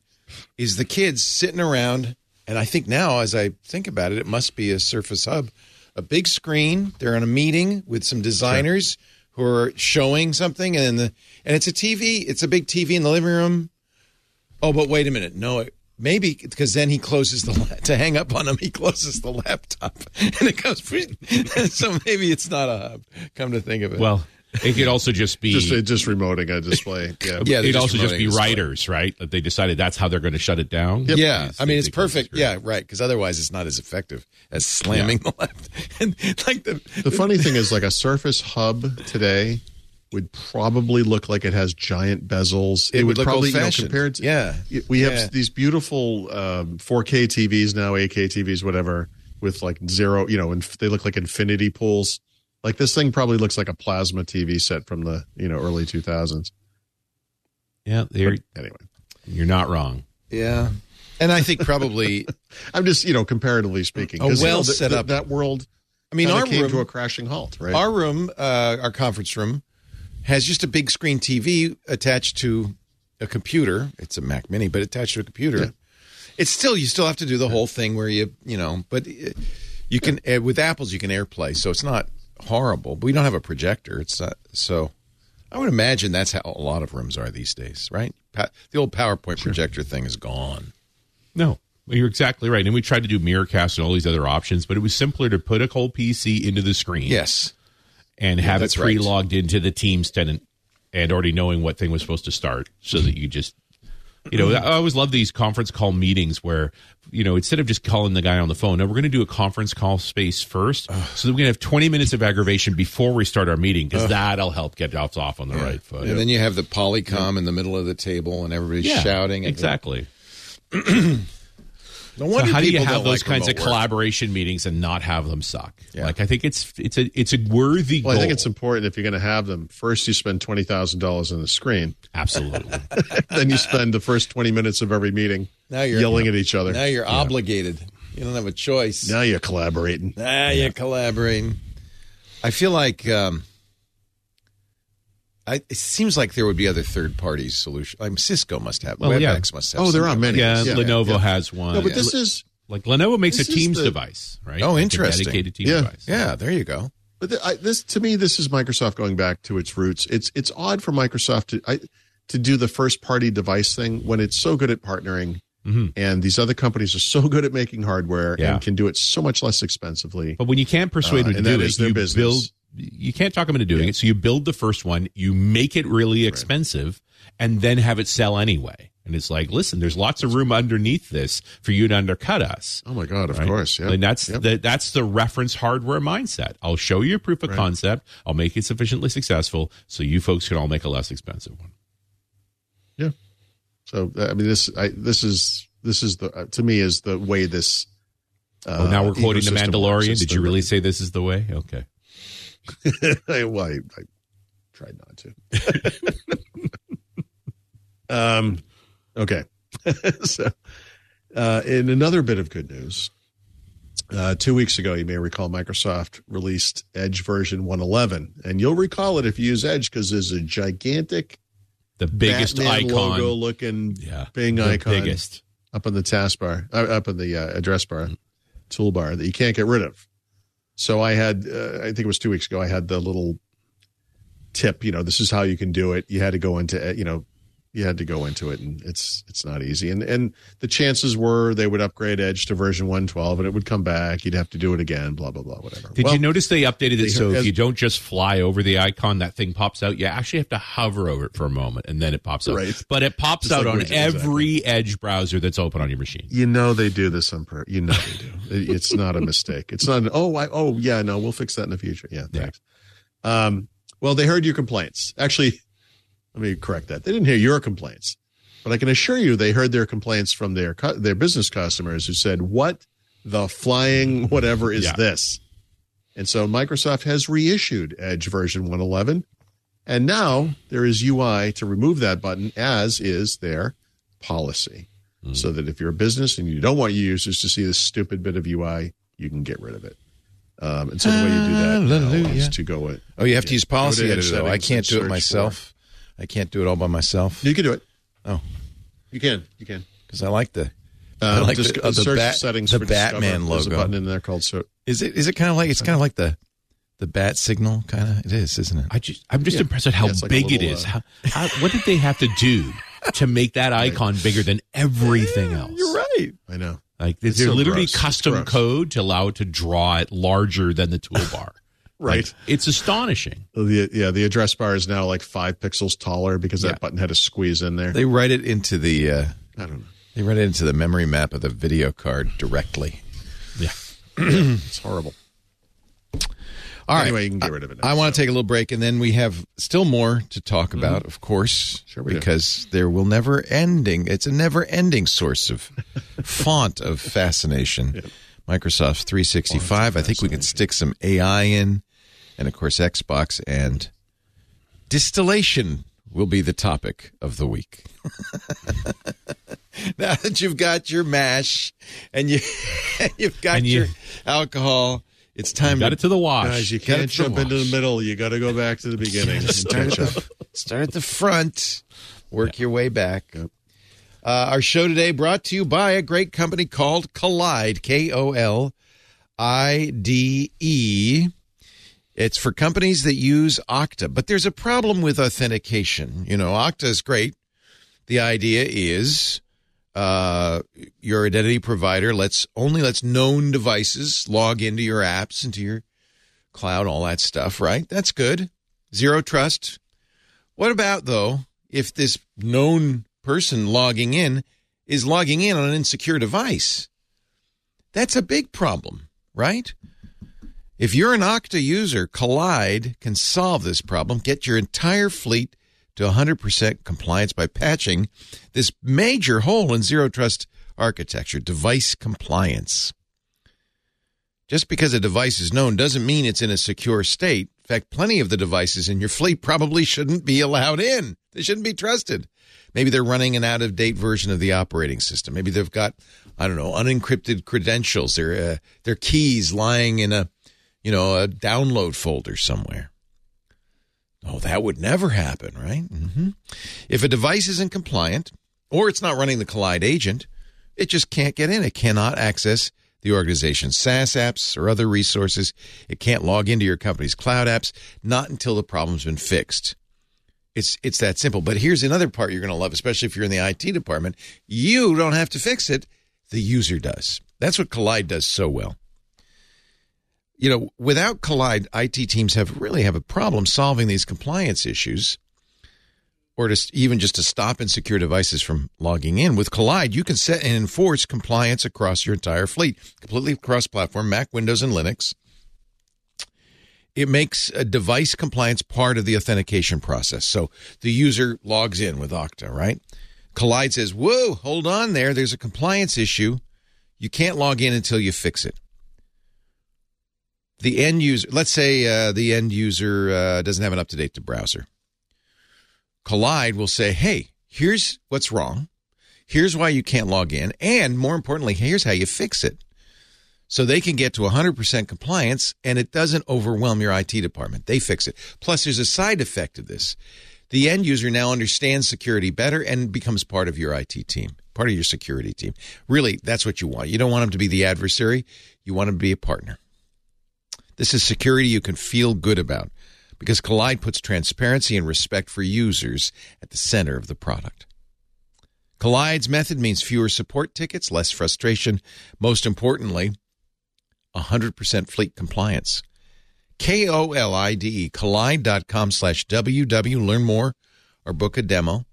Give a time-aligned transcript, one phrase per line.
[0.60, 2.16] is the kids sitting around,
[2.48, 5.50] and I think now as I think about it, it must be a Surface Hub,
[5.96, 6.94] a big screen.
[7.00, 8.98] They're on a meeting with some designers
[9.32, 11.14] who are showing something, and the
[11.46, 12.24] and it's a TV.
[12.28, 13.70] It's a big TV in the living room.
[14.62, 15.36] Oh, but wait a minute.
[15.36, 18.58] No, it, maybe because then he closes the la- to hang up on him.
[18.58, 20.84] He closes the laptop, and it goes.
[21.74, 23.04] so maybe it's not a hub.
[23.36, 24.00] Come to think of it.
[24.00, 24.26] Well,
[24.64, 25.52] it could also just be.
[25.54, 27.16] Just just remoting a display.
[27.26, 27.42] Yeah.
[27.46, 29.18] Yeah, it'd also just be writers, right?
[29.20, 31.06] That they decided that's how they're going to shut it down.
[31.08, 32.30] yeah, I mean it's perfect.
[32.36, 32.82] Yeah, right.
[32.84, 35.70] Because otherwise, it's not as effective as slamming the left.
[36.02, 36.16] And
[36.48, 39.62] like the The funny thing is, like a Surface Hub today
[40.12, 42.94] would probably look like it has giant bezels.
[42.94, 43.88] It would look probably, you know, old-fashioned.
[43.90, 44.56] compared to Yeah.
[44.88, 45.28] We have Yeah.
[45.32, 49.10] these beautiful um, 4K TVs now, 8K TVs, whatever,
[49.42, 50.28] with like zero.
[50.28, 52.20] You know, and they look like infinity pools.
[52.64, 55.86] Like this thing probably looks like a plasma TV set from the you know early
[55.86, 56.52] 2000s.
[57.86, 58.78] Yeah, they're, Anyway,
[59.26, 60.04] you're not wrong.
[60.30, 60.70] yeah,
[61.20, 62.26] and I think probably.
[62.74, 65.28] I'm just you know comparatively speaking, A 'cause, you know, well set th- up- that
[65.28, 65.68] world.
[66.12, 67.74] I mean, our came room, to a crashing halt, right?
[67.74, 69.64] our room, uh, our conference room,
[70.24, 72.76] has just a big screen TV attached to
[73.20, 73.90] a computer.
[73.98, 75.74] It's a Mac Mini, but attached to a computer.
[76.38, 79.08] It's still you still have to do the whole thing where you you know, but
[79.08, 79.32] uh,
[79.90, 82.08] you can uh, with Apple's you can AirPlay, so it's not
[82.46, 82.96] horrible.
[82.96, 84.00] But we don't have a projector.
[84.00, 84.92] It's not so.
[85.52, 88.14] I would imagine that's how a lot of rooms are these days, right?
[88.32, 90.74] Pa- the old PowerPoint projector thing is gone.
[91.36, 92.66] No, you're exactly right.
[92.66, 95.30] And we tried to do Miracast and all these other options, but it was simpler
[95.30, 97.04] to put a whole PC into the screen.
[97.04, 97.54] Yes.
[98.18, 100.48] and have it pre-logged into the Teams tenant
[100.92, 103.56] and already knowing what thing was supposed to start, so that you just,
[104.32, 106.72] you know, I always love these conference call meetings where,
[107.12, 109.10] you know, instead of just calling the guy on the phone, no, we're going to
[109.10, 112.74] do a conference call space first, so that we can have twenty minutes of aggravation
[112.76, 116.08] before we start our meeting, because that'll help get us off on the right foot.
[116.08, 119.02] And then you have the polycom in the middle of the table, and everybody's Yeah,
[119.02, 119.44] shouting.
[119.44, 120.08] Exactly.
[122.18, 123.64] No So how do you have those like kinds of remote work.
[123.68, 125.74] collaboration meetings and not have them suck?
[125.94, 126.06] Yeah.
[126.06, 128.96] Like I think it's it's a it's a worthy well, I think it's important if
[128.98, 129.68] you're going to have them.
[129.70, 131.96] First, you spend twenty thousand dollars on the screen.
[132.14, 132.72] absolutely.
[133.30, 136.54] then you spend the first 20 minutes of every meeting Now you're- yelling at each
[136.56, 136.72] other.
[136.74, 137.80] Now you're obligated.
[138.16, 139.10] You don't have a choice.
[139.10, 140.14] Now you're collaborating.
[140.16, 141.56] Now you're collaborating.
[142.44, 143.42] I feel like um,
[145.46, 148.00] I, it seems like there would be other third party solutions.
[148.00, 149.00] Like Cisco must have.
[149.00, 149.40] Well, WebEx yeah.
[149.54, 149.82] must have.
[149.82, 150.40] Oh, there are many.
[150.40, 151.18] yeah, Yeah, Lenovo yeah.
[151.20, 151.74] has one.
[151.74, 154.62] No, but this is, Like Lenovo makes a Teams the- device, right?
[154.62, 155.26] Oh, Like a interesting.
[155.26, 155.82] dedicated Teams Yeah.
[155.82, 156.06] device.
[156.08, 156.92] Yeah, there you go.
[157.20, 160.06] but the, I, this to me, this is Microsoft going back to its roots.
[160.08, 161.80] It's it's odd for Microsoft to I,
[162.30, 165.92] to do the first party device thing when it's so good at partnering, Mhm.
[165.98, 168.54] and these other companies are so good at making hardware Yeah.
[168.54, 170.36] and can do it so much less expensively.
[170.38, 171.94] But when you can't persuade Uh, them to and do that it, is their you
[171.94, 172.16] business.
[172.16, 172.44] build.
[172.76, 175.76] You can't talk them into doing it, so you build the first one, you make
[175.76, 177.02] it really expensive,
[177.40, 178.90] and then have it sell anyway.
[179.06, 182.82] And it's like, listen, there's lots of room underneath this for you to undercut us.
[182.86, 183.30] Oh my god!
[183.30, 183.92] Of course, yeah.
[183.92, 184.42] And that's Yep.
[184.42, 186.54] the that's the reference hardware mindset.
[186.62, 188.08] I'll show you a proof of concept.
[188.26, 191.74] I'll make it sufficiently successful so you folks can all make a less expensive one.
[192.98, 193.10] Yeah.
[193.86, 197.20] So I mean, this I, this is this is the uh, to me is the
[197.20, 197.86] way this.
[198.66, 199.52] Uh, oh, now we're quoting the.
[199.52, 200.18] Mandalorian.
[200.18, 201.46] Did you really say this is the way?
[201.52, 201.84] Okay.
[203.28, 204.04] well, I, I
[204.74, 205.34] tried not to.
[208.10, 208.60] um,
[209.16, 209.44] okay.
[210.24, 210.52] so,
[211.36, 213.10] uh, in another bit of good news,
[214.12, 219.18] uh, two weeks ago, you may recall Microsoft released Edge version 111, and you'll recall
[219.18, 221.40] it if you use Edge because there's a gigantic
[221.98, 222.92] The biggest Batman icon.
[222.92, 224.28] logo looking yeah.
[224.34, 225.44] Bing icon biggest.
[225.74, 228.10] up on the taskbar, uh, up on the uh, address bar,
[228.70, 230.08] toolbar that you can't get rid of.
[230.76, 233.38] So I had, uh, I think it was two weeks ago, I had the little
[234.54, 234.84] tip.
[234.84, 236.06] You know, this is how you can do it.
[236.08, 237.26] You had to go into, uh, you know,
[237.74, 239.90] you had to go into it, and it's it's not easy.
[239.90, 243.66] And and the chances were they would upgrade Edge to version 112, and it would
[243.66, 244.24] come back.
[244.24, 245.16] You'd have to do it again.
[245.16, 245.56] Blah blah blah.
[245.58, 245.90] Whatever.
[245.94, 248.78] Did Well, you notice they updated it so if you don't just fly over the
[248.80, 249.98] icon, that thing pops out?
[249.98, 252.56] You actually have to hover over it for a moment and then it pops out.
[252.56, 252.84] Right.
[252.88, 256.28] But it pops Just out like on every Edge browser that's open on your machine.
[256.30, 257.74] You know they do this on purpose.
[257.74, 258.32] You know they do.
[258.56, 259.72] It- it's not a mistake.
[259.74, 259.98] It's not.
[260.04, 262.08] An, oh, I, oh yeah, no, we'll fix that in the future.
[262.12, 262.42] Yeah, Yeah.
[262.42, 262.62] thanks.
[263.24, 263.68] Um,
[264.02, 265.14] well, they heard your complaints.
[265.18, 265.62] Actually,
[266.36, 267.04] let me correct that.
[267.04, 268.16] They didn't hear your complaints,
[268.64, 272.14] but I can assure you they heard their complaints from their their business customers who
[272.14, 272.86] said, "What
[273.26, 274.94] the flying whatever is Yeah.
[274.96, 275.40] this?"
[276.16, 279.26] And so Microsoft has reissued Edge version 111.
[279.86, 283.76] And now there is UI to remove that button, as is their
[284.22, 284.88] policy.
[285.32, 287.78] So that if you're a business and you don't want your users to see this
[287.78, 289.96] stupid bit of UI, you can get rid of it.
[290.62, 291.56] Um, and so the way you do
[292.26, 293.02] that is to go it.
[293.18, 294.48] Oh, you have to use policy editor though.
[294.48, 295.74] I can't do it myself.
[296.20, 297.82] I can't do it all by myself You can do it.
[298.26, 298.40] Oh.
[299.12, 299.44] you can.
[299.58, 299.86] You can.
[300.08, 300.72] because I like the.
[301.22, 303.22] I Um, like just the, uh, the search bat- settings the for Discover.
[303.22, 303.76] Batman There's a logo.
[303.82, 304.64] button in there called so.
[304.86, 305.16] Is it?
[305.16, 305.70] Is it kind of like?
[305.70, 306.38] It's kind of like the,
[307.00, 307.84] the bat signal.
[307.88, 308.20] Kind of.
[308.26, 308.86] It is, isn't it?
[308.92, 310.84] I just, I'm just impressed at how Yeah, it's like big little, is.
[310.86, 312.72] uh, How, how, what did they have to do
[313.14, 315.72] to make that icon bigger than everything else?
[315.76, 316.34] You're right.
[316.50, 316.80] I know.
[317.00, 317.96] Like, is It's there so literally gross.
[317.96, 321.50] Custom code to allow it to draw it larger than the toolbar?
[322.04, 322.26] Right.
[322.26, 323.46] Like, it's astonishing.
[323.54, 327.10] The yeah, the address bar is now like five pixels taller because that button had
[327.10, 327.92] to squeeze in there.
[327.94, 329.10] They write it into the.
[329.10, 329.26] Uh,
[329.58, 329.86] I don't know.
[330.16, 333.02] they write it into the memory map of the video card directly.
[333.58, 333.70] Yeah.
[334.18, 335.14] It's horrible.
[336.86, 337.04] All right.
[337.04, 338.74] Anyway, you can get rid of it now, I want to take a little break,
[338.74, 341.88] and then we have still more to talk about, of course, Mm-hmm.
[341.88, 342.20] Sure we do.
[342.20, 344.08] because there will never ending.
[344.08, 345.62] It's a never ending source of
[346.24, 348.02] font of fascination.
[348.50, 349.96] Microsoft 365.
[349.96, 351.82] I think we can stick some AI in,
[352.38, 353.90] and of course Xbox and
[354.90, 357.86] distillation will be the topic of the week.
[359.98, 361.74] now that you've got your mash
[362.14, 362.40] and you
[363.18, 363.88] you've got And you- your
[364.26, 365.04] alcohol,
[365.36, 366.48] it's time Got to it to the wash.
[366.48, 368.02] Guys, you can't it to jump into the middle.
[368.04, 369.42] You got to go back to the beginning.
[369.48, 371.82] start at, the, start at the front,
[372.30, 373.36] work your way back.
[373.36, 373.48] Uh,
[374.26, 378.74] our show today brought to you by a great company called Kolide, K O L
[379.40, 381.30] I D E.
[382.16, 386.26] It's for companies that use Okta, but there's a problem with authentication.
[386.28, 387.36] You know, Okta is great.
[388.06, 389.42] The idea is
[389.96, 390.62] uh,
[391.00, 395.84] your identity provider lets only lets known devices log into your apps, into your
[396.52, 397.88] cloud, all that stuff, right?
[397.90, 398.50] That's good.
[398.94, 399.80] Zero trust.
[400.56, 404.44] What about, though, if this known person logging in
[404.86, 406.90] is logging in on an insecure device?
[407.94, 409.74] That's a big problem, right?
[410.78, 414.18] If you're an Okta user, Kolide can solve this problem.
[414.18, 415.56] Get your entire fleet
[415.96, 418.10] to 100% compliance by patching
[418.54, 420.48] this major hole in zero trust
[420.78, 422.92] architecture device compliance.
[424.48, 427.50] Just because a device is known doesn't mean it's in a secure state.
[427.64, 431.18] In fact, plenty of the devices in your fleet probably shouldn't be allowed in.
[431.32, 432.28] They shouldn't be trusted.
[432.74, 435.34] Maybe they're running an out of date version of the operating system.
[435.34, 435.94] Maybe they've got,
[436.38, 438.16] I don't know, unencrypted credentials.
[438.16, 440.30] Their uh, their keys lying in a,
[440.84, 442.92] you know, a download folder somewhere.
[444.26, 445.84] Oh, that would never happen, right?
[445.84, 446.30] hmm
[446.90, 448.32] If a device isn't compliant
[448.70, 450.28] or it's not running the Kolide agent,
[450.76, 451.64] it just can't get in.
[451.64, 455.54] It cannot access the organization's SaaS apps or other resources.
[455.90, 459.76] It can't log into your company's cloud apps, not until the problem's been fixed.
[460.56, 461.42] It's it's that simple.
[461.42, 464.16] But here's another part you're going to love, especially if you're in the IT department.
[464.48, 465.88] You don't have to fix it;
[466.30, 467.22] the user does.
[467.40, 468.78] That's what Kolide does so well.
[470.44, 475.18] You know, without Kolide, IT teams have really have a problem solving these compliance issues,
[476.36, 479.38] or just even just to stop insecure devices from logging in.
[479.38, 484.34] With Kolide, you can set and enforce compliance across your entire fleet, completely cross-platform, Mac,
[484.34, 485.14] Windows, and Linux
[486.94, 490.26] it makes a device compliance part of the authentication process.
[490.26, 490.52] So
[490.82, 492.80] the user logs in with Okta, right?
[493.34, 495.14] Kolide says, Whoa, hold on there.
[495.14, 496.38] There's a compliance issue.
[497.00, 498.60] You can't log in until you fix it.
[500.64, 503.98] The end user, let's say uh, the end user uh, doesn't have an up to
[503.98, 504.66] date browser.
[506.06, 508.70] Kolide will say, Hey, here's what's wrong.
[509.26, 510.54] Here's why you can't log in.
[510.62, 512.64] And more importantly, here's how you fix it
[513.50, 517.66] so they can get to 100% compliance and it doesn't overwhelm your IT department.
[517.66, 518.16] They fix it.
[518.40, 519.98] Plus, there's a side effect of this.
[520.50, 524.70] The end user now understands security better and becomes part of your IT team, part
[524.70, 525.56] of your security team.
[525.90, 526.88] Really, that's what you want.
[526.88, 528.26] You don't want them to be the adversary,
[528.64, 529.60] you want them to be a partner.
[530.76, 532.70] This is security you can feel good about
[533.20, 537.66] because Kolide puts transparency and respect for users at the center of the product.
[538.80, 541.80] Kolide's method means fewer support tickets, less frustration.
[542.20, 543.14] Most importantly,
[544.16, 545.82] 100% fleet compliance.
[546.60, 550.06] K O L I D E, kolide.com slash WW.
[550.06, 550.54] Learn more
[551.06, 551.86] or book a demo.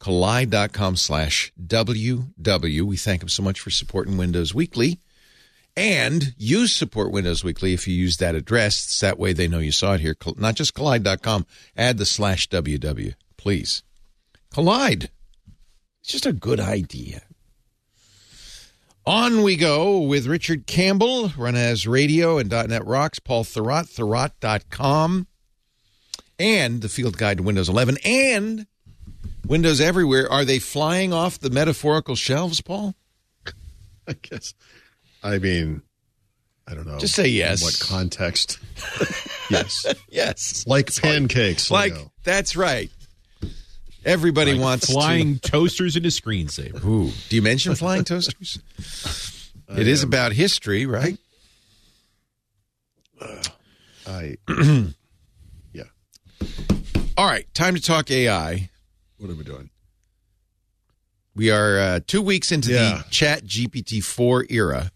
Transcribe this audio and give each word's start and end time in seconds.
Kolide.com 0.00 0.96
slash 0.96 1.52
WW. 1.62 2.82
We 2.82 2.96
thank 2.96 3.20
them 3.20 3.28
so 3.28 3.42
much 3.42 3.60
for 3.60 3.70
supporting 3.70 4.16
Windows 4.16 4.54
Weekly. 4.54 5.00
And 5.76 6.34
use 6.38 6.72
Support 6.72 7.10
Windows 7.10 7.42
Weekly 7.42 7.74
if 7.74 7.88
you 7.88 7.94
use 7.94 8.18
that 8.18 8.36
address. 8.36 8.84
It's 8.84 9.00
that 9.00 9.18
way 9.18 9.32
they 9.32 9.48
know 9.48 9.58
you 9.58 9.72
saw 9.72 9.94
it 9.94 10.00
here. 10.00 10.16
Not 10.36 10.54
just 10.54 10.74
kolide.com. 10.74 11.46
Add 11.76 11.98
the 11.98 12.06
slash 12.06 12.48
WW, 12.48 13.14
please. 13.36 13.82
Kolide. 14.52 15.08
It's 16.00 16.12
just 16.12 16.26
a 16.26 16.32
good 16.32 16.60
idea. 16.60 17.22
On 19.06 19.42
we 19.42 19.56
go 19.56 19.98
with 19.98 20.26
Richard 20.26 20.66
Campbell, 20.66 21.28
RunAs 21.30 21.86
Radio 21.86 22.38
and 22.38 22.50
.NET 22.50 22.86
Rocks, 22.86 23.18
Paul 23.18 23.44
Thurrott, 23.44 23.92
Thurrott.com, 23.92 25.26
and 26.38 26.80
the 26.80 26.88
Field 26.88 27.18
Guide 27.18 27.36
to 27.36 27.42
Windows 27.42 27.68
11, 27.68 27.98
and 28.02 28.66
Windows 29.46 29.80
Everywhere. 29.80 30.30
Are 30.30 30.46
they 30.46 30.58
flying 30.58 31.12
off 31.12 31.38
the 31.38 31.50
metaphorical 31.50 32.16
shelves, 32.16 32.62
Paul? 32.62 32.94
I 34.08 34.14
guess. 34.22 34.54
I 35.24 35.38
mean, 35.38 35.82
I 36.68 36.74
don't 36.74 36.86
know. 36.86 36.98
Just 36.98 37.14
say 37.14 37.26
yes. 37.28 37.60
In 37.62 37.66
what 37.66 37.80
context? 37.80 38.58
yes. 39.50 39.86
Yes. 40.10 40.64
Like 40.66 40.94
pancakes. 40.94 41.70
Like, 41.70 41.94
Leo. 41.94 42.12
that's 42.24 42.54
right. 42.56 42.90
Everybody 44.04 44.52
Like 44.52 44.60
wants 44.60 44.92
flying 44.92 45.38
toasters 45.42 45.96
into 45.96 46.10
screensaver. 46.10 46.80
To, 46.80 46.86
ooh, 46.86 47.10
do 47.30 47.36
you 47.36 47.42
mention 47.42 47.74
flying 47.76 48.04
toasters? 48.04 48.58
it 49.70 49.88
is 49.88 50.02
about 50.02 50.32
history, 50.32 50.84
right? 50.86 51.16
I. 54.06 54.36
yeah. 55.72 55.84
All 57.16 57.26
right, 57.26 57.46
time 57.54 57.74
to 57.74 57.80
talk 57.80 58.10
AI. 58.10 58.68
What 59.18 59.30
are 59.30 59.34
we 59.34 59.44
doing? 59.44 59.70
We 61.34 61.50
are 61.50 61.78
uh, 61.78 62.00
two 62.06 62.20
weeks 62.20 62.52
into 62.52 62.72
Yeah. 62.72 62.98
the 62.98 63.04
Chat 63.10 63.44
GPT 63.44 64.04
four 64.04 64.44
era. 64.50 64.90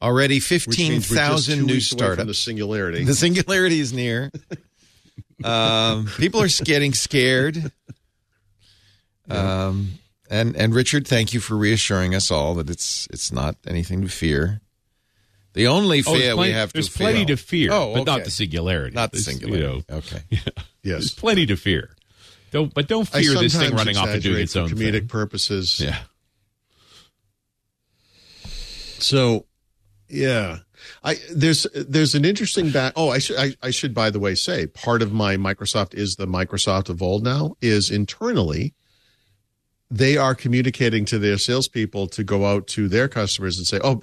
Already 0.00 0.36
Which 0.36 0.44
fifteen 0.44 0.92
means 0.92 1.10
we're 1.10 1.16
just 1.16 1.28
thousand 1.28 1.58
two 1.60 1.66
new 1.66 1.72
weeks 1.74 1.92
away 1.92 1.98
from 1.98 2.06
startups. 2.06 2.26
The 2.28 2.34
singularity. 2.34 3.04
The 3.04 3.14
singularity 3.14 3.80
is 3.80 3.92
near. 3.92 4.30
um, 5.44 6.06
people 6.18 6.40
are 6.42 6.48
getting 6.64 6.92
scared. 6.94 7.72
Um, 9.28 9.94
and 10.30 10.56
and 10.56 10.74
Richard, 10.74 11.06
thank 11.06 11.34
you 11.34 11.40
for 11.40 11.56
reassuring 11.56 12.14
us 12.14 12.30
all 12.30 12.54
that 12.54 12.70
it's 12.70 13.08
it's 13.10 13.32
not 13.32 13.56
anything 13.66 14.02
to 14.02 14.08
fear. 14.08 14.60
The 15.54 15.66
only 15.66 16.02
Oh, 16.06 16.12
there's 16.12 16.22
fear 16.22 16.34
plenty, 16.34 16.48
we 16.50 16.54
have 16.54 16.68
to 16.68 16.72
there's 16.74 16.88
fear. 16.88 17.06
plenty 17.10 17.26
to 17.26 17.36
fear, 17.36 17.70
Oh, 17.72 17.94
but 17.94 18.04
not 18.06 18.24
the 18.24 18.30
singularity. 18.30 18.94
not 18.94 19.10
the 19.10 19.18
It's, 19.18 19.26
you 19.26 19.32
singularity. 19.32 19.84
know, 19.88 19.96
okay. 19.96 20.22
There's 20.84 21.04
yes. 21.04 21.14
plenty 21.14 21.44
to 21.46 21.56
fear. 21.56 21.96
Don't, 22.52 22.72
but 22.72 22.86
don't 22.86 23.06
fear 23.08 23.34
this 23.34 23.56
thing 23.58 23.74
running 23.74 23.96
off 23.96 24.08
and 24.08 24.22
doing 24.22 24.42
its 24.42 24.52
for 24.52 24.60
own 24.60 24.68
comedic 24.70 24.92
thing. 24.92 25.08
purposes. 25.08 25.80
Yeah. 25.80 25.98
So, 28.98 29.46
yeah, 30.08 30.58
I 31.04 31.16
there's 31.30 31.66
there's 31.74 32.14
an 32.14 32.24
interesting 32.24 32.70
back. 32.70 32.92
Oh, 32.96 33.10
I 33.10 33.18
should 33.18 33.36
I, 33.36 33.54
I 33.62 33.70
should 33.70 33.94
by 33.94 34.10
the 34.10 34.18
way 34.18 34.34
say 34.34 34.66
part 34.66 35.02
of 35.02 35.12
my 35.12 35.36
Microsoft 35.36 35.94
is 35.94 36.16
the 36.16 36.26
Microsoft 36.26 36.88
of 36.88 37.02
old 37.02 37.24
now 37.24 37.56
is 37.60 37.90
internally. 37.90 38.74
They 39.90 40.16
are 40.16 40.34
communicating 40.34 41.04
to 41.06 41.18
their 41.18 41.38
salespeople 41.38 42.08
to 42.08 42.24
go 42.24 42.46
out 42.46 42.66
to 42.68 42.88
their 42.88 43.08
customers 43.08 43.58
and 43.58 43.66
say, 43.66 43.80
"Oh, 43.82 44.02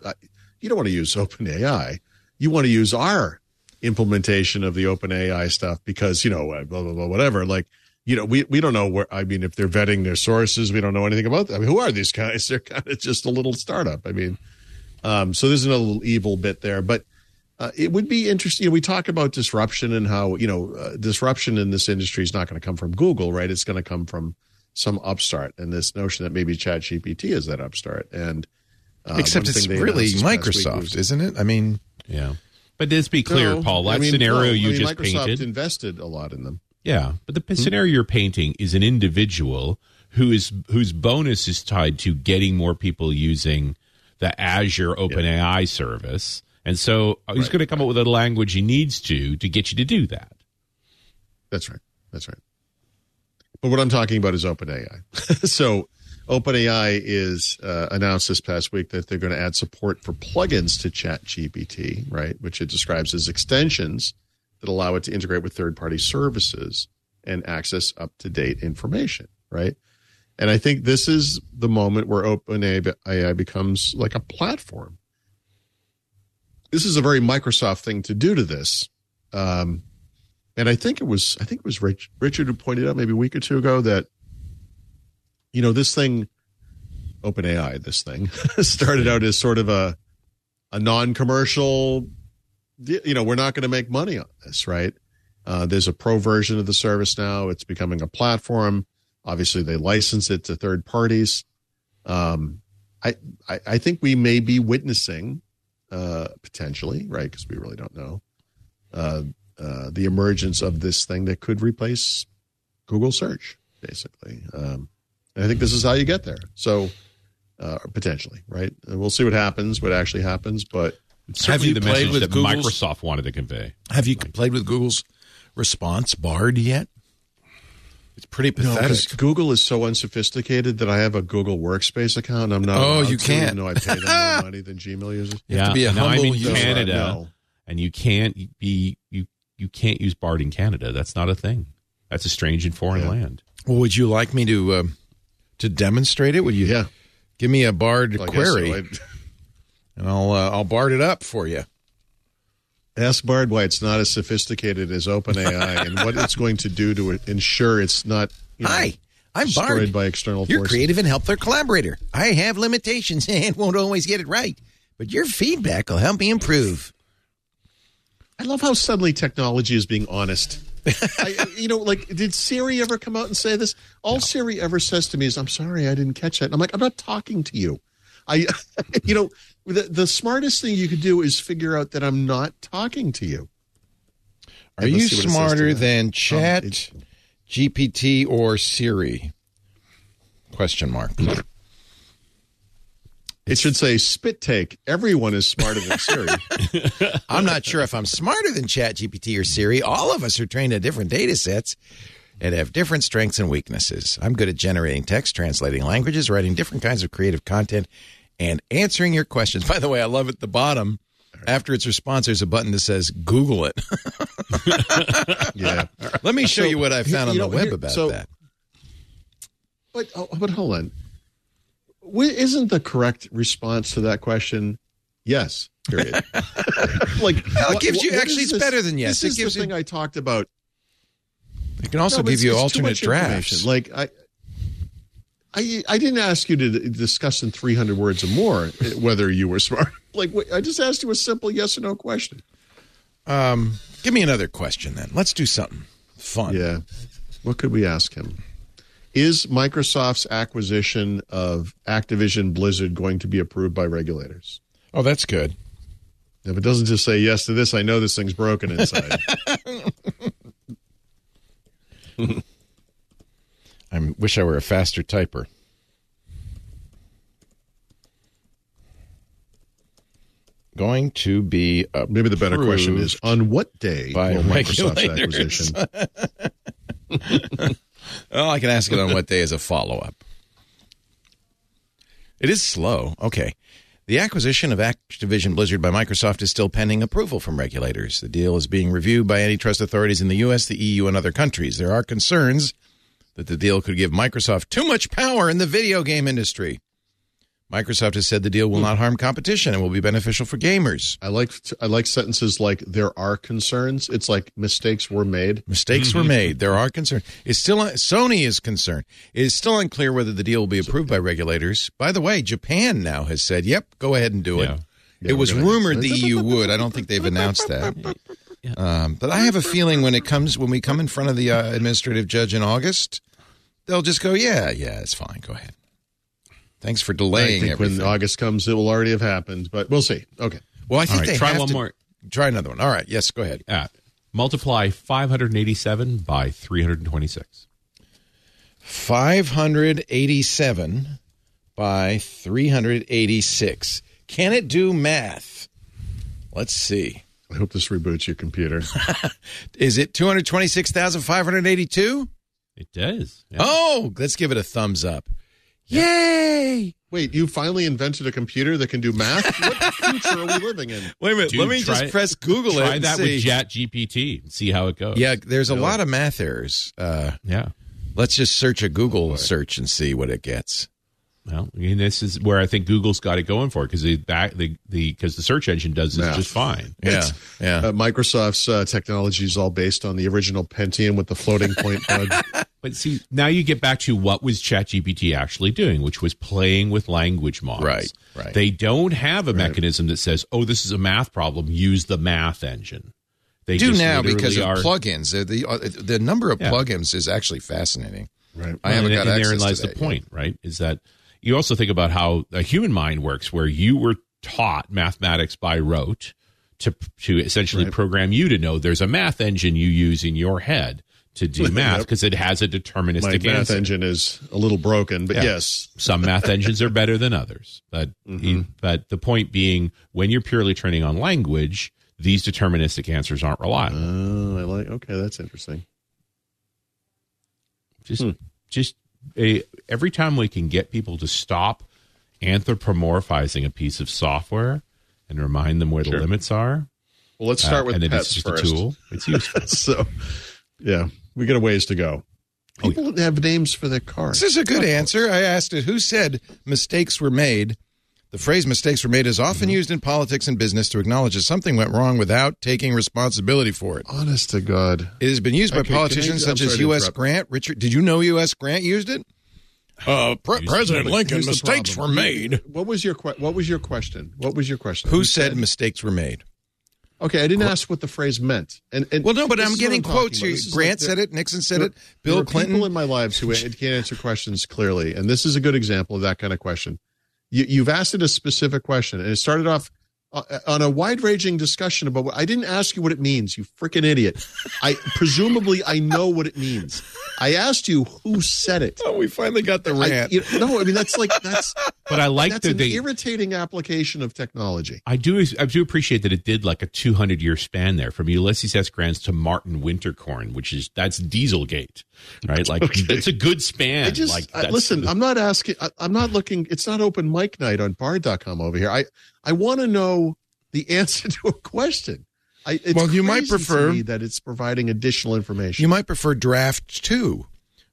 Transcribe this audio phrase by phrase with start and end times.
[0.60, 1.99] you don't want to use OpenAI.
[2.38, 3.40] You want to use our
[3.82, 7.68] implementation of the OpenAI stuff because you know uh, blah blah blah whatever." Like,
[8.06, 9.11] you know, we we don't know where.
[9.14, 11.56] I mean, if they're vetting their sources, we don't know anything about them.
[11.56, 12.48] I mean, who are these guys?
[12.49, 14.02] They're kind of just a little startup.
[14.06, 14.38] I mean.
[15.06, 17.03] Um, so there's another little evil bit there, but
[17.60, 18.65] uh, it would be interesting.
[18.65, 22.23] You know, we talk about disruption and how you know uh, disruption in this industry
[22.23, 23.49] is not going to come from Google, right?
[23.49, 24.36] It's going to come from
[24.73, 28.10] some upstart, and this notion that maybe ChatGPT is that upstart.
[28.11, 28.45] And
[29.06, 31.40] uh, Except it's really announced this past week Microsoft, was- isn't it?
[31.40, 32.34] I mean, Yeah.
[32.77, 33.88] But let's be clear, No, Paul.
[33.88, 35.41] I That mean, scenario no, you I mean, just Microsoft painted.
[35.41, 36.60] invested a lot in them.
[36.84, 39.80] Yeah, but the p scenario you're painting is an individual
[40.11, 43.76] who is whose bonus is tied to getting more people using
[44.20, 48.54] the Azure OpenAI service, and so uh, he's going to come up with a language
[48.54, 50.34] he needs to to get you to do that.
[51.50, 51.80] That's right.
[52.12, 52.38] That's right.
[53.62, 55.04] But what I'm talking about is OpenAI.
[55.48, 55.90] so
[56.28, 60.82] OpenAI is uh, announced this past week that they're going to add support for plugins
[60.82, 62.36] to ChatGPT, right?
[62.42, 64.14] Which it describes as extensions
[64.60, 66.88] that allow it to integrate with third-party services
[67.24, 69.76] and access up-to-date information, right?
[70.38, 74.98] And I think this is the moment where OpenAI becomes like a platform.
[76.72, 78.90] This is a very Microsoft thing to do to this.
[79.32, 79.84] Um,
[80.57, 83.12] and I think it was I think it was Rich, Richard who pointed out maybe
[83.12, 84.07] a week or two ago that
[85.53, 86.28] you know this thing,
[87.22, 88.28] OpenAI, this thing
[88.60, 89.98] started out as sort of a
[90.72, 92.07] a non-commercial.
[92.78, 94.94] You know, we're not going to make money on this, right?
[95.45, 97.48] Uh, there's a pro version of the service now.
[97.48, 98.86] It's becoming a platform.
[99.26, 101.44] Obviously, they license it to third parties.
[102.06, 102.62] Um,
[103.04, 103.16] I,
[103.50, 105.42] I I think we may be witnessing
[105.92, 107.24] uh, potentially, right?
[107.30, 108.22] Because we really don't know.
[108.94, 109.24] Uh,
[109.58, 112.26] uh, the emergence of this thing that could replace
[112.88, 114.44] Google search, basically.
[114.54, 114.90] Um,
[115.36, 116.38] and I think this is how you get there.
[116.56, 116.90] So
[117.60, 118.74] uh, potentially, right?
[118.88, 120.66] And we'll see what happens, what actually happens.
[120.66, 120.98] But
[121.34, 123.74] certainly you the played message with Google's- Microsoft wanted to convey.
[123.92, 125.04] have you played with Google's
[125.56, 126.88] response Bard yet?
[128.18, 128.82] It's pretty pathetic.
[128.82, 132.54] because Google is so unsophisticated that I have a Google Workspace account.
[132.54, 132.78] I'm not.
[132.80, 133.44] Oh, you can't.
[133.44, 135.44] even though I pay them more money than Gmail users.
[135.50, 136.54] You have to be a now I'm humble in user.
[136.54, 137.28] Canada, No.
[137.68, 139.28] and you can't be you
[139.58, 140.92] you can't use Bard in Canada.
[140.94, 141.66] That's not a thing.
[142.10, 143.10] That's a strange and foreign Yeah.
[143.10, 143.44] land.
[143.68, 144.98] well, would you like me to um,
[145.58, 146.42] to demonstrate it?
[146.42, 146.86] Would you Yeah,
[147.38, 148.54] give me a Bard Well, I guess so.
[148.54, 148.72] query,
[149.98, 151.64] and I'll uh, I'll Bard it up for you.
[152.98, 156.94] Ask Bard why it's not as sophisticated as OpenAI and what it's going to do
[156.94, 158.94] to ensure it's not you know, Hi,
[159.34, 159.94] I'm destroyed Bard.
[159.94, 160.72] by external You're forces.
[160.76, 161.98] creative and helpful collaborator.
[162.14, 164.58] I have limitations and won't always get it right,
[164.98, 166.94] but your feedback will help me improve.
[168.40, 170.60] I love how suddenly technology is being honest.
[171.20, 173.76] I, you know, like, did Siri ever come out and say this?
[174.04, 176.60] All Siri ever says to me is, "I'm sorry, I didn't catch that." And I'm
[176.60, 177.80] like, "I'm not talking to you."
[178.28, 178.46] I,
[179.04, 179.30] you know,
[179.66, 183.26] the the smartest thing you could do is figure out that I'm not talking to
[183.26, 183.50] you.
[184.78, 187.02] Are you let's see what it says to smarter than Chat, Um,
[187.50, 189.32] GPT, or Siri?
[190.54, 191.12] Question mark.
[193.48, 194.80] It should say spit take.
[194.88, 196.30] Everyone is smarter than Siri.
[197.30, 199.84] I'm not sure if I'm smarter than Chat GPT or Siri.
[199.84, 201.76] All of us are trained on different data sets
[202.42, 204.18] and have different strengths and weaknesses.
[204.20, 207.88] I'm good at generating text, translating languages, writing different kinds of creative content,
[208.40, 209.68] and answering your questions.
[209.68, 210.99] By the way, I love at the bottom.
[211.48, 213.74] After its response, there's a button that says Google it.
[215.56, 215.86] Yeah.
[216.24, 217.91] Let me show So, you what I found on you the know, web here- about
[217.91, 218.28] so- that.
[219.94, 220.91] But oh, but hold on.
[222.14, 224.78] Isn't the correct response to that question
[225.24, 225.70] yes?
[225.90, 226.14] Period.
[227.22, 229.22] like Well, it what- gives you- what actually, it's better than yes.
[229.22, 230.48] This It is gives the you- thing I talked about.
[231.84, 233.66] It can also No, give you alternate drafts.
[233.66, 234.10] Like I,
[235.56, 239.48] I, I didn't ask you to discuss in 300 words or more eh, whether you
[239.48, 239.88] were smart.
[240.14, 242.41] Like I just asked you a simple yes or no question.
[243.26, 245.10] Give me another question then.
[245.14, 245.84] Let's do something
[246.18, 246.56] fun.
[246.56, 246.80] Yeah.
[247.44, 248.44] What could we ask him?
[249.14, 254.60] Is Microsoft's acquisition of Activision Blizzard going to be approved by regulators?
[254.94, 255.56] Oh, that's good.
[256.44, 259.19] If it doesn't just say yes to this, I know this thing's broken inside.
[263.96, 265.46] I wish I were a faster typer.
[270.76, 275.76] Going to be Maybe the better question is on what day by will Microsoft's acquisition?
[278.32, 280.24] Well, I can ask it on what day as a follow up.
[282.40, 283.16] It is slow.
[283.20, 283.56] Okay.
[284.06, 288.22] The acquisition of Activision Blizzard by Microsoft is still pending approval from regulators.
[288.22, 291.32] The deal is being reviewed by antitrust authorities in the U.S., the EU, and other
[291.32, 291.80] countries.
[291.80, 292.76] There are concerns
[293.36, 296.80] that the deal could give Microsoft too much power in the video game industry.
[297.72, 298.84] Microsoft has said the deal will hmm.
[298.84, 301.18] not harm competition and will be beneficial for gamers.
[301.22, 301.52] I like
[301.82, 304.07] I like sentences like there are concerns.
[304.07, 305.64] It's like mistakes were made.
[305.68, 306.28] Mistakes were mm-hmm.
[306.28, 306.60] made.
[306.60, 307.24] There are concerns.
[307.44, 309.06] It's still Sony is concerned.
[309.34, 311.90] It is still unclear whether the deal will be approved by regulators.
[311.98, 314.70] By the way, Japan now has said, "Yep, go ahead and do it."
[315.22, 315.32] Yeah.
[315.32, 316.70] it was rumored the EU would.
[316.70, 317.95] I don't think they've announced that.
[318.78, 321.36] Um, but I have a feeling when it comes when we come in front of
[321.36, 323.22] the uh, administrative judge in August,
[323.86, 325.40] they'll just go, "Yeah, yeah, it's fine.
[325.46, 325.74] Go ahead."
[326.82, 327.36] Thanks for delaying.
[327.36, 327.98] I delaying think everything.
[328.00, 329.72] when August comes, it will already have happened.
[329.72, 330.26] But we'll see.
[330.40, 330.60] Okay.
[330.90, 331.94] well, I think right, they try have one to- more.
[332.32, 332.82] Try another one.
[332.82, 333.08] All right.
[333.08, 333.64] Yes, go ahead.
[333.68, 333.88] Uh,
[334.34, 337.68] multiply 587 by 326.
[338.80, 341.20] 587
[341.76, 344.02] by 386.
[344.28, 345.68] Can it do math?
[346.54, 347.24] Let's see.
[347.54, 348.82] I hope this reboots your computer.
[349.78, 352.30] Is it 226,582?
[352.78, 353.46] It does.
[353.50, 353.58] Yeah.
[353.62, 355.30] Oh, let's give it a thumbs up.
[355.88, 356.94] Yay!
[357.12, 359.46] Wait, you finally invented a computer that can do math?
[359.62, 361.02] What future are we living in?
[361.22, 361.52] Wait a minute.
[361.52, 362.86] Dude, let me try- just press Google it.
[362.86, 363.36] Try that see.
[363.36, 365.18] with Chat GPT and see how it goes.
[365.18, 366.92] Yeah, there's a lot of math errors.
[366.98, 367.68] Uh, Yeah.
[368.16, 370.88] let's just search a Google search and see what it gets.
[371.46, 374.02] Well, I mean, this is where I think Google's got it going for it because
[374.02, 376.36] the back the the because the search engine does this Math.
[376.38, 376.96] just fine.
[377.04, 377.78] Yeah, It's- yeah.
[377.78, 382.02] Uh, Microsoft's uh, technology is all based on the original Pentium with the floating point
[382.08, 382.30] bug.
[382.82, 386.90] But see, now you get back to what was ChatGPT actually doing, which was playing
[386.90, 387.84] with language models.
[387.86, 388.54] Right, right.
[388.54, 391.68] They don't have a mechanism that says, "Oh, this is a math problem.
[391.70, 393.14] Use the math engine."
[393.68, 395.40] They do just now because literally of are, plugins.
[395.40, 396.72] Uh, The uh, the number of Yeah.
[396.72, 398.30] plugins is actually fascinating.
[398.56, 398.76] Right.
[398.84, 400.58] I haven't and, got and access therein lies to the that point, right?
[400.64, 401.00] Is that
[401.46, 405.80] you also think about how a human mind works, where you were taught mathematics by
[405.80, 406.34] rote
[406.80, 410.60] to to essentially program you to know there's a math engine you use in your
[410.60, 411.02] head
[411.36, 413.78] to do math because it has a deterministic My math answer.
[413.78, 415.44] engine is a little broken, but Yeah.
[415.44, 415.88] yes.
[415.98, 418.62] Some math engines are better than others, but Mm-hmm.
[418.82, 423.98] but the point being, when you're purely training on language, these deterministic answers aren't reliable.
[424.00, 424.88] Oh, I like.
[424.88, 425.86] Okay, that's interesting.
[428.04, 428.32] just Hmm.
[428.70, 428.96] just
[429.38, 431.84] a, every time we can get people to stop
[432.42, 434.82] anthropomorphizing a piece of software
[435.30, 436.88] and remind them where the limits are,
[437.40, 438.66] Well, let's uh, start with and pets it's just first.
[438.66, 438.96] a tool.
[439.12, 439.62] It's useful.
[439.68, 440.06] so,
[440.80, 442.24] yeah, we got a ways to go.
[442.84, 444.42] Oh, People have names for their cars.
[444.42, 445.30] This is a good answer.
[445.30, 447.78] I asked it who said mistakes were made.
[448.36, 451.44] The phrase mistakes were made is often used in politics and business to acknowledge that
[451.44, 454.06] something went wrong without taking responsibility for it.
[454.10, 455.10] Honest to God.
[455.22, 457.07] It has been used by Okay, can I- politicians I'm such as U.S.
[457.12, 457.48] Grant.
[457.49, 458.53] Richard, did you know U.S.
[458.53, 459.26] Grant used it?
[460.06, 461.06] Uh, Pre- President.
[461.06, 462.60] Lincoln, Here's mistakes were made.
[462.68, 464.34] What was your que- What was your question?
[464.38, 465.12] What was your question?
[465.12, 466.44] Who said mistakes were made?
[467.22, 468.82] Okay, I didn't ask what the phrase meant.
[468.91, 470.40] And, and Well, no, but I'm is what getting quotes.
[470.40, 470.57] here.
[470.74, 471.32] Grant like said it.
[471.32, 471.94] Nixon said there- it.
[471.95, 472.74] there Bill are Clinton.
[472.74, 476.18] People in my lives who can't answer questions clearly, and this is a good example
[476.18, 476.99] of that kind of question.
[477.56, 479.90] You, you've asked it a specific question, and it started off
[480.36, 482.26] Uh, on a wide-ranging discussion about.
[482.26, 484.45] What, I didn't ask you what it means, you freaking idiot.
[484.84, 487.02] I presumably I know what it means.
[487.40, 488.99] I asked you who said it.
[489.06, 490.32] oh, we finally got the I, rant.
[490.34, 491.74] you no, I mean that's like that's
[492.10, 492.91] but I like That's that an they.
[492.91, 495.02] irritating application of technology.
[495.07, 498.28] I do I do appreciate that it did like a 200 year span there from
[498.28, 498.90] Ulysses S.
[498.90, 502.03] Grant to Martin Winterkorn, which is that's Dieselgate,
[502.45, 502.68] right?
[502.68, 504.07] Like it's a good span.
[504.07, 505.07] I just like I- listen.
[505.07, 505.76] I'm not asking.
[505.80, 506.68] I, I'm not looking.
[506.70, 508.90] It's not open mic night on Bard.com over here.
[508.90, 509.06] I
[509.46, 510.38] I want to know
[510.72, 512.26] the answer to a question.
[512.66, 515.84] I, it's Well, you might prefer- that it's providing additional information.
[515.84, 517.46] You might prefer draft two,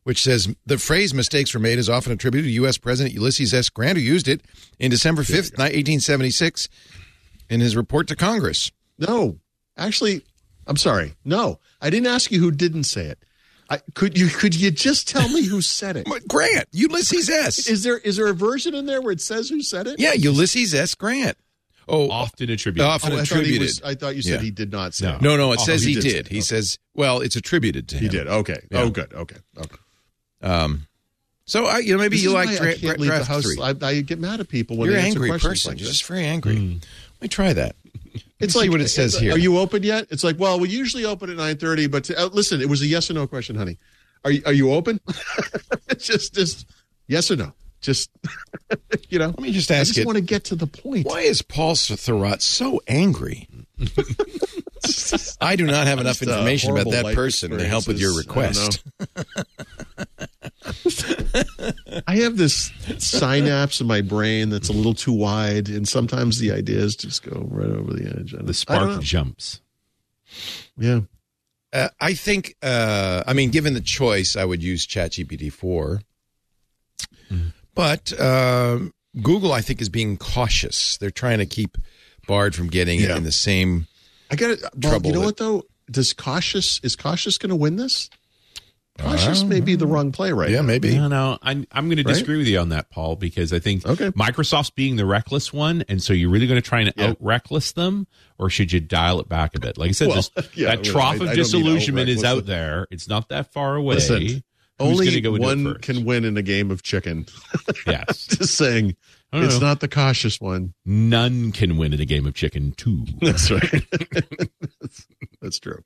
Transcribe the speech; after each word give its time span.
which 0.05 0.23
says 0.23 0.55
the 0.65 0.79
phrase 0.79 1.13
mistakes 1.13 1.53
were 1.53 1.61
made 1.61 1.79
is 1.79 1.91
often 1.91 2.13
attributed 2.13 2.49
to 2.49 2.53
U.S. 2.55 2.79
President 2.79 3.15
Ulysses 3.15 3.53
S. 3.53 3.69
Grant, 3.69 3.99
who 3.99 4.05
used 4.05 4.29
it 4.29 4.41
in 4.79 4.91
December 4.91 5.23
5th, 5.23 5.59
1876, 5.59 6.69
in 7.51 7.61
his 7.61 7.77
report 7.77 8.09
to 8.09 8.17
Congress. 8.17 8.71
no, 8.99 9.39
actually, 9.77 10.23
I'm 10.67 10.77
sorry. 10.77 11.15
No, 11.25 11.61
I 11.81 11.91
didn't 11.91 12.07
ask 12.07 12.31
you 12.31 12.41
who 12.41 12.51
didn't 12.51 12.85
say 12.85 13.07
it. 13.07 13.19
I, 13.69 13.81
could 13.95 14.19
you 14.19 14.29
could 14.29 14.55
you 14.55 14.71
just 14.71 15.09
tell 15.09 15.29
me 15.29 15.45
who 15.45 15.61
said 15.63 15.97
it? 15.97 16.07
Grant, 16.29 16.69
Ulysses 16.73 17.29
S. 17.31 17.69
Is 17.69 17.83
there 17.83 17.99
is 17.99 18.17
there 18.17 18.29
a 18.29 18.35
version 18.35 18.75
in 18.75 18.87
there 18.87 19.01
where 19.01 19.13
it 19.13 19.21
says 19.21 19.49
who 19.49 19.63
said 19.63 19.87
it? 19.87 19.99
yeah, 19.99 20.13
Ulysses 20.13 20.75
S. 20.75 20.95
Grant. 20.95 21.37
Oh, 21.89 22.11
often 22.11 22.49
attributed. 22.51 22.87
Often 22.87 23.13
Oh, 23.13 23.15
I 23.15 23.19
thought, 23.19 23.23
attributed. 23.33 23.61
was, 23.63 23.83
I 23.85 23.95
thought 23.95 24.15
you 24.17 24.23
said 24.23 24.35
Yeah. 24.41 24.45
he 24.45 24.51
did 24.51 24.71
not 24.71 24.95
say 24.95 25.07
No. 25.07 25.19
no, 25.21 25.37
no, 25.37 25.53
it 25.53 25.59
Oh, 25.61 25.65
says 25.65 25.83
he, 25.83 25.95
he 25.95 25.95
did 25.97 26.03
did. 26.03 26.15
it. 26.27 26.29
He 26.29 26.37
Okay. 26.37 26.41
says, 26.43 26.79
well, 26.95 27.21
it's 27.21 27.37
attributed 27.37 27.89
to 27.89 27.97
him. 27.97 28.03
He 28.03 28.09
did. 28.09 28.27
Okay. 28.29 28.61
Yeah. 28.71 28.83
Oh, 28.83 28.91
good. 28.91 29.13
Okay. 29.13 29.37
Okay. 29.59 29.77
Um, 30.43 30.87
so 31.45 31.67
I, 31.67 31.79
you 31.79 31.93
know, 31.93 31.99
maybe 31.99 32.17
This 32.17 32.25
you 32.25 32.31
like 32.33 32.47
why 32.47 32.53
I 32.53 32.57
dra- 32.57 32.67
can't 32.69 32.81
dra- 32.81 32.89
leave 32.91 32.99
the 33.01 33.07
draft 33.07 33.29
house. 33.29 33.43
three. 33.45 33.61
I, 33.61 33.75
I 33.83 34.01
get 34.03 34.19
mad 34.21 34.41
at 34.41 34.49
people 34.49 34.77
when 34.77 34.87
You're 34.87 34.95
they 34.95 35.01
an 35.01 35.07
answer 35.07 35.19
angry 35.25 35.29
questions 35.31 35.51
person. 35.53 35.73
like 35.73 35.81
You're 35.81 35.89
just 35.89 36.05
very 36.07 36.25
angry. 36.25 36.57
Hmm. 36.57 36.73
Let 37.15 37.23
me 37.23 37.29
try 37.29 37.53
that. 37.53 37.77
It's 38.41 38.55
see 38.55 38.59
like 38.61 38.71
what 38.71 38.81
it 38.81 38.89
says 38.89 39.17
here. 39.19 39.35
Are 39.35 39.39
you 39.39 39.59
open 39.59 39.83
yet? 39.85 40.07
It's 40.11 40.25
like, 40.25 40.39
well, 40.39 40.59
we 40.59 40.69
usually 40.69 41.05
open 41.05 41.31
at 41.31 41.37
nine 41.37 41.57
thirty, 41.59 41.87
but 41.87 42.11
uh, 42.11 42.29
listen, 42.33 42.61
it 42.61 42.69
was 42.69 42.83
a 42.83 42.87
yes 42.87 43.09
or 43.11 43.15
no 43.15 43.27
question, 43.29 43.55
honey. 43.57 43.79
Are 44.25 44.31
you 44.33 44.43
are 44.47 44.53
you 44.53 44.73
open? 44.73 45.01
it's 45.89 46.07
just 46.07 46.35
just 46.35 46.67
yes 47.07 47.31
or 47.31 47.37
no. 47.37 47.53
Just 47.83 48.11
you 49.11 49.19
know. 49.19 49.27
Let 49.27 49.41
me 49.41 49.53
just 49.53 49.71
ask 49.71 49.81
I 49.81 49.85
just 49.85 49.99
it. 49.99 50.07
want 50.07 50.17
to 50.17 50.23
get 50.23 50.45
to 50.45 50.55
the 50.55 50.67
point. 50.67 51.07
Why 51.07 51.21
is 51.21 51.43
Paul 51.43 51.75
Thurrott 51.75 52.41
so 52.41 52.81
angry? 52.87 53.49
I 55.41 55.57
do 55.57 55.67
not 55.67 55.87
have 55.87 56.01
enough 56.01 56.21
Just, 56.21 56.31
uh, 56.31 56.35
information 56.35 56.71
about 56.71 56.91
that 56.91 57.15
person 57.15 57.51
to 57.51 57.67
help 57.67 57.87
with 57.87 58.01
your 58.01 58.17
request. 58.17 58.83
I 62.07 62.17
have 62.17 62.37
this 62.37 62.71
synapse 62.99 63.81
in 63.81 63.87
my 63.87 64.01
brain 64.01 64.51
that's 64.51 64.69
a 64.69 64.73
little 64.73 64.95
too 64.95 65.13
wide, 65.13 65.69
and 65.69 65.87
sometimes 65.87 66.39
the 66.39 66.53
ideas 66.53 66.97
just 66.97 67.23
go 67.23 67.47
right 67.51 67.71
over 67.71 67.93
the 67.93 68.09
edge. 68.19 68.35
The 68.39 68.55
spark 68.55 69.01
jumps. 69.03 69.61
Yeah. 70.77 71.01
Uh, 71.73 71.89
I 72.01 72.15
think, 72.15 72.57
uh, 72.63 73.23
I 73.27 73.33
mean, 73.33 73.51
given 73.51 73.75
the 73.75 73.81
choice, 73.81 74.37
I 74.37 74.45
would 74.45 74.63
use 74.63 74.87
ChatGPT 74.87 75.53
4. 75.53 76.03
But 77.75 78.19
um 78.21 78.93
Google, 79.21 79.53
I 79.53 79.61
think, 79.61 79.81
is 79.83 79.89
being 79.91 80.17
cautious. 80.17 80.97
They're 80.99 81.11
trying 81.11 81.39
to 81.39 81.47
keep 81.47 81.77
Bard 82.27 82.55
from 82.55 82.69
getting 82.69 83.01
it 83.01 83.09
Yeah. 83.11 83.17
in 83.17 83.25
the 83.25 83.33
same. 83.33 83.87
I 84.31 84.37
got 84.37 84.51
it. 84.51 84.61
Well, 84.63 84.71
Trouble 84.93 85.07
you 85.09 85.13
know 85.15 85.21
that- 85.21 85.27
what 85.27 85.37
though? 85.37 85.65
Does 85.91 86.13
cautious 86.15 86.81
is 86.83 86.97
cautious 86.97 87.37
going 87.39 87.51
to 87.51 87.57
win 87.57 87.77
this? 87.77 88.09
Cautious 88.99 89.43
may 89.43 89.61
be 89.61 89.75
the 89.75 89.87
wrong 89.87 90.13
play 90.13 90.33
right 90.33 90.51
Yeah, 90.51 90.57
now. 90.61 90.67
maybe. 90.67 90.95
No, 90.95 91.09
no, 91.09 91.39
I'm 91.43 91.67
I'm 91.73 91.87
going 91.87 91.97
to 91.97 92.03
Right? 92.05 92.13
disagree 92.13 92.37
with 92.37 92.47
you 92.47 92.59
on 92.59 92.69
that, 92.69 92.91
Paul, 92.91 93.17
because 93.17 93.53
I 93.53 93.59
think 93.59 93.85
Okay. 93.87 94.11
Microsoft's 94.11 94.71
being 94.71 94.97
the 94.97 95.07
reckless 95.07 95.51
one, 95.53 95.83
and 95.89 96.03
so 96.03 96.13
you're 96.13 96.29
really 96.31 96.47
going 96.47 96.61
to 96.61 96.67
try 96.67 96.81
and 96.83 96.93
Yeah. 96.97 97.09
out 97.09 97.17
reckless 97.19 97.73
them, 97.73 98.07
or 98.39 98.51
should 98.51 98.71
you 98.71 98.81
dial 98.81 99.19
it 99.21 99.29
back 99.31 99.55
a 99.57 99.61
bit? 99.61 99.79
Like 99.79 99.89
I 99.89 99.93
said, 99.93 100.09
Well, 100.09 100.17
this, 100.17 100.31
yeah, 100.55 100.69
that 100.69 100.83
well, 100.85 100.93
trough 100.93 101.05
I- 101.05 101.09
I 101.11 101.15
of 101.15 101.21
don't 101.29 101.37
disillusionment 101.37 102.09
is 102.11 102.23
out-reckless. 102.23 102.47
there. 102.47 102.87
It's 102.91 103.09
not 103.09 103.29
that 103.31 103.51
far 103.53 103.77
away. 103.77 103.95
Listen, 103.97 104.23
Who's 104.23 104.41
Only 104.81 105.21
go 105.21 105.33
one 105.33 105.77
can 105.79 106.05
win 106.05 106.25
in 106.25 106.37
a 106.37 106.43
game 106.43 106.71
of 106.71 106.83
chicken. 106.83 107.27
Yes, 107.87 108.27
Just 108.27 108.55
saying, 108.57 108.97
it's 109.33 109.61
know. 109.61 109.67
not 109.69 109.81
the 109.81 109.89
cautious 109.89 110.41
one. 110.41 110.75
none 110.85 111.53
can 111.53 111.77
win 111.77 111.93
in 111.93 112.01
a 112.01 112.05
game 112.05 112.27
of 112.27 112.35
chicken 112.35 112.73
too. 112.73 113.05
That's 113.21 113.51
right. 113.51 113.85
that's, 114.81 115.07
that's 115.41 115.59
true. 115.59 115.83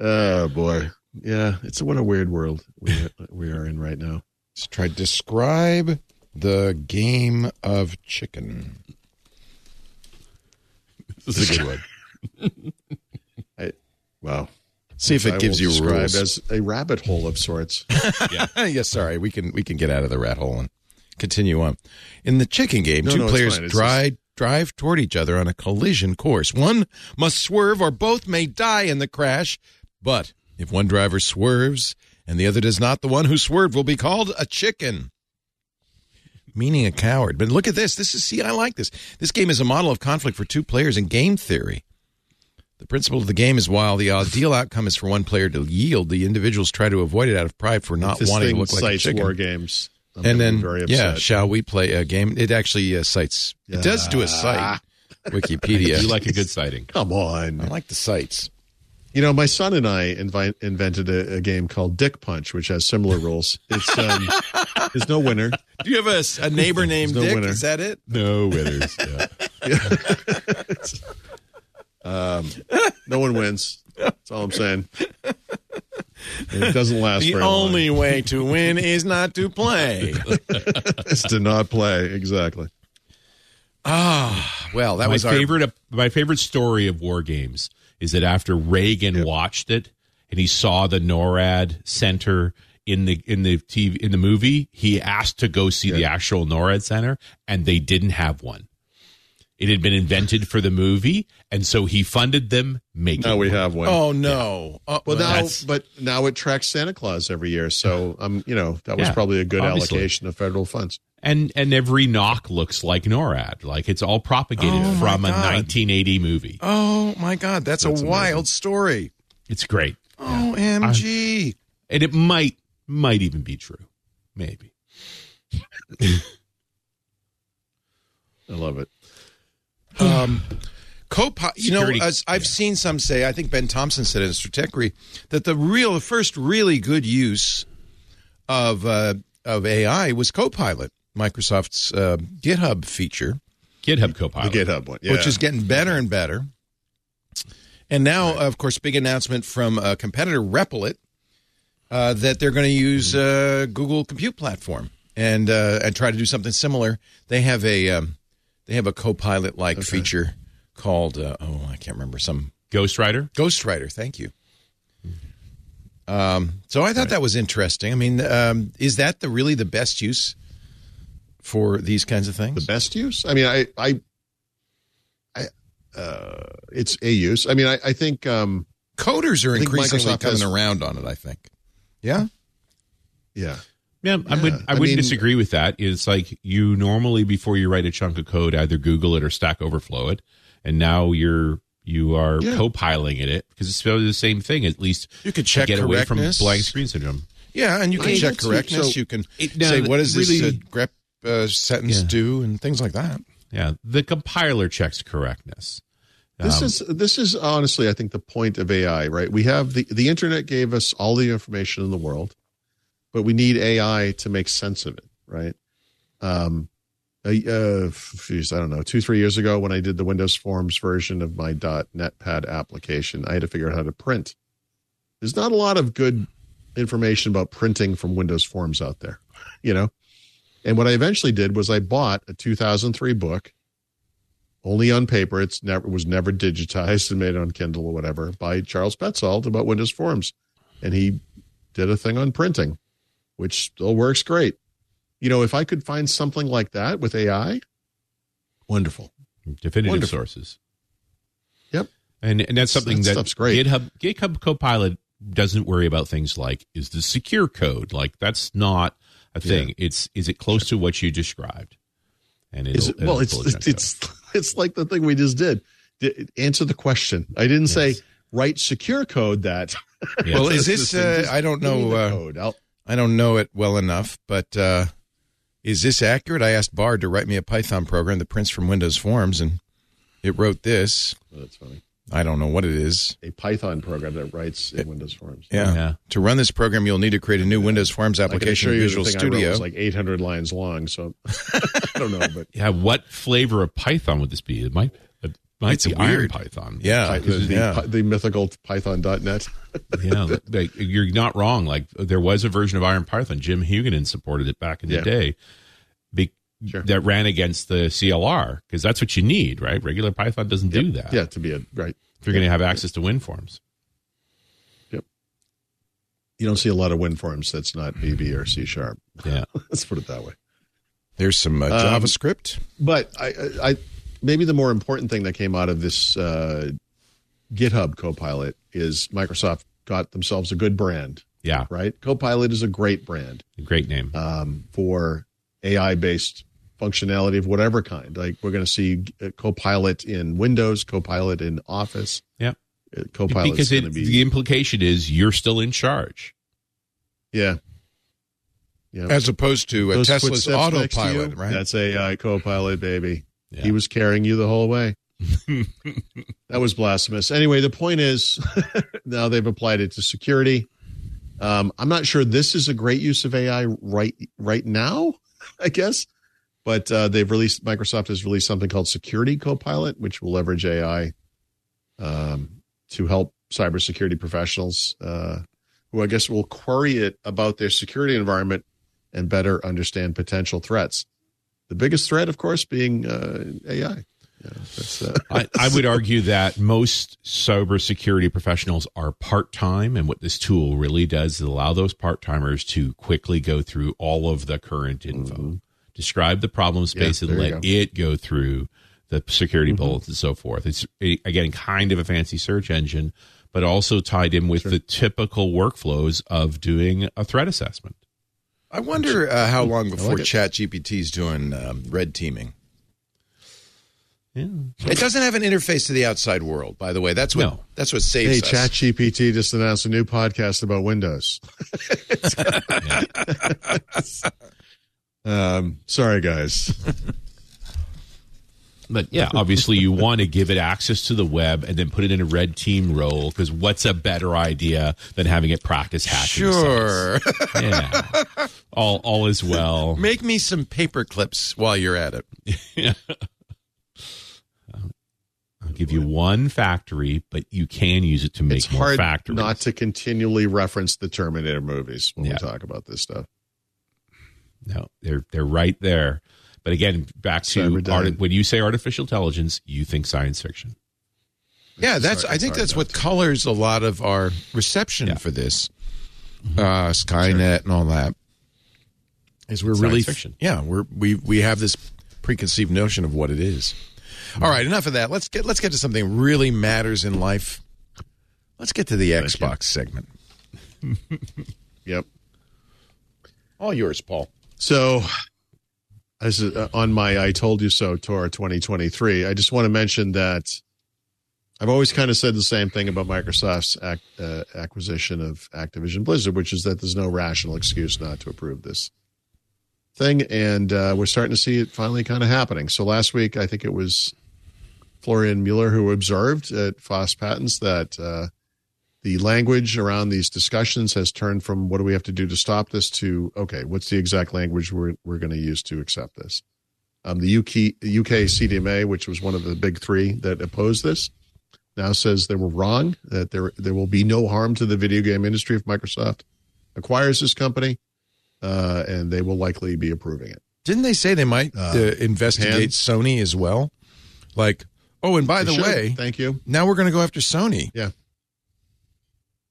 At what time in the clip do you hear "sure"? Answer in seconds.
306.66-306.82, 362.06-362.24, 436.56-437.18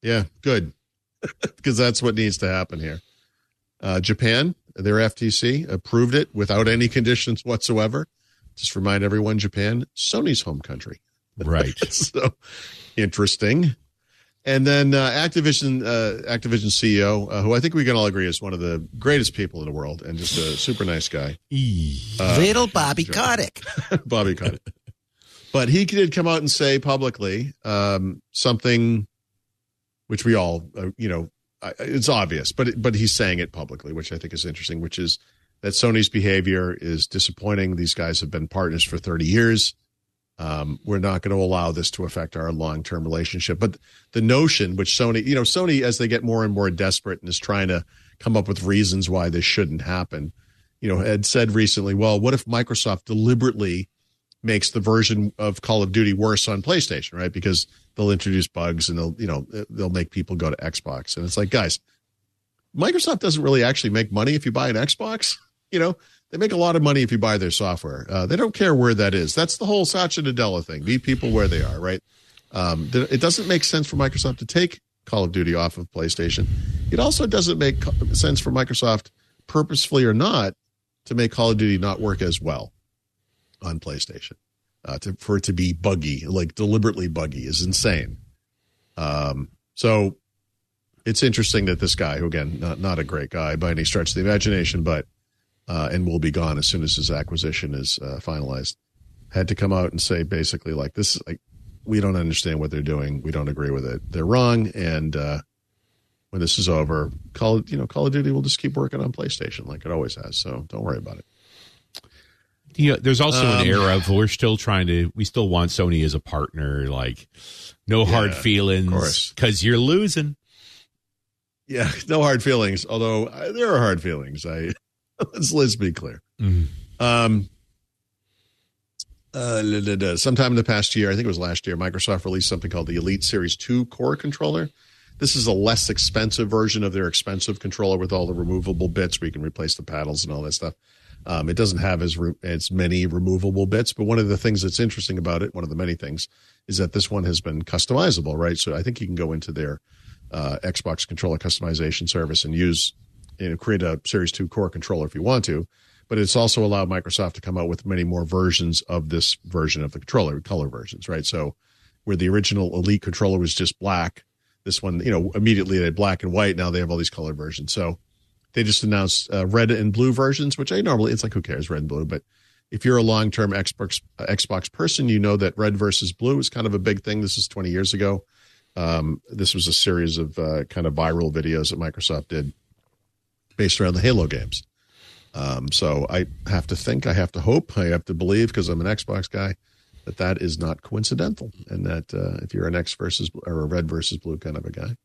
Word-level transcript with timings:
yeah, 0.02 0.24
good. 0.41 0.74
Because 1.41 1.76
that's 1.76 2.02
what 2.02 2.16
needs 2.16 2.38
to 2.38 2.48
happen 2.48 2.80
here. 2.80 3.02
Uh, 3.82 3.99
Japan, 3.99 4.56
their 4.76 4.95
FTC 4.95 5.70
approved 5.70 6.16
it 6.16 6.34
without 6.34 6.70
any 6.70 6.88
conditions 6.88 7.44
whatsoever. 7.44 8.07
Just 8.56 8.74
remind 8.76 9.03
everyone, 9.03 9.38
Japan, 9.38 9.86
Sony's 9.98 10.41
home 10.44 10.61
country. 10.61 11.02
Right. 11.38 11.78
so 11.94 12.36
interesting. 12.95 13.76
And 14.45 14.66
then 14.66 14.94
uh, 14.94 15.11
Activision, 15.11 15.86
uh, 15.86 16.24
Activision 16.30 16.68
CEO, 16.68 17.32
uh, 17.32 17.41
who 17.41 17.53
I 17.53 17.60
think 17.60 17.74
we 17.74 17.84
can 17.84 17.95
all 17.95 18.06
agree 18.06 18.26
is 18.26 18.41
one 18.41 18.53
of 18.53 18.60
the 18.60 18.88
greatest 18.98 19.34
people 19.34 19.60
in 19.60 19.66
the 19.66 19.72
world 19.72 20.02
and 20.02 20.18
just 20.18 20.38
a 20.38 20.57
super 20.57 20.86
nice 20.86 21.10
guy. 21.10 21.38
Uh, 22.20 22.38
Little 22.40 22.68
Bobby 22.74 23.03
Kotick. 23.03 23.61
Bobby 24.06 24.36
cut 24.36 24.53
it. 24.53 24.61
But 25.52 25.70
he 25.70 25.86
did 25.86 26.14
come 26.14 26.28
out 26.28 26.40
and 26.40 26.49
say 26.49 26.80
publicly 26.80 27.53
um, 27.66 28.22
something 28.32 29.07
which 30.07 30.26
we 30.26 30.36
all, 30.36 30.68
uh, 30.76 30.90
you 30.98 31.07
know, 31.07 31.30
it's 31.78 32.10
obvious, 32.10 32.52
but 32.52 32.82
but 32.82 32.95
he's 32.95 33.14
saying 33.14 33.40
it 33.40 33.52
publicly, 33.52 33.91
which 33.91 34.11
I 34.11 34.18
think 34.18 34.34
is 34.34 34.45
interesting. 34.45 34.80
Which 34.80 34.98
is 34.98 35.20
that 35.61 35.74
Sony's 35.74 36.10
behavior 36.10 36.74
is 36.74 37.06
disappointing. 37.06 37.76
These 37.76 37.94
guys 37.94 38.22
have 38.22 38.32
been 38.32 38.48
partners 38.48 38.84
for 38.84 38.98
thirty 38.98 39.26
years. 39.26 39.76
Um, 40.40 40.80
we're 40.86 40.99
not 40.99 41.22
going 41.22 41.36
to 41.36 41.44
allow 41.44 41.72
this 41.74 41.91
to 41.91 42.06
affect 42.06 42.38
our 42.38 42.52
long 42.52 42.82
term 42.82 43.03
relationship. 43.03 43.60
But 43.60 43.78
the 44.14 44.22
notion, 44.22 44.78
which 44.78 44.98
Sony, 44.98 45.24
you 45.26 45.36
know, 45.36 45.41
Sony 45.41 45.82
as 45.82 45.98
they 45.98 46.07
get 46.07 46.24
more 46.24 46.45
and 46.45 46.53
more 46.53 46.72
desperate 46.72 47.20
and 47.22 47.30
is 47.30 47.38
trying 47.38 47.68
to 47.68 47.84
come 48.20 48.38
up 48.38 48.48
with 48.48 48.64
reasons 48.64 49.10
why 49.10 49.30
this 49.30 49.44
shouldn't 49.44 49.82
happen, 49.82 50.32
you 50.80 50.88
know, 50.88 50.99
had 50.99 51.26
said 51.26 51.52
recently, 51.52 51.94
well, 51.94 52.20
what 52.20 52.34
if 52.34 52.45
Microsoft 52.45 53.03
deliberately 53.03 53.90
makes 54.41 54.72
the 54.72 54.80
version 54.80 55.34
of 55.38 55.61
Call 55.61 55.84
of 55.84 55.91
Duty 55.91 56.14
worse 56.14 56.48
on 56.48 56.61
PlayStation, 56.61 57.20
right? 57.20 57.32
Because 57.32 57.68
they'll 57.95 58.11
introduce 58.11 58.48
bugs 58.48 58.88
and 58.88 58.98
they'll, 58.98 59.16
you 59.20 59.28
know, 59.28 59.45
they'll 59.70 59.90
make 59.90 60.11
people 60.11 60.38
go 60.38 60.49
to 60.49 60.56
Xbox. 60.56 61.18
And 61.18 61.26
it's 61.26 61.36
like, 61.36 61.49
guys, 61.49 61.80
Microsoft 62.74 63.20
doesn't 63.20 63.44
really 63.44 63.64
actually 63.64 63.90
make 63.90 64.10
money 64.11 64.36
if 64.36 64.45
you 64.45 64.53
buy 64.53 64.70
an 64.70 64.76
Xbox. 64.76 65.38
You 65.72 65.78
know, 65.78 65.95
they 66.31 66.38
make 66.38 66.51
a 66.51 66.57
lot 66.57 66.76
of 66.76 66.84
money 66.84 67.01
if 67.01 67.11
you 67.11 67.18
buy 67.18 67.38
their 67.38 67.51
software. 67.51 68.06
Uh, 68.10 68.26
they 68.26 68.35
don't 68.35 68.53
care 68.53 68.76
where 68.76 68.93
that 68.93 69.14
is. 69.14 69.34
That's 69.34 69.57
the 69.57 69.65
whole 69.65 69.85
Satya 69.85 70.23
Nadella 70.23 70.64
thing. 70.64 70.84
Meet 70.84 71.03
people 71.03 71.31
where 71.31 71.47
they 71.47 71.64
are, 71.64 71.80
right? 71.80 72.01
Um, 72.51 72.89
it 72.93 73.22
doesn't 73.22 73.47
make 73.47 73.64
sense 73.64 73.88
for 73.88 73.95
Microsoft 73.95 74.38
to 74.39 74.45
take 74.45 74.81
Call 75.06 75.23
of 75.23 75.31
Duty 75.31 75.56
off 75.56 75.77
of 75.77 75.89
PlayStation. 75.91 76.47
It 76.91 76.99
also 76.99 77.26
doesn't 77.27 77.57
make 77.57 77.84
sense 78.14 78.39
for 78.39 78.51
Microsoft, 78.51 79.10
purposefully 79.47 80.06
or 80.06 80.14
not, 80.14 80.53
to 81.06 81.15
make 81.15 81.31
Call 81.31 81.51
of 81.51 81.57
Duty 81.57 81.77
not 81.77 81.99
work 81.99 82.22
as 82.22 82.41
well 82.41 82.73
on 83.61 83.80
PlayStation. 83.80 84.34
Uh, 84.85 84.97
to, 84.99 85.14
for 85.19 85.38
it 85.38 85.43
to 85.43 85.53
be 85.53 85.73
buggy, 85.73 86.26
like 86.26 86.56
deliberately 86.56 87.07
buggy, 87.07 87.45
is 87.45 87.61
insane. 87.61 88.18
Um, 88.95 89.49
so 89.73 90.15
it's 91.06 91.22
interesting 91.22 91.65
that 91.65 91.80
this 91.80 91.95
guy, 91.95 92.18
who 92.18 92.27
again, 92.27 92.60
not 92.60 92.80
not 92.80 92.99
a 92.99 93.03
great 93.03 93.30
guy 93.30 93.56
by 93.57 93.72
any 93.72 93.84
stretch 93.84 94.11
of 94.11 94.15
the 94.15 94.22
imagination, 94.22 94.84
but 94.84 95.06
uh, 95.70 95.88
and 95.91 96.06
will 96.06 96.20
be 96.20 96.32
gone 96.32 96.58
as 96.58 96.68
soon 96.68 96.84
as 96.84 96.96
his 96.98 97.10
acquisition 97.10 97.74
is 97.74 97.98
uh, 98.02 98.20
finalized, 98.20 98.76
had 99.32 99.48
to 99.48 99.56
come 99.56 99.72
out 99.72 99.91
and 99.91 100.02
say 100.02 100.24
basically 100.24 100.74
like 100.74 100.96
this 100.96 101.16
is 101.16 101.22
like 101.28 101.40
we 101.86 102.02
don't 102.02 102.18
understand 102.18 102.60
what 102.60 102.70
they're 102.72 102.82
doing, 102.82 103.22
we 103.22 103.32
don't 103.32 103.48
agree 103.48 103.72
with 103.72 103.86
it, 103.86 104.02
they're 104.12 104.26
wrong, 104.26 104.68
and 104.76 105.16
uh, 105.16 105.40
when 106.32 106.40
this 106.41 106.60
is 106.60 106.68
over, 106.68 107.12
Call 107.34 107.62
you 107.62 107.78
know 107.78 107.88
Call 107.88 108.08
of 108.08 108.14
Duty 108.14 108.32
will 108.32 108.41
just 108.41 108.60
keep 108.60 108.76
working 108.76 109.02
on 109.02 109.12
PlayStation 109.12 109.66
like 109.68 109.86
it 109.86 109.91
always 109.91 110.16
has. 110.16 110.38
So 110.38 110.66
don't 110.68 110.84
worry 110.84 110.98
about 110.98 111.18
it. 111.20 111.26
Yeah, 112.76 112.96
there's 113.02 113.20
also 113.20 113.46
an 113.46 113.62
Um, 113.62 113.68
era 113.68 113.96
of 113.98 114.08
we're 114.10 114.28
still 114.28 114.56
trying 114.56 114.88
to 114.88 115.12
we 115.16 115.26
still 115.26 115.50
want 115.50 115.72
Sony 115.72 116.04
as 116.06 116.14
a 116.14 116.20
partner, 116.20 116.88
like 116.88 117.28
no 117.88 118.06
hard 118.06 118.36
feelings 118.36 119.34
because 119.36 119.64
you're 119.64 119.78
losing. 119.80 120.36
Yeah, 121.68 121.91
no 122.08 122.22
hard 122.22 122.41
feelings. 122.44 122.86
Although 122.88 123.26
uh, 123.26 123.52
there 123.52 123.74
are 123.74 123.80
hard 123.80 124.02
feelings. 124.02 124.46
I 124.46 124.72
let's 125.34 125.52
let's 125.52 125.76
be 125.76 125.91
clear. 125.91 126.22
Um, 127.00 127.50
uh, 129.34 129.62
da, 129.62 129.82
da, 129.82 129.96
da. 129.96 130.16
sometime 130.16 130.54
in 130.54 130.56
the 130.56 130.64
past 130.64 130.96
year, 130.96 131.10
I 131.12 131.14
think 131.14 131.26
it 131.26 131.28
was 131.28 131.40
last 131.40 131.68
year, 131.68 131.78
Microsoft 131.78 132.26
released 132.26 132.50
something 132.50 132.72
called 132.72 132.88
the 132.88 132.96
Elite 132.96 133.24
Series 133.24 133.56
Two 133.56 133.86
Core 133.86 134.16
Controller. 134.16 134.70
This 135.20 135.36
is 135.36 135.48
a 135.48 135.54
less 135.54 135.90
expensive 135.90 136.50
version 136.50 136.84
of 136.84 136.94
their 136.94 137.08
expensive 137.08 137.60
controller 137.60 137.98
with 137.98 138.12
all 138.12 138.26
the 138.26 138.34
removable 138.34 138.88
bits 138.88 139.20
where 139.20 139.28
you 139.28 139.34
can 139.34 139.41
replace 139.41 139.76
the 139.76 139.84
paddles 139.84 140.24
and 140.24 140.34
all 140.34 140.41
that 140.44 140.54
stuff. 140.54 140.74
Um, 141.26 141.50
it 141.50 141.58
doesn't 141.58 141.80
have 141.80 142.02
as 142.02 142.18
re- 142.18 142.34
as 142.41 142.72
many 142.72 143.06
removable 143.06 143.66
bits, 143.66 143.91
but 143.91 144.06
one 144.06 144.20
of 144.20 144.30
the 144.30 144.38
things 144.38 144.62
that's 144.62 144.80
interesting 144.80 145.18
about 145.18 145.44
it, 145.44 145.54
one 145.54 145.66
of 145.66 145.70
the 145.70 145.76
many 145.76 145.96
things, 145.96 146.30
is 146.68 146.78
that 146.78 146.94
this 146.94 147.12
one 147.12 147.26
has 147.26 147.41
been 147.41 147.62
customizable, 147.64 148.38
right? 148.38 148.58
So 148.58 148.74
I 148.74 148.82
think 148.82 149.02
you 149.02 149.08
can 149.08 149.16
go 149.16 149.34
into 149.34 149.52
their 149.52 149.80
uh, 150.32 150.58
Xbox 150.64 151.08
controller 151.08 151.38
customization 151.38 152.08
service 152.08 152.46
and 152.46 152.56
use, 152.56 152.94
you 153.40 153.49
know, 153.49 153.57
create 153.57 153.84
a 153.84 153.99
Series 154.06 154.32
2 154.32 154.48
core 154.48 154.70
controller 154.70 155.06
if 155.06 155.16
you 155.16 155.22
want 155.22 155.45
to. 155.45 155.68
But 156.07 156.18
it's 156.18 156.36
also 156.36 156.66
allowed 156.66 156.90
Microsoft 156.90 157.34
to 157.34 157.41
come 157.41 157.57
out 157.57 157.70
with 157.70 157.86
many 157.86 158.03
more 158.03 158.26
versions 158.26 158.82
of 158.84 159.10
this 159.10 159.38
version 159.45 159.84
of 159.84 159.91
the 159.91 159.99
controller, 159.99 160.40
color 160.41 160.68
versions, 160.68 161.07
right? 161.07 161.26
So 161.26 161.56
where 162.03 162.16
the 162.16 162.30
original 162.30 162.74
Elite 162.74 163.03
controller 163.03 163.38
was 163.38 163.53
just 163.53 163.78
black, 163.78 164.24
this 164.64 164.82
one, 164.82 164.99
you 165.06 165.11
know, 165.11 165.32
immediately 165.36 165.78
they 165.78 165.86
had 165.86 165.95
black 165.95 166.24
and 166.24 166.32
white. 166.34 166.56
Now 166.56 166.72
they 166.72 166.80
have 166.80 166.90
all 166.90 166.98
these 166.98 167.11
color 167.11 167.34
versions. 167.34 167.72
So 167.72 167.99
they 168.53 168.64
just 168.64 168.84
announced 168.84 169.32
uh, 169.32 169.45
red 169.45 169.70
and 169.70 169.94
blue 169.94 170.11
versions, 170.11 170.57
which 170.57 170.72
I 170.72 170.82
normally, 170.82 171.11
it's 171.11 171.24
like, 171.24 171.34
who 171.34 171.41
cares, 171.41 171.70
red 171.70 171.82
and 171.82 171.88
blue? 171.88 172.06
But 172.06 172.24
if 172.72 172.86
you're 172.86 172.98
a 172.98 173.03
long 173.03 173.32
term 173.32 173.52
Xbox, 173.52 174.02
uh, 174.18 174.26
Xbox 174.26 174.72
person, 174.72 175.10
you 175.10 175.20
know 175.20 175.38
that 175.38 175.57
red 175.57 175.78
versus 175.78 176.11
blue 176.11 176.40
is 176.40 176.49
kind 176.49 176.68
of 176.68 176.74
a 176.74 176.80
big 176.80 177.03
thing. 177.03 177.22
This 177.22 177.38
is 177.38 177.48
20 177.48 177.70
years 177.70 177.94
ago. 177.94 178.24
Um, 178.76 179.22
this 179.30 179.53
was 179.53 179.68
a 179.68 179.74
series 179.74 180.18
of 180.18 180.38
uh, 180.38 180.64
kind 180.66 180.88
of 180.88 180.94
viral 180.94 181.32
videos 181.32 181.70
that 181.70 181.80
Microsoft 181.80 182.30
did 182.30 182.53
based 183.60 183.81
around 183.81 183.94
the 183.94 183.99
Halo 183.99 184.26
games. 184.26 184.64
Um, 185.34 185.69
so 185.69 186.07
I 186.10 186.27
have 186.48 186.65
to 186.68 186.77
think, 186.77 187.06
I 187.06 187.11
have 187.11 187.31
to 187.34 187.41
hope, 187.41 187.77
I 187.77 187.88
have 187.88 188.06
to 188.06 188.14
believe, 188.14 188.48
because 188.48 188.69
I'm 188.69 188.80
an 188.80 188.88
Xbox 188.88 189.30
guy, 189.30 189.56
that 190.06 190.15
that 190.15 190.41
is 190.41 190.57
not 190.57 190.81
coincidental, 190.81 191.52
and 191.68 191.86
that 191.86 192.14
uh, 192.14 192.41
if 192.41 192.53
you're 192.53 192.68
an 192.68 192.76
X 192.76 192.95
versus 192.95 193.30
or 193.45 193.60
a 193.60 193.65
red 193.65 193.90
versus 193.90 194.18
blue 194.18 194.38
kind 194.38 194.56
of 194.56 194.65
a 194.65 194.72
guy, 194.72 194.95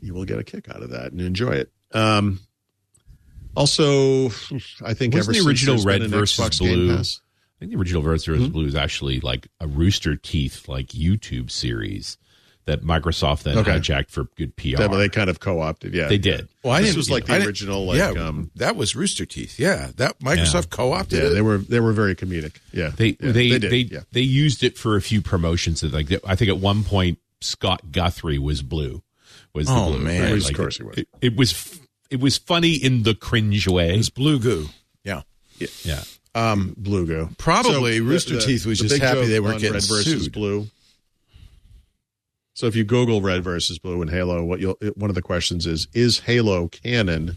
you 0.00 0.12
will 0.12 0.24
get 0.24 0.40
a 0.40 0.44
kick 0.44 0.68
out 0.68 0.82
of 0.82 0.90
that 0.90 1.12
and 1.12 1.20
enjoy 1.20 1.52
it. 1.52 1.70
Um, 1.92 2.40
also, 3.56 4.26
I 4.84 4.92
think 4.92 5.14
ever 5.14 5.32
the 5.32 5.44
original 5.46 5.82
red 5.84 6.02
versus 6.02 6.44
Xbox 6.44 6.58
blue? 6.58 6.92
I 6.92 7.60
think 7.60 7.70
the 7.70 7.78
original 7.78 8.02
versus 8.02 8.26
Hmm? 8.26 8.52
Blue 8.52 8.66
is 8.66 8.74
actually 8.74 9.20
like 9.20 9.46
a 9.60 9.68
Rooster 9.68 10.16
Teeth 10.16 10.68
like 10.68 10.88
YouTube 10.88 11.52
series 11.52 12.18
that 12.66 12.82
Microsoft 12.84 13.44
then 13.44 13.58
Okay. 13.58 13.70
hijacked 13.78 14.10
for 14.10 14.24
good 14.36 14.54
PR. 14.56 14.66
Yeah, 14.66 14.88
but 14.88 14.98
they 14.98 15.08
kind 15.08 15.30
of 15.30 15.40
co-opted. 15.40 15.94
Yeah, 15.94 16.08
They 16.08 16.18
did. 16.18 16.48
Well, 16.62 16.72
I 16.74 16.80
this 16.80 16.90
didn't- 16.90 16.96
was 16.98 17.10
like 17.10 17.30
I 17.30 17.38
the 17.38 17.46
original. 17.46 17.86
Like, 17.86 17.98
yeah, 17.98 18.10
um, 18.10 18.50
that 18.56 18.76
was 18.76 18.94
Rooster 18.96 19.24
Teeth. 19.24 19.58
Yeah, 19.58 19.90
that 19.96 20.18
Microsoft 20.20 20.70
co-opted 20.70 21.18
yeah, 21.22 21.28
it. 21.28 21.34
they 21.34 21.42
were 21.42 21.58
they 21.58 21.80
were 21.80 21.92
very 21.92 22.14
comedic. 22.14 22.56
Yeah, 22.72 22.90
They 22.96 23.08
yeah, 23.08 23.14
they 23.20 23.32
they 23.32 23.48
they 23.50 23.58
did. 23.84 24.04
they, 24.12 24.20
yeah. 24.20 24.26
used 24.42 24.62
it 24.64 24.76
for 24.76 24.96
a 24.96 25.00
few 25.02 25.22
promotions. 25.22 25.80
That 25.80 25.92
like 25.92 26.10
I 26.26 26.34
think 26.36 26.48
at 26.50 26.58
one 26.58 26.82
point 26.84 27.18
Scott 27.40 27.92
Guthrie 27.92 28.38
was 28.38 28.62
blue. 28.62 29.02
Was 29.54 29.68
the 29.68 29.72
Oh, 29.74 29.90
blue, 29.92 30.00
man. 30.00 30.22
right? 30.22 30.32
Of 30.32 30.44
Like, 30.44 30.54
course 30.56 30.76
he 30.76 30.82
was. 30.82 30.98
It, 30.98 31.08
it 31.22 31.36
was 31.36 31.78
it 32.10 32.20
was 32.20 32.36
funny 32.36 32.74
in 32.74 33.04
the 33.04 33.14
cringe 33.14 33.66
way. 33.68 33.94
It 33.94 33.96
was 33.96 34.10
blue 34.10 34.38
goo. 34.38 34.68
Yeah. 35.04 35.22
Yeah. 35.84 36.02
Um, 36.34 36.74
Blue 36.76 37.06
Go. 37.06 37.30
Probably 37.38 37.98
the- 37.98 38.04
Rooster 38.04 38.34
the- 38.34 38.42
Teeth 38.42 38.66
was 38.66 38.78
just 38.78 38.98
happy 39.00 39.24
they 39.26 39.40
weren't 39.40 39.58
getting 39.58 39.72
red 39.74 39.84
versus 39.84 40.24
sued. 40.24 40.32
blue. 40.32 40.68
So 42.56 42.66
if 42.66 42.74
you 42.74 42.84
Google 42.84 43.20
red 43.20 43.44
versus 43.44 43.78
blue 43.78 44.00
and 44.00 44.10
Halo, 44.10 44.42
what 44.42 44.60
you'll 44.60 44.78
one 44.94 45.10
of 45.10 45.14
the 45.14 45.20
questions 45.20 45.66
is: 45.66 45.88
Is 45.92 46.20
Halo 46.20 46.68
canon 46.68 47.36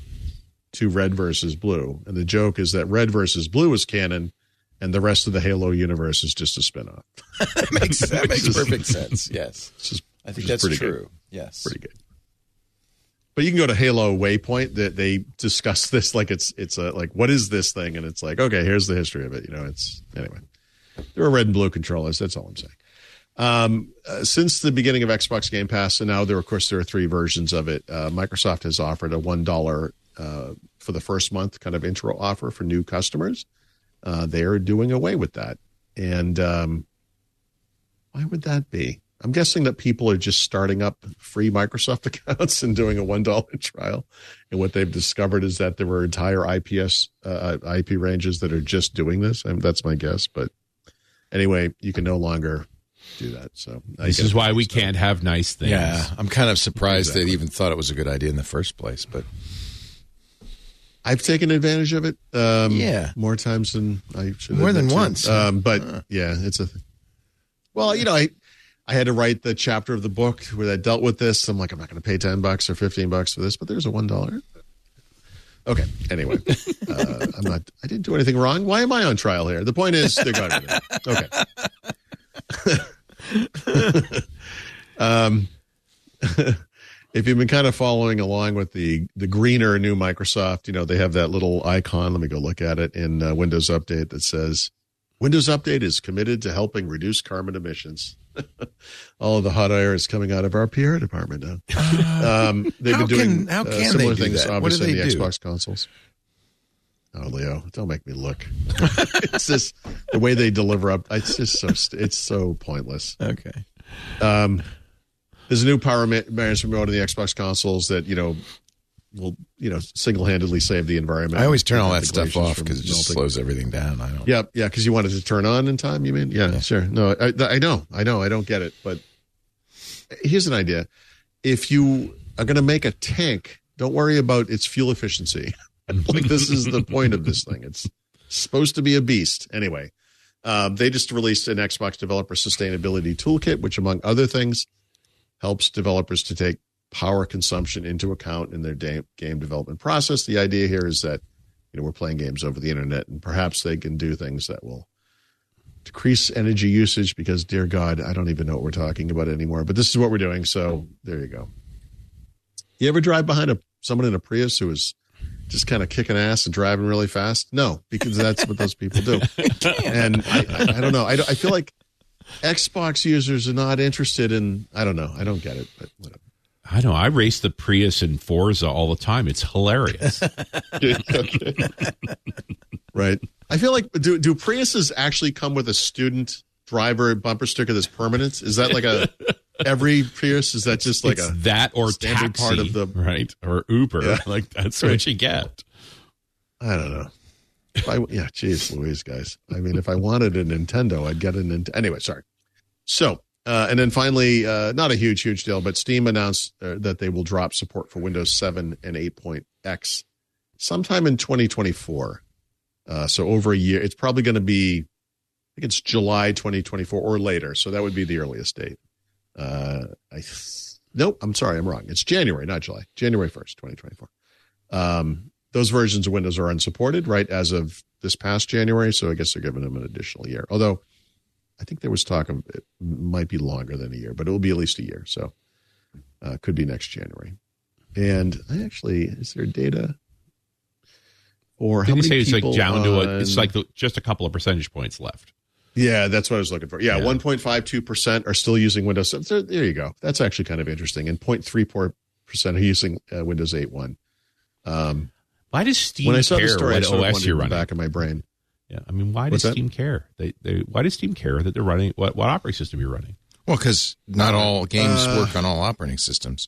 to 0.71 0.87
red 0.87 1.13
versus 1.13 1.57
blue? 1.57 2.01
And 2.07 2.15
the 2.15 2.23
joke 2.23 2.57
is 2.57 2.71
that 2.71 2.85
red 2.85 3.11
versus 3.11 3.49
blue 3.49 3.73
is 3.73 3.83
canon, 3.83 4.31
and 4.79 4.93
the 4.93 5.01
rest 5.01 5.27
of 5.27 5.33
the 5.33 5.41
Halo 5.41 5.71
universe 5.71 6.23
is 6.23 6.33
just 6.33 6.57
a 6.57 6.61
spinoff. 6.61 7.03
that 7.39 7.69
makes, 7.73 7.99
that 7.99 8.29
makes 8.29 8.47
is- 8.47 8.55
perfect 8.55 8.85
sense. 8.85 9.29
Yes. 9.29 9.73
Just 9.79 10.03
I 10.25 10.31
think 10.31 10.47
that's 10.47 10.65
true. 10.65 10.77
good. 10.77 11.09
Yes. 11.31 11.63
pretty 11.63 11.79
good. 11.79 11.97
But 13.35 13.43
you 13.43 13.51
can 13.51 13.57
go 13.57 13.67
to 13.67 13.75
Halo 13.75 14.15
Waypoint 14.15 14.75
that 14.75 14.95
they 14.95 15.25
discuss 15.37 15.89
this 15.91 16.15
like 16.15 16.31
it's 16.31 16.53
it's 16.57 16.77
a 16.77 16.91
like 16.91 17.11
what 17.11 17.29
is 17.29 17.49
this 17.49 17.73
thing 17.73 17.97
and 17.97 18.05
it's 18.05 18.23
like 18.23 18.39
okay 18.39 18.63
here's 18.63 18.87
the 18.87 18.95
history 18.95 19.25
of 19.25 19.33
it 19.33 19.45
you 19.49 19.53
know 19.53 19.65
it's 19.65 20.01
anyway 20.15 20.39
there 21.15 21.25
are 21.25 21.29
red 21.29 21.47
and 21.47 21.53
blue 21.53 21.69
controllers 21.69 22.19
that's 22.19 22.37
all 22.37 22.47
I'm 22.47 22.55
saying. 22.55 22.71
Um, 23.39 23.93
uh, 24.05 24.23
since 24.25 24.59
the 24.59 24.71
beginning 24.71 25.01
of 25.01 25.09
Xbox 25.09 25.49
Game 25.49 25.67
Pass 25.67 26.01
and 26.01 26.09
now 26.09 26.25
there 26.25 26.37
of 26.37 26.45
course 26.45 26.69
there 26.69 26.77
are 26.77 26.83
three 26.83 27.05
versions 27.05 27.53
of 27.53 27.67
it. 27.67 27.83
Uh, 27.89 28.09
Microsoft 28.09 28.63
has 28.63 28.79
offered 28.79 29.13
a 29.13 29.19
one 29.19 29.43
dollar 29.43 29.93
uh, 30.17 30.53
for 30.77 30.91
the 30.91 30.99
first 30.99 31.31
month 31.31 31.59
kind 31.61 31.75
of 31.75 31.85
intro 31.85 32.17
offer 32.17 32.51
for 32.51 32.65
new 32.65 32.83
customers. 32.83 33.45
Uh, 34.03 34.25
they 34.25 34.43
are 34.43 34.59
doing 34.59 34.91
away 34.91 35.15
with 35.15 35.33
that 35.33 35.57
and 35.95 36.39
um, 36.39 36.85
why 38.11 38.25
would 38.25 38.43
that 38.43 38.69
be? 38.69 39.01
I'm 39.21 39.33
guessing 39.33 39.63
that 39.65 39.77
people 39.77 40.09
are 40.09 40.17
just 40.17 40.41
starting 40.41 40.81
up 40.81 41.05
free 41.17 41.51
Microsoft 41.51 42.05
accounts 42.29 42.63
and 42.63 42.75
doing 42.75 42.97
a 42.97 43.03
one 43.03 43.23
dollar 43.23 43.51
trial, 43.59 44.05
and 44.49 44.59
what 44.59 44.73
they've 44.73 44.91
discovered 44.91 45.43
is 45.43 45.57
that 45.57 45.77
there 45.77 45.87
were 45.87 46.03
entire 46.03 46.45
IPS 46.55 47.09
uh, 47.25 47.57
IP 47.77 47.91
ranges 47.91 48.39
that 48.39 48.53
are 48.53 48.61
just 48.61 48.93
doing 48.93 49.19
this. 49.19 49.43
And 49.43 49.61
that's 49.61 49.83
my 49.83 49.95
guess, 49.95 50.27
but 50.27 50.51
anyway, 51.31 51.73
you 51.81 51.91
can 51.91 52.05
no 52.05 52.17
longer 52.17 52.65
do 53.17 53.31
that. 53.31 53.51
So 53.53 53.81
I 53.97 54.05
This 54.07 54.19
is 54.19 54.33
why 54.33 54.51
we 54.51 54.65
can't 54.65 54.95
have 54.95 55.23
nice 55.23 55.53
things. 55.55 55.71
Yeah, 55.71 56.03
I'm 56.17 56.27
kind 56.29 56.49
of 56.49 56.57
surprised 56.59 57.09
Exactly. 57.09 57.25
they 57.25 57.31
even 57.31 57.47
thought 57.47 57.71
it 57.71 57.77
was 57.77 57.89
a 57.89 57.95
good 57.95 58.07
idea 58.07 58.29
in 58.29 58.35
the 58.35 58.43
first 58.43 58.77
place. 58.77 59.05
But 59.05 59.23
I've 61.05 61.21
taken 61.21 61.49
advantage 61.51 61.93
of 61.93 62.05
it. 62.05 62.17
Um, 62.33 62.73
Yeah. 62.73 63.11
more 63.15 63.35
times 63.35 63.71
than 63.73 64.01
I 64.15 64.33
should. 64.37 64.55
Have. 64.55 64.59
More 64.59 64.73
than 64.73 64.89
once. 64.89 65.27
Um, 65.27 65.59
but 65.61 65.81
yeah, 66.09 66.35
it's 66.37 66.59
a. 66.59 66.67
Well, 67.73 67.95
you 67.95 68.03
know, 68.03 68.15
I 68.15 68.29
I 68.87 68.93
had 68.93 69.05
to 69.05 69.13
write 69.13 69.43
the 69.43 69.53
chapter 69.55 69.93
of 69.93 70.01
the 70.01 70.09
book 70.09 70.43
where 70.47 70.67
that 70.67 70.81
dealt 70.81 71.01
with 71.01 71.17
this. 71.19 71.47
I'm 71.47 71.57
like, 71.57 71.71
I'm 71.71 71.79
not 71.79 71.89
going 71.89 72.01
to 72.01 72.05
pay 72.07 72.17
ten 72.17 72.41
bucks 72.41 72.69
or 72.69 72.75
fifteen 72.75 73.09
bucks 73.09 73.33
for 73.33 73.41
this, 73.41 73.55
but 73.57 73.67
there's 73.67 73.85
a 73.85 73.91
one 73.91 74.07
dollar. 74.07 74.41
Okay. 75.67 75.85
Anyway, 76.09 76.37
uh, 76.89 77.27
I'm 77.37 77.43
not. 77.43 77.61
I 77.83 77.87
didn't 77.87 78.03
do 78.05 78.15
anything 78.15 78.37
wrong. 78.37 78.65
Why 78.65 78.81
am 78.81 78.91
I 78.91 79.03
on 79.03 79.15
trial 79.17 79.47
here? 79.47 79.63
The 79.63 79.73
point 79.73 79.95
is, 79.95 80.15
they're 80.15 80.33
going 80.33 80.49
to. 80.49 80.81
Okay. 81.07 82.77
um, 84.97 85.47
if 87.13 87.27
you've 87.27 87.37
been 87.37 87.47
kind 87.47 87.67
of 87.67 87.75
following 87.75 88.19
along 88.19 88.55
with 88.55 88.73
the 88.73 89.07
the 89.15 89.27
greener 89.27 89.77
new 89.79 89.95
Microsoft, 89.95 90.67
you 90.67 90.73
know 90.73 90.85
they 90.85 90.97
have 90.97 91.13
that 91.13 91.29
little 91.29 91.65
icon. 91.65 92.13
Let 92.13 92.21
me 92.21 92.27
go 92.27 92.39
look 92.39 92.61
at 92.61 92.79
it 92.79 92.95
in 92.95 93.23
uh, 93.23 93.33
Windows 93.35 93.69
Update 93.69 94.09
that 94.09 94.21
says 94.21 94.71
Windows 95.19 95.47
Update 95.47 95.83
is 95.83 95.99
committed 95.99 96.41
to 96.43 96.53
helping 96.53 96.87
reduce 96.87 97.21
carbon 97.21 97.55
emissions. 97.55 98.15
All 99.19 99.37
of 99.37 99.43
the 99.43 99.51
hot 99.51 99.71
air 99.71 99.93
is 99.93 100.07
coming 100.07 100.31
out 100.31 100.45
of 100.45 100.55
our 100.55 100.67
PR 100.67 100.97
department 100.97 101.43
now. 101.43 102.49
Um, 102.49 102.63
they've 102.79 102.97
been 102.97 103.07
doing 103.07 103.45
can- 103.45 103.47
how 103.47 103.61
uh, 103.61 103.63
can 103.65 103.71
they 103.71 103.83
similar 103.85 104.15
do 104.15 104.23
things, 104.23 104.43
that? 104.45 104.61
What 104.61 104.69
do 104.71 104.75
obviously, 104.75 104.91
in 104.91 104.97
the 104.97 105.09
do? 105.09 105.19
Xbox 105.19 105.39
consoles. 105.39 105.87
Oh, 107.15 107.27
Leo, 107.27 107.63
don't 107.73 107.87
make 107.87 108.05
me 108.05 108.13
look. 108.13 108.45
it's 109.33 109.47
just 109.47 109.75
the 110.11 110.19
way 110.19 110.35
they 110.35 110.51
deliver 110.51 110.91
up. 110.91 111.07
It's 111.09 111.35
just 111.37 111.59
so 111.59 111.69
it's 111.97 112.17
so 112.17 112.53
pointless. 112.53 113.17
okay, 113.19 113.65
Um, 114.21 114.61
there's 115.47 115.63
a 115.63 115.65
new 115.65 115.79
power 115.79 116.05
management 116.05 116.71
mode 116.75 116.89
in 116.89 116.93
the 116.95 117.01
Xbox 117.05 117.35
consoles 117.35 117.87
that 117.87 118.05
you 118.05 118.15
know 118.15 118.35
will 119.15 119.35
you 119.57 119.71
know 119.71 119.79
single 119.95 120.25
handedly 120.25 120.59
save 120.59 120.85
the 120.85 120.97
environment. 120.97 121.41
I 121.41 121.45
always 121.45 121.63
turn 121.63 121.79
all 121.79 121.91
that 121.93 122.05
stuff 122.05 122.37
off 122.37 122.57
because 122.57 122.79
it 122.79 122.83
just 122.83 123.09
melting. 123.09 123.13
slows 123.13 123.37
everything 123.39 123.71
down. 123.71 123.99
I 124.01 124.11
don't. 124.11 124.27
Yeah, 124.27 124.43
yeah, 124.53 124.65
because 124.67 124.85
you 124.85 124.93
wanted 124.93 125.09
to 125.09 125.21
turn 125.23 125.47
on 125.47 125.67
in 125.67 125.77
time. 125.77 126.05
You 126.05 126.13
mean? 126.13 126.29
Yeah, 126.29 126.59
sure. 126.59 126.81
No, 126.81 127.15
I, 127.19 127.33
I 127.39 127.57
know, 127.57 127.87
I 127.91 128.03
know, 128.03 128.21
I 128.21 128.29
don't 128.29 128.45
get 128.45 128.61
it. 128.61 128.75
But 128.83 128.99
here's 130.21 130.45
an 130.45 130.53
idea: 130.53 130.87
if 131.41 131.71
you 131.71 132.13
are 132.37 132.45
going 132.45 132.55
to 132.55 132.61
make 132.61 132.85
a 132.85 132.91
tank, 132.91 133.59
don't 133.77 133.93
worry 133.95 134.19
about 134.19 134.51
its 134.51 134.67
fuel 134.67 134.91
efficiency. 134.91 135.55
like 136.07 136.25
this 136.25 136.49
is 136.49 136.65
the 136.65 136.83
point 136.83 137.13
of 137.13 137.25
this 137.25 137.43
thing. 137.43 137.63
It's 137.63 137.89
supposed 138.29 138.75
to 138.75 138.81
be 138.81 138.95
a 138.95 139.01
beast. 139.01 139.47
Anyway, 139.53 139.91
um, 140.43 140.75
they 140.75 140.89
just 140.89 141.11
released 141.11 141.47
an 141.47 141.57
Xbox 141.57 141.97
Developer 141.97 142.35
Sustainability 142.35 143.15
Toolkit, 143.15 143.61
which, 143.61 143.77
among 143.77 143.99
other 144.03 144.27
things, 144.27 144.67
helps 145.41 145.69
developers 145.69 146.23
to 146.23 146.35
take 146.35 146.57
power 146.91 147.25
consumption 147.25 147.85
into 147.85 148.11
account 148.11 148.53
in 148.53 148.61
their 148.61 148.75
da- 148.75 149.03
game 149.17 149.39
development 149.39 149.79
process. 149.79 150.25
The 150.25 150.39
idea 150.39 150.67
here 150.67 150.85
is 150.85 151.01
that 151.01 151.21
you 151.73 151.79
know 151.79 151.83
we're 151.83 151.91
playing 151.91 152.17
games 152.17 152.43
over 152.43 152.59
the 152.59 152.69
internet, 152.69 153.07
and 153.07 153.21
perhaps 153.21 153.63
they 153.63 153.77
can 153.77 153.97
do 153.97 154.15
things 154.15 154.47
that 154.47 154.63
will 154.63 154.87
decrease 155.83 156.31
energy 156.31 156.69
usage. 156.69 157.15
Because, 157.15 157.43
dear 157.45 157.65
God, 157.65 157.99
I 157.99 158.13
don't 158.13 158.29
even 158.29 158.47
know 158.47 158.55
what 158.55 158.63
we're 158.63 158.71
talking 158.71 159.11
about 159.11 159.27
anymore. 159.27 159.63
But 159.63 159.75
this 159.75 159.89
is 159.89 159.97
what 159.97 160.11
we're 160.11 160.17
doing. 160.17 160.45
So 160.45 160.87
there 161.03 161.19
you 161.19 161.27
go. 161.27 161.49
You 162.77 162.87
ever 162.87 163.01
drive 163.01 163.25
behind 163.25 163.51
a 163.51 163.59
someone 163.81 164.07
in 164.07 164.13
a 164.13 164.19
Prius 164.19 164.57
who 164.57 164.69
is 164.69 164.93
just 165.49 165.67
kind 165.67 165.83
of 165.83 165.89
kicking 165.89 166.15
ass 166.15 166.45
and 166.45 166.53
driving 166.53 166.85
really 166.85 167.07
fast? 167.07 167.49
No, 167.51 167.83
because 167.89 168.15
that's 168.15 168.47
what 168.47 168.57
those 168.57 168.75
people 168.75 169.01
do. 169.01 169.19
And 169.83 170.23
I, 170.27 170.39
I, 170.39 170.77
I 170.77 170.81
don't 170.81 170.93
know. 170.93 171.05
I, 171.05 171.13
I 171.13 171.35
feel 171.35 171.51
like 171.51 171.73
Xbox 172.41 173.05
users 173.05 173.49
are 173.49 173.53
not 173.53 173.79
interested 173.79 174.31
in. 174.31 174.67
I 174.73 174.83
don't 174.83 174.95
know. 174.95 175.11
I 175.17 175.23
don't 175.23 175.41
get 175.41 175.57
it, 175.57 175.67
but 175.77 175.89
whatever. 175.97 176.21
I 176.71 176.81
know. 176.81 176.93
I 176.93 177.07
race 177.07 177.39
the 177.39 177.49
Prius 177.49 178.01
and 178.01 178.21
Forza 178.21 178.69
all 178.69 178.89
the 178.89 179.01
time. 179.01 179.27
It's 179.27 179.41
hilarious. 179.41 180.21
right. 182.93 183.19
I 183.49 183.57
feel 183.57 183.71
like 183.71 183.91
do 183.93 184.19
do 184.19 184.35
Priuses 184.35 184.91
actually 184.95 185.31
come 185.31 185.55
with 185.55 185.67
a 185.67 185.73
student 185.73 186.43
driver 186.67 187.15
bumper 187.15 187.47
sticker 187.47 187.73
that's 187.73 187.87
permanent? 187.87 188.43
Is 188.43 188.57
that 188.57 188.73
like 188.73 188.83
a 188.83 189.09
every 189.65 190.03
Prius? 190.03 190.55
Is 190.55 190.63
that 190.65 190.79
just 190.79 191.03
like 191.05 191.17
it's 191.17 191.29
a 191.29 191.33
that 191.33 191.71
or 191.75 191.91
standard 191.91 192.35
taxi, 192.35 192.43
part 192.55 192.59
of 192.59 192.73
the- 192.73 192.87
right 192.87 193.33
or 193.43 193.65
Uber. 193.69 194.03
Yeah. 194.03 194.17
Like 194.25 194.49
that's 194.49 194.81
Right. 194.83 194.91
what 194.91 195.07
you 195.07 195.13
get. 195.15 195.63
I 196.61 196.75
don't 196.75 196.91
know. 196.91 197.07
I, 197.87 197.95
yeah, 198.09 198.27
jeez, 198.33 198.75
Louise, 198.75 199.03
guys. 199.03 199.37
I 199.53 199.59
mean, 199.59 199.77
if 199.77 199.87
I 199.87 199.95
wanted 199.95 200.35
a 200.35 200.43
Nintendo, 200.43 201.07
I'd 201.07 201.19
get 201.19 201.35
a 201.35 201.39
Nintendo. 201.39 201.75
Anyway, 201.75 201.99
sorry. 201.99 202.23
So, 202.85 203.21
uh, 203.45 203.67
and 203.69 203.79
then 203.79 203.89
finally, 203.91 204.45
uh, 204.45 204.73
not 204.73 204.91
a 204.91 204.95
huge, 204.95 205.21
huge 205.21 205.43
deal, 205.45 205.61
but 205.61 205.77
Steam 205.77 206.07
announced 206.07 206.53
uh, 206.61 206.75
that 206.79 206.99
they 206.99 207.07
will 207.09 207.23
drop 207.23 207.53
support 207.53 207.89
for 207.91 207.99
Windows 207.99 208.33
7 208.33 208.75
and 208.83 208.95
8.x 208.97 210.03
sometime 210.57 211.07
in 211.07 211.15
2024. 211.15 212.21
Uh, 212.87 213.07
so 213.07 213.29
over 213.29 213.53
a 213.53 213.57
year, 213.57 213.79
it's 213.81 213.95
probably 213.95 214.23
going 214.23 214.35
to 214.35 214.41
be, 214.41 214.79
I 214.79 215.61
think 215.61 215.65
it's 215.65 215.79
July 215.79 216.31
2024 216.33 216.99
or 216.99 217.19
later. 217.19 217.53
So 217.55 217.71
that 217.71 217.81
would 217.83 217.95
be 217.95 218.03
the 218.03 218.17
earliest 218.17 218.55
date. 218.57 218.77
Uh, 219.39 219.85
I 220.11 220.15
th- 220.15 220.79
nope, 220.93 221.17
I'm 221.21 221.33
sorry, 221.33 221.57
I'm 221.57 221.67
wrong. 221.67 221.85
It's 221.87 222.03
January, 222.03 222.45
not 222.45 222.61
July. 222.61 222.83
January 222.95 223.29
1st, 223.29 223.55
2024. 223.55 224.09
Um, 224.71 225.31
those 225.53 225.69
versions 225.69 226.05
of 226.05 226.13
Windows 226.13 226.37
are 226.37 226.49
unsupported, 226.49 227.07
right, 227.07 227.27
as 227.29 227.51
of 227.51 227.83
this 228.01 228.15
past 228.15 228.49
January. 228.49 228.93
So 228.93 229.09
I 229.09 229.13
guess 229.13 229.33
they're 229.33 229.41
giving 229.41 229.63
them 229.63 229.75
an 229.77 229.83
additional 229.83 230.27
year. 230.27 230.45
Although 230.49 230.81
I 231.59 231.63
think 231.63 231.81
there 231.81 231.91
was 231.91 232.03
talk 232.03 232.29
of 232.29 232.43
it 232.53 232.63
might 232.79 233.27
be 233.27 233.37
longer 233.37 233.77
than 233.77 233.93
a 233.93 233.97
year, 233.97 234.13
but 234.13 234.27
it 234.27 234.31
will 234.31 234.39
be 234.39 234.51
at 234.51 234.57
least 234.57 234.79
a 234.79 234.83
year. 234.83 235.03
So 235.07 235.33
uh, 236.21 236.37
could 236.41 236.55
be 236.55 236.65
next 236.65 236.87
January. 236.87 237.33
And 237.95 238.39
I 238.49 238.63
actually, 238.63 239.05
is 239.05 239.33
there 239.33 239.45
data? 239.45 239.95
Or 241.57 241.83
how 241.83 241.95
many 241.95 242.07
say 242.07 242.19
it's 242.19 242.31
like 242.31 242.43
people 242.43 242.53
down 242.55 242.83
to 242.83 243.01
a, 243.01 243.19
it's 243.19 243.35
like 243.35 243.51
the, 243.51 243.65
just 243.73 243.97
a 243.97 244.01
couple 244.01 244.25
of 244.25 244.31
percentage 244.31 244.71
points 244.71 244.99
left. 244.99 245.33
Yeah, 245.79 246.07
that's 246.07 246.29
what 246.29 246.37
I 246.37 246.39
was 246.39 246.51
looking 246.51 246.69
for. 246.69 246.81
Yeah, 246.81 246.97
Yeah. 246.97 247.03
1.52% 247.05 248.27
are 248.27 248.33
still 248.33 248.57
using 248.57 248.85
Windows. 248.85 249.11
So 249.11 249.19
there, 249.19 249.41
there 249.41 249.63
you 249.63 249.73
go. 249.73 249.93
That's 250.01 250.21
actually 250.21 250.45
kind 250.45 250.61
of 250.61 250.67
interesting. 250.67 251.07
And 251.07 251.19
0.34% 251.19 251.93
are 252.55 252.57
using 252.59 252.99
uh, 253.15 253.23
Windows 253.25 253.53
8.1. 253.53 253.95
Um, 254.65 255.11
Why 255.49 255.63
does 255.63 255.77
Steam 255.77 256.07
when 256.07 256.15
I 256.17 256.21
saw 256.21 256.37
care 256.37 256.47
the 256.47 256.53
story, 256.53 256.73
I 256.75 256.77
what 256.79 256.85
sort 256.85 256.99
OS 256.99 257.13
wondered 257.13 257.25
you're 257.27 257.35
running? 257.37 257.49
back 257.49 257.71
of 257.71 257.77
my 257.77 257.87
brain. 257.87 258.23
Yeah, 258.67 258.79
I 258.87 258.91
mean, 258.91 259.13
why 259.13 259.29
What's 259.29 259.41
does 259.43 259.49
that? 259.49 259.51
Steam 259.53 259.69
care? 259.69 260.05
They, 260.17 260.33
they, 260.43 260.59
why 260.59 260.83
does 260.83 260.93
Steam 260.93 261.13
care 261.15 261.41
that 261.41 261.53
they're 261.55 261.63
running 261.63 261.91
what, 261.95 262.15
what 262.15 262.29
operating 262.29 262.57
system 262.57 262.79
you're 262.79 262.91
running? 262.91 263.15
Well, 263.47 263.57
because 263.57 263.95
not 264.07 264.35
all 264.35 264.65
games 264.65 265.07
Uh, 265.07 265.15
work 265.25 265.35
on 265.35 265.43
all 265.43 265.61
operating 265.61 265.97
systems, 265.97 266.47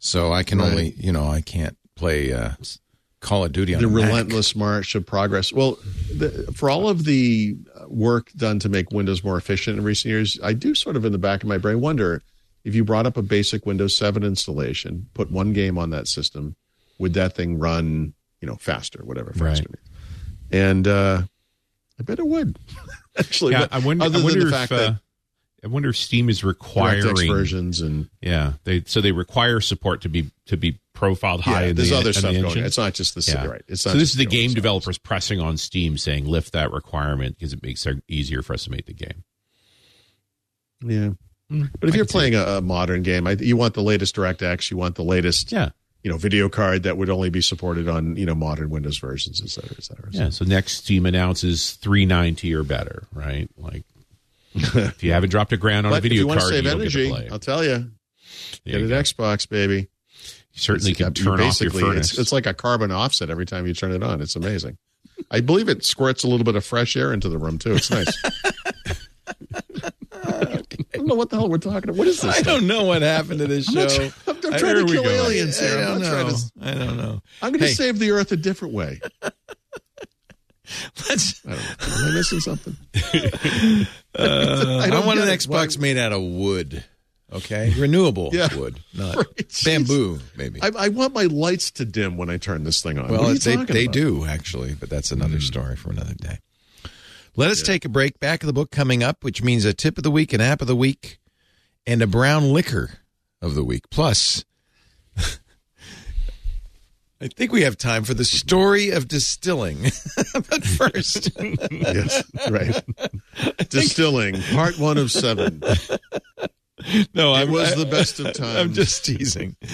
so 0.00 0.32
I 0.32 0.42
can 0.42 0.58
Right. 0.58 0.70
only, 0.70 0.90
you 0.98 1.12
know, 1.12 1.26
I 1.28 1.42
can't 1.42 1.76
play 1.94 2.32
uh, 2.32 2.50
Call 3.24 3.44
of 3.44 3.52
Duty 3.52 3.74
on 3.74 3.82
the 3.82 3.88
Mac. 3.88 4.04
relentless 4.04 4.54
march 4.54 4.94
of 4.94 5.04
progress. 5.04 5.52
Well, 5.52 5.78
the, 6.14 6.52
for 6.54 6.70
all 6.70 6.88
of 6.88 7.04
the 7.04 7.56
work 7.88 8.30
done 8.36 8.58
to 8.60 8.68
make 8.68 8.92
Windows 8.92 9.24
more 9.24 9.36
efficient 9.36 9.78
in 9.78 9.84
recent 9.84 10.10
years, 10.10 10.38
I 10.42 10.52
do 10.52 10.74
sort 10.74 10.94
of 10.94 11.04
in 11.04 11.12
the 11.12 11.18
back 11.18 11.42
of 11.42 11.48
my 11.48 11.58
brain 11.58 11.80
wonder 11.80 12.22
if 12.64 12.74
you 12.74 12.84
brought 12.84 13.06
up 13.06 13.16
a 13.16 13.22
basic 13.22 13.66
Windows 13.66 13.96
7 13.96 14.22
installation, 14.22 15.08
put 15.14 15.30
one 15.30 15.52
game 15.52 15.78
on 15.78 15.90
that 15.90 16.06
system, 16.06 16.54
would 16.98 17.14
that 17.14 17.34
thing 17.34 17.58
run, 17.58 18.14
you 18.40 18.46
know, 18.48 18.56
faster, 18.56 19.02
whatever 19.04 19.32
faster? 19.32 19.64
means. 19.68 19.88
And 20.50 20.86
uh, 20.86 21.22
I 21.98 22.02
bet 22.02 22.18
it 22.18 22.26
would. 22.26 22.58
Actually, 23.18 23.52
Yeah, 23.52 23.68
I 23.70 23.78
wonder. 23.78 24.04
Other 24.04 24.18
I 24.18 24.22
wonder 24.22 24.38
than 24.40 24.50
the 24.50 24.54
if 24.54 24.60
fact 24.60 24.72
uh, 24.72 24.76
that 24.76 24.96
I 25.64 25.66
wonder 25.68 25.88
if 25.88 25.96
Steam 25.96 26.28
is 26.28 26.44
requiring 26.44 27.16
versions 27.16 27.80
and 27.80 28.08
Yeah, 28.20 28.54
they 28.64 28.82
so 28.86 29.00
they 29.00 29.12
require 29.12 29.60
support 29.60 30.02
to 30.02 30.08
be 30.08 30.30
to 30.46 30.56
be 30.56 30.78
profiled 30.94 31.40
high. 31.42 31.62
yeah, 31.64 31.68
in 31.70 31.76
there's 31.76 31.90
the, 31.90 31.96
other 31.96 32.08
in 32.10 32.14
stuff 32.14 32.32
the 32.32 32.40
going. 32.42 32.58
on. 32.58 32.64
It's 32.64 32.78
not 32.78 32.94
just 32.94 33.14
the 33.14 33.20
Yeah. 33.32 33.46
right. 33.46 33.62
It's 33.68 33.82
so 33.82 33.90
not 33.90 33.98
this 33.98 34.10
is 34.10 34.16
the 34.16 34.24
game 34.26 34.50
source. 34.50 34.54
developers 34.54 34.98
pressing 34.98 35.40
on 35.40 35.56
Steam, 35.56 35.98
saying 35.98 36.24
lift 36.26 36.52
that 36.52 36.70
requirement 36.72 37.36
because 37.36 37.52
it 37.52 37.62
makes 37.62 37.84
it 37.86 38.02
easier 38.08 38.42
for 38.42 38.54
us 38.54 38.64
to 38.64 38.70
make 38.70 38.86
the 38.86 38.94
game. 38.94 39.24
Yeah. 40.82 41.10
Mm, 41.50 41.70
But 41.80 41.88
if 41.88 41.94
I 41.94 41.96
you're 41.96 42.06
playing 42.06 42.34
a, 42.34 42.42
a 42.42 42.60
modern 42.60 43.02
game, 43.02 43.26
I, 43.26 43.32
you 43.32 43.56
want 43.56 43.74
the 43.74 43.82
latest 43.82 44.16
DirectX, 44.16 44.70
you 44.70 44.76
want 44.76 44.94
the 44.94 45.04
latest, 45.04 45.52
Yeah, 45.52 45.70
you 46.02 46.10
know, 46.10 46.16
video 46.16 46.48
card 46.48 46.82
that 46.84 46.96
would 46.96 47.10
only 47.10 47.30
be 47.30 47.40
supported 47.40 47.88
on, 47.88 48.16
you 48.16 48.24
know, 48.26 48.34
modern 48.34 48.70
Windows 48.70 48.98
versions, 48.98 49.40
et 49.42 49.50
cetera, 49.50 49.74
et 49.76 49.84
cetera. 49.84 50.08
yeah. 50.10 50.30
So 50.30 50.44
next 50.44 50.72
Steam 50.84 51.06
announces 51.06 51.72
390 51.72 52.54
or 52.54 52.62
better, 52.62 53.04
right? 53.12 53.48
Like 53.56 53.84
if 54.54 55.02
you 55.02 55.12
haven't 55.12 55.30
dropped 55.30 55.52
a 55.52 55.56
grand 55.56 55.86
on 55.86 55.92
But 55.92 55.98
a 55.98 56.00
video 56.02 56.16
if 56.18 56.20
you 56.20 56.26
want 56.28 56.40
card, 56.40 56.50
to 56.50 56.56
save 56.56 56.64
you 56.64 56.70
don't 56.70 56.80
energy, 56.80 57.02
get 57.08 57.08
to 57.14 57.20
play. 57.22 57.28
I'll 57.30 57.38
tell 57.38 57.64
you, 57.64 57.70
There 57.70 57.90
get 58.66 58.78
you 58.80 58.84
an 58.84 58.88
go. 58.90 59.00
Xbox, 59.00 59.48
baby. 59.48 59.88
You 60.54 60.60
certainly 60.60 60.92
It's- 60.92 60.96
can 61.14 61.14
you 61.24 61.30
turn 61.30 61.40
off 61.40 61.60
your 61.60 61.70
basically- 61.70 61.82
furnace. 61.82 62.10
It's, 62.10 62.18
it's 62.18 62.32
like 62.32 62.46
a 62.46 62.54
carbon 62.54 62.90
offset 62.92 63.28
every 63.30 63.46
time 63.46 63.66
you 63.66 63.74
turn 63.74 63.92
it 63.92 64.02
on. 64.02 64.20
It's 64.22 64.36
amazing. 64.36 64.78
I 65.30 65.40
believe 65.40 65.68
it 65.68 65.84
squirts 65.84 66.22
a 66.24 66.28
little 66.28 66.44
bit 66.44 66.54
of 66.56 66.64
fresh 66.64 66.96
air 66.96 67.12
into 67.12 67.28
the 67.28 67.38
room 67.38 67.58
too. 67.58 67.74
It's 67.74 67.90
nice. 67.90 68.06
I 70.24 70.64
don't 70.94 71.06
know 71.06 71.14
what 71.14 71.30
the 71.30 71.36
hell 71.36 71.48
we're 71.48 71.58
talking 71.58 71.90
about. 71.90 71.96
What 71.96 72.06
is 72.08 72.20
this? 72.20 72.36
I 72.38 72.42
don't 72.42 72.66
know 72.66 72.84
what 72.84 73.02
happened 73.02 73.40
to 73.40 73.46
this 73.46 73.68
I'm, 73.68 73.74
not 73.74 73.90
show. 73.90 74.04
I'm, 74.26 74.36
I'm 74.36 74.40
trying 74.40 74.64
here 74.64 74.74
to 74.76 74.84
we 74.84 74.92
kill 74.92 75.02
go. 75.04 75.10
aliens 75.10 75.60
I 75.60 75.66
here. 75.66 75.78
I'm 75.78 75.84
don't 75.84 76.00
not 76.02 76.10
trying 76.10 76.26
know. 76.26 76.32
to. 76.32 76.50
I 76.62 76.74
don't 76.86 76.96
know. 76.96 77.22
I'm 77.42 77.50
going 77.50 77.60
to 77.60 77.66
Hey. 77.66 77.72
save 77.74 77.98
the 77.98 78.10
Earth 78.12 78.32
a 78.32 78.36
different 78.36 78.74
way. 78.74 79.00
Let's, 81.08 81.44
I 81.46 81.50
don't 81.50 81.58
know. 81.58 81.96
Am 81.96 82.04
I 82.04 82.10
missing 82.14 82.40
something? 82.40 82.76
uh, 84.18 84.78
I, 84.82 84.88
don't 84.90 85.04
want 85.06 85.20
an. 85.20 85.28
Xbox 85.28 85.76
Why- 85.76 85.82
made 85.82 85.98
out 85.98 86.12
of 86.12 86.22
wood. 86.22 86.82
Okay, 87.34 87.74
renewable 87.76 88.30
Yeah. 88.32 88.54
wood, 88.54 88.78
not 88.94 89.16
Right. 89.16 89.60
Bamboo, 89.64 90.20
maybe. 90.36 90.62
I, 90.62 90.70
I 90.76 90.88
want 90.88 91.14
my 91.14 91.24
lights 91.24 91.70
to 91.72 91.84
dim 91.84 92.16
when 92.16 92.30
I 92.30 92.36
turn 92.36 92.64
this 92.64 92.82
thing 92.82 92.98
on. 92.98 93.08
well, 93.08 93.22
what 93.22 93.46
are 93.46 93.50
you 93.50 93.66
they 93.66 93.72
they? 93.72 93.86
Do 93.88 94.24
actually, 94.24 94.74
but 94.74 94.88
that's 94.88 95.10
another 95.10 95.36
hmm. 95.36 95.40
story 95.40 95.76
for 95.76 95.90
another 95.90 96.14
day. 96.14 96.38
Let 97.36 97.50
us 97.50 97.62
take 97.62 97.84
a 97.84 97.88
break. 97.88 98.20
Back 98.20 98.44
of 98.44 98.46
the 98.46 98.52
book 98.52 98.70
coming 98.70 99.02
up, 99.02 99.24
which 99.24 99.42
means 99.42 99.64
a 99.64 99.74
tip 99.74 99.96
of 99.96 100.04
the 100.04 100.10
week, 100.10 100.32
an 100.32 100.40
app 100.40 100.60
of 100.60 100.68
the 100.68 100.76
week, 100.76 101.18
and 101.84 102.00
a 102.00 102.06
brown 102.06 102.52
liquor 102.52 103.00
of 103.42 103.56
the 103.56 103.64
week. 103.64 103.90
Plus, 103.90 104.44
I 105.16 105.22
think 107.28 107.50
we 107.50 107.62
have 107.62 107.76
time 107.76 108.04
for 108.04 108.14
the 108.14 108.24
story 108.24 108.90
of 108.90 109.08
distilling. 109.08 109.82
but 110.32 110.64
first, 110.64 111.30
Yes, 111.72 112.22
right. 112.48 112.84
Distilling, 113.68 114.40
part 114.52 114.78
one 114.78 114.98
of 114.98 115.10
seven. 115.10 115.60
No, 117.14 117.34
It 117.36 117.48
was 117.48 117.74
the 117.74 117.86
best 117.86 118.20
of 118.20 118.32
times. 118.32 118.56
I'm 118.56 118.72
just 118.72 119.04
teasing. 119.04 119.56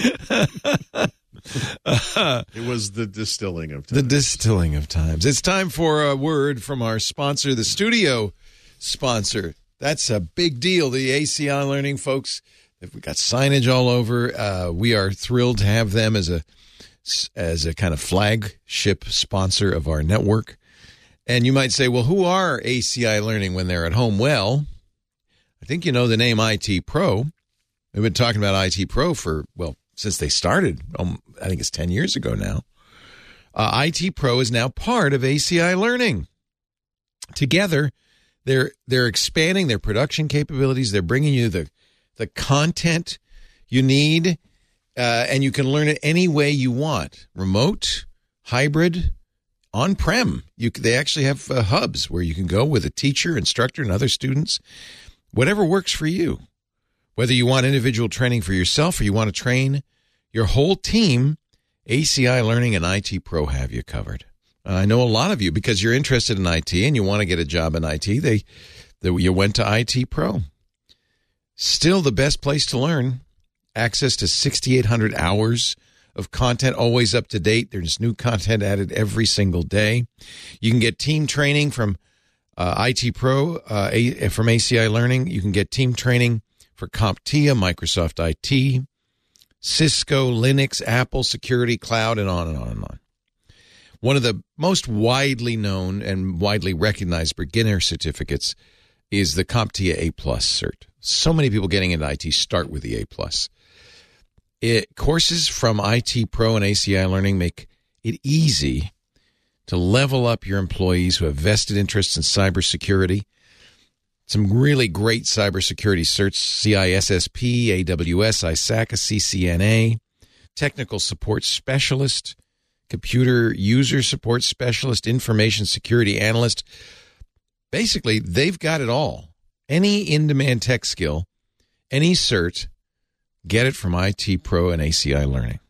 It 2.55 2.67
was 2.67 2.93
the 2.93 3.07
distilling 3.07 3.73
of 3.73 3.87
times. 3.87 4.03
The 4.03 4.09
distilling 4.09 4.77
of 4.77 4.89
times. 4.89 5.25
It's 5.25 5.41
time 5.41 5.69
for 5.69 6.05
a 6.05 6.15
word 6.17 6.63
from 6.63 6.83
our 6.83 6.99
sponsor, 6.99 7.55
the 7.55 7.65
studio 7.65 8.33
sponsor. 8.79 9.55
That's 9.79 10.11
a 10.11 10.21
big 10.21 10.61
deal. 10.61 10.91
The 10.91 11.11
ACI 11.11 11.67
Learning 11.67 11.97
folks. 11.97 12.43
We've 12.81 13.01
got 13.01 13.17
signage 13.17 13.73
all 13.73 13.89
over. 13.89 14.37
Uh, 14.37 14.71
we 14.71 14.95
are 14.95 15.13
thrilled 15.13 15.59
to 15.59 15.67
have 15.67 15.93
them 15.93 16.17
as 16.17 16.29
a 16.29 16.43
as 17.35 17.65
a 17.65 17.75
kind 17.75 17.95
of 17.95 18.01
flagship 18.01 19.05
sponsor 19.07 19.73
of 19.73 19.89
our 19.89 20.03
network. 20.03 20.59
And 21.27 21.47
you 21.47 21.53
might 21.53 21.73
say, 21.73 21.89
well, 21.89 22.03
who 22.05 22.25
are 22.25 22.61
ACI 22.61 23.25
Learning 23.25 23.55
when 23.55 23.69
they're 23.69 23.87
at 23.87 23.93
home? 23.95 24.19
Well, 24.19 24.67
I 24.67 24.80
think 25.71 25.87
you 25.87 25.93
know 25.93 26.09
the 26.09 26.17
name 26.17 26.41
IT 26.41 26.85
Pro. 26.85 27.27
We've 27.95 28.03
been 28.03 28.13
talking 28.13 28.43
about 28.43 28.77
IT 28.77 28.89
Pro 28.89 29.15
for, 29.15 29.45
well, 29.55 29.77
since 29.95 30.17
they 30.17 30.29
started. 30.29 30.81
Um, 30.99 31.23
I 31.41 31.47
think 31.47 31.61
it's 31.61 31.71
10 31.71 31.91
years 31.91 32.17
ago 32.17 32.35
now. 32.35 32.63
Uh, 33.55 33.87
IT 33.87 34.17
Pro 34.17 34.41
is 34.41 34.51
now 34.51 34.69
part 34.69 35.13
of 35.13 35.23
ACI 35.23 35.79
Learning. 35.79 36.27
Together, 37.37 37.93
they're 38.45 38.73
they're 38.89 39.07
expanding 39.07 39.69
their 39.69 39.79
production 39.79 40.27
capabilities. 40.27 40.91
They're 40.91 41.03
bringing 41.03 41.35
you 41.35 41.49
the 41.49 41.71
the 42.17 42.27
content 42.27 43.21
you 43.69 43.81
need, 43.81 44.39
uh, 44.97 45.27
and 45.29 45.45
you 45.45 45.53
can 45.53 45.69
learn 45.69 45.87
it 45.87 46.01
any 46.03 46.27
way 46.27 46.51
you 46.51 46.73
want: 46.73 47.29
remote, 47.33 48.07
hybrid, 48.47 49.13
on 49.73 49.95
prem. 49.95 50.43
You 50.57 50.71
they 50.71 50.95
actually 50.95 51.27
have 51.27 51.49
uh, 51.49 51.63
hubs 51.63 52.11
where 52.11 52.23
you 52.23 52.35
can 52.35 52.49
go 52.49 52.65
with 52.65 52.85
a 52.85 52.91
teacher, 52.91 53.39
instructor, 53.39 53.83
and 53.83 53.93
other 53.93 54.09
students. 54.09 54.59
Whatever 55.33 55.65
works 55.65 55.93
for 55.93 56.07
you. 56.07 56.41
Whether 57.15 57.33
you 57.33 57.47
want 57.47 57.67
individual 57.67 58.09
training 58.09 58.43
for 58.43 58.53
yourself 58.53 59.01
or 59.01 59.05
you 59.05 59.13
want 59.13 59.29
to 59.29 59.33
train 59.33 59.83
your 60.33 60.47
whole 60.47 60.77
team, 60.77 61.39
ACI 61.89 62.47
Learning 62.47 62.75
and 62.75 62.85
IT 62.85 63.25
Pro 63.25 63.47
have 63.47 63.73
you 63.73 63.83
covered. 63.83 64.25
Uh, 64.65 64.75
I 64.75 64.85
know 64.87 65.03
a 65.03 65.05
lot 65.05 65.31
of 65.31 65.43
you 65.43 65.53
because 65.53 65.83
you're 65.83 65.93
interested 65.93 66.39
in 66.39 66.47
IT 66.47 66.73
and 66.73 66.95
you 66.95 67.03
want 67.03 67.21
to 67.21 67.27
get 67.27 67.39
a 67.39 67.45
job 67.45 67.75
in 67.75 67.85
IT. 67.85 68.05
They, 68.05 68.45
they 69.01 69.11
you 69.11 69.33
went 69.33 69.57
to 69.57 69.79
IT 69.79 70.11
Pro. 70.11 70.41
Still 71.57 72.01
the 72.01 72.13
best 72.13 72.41
place 72.41 72.65
to 72.67 72.79
learn. 72.79 73.21
Access 73.75 74.17
to 74.17 74.29
6,800 74.29 75.15
hours 75.15 75.77
of 76.17 76.31
content, 76.31 76.77
always 76.77 77.15
up 77.15 77.29
to 77.29 77.41
date. 77.41 77.71
There's 77.71 78.01
new 78.01 78.15
content 78.15 78.63
added 78.63 78.93
every 78.93 79.27
single 79.27 79.63
day. 79.63 80.07
You 80.61 80.71
can 80.71 80.81
get 80.81 80.99
team 80.99 81.27
training 81.27 81.71
from 81.71 81.97
uh, 82.61 82.91
IT 82.91 83.15
Pro 83.15 83.57
uh, 83.57 83.89
a, 83.91 84.29
from 84.29 84.47
ACI 84.47 84.93
Learning. 84.93 85.27
You 85.27 85.41
can 85.41 85.51
get 85.51 85.71
team 85.71 85.95
training 85.95 86.43
for 86.75 86.89
CompTIA, 86.89 87.57
Microsoft 87.59 88.21
IT, 88.21 88.87
Cisco, 89.61 90.31
Linux, 90.31 90.83
Apple, 90.87 91.25
security, 91.25 91.79
cloud, 91.79 92.19
and 92.19 92.29
on 92.29 92.49
and 92.49 92.59
on 92.59 92.69
and 92.69 92.85
on. 92.85 93.01
One 94.01 94.17
of 94.17 94.23
the 94.23 94.43
most 94.59 94.89
widely 94.89 95.57
known 95.57 96.03
and 96.03 96.39
widely 96.39 96.75
recognized 96.75 97.35
beginner 97.35 97.81
certificates 97.81 98.55
is 99.11 99.37
the 99.37 99.45
CompTIA 99.47 99.97
A 99.97 100.11
Plus 100.11 100.47
cert. 100.47 100.87
So 101.01 101.33
many 101.33 101.49
people 101.49 101.69
getting 101.69 101.93
into 101.93 102.11
IT 102.11 102.31
start 102.35 102.69
with 102.69 102.83
the 102.83 102.97
A 102.97 103.07
Plus. 103.07 103.49
It 104.61 104.95
courses 104.97 105.49
from 105.49 105.81
IT 105.83 106.31
Pro 106.31 106.57
and 106.57 106.65
ACI 106.65 107.11
Learning 107.11 107.39
make 107.39 107.69
it 108.05 108.21
easy 108.23 108.93
to 109.71 109.77
level 109.77 110.27
up 110.27 110.45
your 110.45 110.59
employees 110.59 111.19
who 111.19 111.27
have 111.27 111.37
vested 111.37 111.77
interests 111.77 112.17
in 112.17 112.25
cybersecurity. 112.25 113.23
Some 114.27 114.53
really 114.53 114.89
great 114.89 115.27
cybersecurity 115.27 116.01
certs 116.01 116.35
CISSP, 116.35 117.85
AWS, 117.85 118.51
ISACA, 118.51 118.97
CCNA, 118.97 119.99
technical 120.57 120.99
support 120.99 121.45
specialist, 121.45 122.35
computer 122.89 123.55
user 123.55 124.03
support 124.03 124.43
specialist, 124.43 125.07
information 125.07 125.67
security 125.67 126.19
analyst. 126.19 126.65
Basically, 127.71 128.19
they've 128.19 128.59
got 128.59 128.81
it 128.81 128.89
all. 128.89 129.29
Any 129.69 130.03
in 130.03 130.27
demand 130.27 130.63
tech 130.63 130.85
skill, 130.85 131.27
any 131.93 132.15
cert, 132.15 132.67
get 133.47 133.67
it 133.67 133.77
from 133.77 133.95
IT 133.95 134.43
Pro 134.43 134.71
and 134.71 134.83
ACI 134.83 135.31
Learning. 135.33 135.61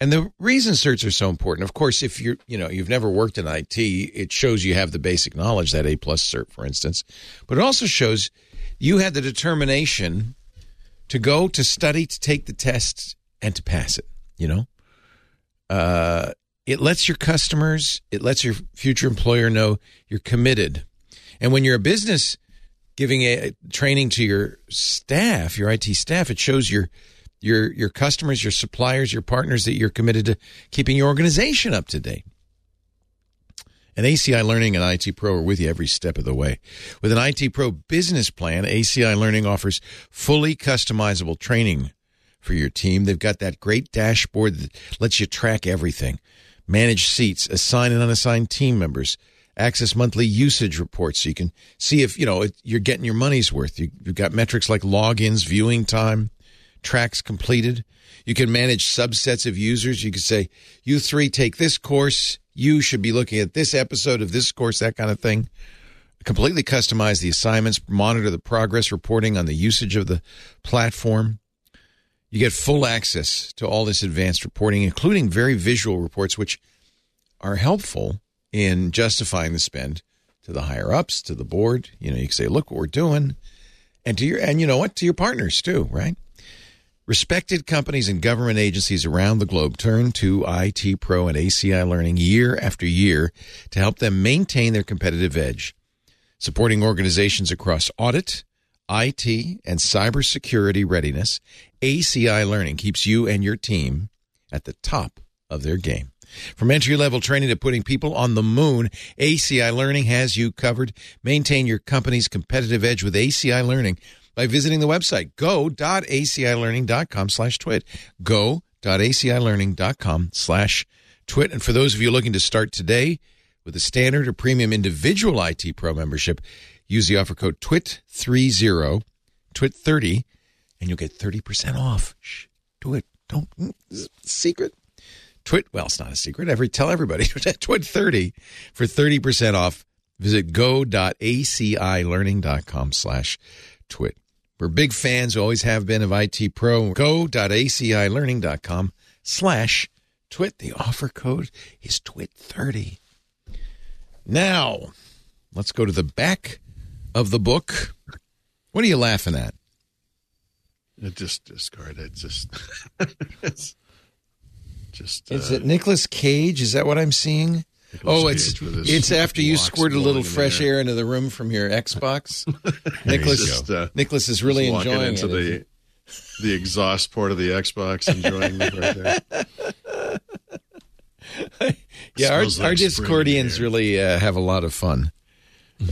And 0.00 0.12
the 0.12 0.32
reason 0.38 0.74
certs 0.74 1.04
are 1.04 1.10
so 1.10 1.28
important, 1.28 1.64
of 1.64 1.74
course, 1.74 2.02
if 2.02 2.20
you're, 2.20 2.36
you 2.46 2.56
know, 2.56 2.70
you've 2.70 2.88
never 2.88 3.10
worked 3.10 3.36
in 3.36 3.48
IT, 3.48 3.76
it 3.76 4.32
shows 4.32 4.64
you 4.64 4.74
have 4.74 4.92
the 4.92 4.98
basic 4.98 5.34
knowledge, 5.34 5.72
that 5.72 5.86
A 5.86 5.96
plus 5.96 6.22
cert, 6.22 6.50
for 6.52 6.64
instance. 6.64 7.02
But 7.46 7.58
it 7.58 7.62
also 7.62 7.86
shows 7.86 8.30
you 8.78 8.98
had 8.98 9.14
the 9.14 9.20
determination 9.20 10.36
to 11.08 11.18
go 11.18 11.48
to 11.48 11.64
study, 11.64 12.06
to 12.06 12.20
take 12.20 12.46
the 12.46 12.52
test, 12.52 13.16
and 13.42 13.56
to 13.56 13.62
pass 13.62 13.98
it, 13.98 14.06
you 14.36 14.46
know? 14.46 14.66
Uh, 15.68 16.32
it 16.64 16.80
lets 16.80 17.08
your 17.08 17.16
customers, 17.16 18.00
it 18.10 18.22
lets 18.22 18.44
your 18.44 18.54
future 18.74 19.08
employer 19.08 19.50
know 19.50 19.78
you're 20.06 20.20
committed. 20.20 20.84
And 21.40 21.52
when 21.52 21.64
you're 21.64 21.76
a 21.76 21.80
business 21.80 22.36
giving 22.96 23.22
a 23.22 23.52
training 23.72 24.10
to 24.10 24.24
your 24.24 24.58
staff, 24.68 25.58
your 25.58 25.70
IT 25.70 25.84
staff, 25.84 26.30
it 26.30 26.38
shows 26.38 26.70
your 26.70 26.88
your 27.40 27.72
your 27.72 27.88
customers, 27.88 28.42
your 28.42 28.50
suppliers, 28.50 29.12
your 29.12 29.22
partners 29.22 29.64
that 29.64 29.74
you're 29.74 29.90
committed 29.90 30.26
to 30.26 30.36
keeping 30.70 30.96
your 30.96 31.08
organization 31.08 31.74
up 31.74 31.86
to 31.88 32.00
date. 32.00 32.24
And 33.96 34.06
ACI 34.06 34.46
Learning 34.46 34.76
and 34.76 34.84
IT 34.84 35.16
Pro 35.16 35.34
are 35.34 35.42
with 35.42 35.58
you 35.58 35.68
every 35.68 35.88
step 35.88 36.18
of 36.18 36.24
the 36.24 36.32
way. 36.32 36.60
With 37.02 37.10
an 37.10 37.18
IT 37.18 37.52
Pro 37.52 37.72
business 37.72 38.30
plan, 38.30 38.64
ACI 38.64 39.18
Learning 39.18 39.44
offers 39.44 39.80
fully 40.08 40.54
customizable 40.54 41.36
training 41.36 41.90
for 42.40 42.54
your 42.54 42.70
team. 42.70 43.04
They've 43.04 43.18
got 43.18 43.40
that 43.40 43.58
great 43.58 43.90
dashboard 43.90 44.54
that 44.58 44.78
lets 45.00 45.18
you 45.18 45.26
track 45.26 45.66
everything, 45.66 46.20
manage 46.68 47.08
seats, 47.08 47.48
assign 47.48 47.90
and 47.90 48.00
unassigned 48.00 48.50
team 48.50 48.78
members, 48.78 49.18
access 49.56 49.96
monthly 49.96 50.26
usage 50.26 50.78
reports 50.78 51.22
so 51.22 51.30
you 51.30 51.34
can 51.34 51.52
see 51.76 52.02
if, 52.02 52.16
you 52.16 52.24
know, 52.24 52.46
you're 52.62 52.78
getting 52.78 53.04
your 53.04 53.14
money's 53.14 53.52
worth. 53.52 53.80
You, 53.80 53.90
you've 54.04 54.14
got 54.14 54.32
metrics 54.32 54.70
like 54.70 54.82
logins, 54.82 55.44
viewing 55.44 55.84
time, 55.84 56.30
tracks 56.82 57.22
completed. 57.22 57.84
You 58.24 58.34
can 58.34 58.52
manage 58.52 58.86
subsets 58.86 59.46
of 59.46 59.56
users. 59.56 60.04
You 60.04 60.10
can 60.10 60.20
say, 60.20 60.48
you 60.84 60.98
three 60.98 61.30
take 61.30 61.56
this 61.56 61.78
course. 61.78 62.38
You 62.54 62.80
should 62.80 63.02
be 63.02 63.12
looking 63.12 63.38
at 63.38 63.54
this 63.54 63.74
episode 63.74 64.20
of 64.20 64.32
this 64.32 64.52
course, 64.52 64.80
that 64.80 64.96
kind 64.96 65.10
of 65.10 65.20
thing. 65.20 65.48
Completely 66.24 66.62
customize 66.62 67.22
the 67.22 67.28
assignments, 67.28 67.80
monitor 67.88 68.28
the 68.30 68.38
progress 68.38 68.92
reporting 68.92 69.38
on 69.38 69.46
the 69.46 69.54
usage 69.54 69.96
of 69.96 70.06
the 70.06 70.20
platform. 70.62 71.38
You 72.30 72.40
get 72.40 72.52
full 72.52 72.84
access 72.84 73.52
to 73.54 73.66
all 73.66 73.84
this 73.84 74.02
advanced 74.02 74.44
reporting, 74.44 74.82
including 74.82 75.30
very 75.30 75.54
visual 75.54 75.98
reports, 75.98 76.36
which 76.36 76.60
are 77.40 77.56
helpful 77.56 78.20
in 78.52 78.90
justifying 78.90 79.52
the 79.52 79.58
spend 79.58 80.02
to 80.42 80.52
the 80.52 80.62
higher 80.62 80.92
ups, 80.92 81.22
to 81.22 81.34
the 81.34 81.44
board. 81.44 81.90
You 81.98 82.10
know, 82.10 82.16
you 82.16 82.24
can 82.24 82.32
say, 82.32 82.48
look 82.48 82.70
what 82.70 82.78
we're 82.78 82.86
doing. 82.86 83.36
And 84.04 84.18
to 84.18 84.26
your 84.26 84.38
and 84.38 84.60
you 84.60 84.66
know 84.66 84.78
what? 84.78 84.96
To 84.96 85.04
your 85.04 85.14
partners 85.14 85.62
too, 85.62 85.88
right? 85.90 86.16
Respected 87.08 87.66
companies 87.66 88.06
and 88.10 88.20
government 88.20 88.58
agencies 88.58 89.06
around 89.06 89.38
the 89.38 89.46
globe 89.46 89.78
turn 89.78 90.12
to 90.12 90.44
IT 90.46 91.00
Pro 91.00 91.26
and 91.26 91.38
ACI 91.38 91.88
Learning 91.88 92.18
year 92.18 92.58
after 92.60 92.84
year 92.84 93.32
to 93.70 93.78
help 93.78 93.98
them 93.98 94.22
maintain 94.22 94.74
their 94.74 94.82
competitive 94.82 95.34
edge. 95.34 95.74
Supporting 96.38 96.82
organizations 96.82 97.50
across 97.50 97.90
audit, 97.96 98.44
IT, 98.90 99.26
and 99.64 99.78
cybersecurity 99.78 100.84
readiness, 100.86 101.40
ACI 101.80 102.46
Learning 102.46 102.76
keeps 102.76 103.06
you 103.06 103.26
and 103.26 103.42
your 103.42 103.56
team 103.56 104.10
at 104.52 104.64
the 104.64 104.74
top 104.82 105.18
of 105.48 105.62
their 105.62 105.78
game. 105.78 106.12
From 106.56 106.70
entry 106.70 106.94
level 106.94 107.22
training 107.22 107.48
to 107.48 107.56
putting 107.56 107.84
people 107.84 108.14
on 108.14 108.34
the 108.34 108.42
moon, 108.42 108.90
ACI 109.18 109.74
Learning 109.74 110.04
has 110.04 110.36
you 110.36 110.52
covered. 110.52 110.92
Maintain 111.22 111.66
your 111.66 111.78
company's 111.78 112.28
competitive 112.28 112.84
edge 112.84 113.02
with 113.02 113.14
ACI 113.14 113.66
Learning 113.66 113.96
by 114.38 114.46
visiting 114.46 114.78
the 114.78 114.86
website 114.86 115.34
go.acilearning.com 115.34 117.28
slash 117.28 117.58
twit. 117.58 117.82
Go.acilearning.com 118.22 120.30
slash 120.32 120.86
twit. 121.26 121.50
And 121.50 121.60
for 121.60 121.72
those 121.72 121.96
of 121.96 122.00
you 122.00 122.12
looking 122.12 122.32
to 122.34 122.38
start 122.38 122.70
today 122.70 123.18
with 123.64 123.74
a 123.74 123.80
standard 123.80 124.28
or 124.28 124.32
premium 124.32 124.72
individual 124.72 125.42
IT 125.42 125.74
Pro 125.74 125.92
membership, 125.92 126.40
use 126.86 127.08
the 127.08 127.16
offer 127.16 127.34
code 127.34 127.60
TWIT30, 127.60 129.02
TWIT30, 129.56 130.22
and 130.80 130.88
you'll 130.88 130.96
get 130.96 131.18
30% 131.18 131.76
off. 131.76 132.14
Shh, 132.20 132.46
do 132.80 132.94
it. 132.94 133.06
Don't, 133.28 133.50
mm, 133.58 133.72
secret. 134.22 134.72
Twit, 135.44 135.66
well, 135.72 135.86
it's 135.86 135.98
not 135.98 136.12
a 136.12 136.16
secret. 136.16 136.48
Every 136.48 136.68
Tell 136.68 136.90
everybody. 136.90 137.24
Twit30 137.24 138.34
for 138.72 138.84
30% 138.84 139.54
off. 139.54 139.84
Visit 140.20 140.52
go.acilearning.com 140.52 142.92
slash 142.92 143.36
twit. 143.88 144.16
We're 144.58 144.68
big 144.68 144.92
fans, 144.92 145.36
always 145.36 145.62
have 145.62 145.86
been 145.86 146.02
of 146.02 146.10
IT 146.10 146.56
Pro. 146.56 146.92
Go.acilearning.com 146.92 148.92
slash 149.22 149.88
twit. 150.30 150.58
The 150.58 150.72
offer 150.72 151.08
code 151.08 151.52
is 151.80 152.00
twit30. 152.00 152.98
Now, 154.26 154.88
let's 155.54 155.70
go 155.70 155.84
to 155.84 155.92
the 155.92 156.02
back 156.02 156.58
of 157.14 157.30
the 157.30 157.38
book. 157.38 157.94
What 158.72 158.84
are 158.84 158.88
you 158.88 158.96
laughing 158.96 159.36
at? 159.36 159.54
It 161.00 161.14
just 161.14 161.44
discard 161.44 161.98
it. 161.98 162.14
Just, 162.14 162.50
just. 164.92 165.30
Is 165.30 165.52
uh, 165.52 165.54
it 165.54 165.64
Nicolas 165.64 166.08
Cage? 166.08 166.60
Is 166.60 166.72
that 166.72 166.84
what 166.84 166.98
I'm 166.98 167.12
seeing? 167.12 167.64
Nicolas 167.92 168.24
oh, 168.24 168.28
it's 168.28 168.60
it's 168.90 169.12
after 169.12 169.40
you 169.40 169.56
squirted 169.56 169.96
a 169.96 169.98
little 169.98 170.12
blowing 170.12 170.26
in 170.26 170.30
the 170.30 170.30
fresh 170.30 170.60
air. 170.60 170.74
air 170.74 170.80
into 170.80 170.94
the 170.94 171.06
room 171.06 171.30
from 171.30 171.50
your 171.50 171.70
Xbox. 171.70 172.46
Nicolas 173.06 173.44
Just, 173.44 173.70
uh, 173.70 173.88
Nicolas 173.94 174.28
is 174.28 174.42
really 174.42 174.68
enjoying 174.68 175.08
into 175.08 175.26
it. 175.26 175.30
the 175.30 175.64
the 176.42 176.52
exhaust 176.52 177.12
port 177.12 177.32
of 177.32 177.38
the 177.38 177.48
Xbox, 177.50 178.12
enjoying 178.12 178.60
it 178.60 178.74
right 178.74 178.94
there. 181.60 181.60
yeah, 182.16 182.34
our, 182.34 182.44
like 182.44 182.60
our 182.60 182.74
Discordians 182.74 183.58
really 183.58 183.98
uh, 184.00 184.18
have 184.18 184.36
a 184.36 184.40
lot 184.40 184.64
of 184.64 184.74
fun. 184.74 185.10
uh, 185.80 185.86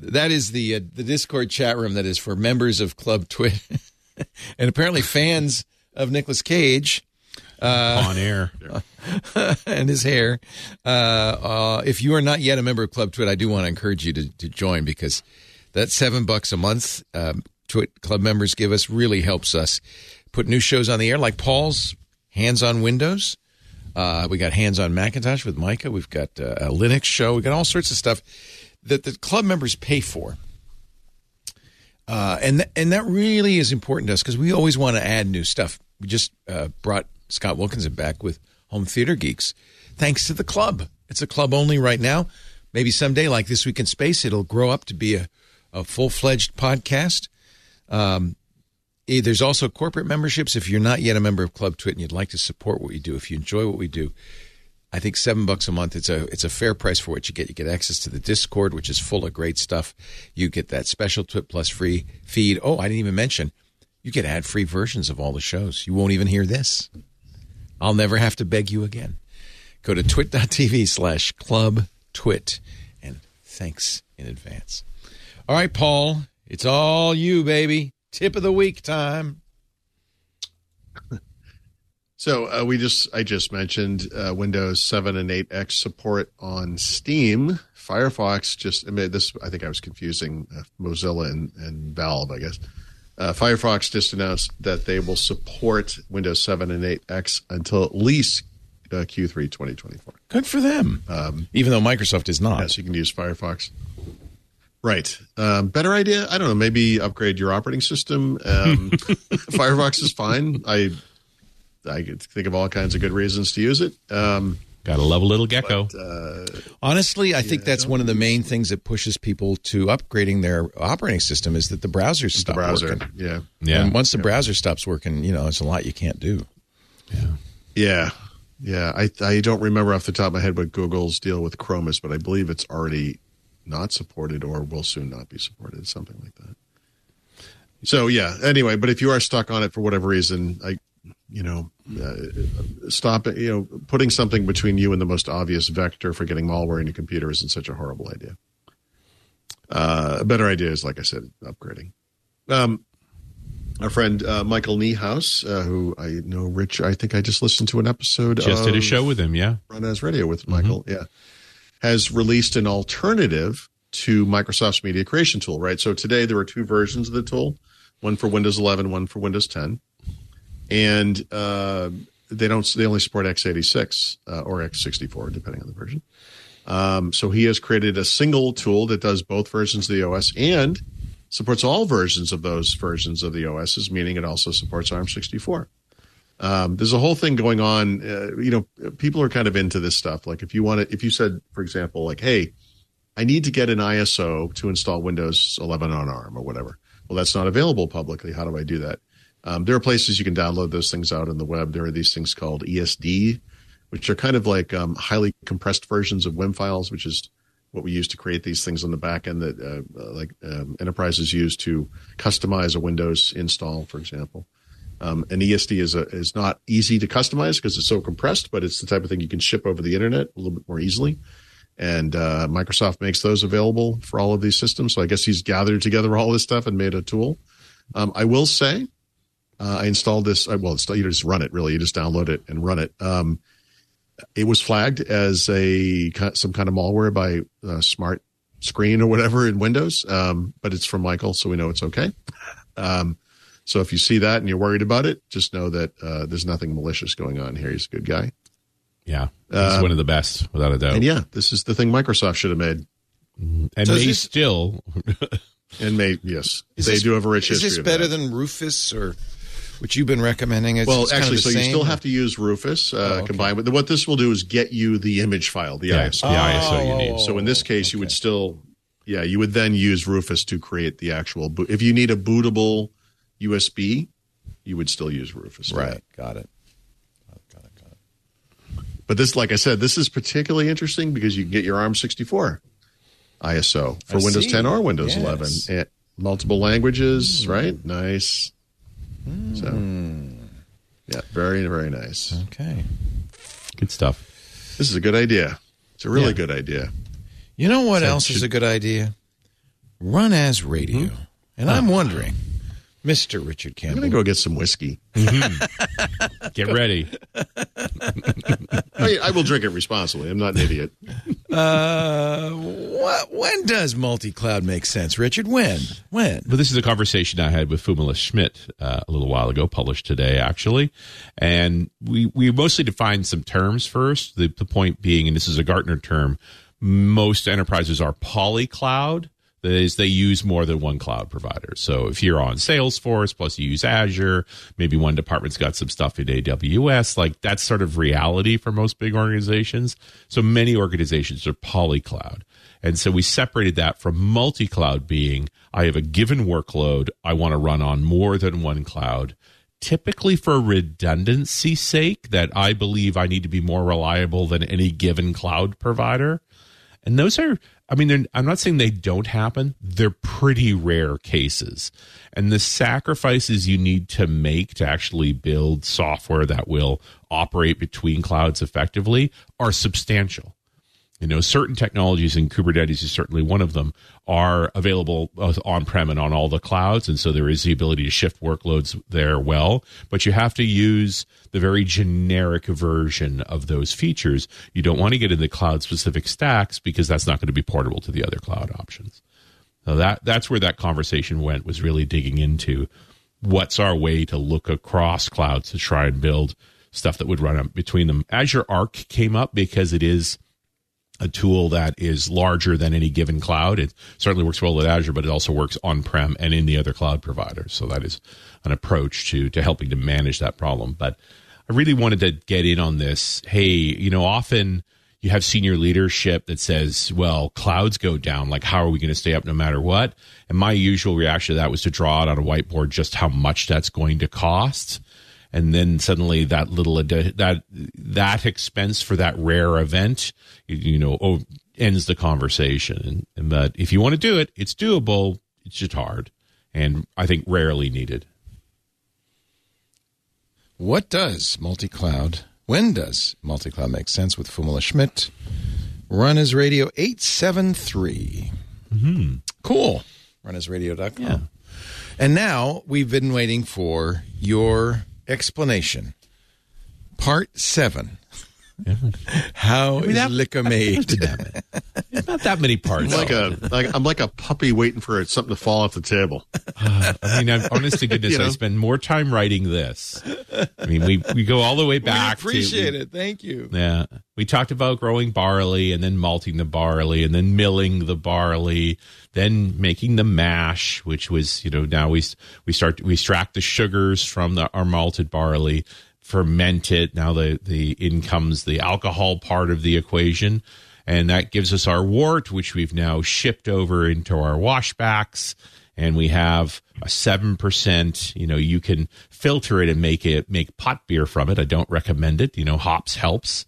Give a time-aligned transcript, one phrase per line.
[0.00, 3.60] that is the uh, the Discord chat room that is for members of Club Twit,
[4.58, 5.64] and apparently fans
[5.94, 7.02] of Nicolas Cage
[7.66, 8.52] on air.
[9.66, 10.40] and his hair.
[10.84, 13.64] Uh, uh, if you are not yet a member of Club Twit, I do want
[13.64, 15.22] to encourage you to, to join because
[15.72, 19.80] that seven bucks a month um, Twit Club members give us really helps us
[20.32, 21.94] put new shows on the air, like Paul's
[22.30, 23.36] Hands on Windows.
[23.96, 25.90] Uh, we got Hands on Macintosh with Micah.
[25.90, 27.34] We've got uh, a Linux show.
[27.34, 28.22] We got all sorts of stuff
[28.84, 30.36] that the club members pay for.
[32.06, 35.04] Uh, and th- and that really is important to us because we always want to
[35.04, 35.78] add new stuff.
[36.00, 38.38] We just uh, brought Scott Wilkinson back with
[38.68, 39.54] Home Theater Geeks,
[39.96, 40.84] thanks to the club.
[41.08, 42.26] It's a club only right now.
[42.72, 45.28] Maybe someday, like this week in space, it'll grow up to be a,
[45.72, 47.28] a full fledged podcast.
[47.88, 48.36] Um,
[49.08, 50.54] eh, there's also corporate memberships.
[50.54, 52.90] If you're not yet a member of Club Twit and you'd like to support what
[52.90, 54.12] we do, if you enjoy what we do,
[54.92, 55.96] I think seven bucks a month.
[55.96, 57.48] It's a it's a fair price for what you get.
[57.48, 59.94] You get access to the Discord, which is full of great stuff.
[60.34, 62.58] You get that special Twit Plus free feed.
[62.62, 63.52] Oh, I didn't even mention
[64.02, 65.86] you get ad free versions of all the shows.
[65.86, 66.88] You won't even hear this.
[67.80, 69.16] I'll never have to beg you again.
[69.82, 72.60] Go to twit.tv slash club twit
[73.02, 74.84] and thanks in advance.
[75.48, 77.92] All right, Paul, it's all you, baby.
[78.12, 79.40] Tip of the week time.
[82.20, 87.60] So uh, we just I just mentioned uh, Windows 7 and 8X support on Steam.
[87.76, 92.32] Firefox just I mean this I think I was confusing uh, Mozilla and, and Valve
[92.32, 92.58] I guess.
[93.18, 98.44] Uh, Firefox just announced that they will support Windows 7 and 8X until at least
[98.92, 100.14] uh, Q3 2024.
[100.28, 101.02] Good for them.
[101.52, 102.60] Even though Microsoft is not.
[102.60, 103.70] Yes, you can use Firefox.
[104.82, 105.18] Right.
[105.36, 106.28] Um, better idea?
[106.30, 106.54] I don't know.
[106.54, 108.38] Maybe upgrade your operating system.
[108.44, 108.90] Um,
[109.50, 110.62] Firefox is fine.
[110.66, 110.90] I
[111.84, 113.94] I could think of all kinds of good reasons to use it.
[114.10, 114.58] Um,
[114.88, 115.86] Got a love a little gecko.
[115.88, 116.46] Uh,
[116.82, 120.70] Honestly, I think that's one of the main things that pushes people to upgrading their
[120.82, 122.94] operating system is that the browsers the browser.
[122.94, 123.08] working.
[123.14, 123.40] Yeah.
[123.60, 123.82] yeah.
[123.82, 126.46] And once the browser stops working, you know, there's a lot you can't do.
[127.12, 127.26] Yeah,
[127.74, 128.10] Yeah.
[128.60, 128.92] Yeah.
[128.96, 131.86] I, I don't remember off the top of my head what Google's deal with Chrome
[131.88, 133.18] is, but I believe it's already
[133.66, 136.56] not supported or will soon not be supported, something like that.
[137.84, 138.38] So, yeah.
[138.42, 140.78] Anyway, but if you are stuck on it for whatever reason, I
[141.30, 141.70] you know,
[142.02, 146.46] uh, stop you know, putting something between you and the most obvious vector for getting
[146.46, 148.36] malware in your computer isn't such a horrible idea.
[149.70, 151.92] Uh, a better idea is, like I said, upgrading.
[152.48, 152.84] Um,
[153.80, 157.68] our friend uh, Michael Niehaus, uh, who I know, Rich, I think I just listened
[157.68, 158.40] to an episode.
[158.40, 159.56] Just did a show with him, yeah.
[159.68, 161.04] RunAs Radio with Michael, yeah,
[161.82, 165.78] has released an alternative to Microsoft's media creation tool, right?
[165.78, 167.56] So today there are two versions of the tool,
[168.00, 169.80] one for Windows 11, one for Windows 10,
[170.70, 171.90] and uh,
[172.30, 176.02] they don't they only support x86 uh, or x64 depending on the version.
[176.66, 180.32] Um, so he has created a single tool that does both versions of the OS
[180.36, 180.78] and
[181.30, 185.66] supports all versions of those versions of the OSs, meaning it also supports ARM64.
[186.40, 188.02] Um, there's a whole thing going on.
[188.02, 190.26] Uh, you know, people are kind of into this stuff.
[190.26, 192.52] Like if you want to, if you said, for example, like, hey,
[193.16, 196.78] I need to get an ISO to install Windows 11 on ARM or whatever.
[197.08, 198.32] Well, that's not available publicly.
[198.32, 199.00] How do I do that?
[199.44, 201.72] Um, there are places you can download those things out on the web.
[201.72, 203.40] There are these things called ESD,
[203.90, 207.30] which are kind of like um, highly compressed versions of WIM files, which is
[207.70, 210.34] what we use to create these things on the back end that uh, uh, like
[210.42, 214.46] um, enterprises use to customize a Windows install, for example.
[215.00, 218.64] Um, an ESD is a, is not easy to customize because it's so compressed, but
[218.64, 220.80] it's the type of thing you can ship over the internet a little bit more
[220.80, 221.18] easily.
[221.76, 224.94] And uh, Microsoft makes those available for all of these systems.
[224.94, 227.38] So I guess he's gathered together all this stuff and made a tool.
[227.94, 228.88] Um, I will say,
[229.60, 230.46] uh, I installed this.
[230.46, 231.52] Well, it's, you just run it.
[231.52, 232.92] Really, you just download it and run it.
[233.00, 233.40] Um,
[234.34, 238.22] it was flagged as a some kind of malware by uh, Smart
[238.60, 242.12] Screen or whatever in Windows, um, but it's from Michael, so we know it's okay.
[242.76, 243.16] Um,
[243.64, 246.46] so if you see that and you're worried about it, just know that uh, there's
[246.46, 247.70] nothing malicious going on here.
[247.70, 248.32] He's a good guy.
[249.04, 249.28] Yeah.
[249.50, 250.94] He's one of the best, without a doubt.
[250.94, 252.86] And yeah, this is the thing Microsoft should have made.
[253.38, 254.82] and So is may this- still
[255.80, 257.68] And may yes, Is they this- do have a rich Is history.
[257.68, 258.16] this of better that.
[258.16, 259.14] than Rufus or
[259.80, 260.76] which you've been recommending?
[260.78, 263.26] It's, Well, it's actually, so you still have to use Rufus uh, Oh, okay.
[263.26, 266.22] combined with what this will do is get you the image file, the yeah, ISO.
[266.22, 267.10] the ISO you Oh, need.
[267.12, 268.58] oh, So in this case, you would still,
[269.06, 271.48] yeah, you would then use Rufus to create the actual.
[271.48, 271.70] Boot.
[271.70, 272.90] If you need a bootable
[273.40, 274.08] USB,
[274.64, 275.72] you would still use Rufus.
[275.72, 276.02] Right.
[276.16, 276.48] Got it.
[277.52, 277.70] Got it.
[277.80, 278.84] Got it.
[279.06, 282.58] But this, like I said, this is particularly interesting because you can get your ARM64
[283.42, 284.50] ISO for I Windows see.
[284.50, 285.24] 10 or Windows Yes.
[285.24, 285.48] 11.
[285.78, 285.86] And
[286.18, 287.82] multiple languages, right?
[287.84, 288.52] Nice.
[289.54, 289.66] So,
[291.06, 292.34] yeah, very, very nice.
[292.44, 292.84] Okay.
[293.76, 294.24] Good stuff.
[294.78, 295.58] This is a good idea.
[295.94, 296.32] It's a really Yeah.
[296.32, 296.90] good idea.
[297.56, 299.14] You know what So else is a good idea?
[300.02, 301.06] RunAs Radio.
[301.06, 301.14] Mm-hmm.
[301.56, 302.34] And I'm wondering,
[303.08, 303.44] Mr.
[303.46, 304.04] Richard Campbell.
[304.04, 305.00] I'm going to go get some whiskey.
[306.54, 307.08] Get ready.
[308.96, 310.30] I, I will drink it responsibly.
[310.30, 310.92] I'm not an idiot.
[311.50, 315.48] Uh, wh- when does multi-cloud make sense, Richard?
[315.48, 315.80] When?
[316.10, 316.42] When?
[316.46, 319.66] But this is a conversation I had with Phoummala Schmitt uh, a little while ago,
[319.66, 320.92] published today actually,
[321.38, 324.36] and we we mostly defined some terms first.
[324.36, 326.38] The, the point being, and this is a Gartner term,
[326.80, 329.30] most enterprises are polycloud.
[329.62, 331.74] That is, they use more than one cloud provider.
[331.76, 336.18] So if you're on Salesforce, plus you use Azure, maybe one department's got some stuff
[336.20, 339.96] in AWS, like that's sort of reality for most big organizations.
[340.28, 342.42] So many organizations are polycloud.
[342.82, 347.32] And so we separated that from multi cloud being I have a given workload I
[347.32, 349.36] want to run on more than one cloud,
[349.80, 354.90] typically for redundancy sake, that I believe I need to be more reliable than any
[354.90, 356.40] given cloud provider.
[357.04, 357.58] And those are,
[357.88, 359.74] I mean, I'm not saying they don't happen.
[359.80, 361.90] They're pretty rare cases.
[362.34, 367.00] And the sacrifices you need to make to actually build software that will
[367.30, 370.54] operate between clouds effectively are substantial.
[371.20, 373.92] You know, certain technologies, and Kubernetes is certainly one of them,
[374.28, 375.30] are available
[375.64, 377.08] on prem and on all the clouds.
[377.08, 379.84] And so there is the ability to shift workloads there well.
[380.10, 384.46] But you have to use the very generic version of those features.
[384.74, 387.62] You don't want to get into cloud specific stacks because that's not going to be
[387.62, 389.20] portable to the other cloud options.
[389.84, 392.86] So that that's where that conversation went was really digging into
[393.40, 396.54] what's our way to look across clouds to try and build
[396.90, 398.24] stuff that would run up between them.
[398.30, 400.38] Azure Arc came up because it is
[401.20, 403.78] a tool that is larger than any given cloud.
[403.78, 406.76] It certainly works well with Azure, but it also works on prem and in the
[406.76, 407.74] other cloud providers.
[407.74, 408.20] So that is
[408.64, 410.92] an approach to to helping to manage that problem.
[410.92, 411.18] But
[411.68, 413.42] I really wanted to get in on this.
[413.46, 414.82] Hey, you know, often
[415.20, 418.48] you have senior leadership that says, well, clouds go down.
[418.48, 420.14] Like, how are we going to stay up no matter what?
[420.48, 423.28] And my usual reaction to that was to draw out on a whiteboard just how
[423.28, 425.00] much that's going to cost.
[425.52, 427.62] And then suddenly that little, that,
[427.94, 430.32] that expense for that rare event,
[430.66, 431.40] you, know, oh,
[431.76, 433.00] ends the conversation.
[433.04, 435.38] And, and that if you want to do it, it's doable.
[435.64, 436.30] It's just hard.
[436.74, 438.26] And I think rarely needed.
[440.76, 445.30] What does multi cloud, when does multi cloud make sense with Phoummala Schmitt?
[446.08, 448.52] Run as Radio 873.
[448.94, 449.34] Mm-hmm.
[449.62, 450.02] Cool.
[450.46, 451.24] Runasradio.com.
[451.24, 451.38] Yeah.
[452.18, 456.14] And now we've been waiting for your explanation.
[457.16, 458.18] Part seven.
[459.54, 461.10] How is that- liquor made?
[462.26, 463.12] Not that many parts.
[463.12, 466.00] I'm like a like I'm like a puppy waiting for something to fall off the
[466.00, 466.46] table.
[466.76, 468.46] I mean, I'm, honest to goodness, You know?
[468.46, 470.22] I spend more time writing this.
[470.78, 472.38] I mean, we we go all the way we back.
[472.38, 473.12] appreciate to, it.
[473.12, 473.68] Thank you.
[473.72, 474.06] Yeah,
[474.36, 478.98] we talked about growing barley and then malting the barley and then milling the barley,
[479.32, 482.22] then making the mash, which was you know now we
[482.66, 485.84] we start we extract the sugars from the our malted barley,
[486.28, 487.14] ferment it.
[487.14, 490.62] Now the the in comes the alcohol part of the equation.
[491.06, 495.54] And that gives us our wort, which we've now shipped over into our washbacks
[495.96, 498.34] and we have a seven percent.
[498.36, 501.58] You know, you can filter it and make it make pot beer from it.
[501.58, 502.58] I don't recommend it.
[502.58, 503.64] You know, hops helps,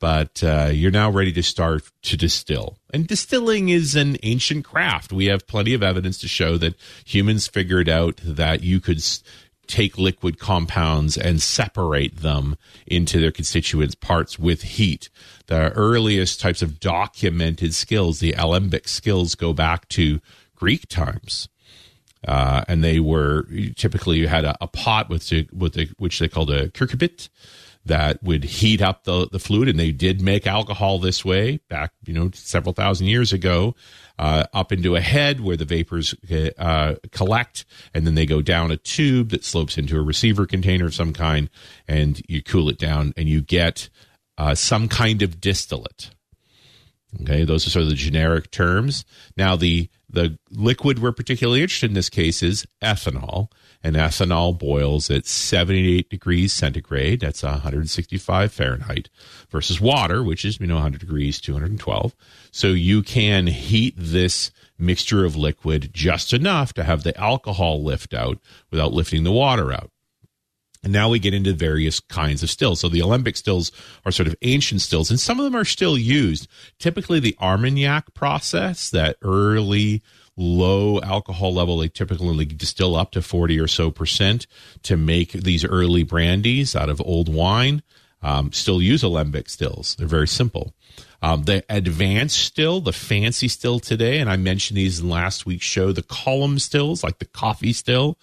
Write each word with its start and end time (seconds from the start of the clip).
but 0.00 0.42
uh, 0.42 0.70
you're 0.72 0.90
now 0.90 1.10
ready 1.10 1.32
to 1.32 1.42
start 1.42 1.84
to 2.02 2.16
distill. 2.16 2.78
And 2.92 3.06
distilling 3.06 3.68
is 3.68 3.94
an 3.94 4.16
ancient 4.22 4.64
craft. 4.64 5.12
We 5.12 5.26
have 5.26 5.46
plenty 5.46 5.74
of 5.74 5.82
evidence 5.82 6.18
to 6.18 6.28
show 6.28 6.56
that 6.58 6.74
humans 7.04 7.46
figured 7.46 7.88
out 7.88 8.20
that 8.24 8.62
you 8.62 8.80
could. 8.80 9.02
Take 9.70 9.96
liquid 9.96 10.38
compounds 10.38 11.16
and 11.16 11.40
separate 11.40 12.18
them 12.18 12.56
into 12.86 13.20
their 13.20 13.30
constituent 13.30 14.00
parts 14.00 14.38
with 14.38 14.62
heat. 14.62 15.08
The 15.46 15.70
earliest 15.72 16.40
types 16.40 16.60
of 16.60 16.80
documented 16.80 17.74
skills, 17.74 18.18
the 18.18 18.34
alembic 18.34 18.88
skills, 18.88 19.36
go 19.36 19.52
back 19.52 19.88
to 19.90 20.20
Greek 20.56 20.88
times 20.88 21.48
uh, 22.26 22.64
and 22.68 22.84
they 22.84 23.00
were 23.00 23.46
typically 23.76 24.18
you 24.18 24.28
had 24.28 24.44
a, 24.44 24.56
a 24.60 24.66
pot 24.66 25.08
with 25.08 25.32
with 25.52 25.74
the, 25.74 25.88
which 25.98 26.18
they 26.18 26.28
called 26.28 26.50
a 26.50 26.68
cucurbit 26.68 27.28
that 27.84 28.22
would 28.22 28.44
heat 28.44 28.82
up 28.82 29.04
the, 29.04 29.28
the 29.30 29.38
fluid, 29.38 29.68
and 29.68 29.78
they 29.78 29.92
did 29.92 30.20
make 30.20 30.46
alcohol 30.46 30.98
this 30.98 31.24
way 31.24 31.60
back 31.68 31.92
you 32.04 32.12
know 32.12 32.30
several 32.34 32.72
thousand 32.72 33.06
years 33.06 33.32
ago, 33.32 33.74
uh, 34.18 34.44
up 34.52 34.70
into 34.70 34.96
a 34.96 35.00
head 35.00 35.40
where 35.40 35.56
the 35.56 35.64
vapors 35.64 36.14
uh, 36.58 36.94
collect, 37.10 37.64
and 37.94 38.06
then 38.06 38.14
they 38.14 38.26
go 38.26 38.42
down 38.42 38.70
a 38.70 38.76
tube 38.76 39.30
that 39.30 39.44
slopes 39.44 39.78
into 39.78 39.96
a 39.96 40.02
receiver 40.02 40.46
container 40.46 40.86
of 40.86 40.94
some 40.94 41.12
kind, 41.12 41.48
and 41.88 42.22
you 42.28 42.42
cool 42.42 42.68
it 42.68 42.78
down, 42.78 43.14
and 43.16 43.28
you 43.28 43.40
get 43.40 43.88
uh, 44.36 44.54
some 44.54 44.88
kind 44.88 45.22
of 45.22 45.40
distillate. 45.40 46.10
Okay, 47.22 47.44
those 47.44 47.66
are 47.66 47.70
sort 47.70 47.82
of 47.82 47.88
the 47.88 47.96
generic 47.96 48.50
terms. 48.50 49.04
Now, 49.36 49.56
the 49.56 49.88
the 50.08 50.38
liquid 50.50 51.00
we're 51.00 51.12
particularly 51.12 51.62
interested 51.62 51.90
in 51.90 51.94
this 51.94 52.10
case 52.10 52.42
is 52.42 52.66
ethanol, 52.82 53.48
and 53.82 53.96
ethanol 53.96 54.56
boils 54.56 55.10
at 55.10 55.26
78 55.26 56.10
degrees 56.10 56.52
centigrade. 56.52 57.20
That's 57.20 57.42
165 57.42 58.52
Fahrenheit 58.52 59.08
versus 59.48 59.80
water, 59.80 60.22
which 60.22 60.44
is 60.44 60.60
you 60.60 60.66
know 60.66 60.74
100 60.74 61.00
degrees, 61.00 61.40
212. 61.40 62.14
So 62.50 62.68
you 62.68 63.02
can 63.02 63.46
heat 63.46 63.94
this 63.96 64.50
mixture 64.78 65.24
of 65.24 65.36
liquid 65.36 65.90
just 65.92 66.32
enough 66.32 66.72
to 66.74 66.84
have 66.84 67.02
the 67.02 67.18
alcohol 67.18 67.82
lift 67.82 68.14
out 68.14 68.38
without 68.70 68.92
lifting 68.92 69.24
the 69.24 69.32
water 69.32 69.72
out. 69.72 69.90
And 70.82 70.92
now 70.92 71.10
we 71.10 71.18
get 71.18 71.34
into 71.34 71.52
various 71.52 72.00
kinds 72.00 72.42
of 72.42 72.48
stills. 72.48 72.80
So 72.80 72.88
the 72.88 73.00
alembic 73.00 73.36
stills 73.36 73.70
are 74.06 74.12
sort 74.12 74.26
of 74.26 74.34
ancient 74.40 74.80
stills, 74.80 75.10
and 75.10 75.20
some 75.20 75.38
of 75.38 75.44
them 75.44 75.54
are 75.54 75.64
still 75.64 75.98
used. 75.98 76.48
Typically, 76.78 77.20
the 77.20 77.36
Armagnac 77.38 78.14
process, 78.14 78.88
that 78.90 79.16
early 79.20 80.02
low 80.40 81.00
alcohol 81.02 81.54
level, 81.54 81.78
they 81.78 81.88
typically 81.88 82.44
distill 82.46 82.96
up 82.96 83.12
to 83.12 83.22
40 83.22 83.60
or 83.60 83.68
so 83.68 83.90
percent 83.90 84.46
to 84.82 84.96
make 84.96 85.32
these 85.32 85.64
early 85.64 86.02
brandies 86.02 86.74
out 86.74 86.88
of 86.88 87.00
old 87.00 87.32
wine. 87.32 87.82
Um, 88.22 88.52
still 88.52 88.82
use 88.82 89.02
alembic 89.02 89.48
stills. 89.48 89.94
They're 89.96 90.06
very 90.06 90.28
simple. 90.28 90.74
Um, 91.22 91.44
the 91.44 91.64
advanced 91.68 92.38
still, 92.38 92.80
the 92.80 92.92
fancy 92.92 93.48
still 93.48 93.78
today, 93.78 94.18
and 94.18 94.30
I 94.30 94.36
mentioned 94.36 94.78
these 94.78 95.00
in 95.00 95.08
last 95.08 95.44
week's 95.44 95.66
show, 95.66 95.92
the 95.92 96.02
column 96.02 96.58
stills, 96.58 97.04
like 97.04 97.18
the 97.18 97.26
Coffey 97.26 97.72
still, 97.72 98.18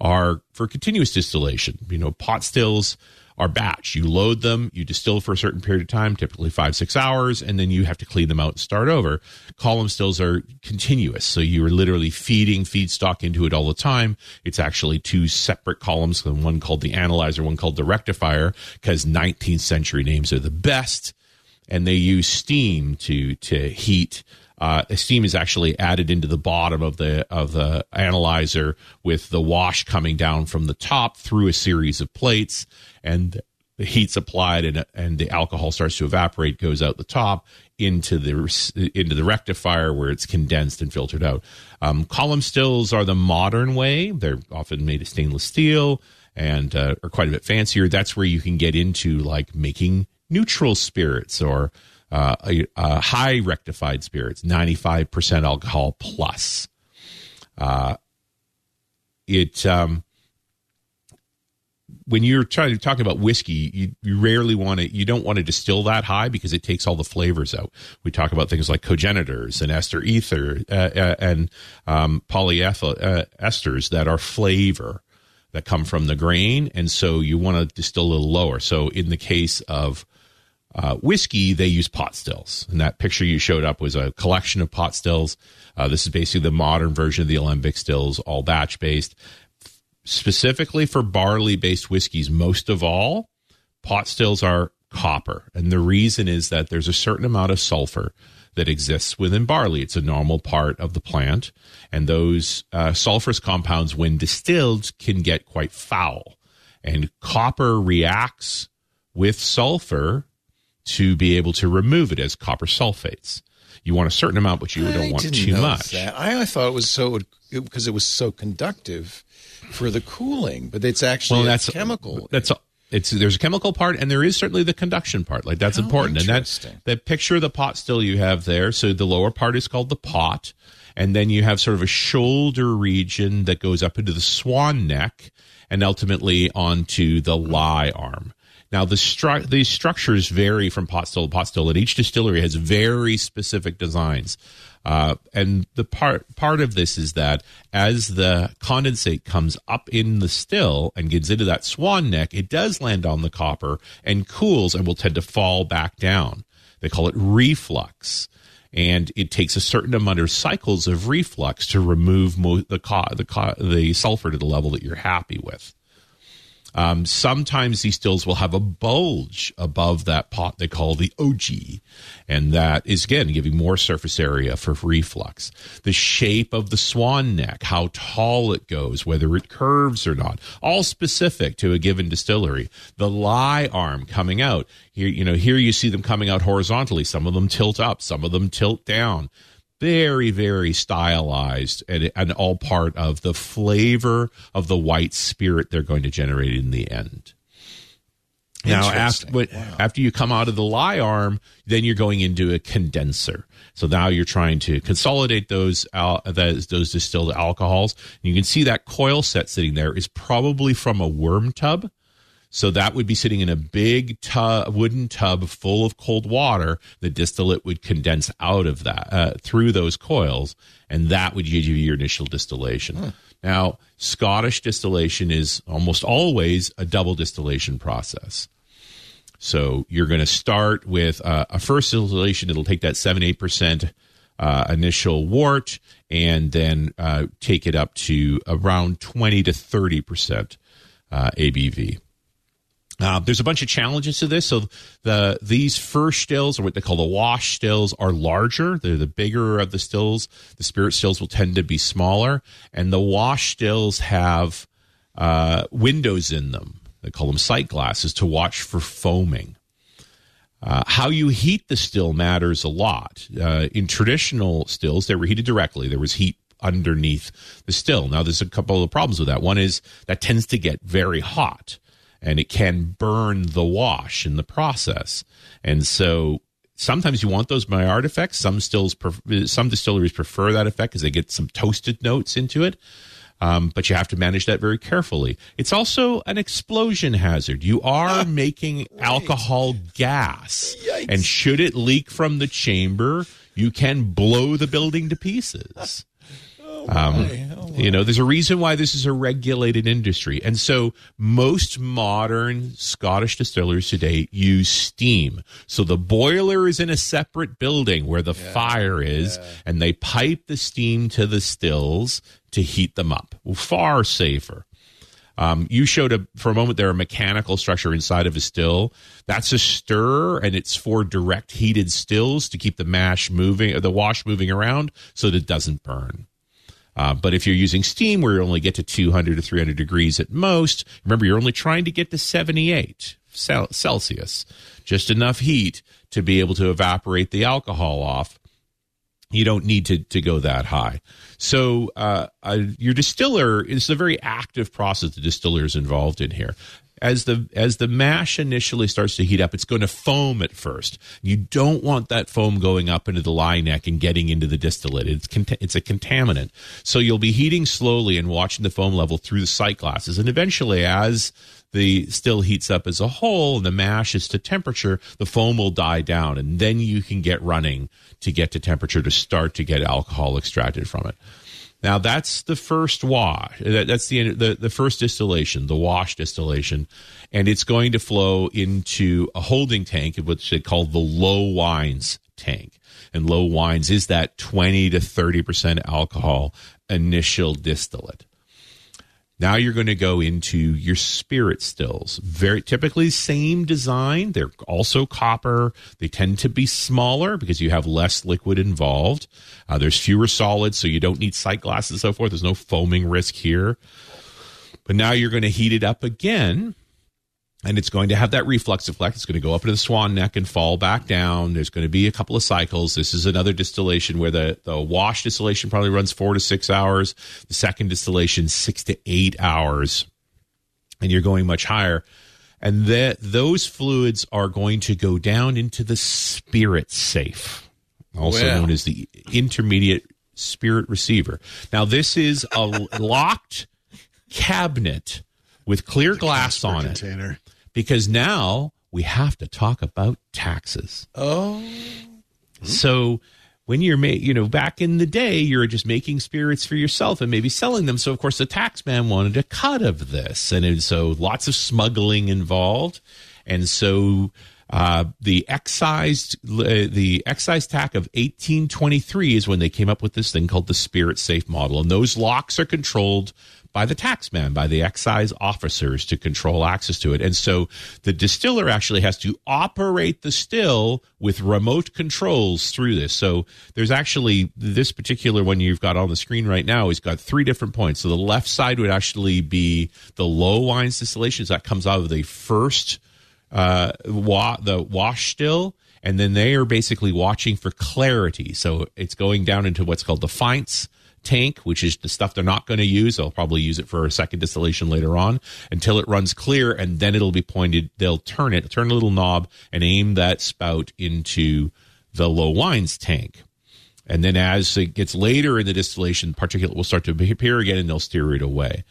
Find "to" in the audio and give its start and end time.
7.98-8.04, 22.96-23.36, 23.36-23.70, 35.98-36.04, 62.70-62.78, 64.80-64.92, 65.36-65.42, 77.56-77.74, 110.84-111.16, 111.54-111.68, 141.24-141.30, 155.16-155.22, 161.68-161.80, 164.30-164.38, 181.58-181.72, 196.02-196.10, 204.60-204.80, 230.20-230.26, 237.94-238.40, 239.44-239.52, 244.18-244.26, 251.56-251.62, 258.14-258.26, 270.48-270.58, 284.08-284.16, 295.08-295.16, 311.10-311.26, 312.52-312.62, 322.50-322.58, 328.74-328.82, 329.36-329.42, 331.84-331.90, 332.10-332.18, 336.10-336.22, 336.56-336.70, 339.86-339.98, 339.98-340.20, 349.16-349.24, 349.80-349.88, 364.28-364.38, 368.20-368.32, 368.50-368.60, 369.02-369.10, 369.54-369.64, 377.92-377.98, 384.90-385.00, 389.86-389.94, 396.40-396.50, 405.42-405.50, 408.08-408.16, 409.34-409.40, 411.84-411.90, 416.32-416.40, 418.84-418.96, 424.80-424.94, 439.38-439.48, 466.06-466.16, 466.98-467.14, 469.18-469.38, 492.78-492.86, 507.04-507.12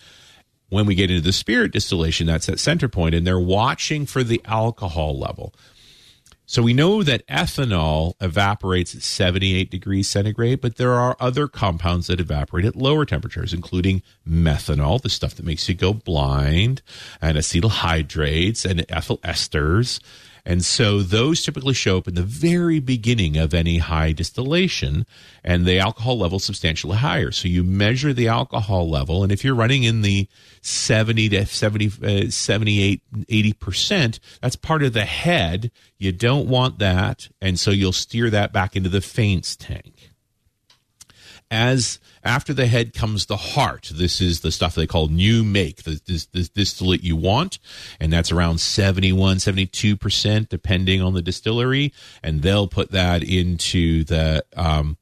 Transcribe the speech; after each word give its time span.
when 0.70 0.86
we 0.86 0.96
get 0.96 1.10
into 1.10 1.24
the 1.24 1.34
spirit 1.34 1.72
distillation, 1.72 2.28
that's 2.28 2.48
at 2.48 2.60
center 2.60 2.88
point, 2.88 3.16
and 3.16 3.26
they're 3.26 3.40
watching 3.40 4.06
for 4.06 4.24
the 4.24 4.42
alcohol 4.46 5.18
level. 5.18 5.54
So 6.52 6.64
we 6.64 6.74
know 6.74 7.04
that 7.04 7.28
ethanol 7.28 8.16
evaporates 8.20 8.96
at 8.96 9.04
78 9.04 9.70
degrees 9.70 10.10
centigrade, 10.10 10.62
but 10.62 10.78
there 10.78 10.94
are 10.94 11.16
other 11.20 11.48
compounds 11.48 12.08
that 12.08 12.20
evaporate 12.20 12.66
at 12.66 12.76
lower 12.76 13.06
temperatures, 13.06 13.54
including 13.54 14.02
methanol, 14.28 15.00
the 15.00 15.10
stuff 15.10 15.36
that 15.36 15.46
makes 15.46 15.70
you 15.70 15.76
go 15.76 15.94
blind, 15.94 16.82
and 17.22 17.38
acetaldehydes 17.38 18.66
and 18.66 18.84
ethyl 18.90 19.20
esters. 19.20 20.00
And 20.46 20.64
so 20.64 21.02
those 21.02 21.44
typically 21.44 21.74
show 21.74 21.98
up 21.98 22.08
in 22.08 22.16
the 22.16 22.24
very 22.24 22.80
beginning 22.80 23.38
of 23.38 23.54
any 23.54 23.78
high 23.78 24.12
distillation, 24.12 25.06
and 25.44 25.66
the 25.66 25.80
alcohol 25.80 26.18
level 26.18 26.40
substantially 26.40 26.98
higher. 26.98 27.32
So 27.32 27.48
you 27.48 27.64
measure 27.64 28.14
the 28.14 28.28
alcohol 28.28 28.90
level, 28.90 29.24
and 29.24 29.32
if 29.32 29.44
you're 29.44 29.56
running 29.56 29.84
in 29.84 30.02
the 30.02 30.28
70 30.62 31.30
to 31.30 31.46
70, 31.46 32.28
uh, 32.28 32.30
78, 32.30 33.02
80%, 33.28 34.20
that's 34.42 34.56
part 34.56 34.84
of 34.84 34.94
the 34.94 35.06
head. 35.06 35.72
You 35.98 36.12
don't 36.12 36.48
want 36.48 36.80
that, 36.80 37.30
and 37.42 37.60
so 37.60 37.72
you'll 37.72 37.92
steer 37.92 38.30
that 38.30 38.54
back 38.54 38.76
into 38.76 38.90
the 38.90 39.02
faints 39.02 39.56
tank 39.56 39.99
as 41.52 42.00
after 42.24 42.54
the 42.54 42.68
head 42.68 42.94
comes 42.94 43.26
the 43.26 43.38
heart. 43.38 43.92
This 43.94 44.22
is 44.22 44.42
the 44.42 44.52
stuff 44.52 44.76
they 44.76 44.88
call 44.88 45.08
new 45.08 45.44
make, 45.44 45.84
the 45.84 46.00
this, 46.06 46.26
this 46.28 46.50
distillate 46.50 47.04
you 47.04 47.16
want, 47.16 47.60
and 48.00 48.14
that's 48.14 48.32
around 48.32 48.60
71, 48.60 49.38
72%, 49.38 50.50
depending 50.50 51.02
on 51.02 51.14
the 51.14 51.22
distillery. 51.22 51.94
And 52.24 52.42
they'll 52.42 52.68
put 52.68 52.92
that 52.92 53.24
into 53.24 54.04
the, 54.04 54.44
um, 54.56 54.98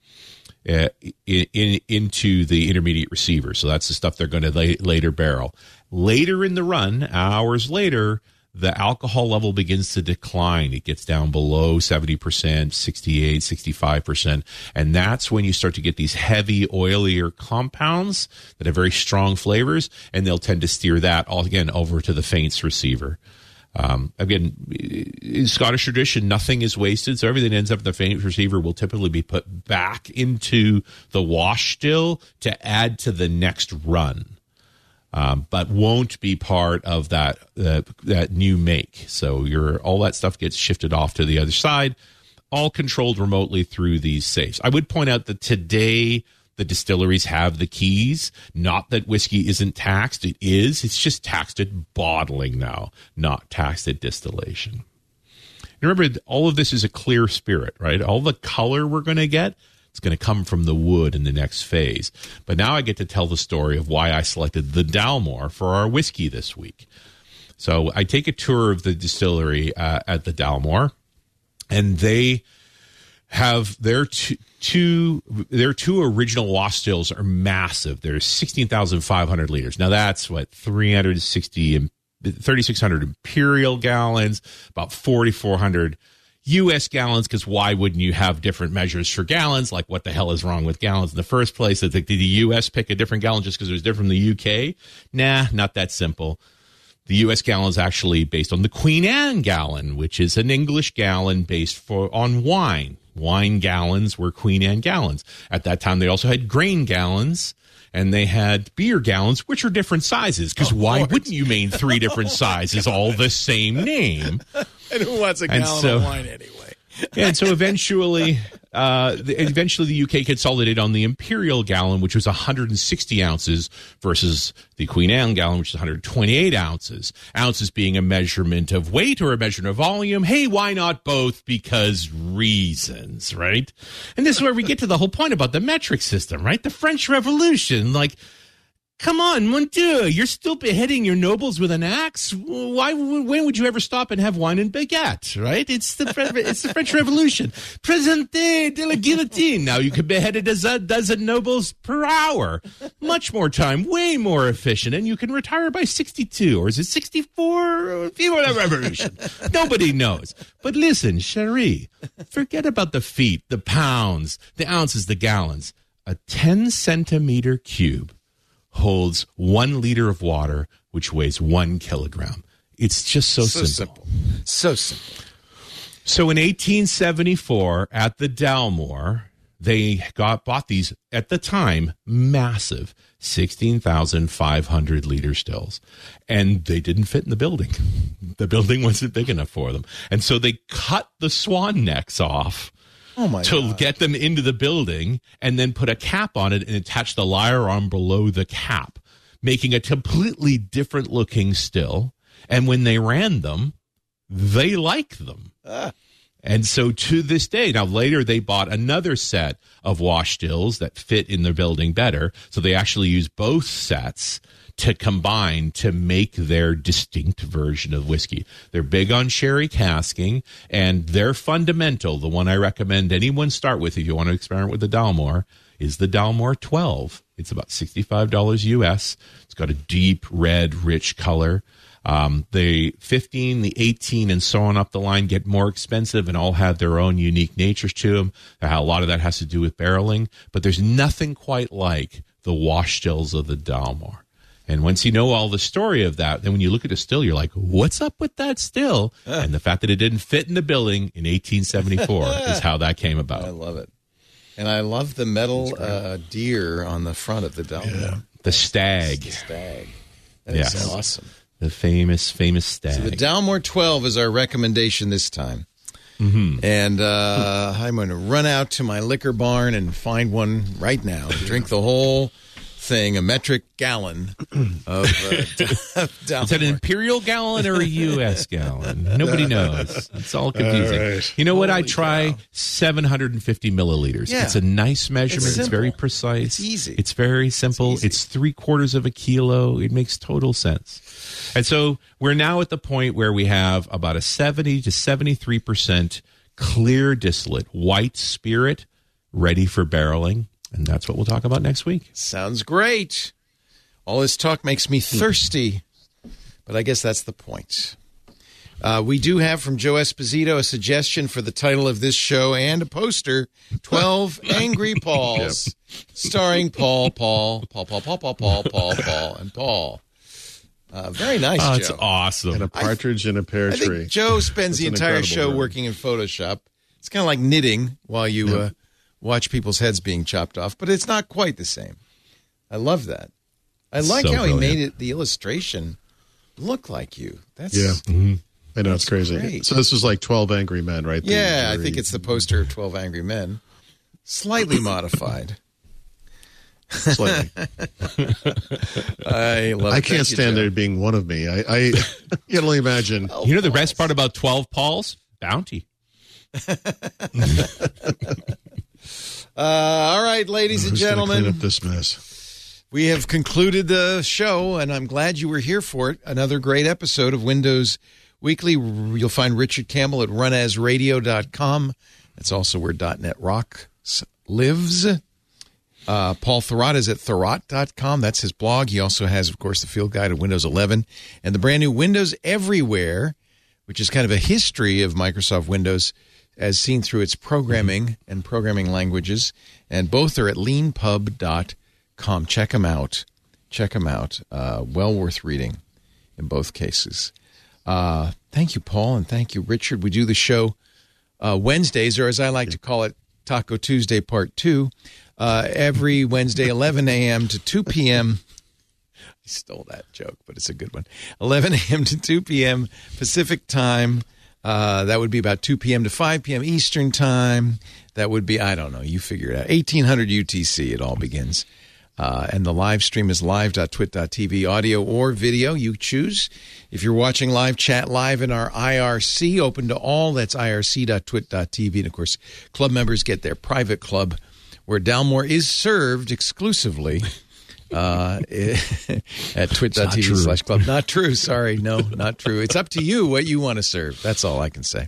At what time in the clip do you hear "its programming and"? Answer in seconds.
387.21-388.43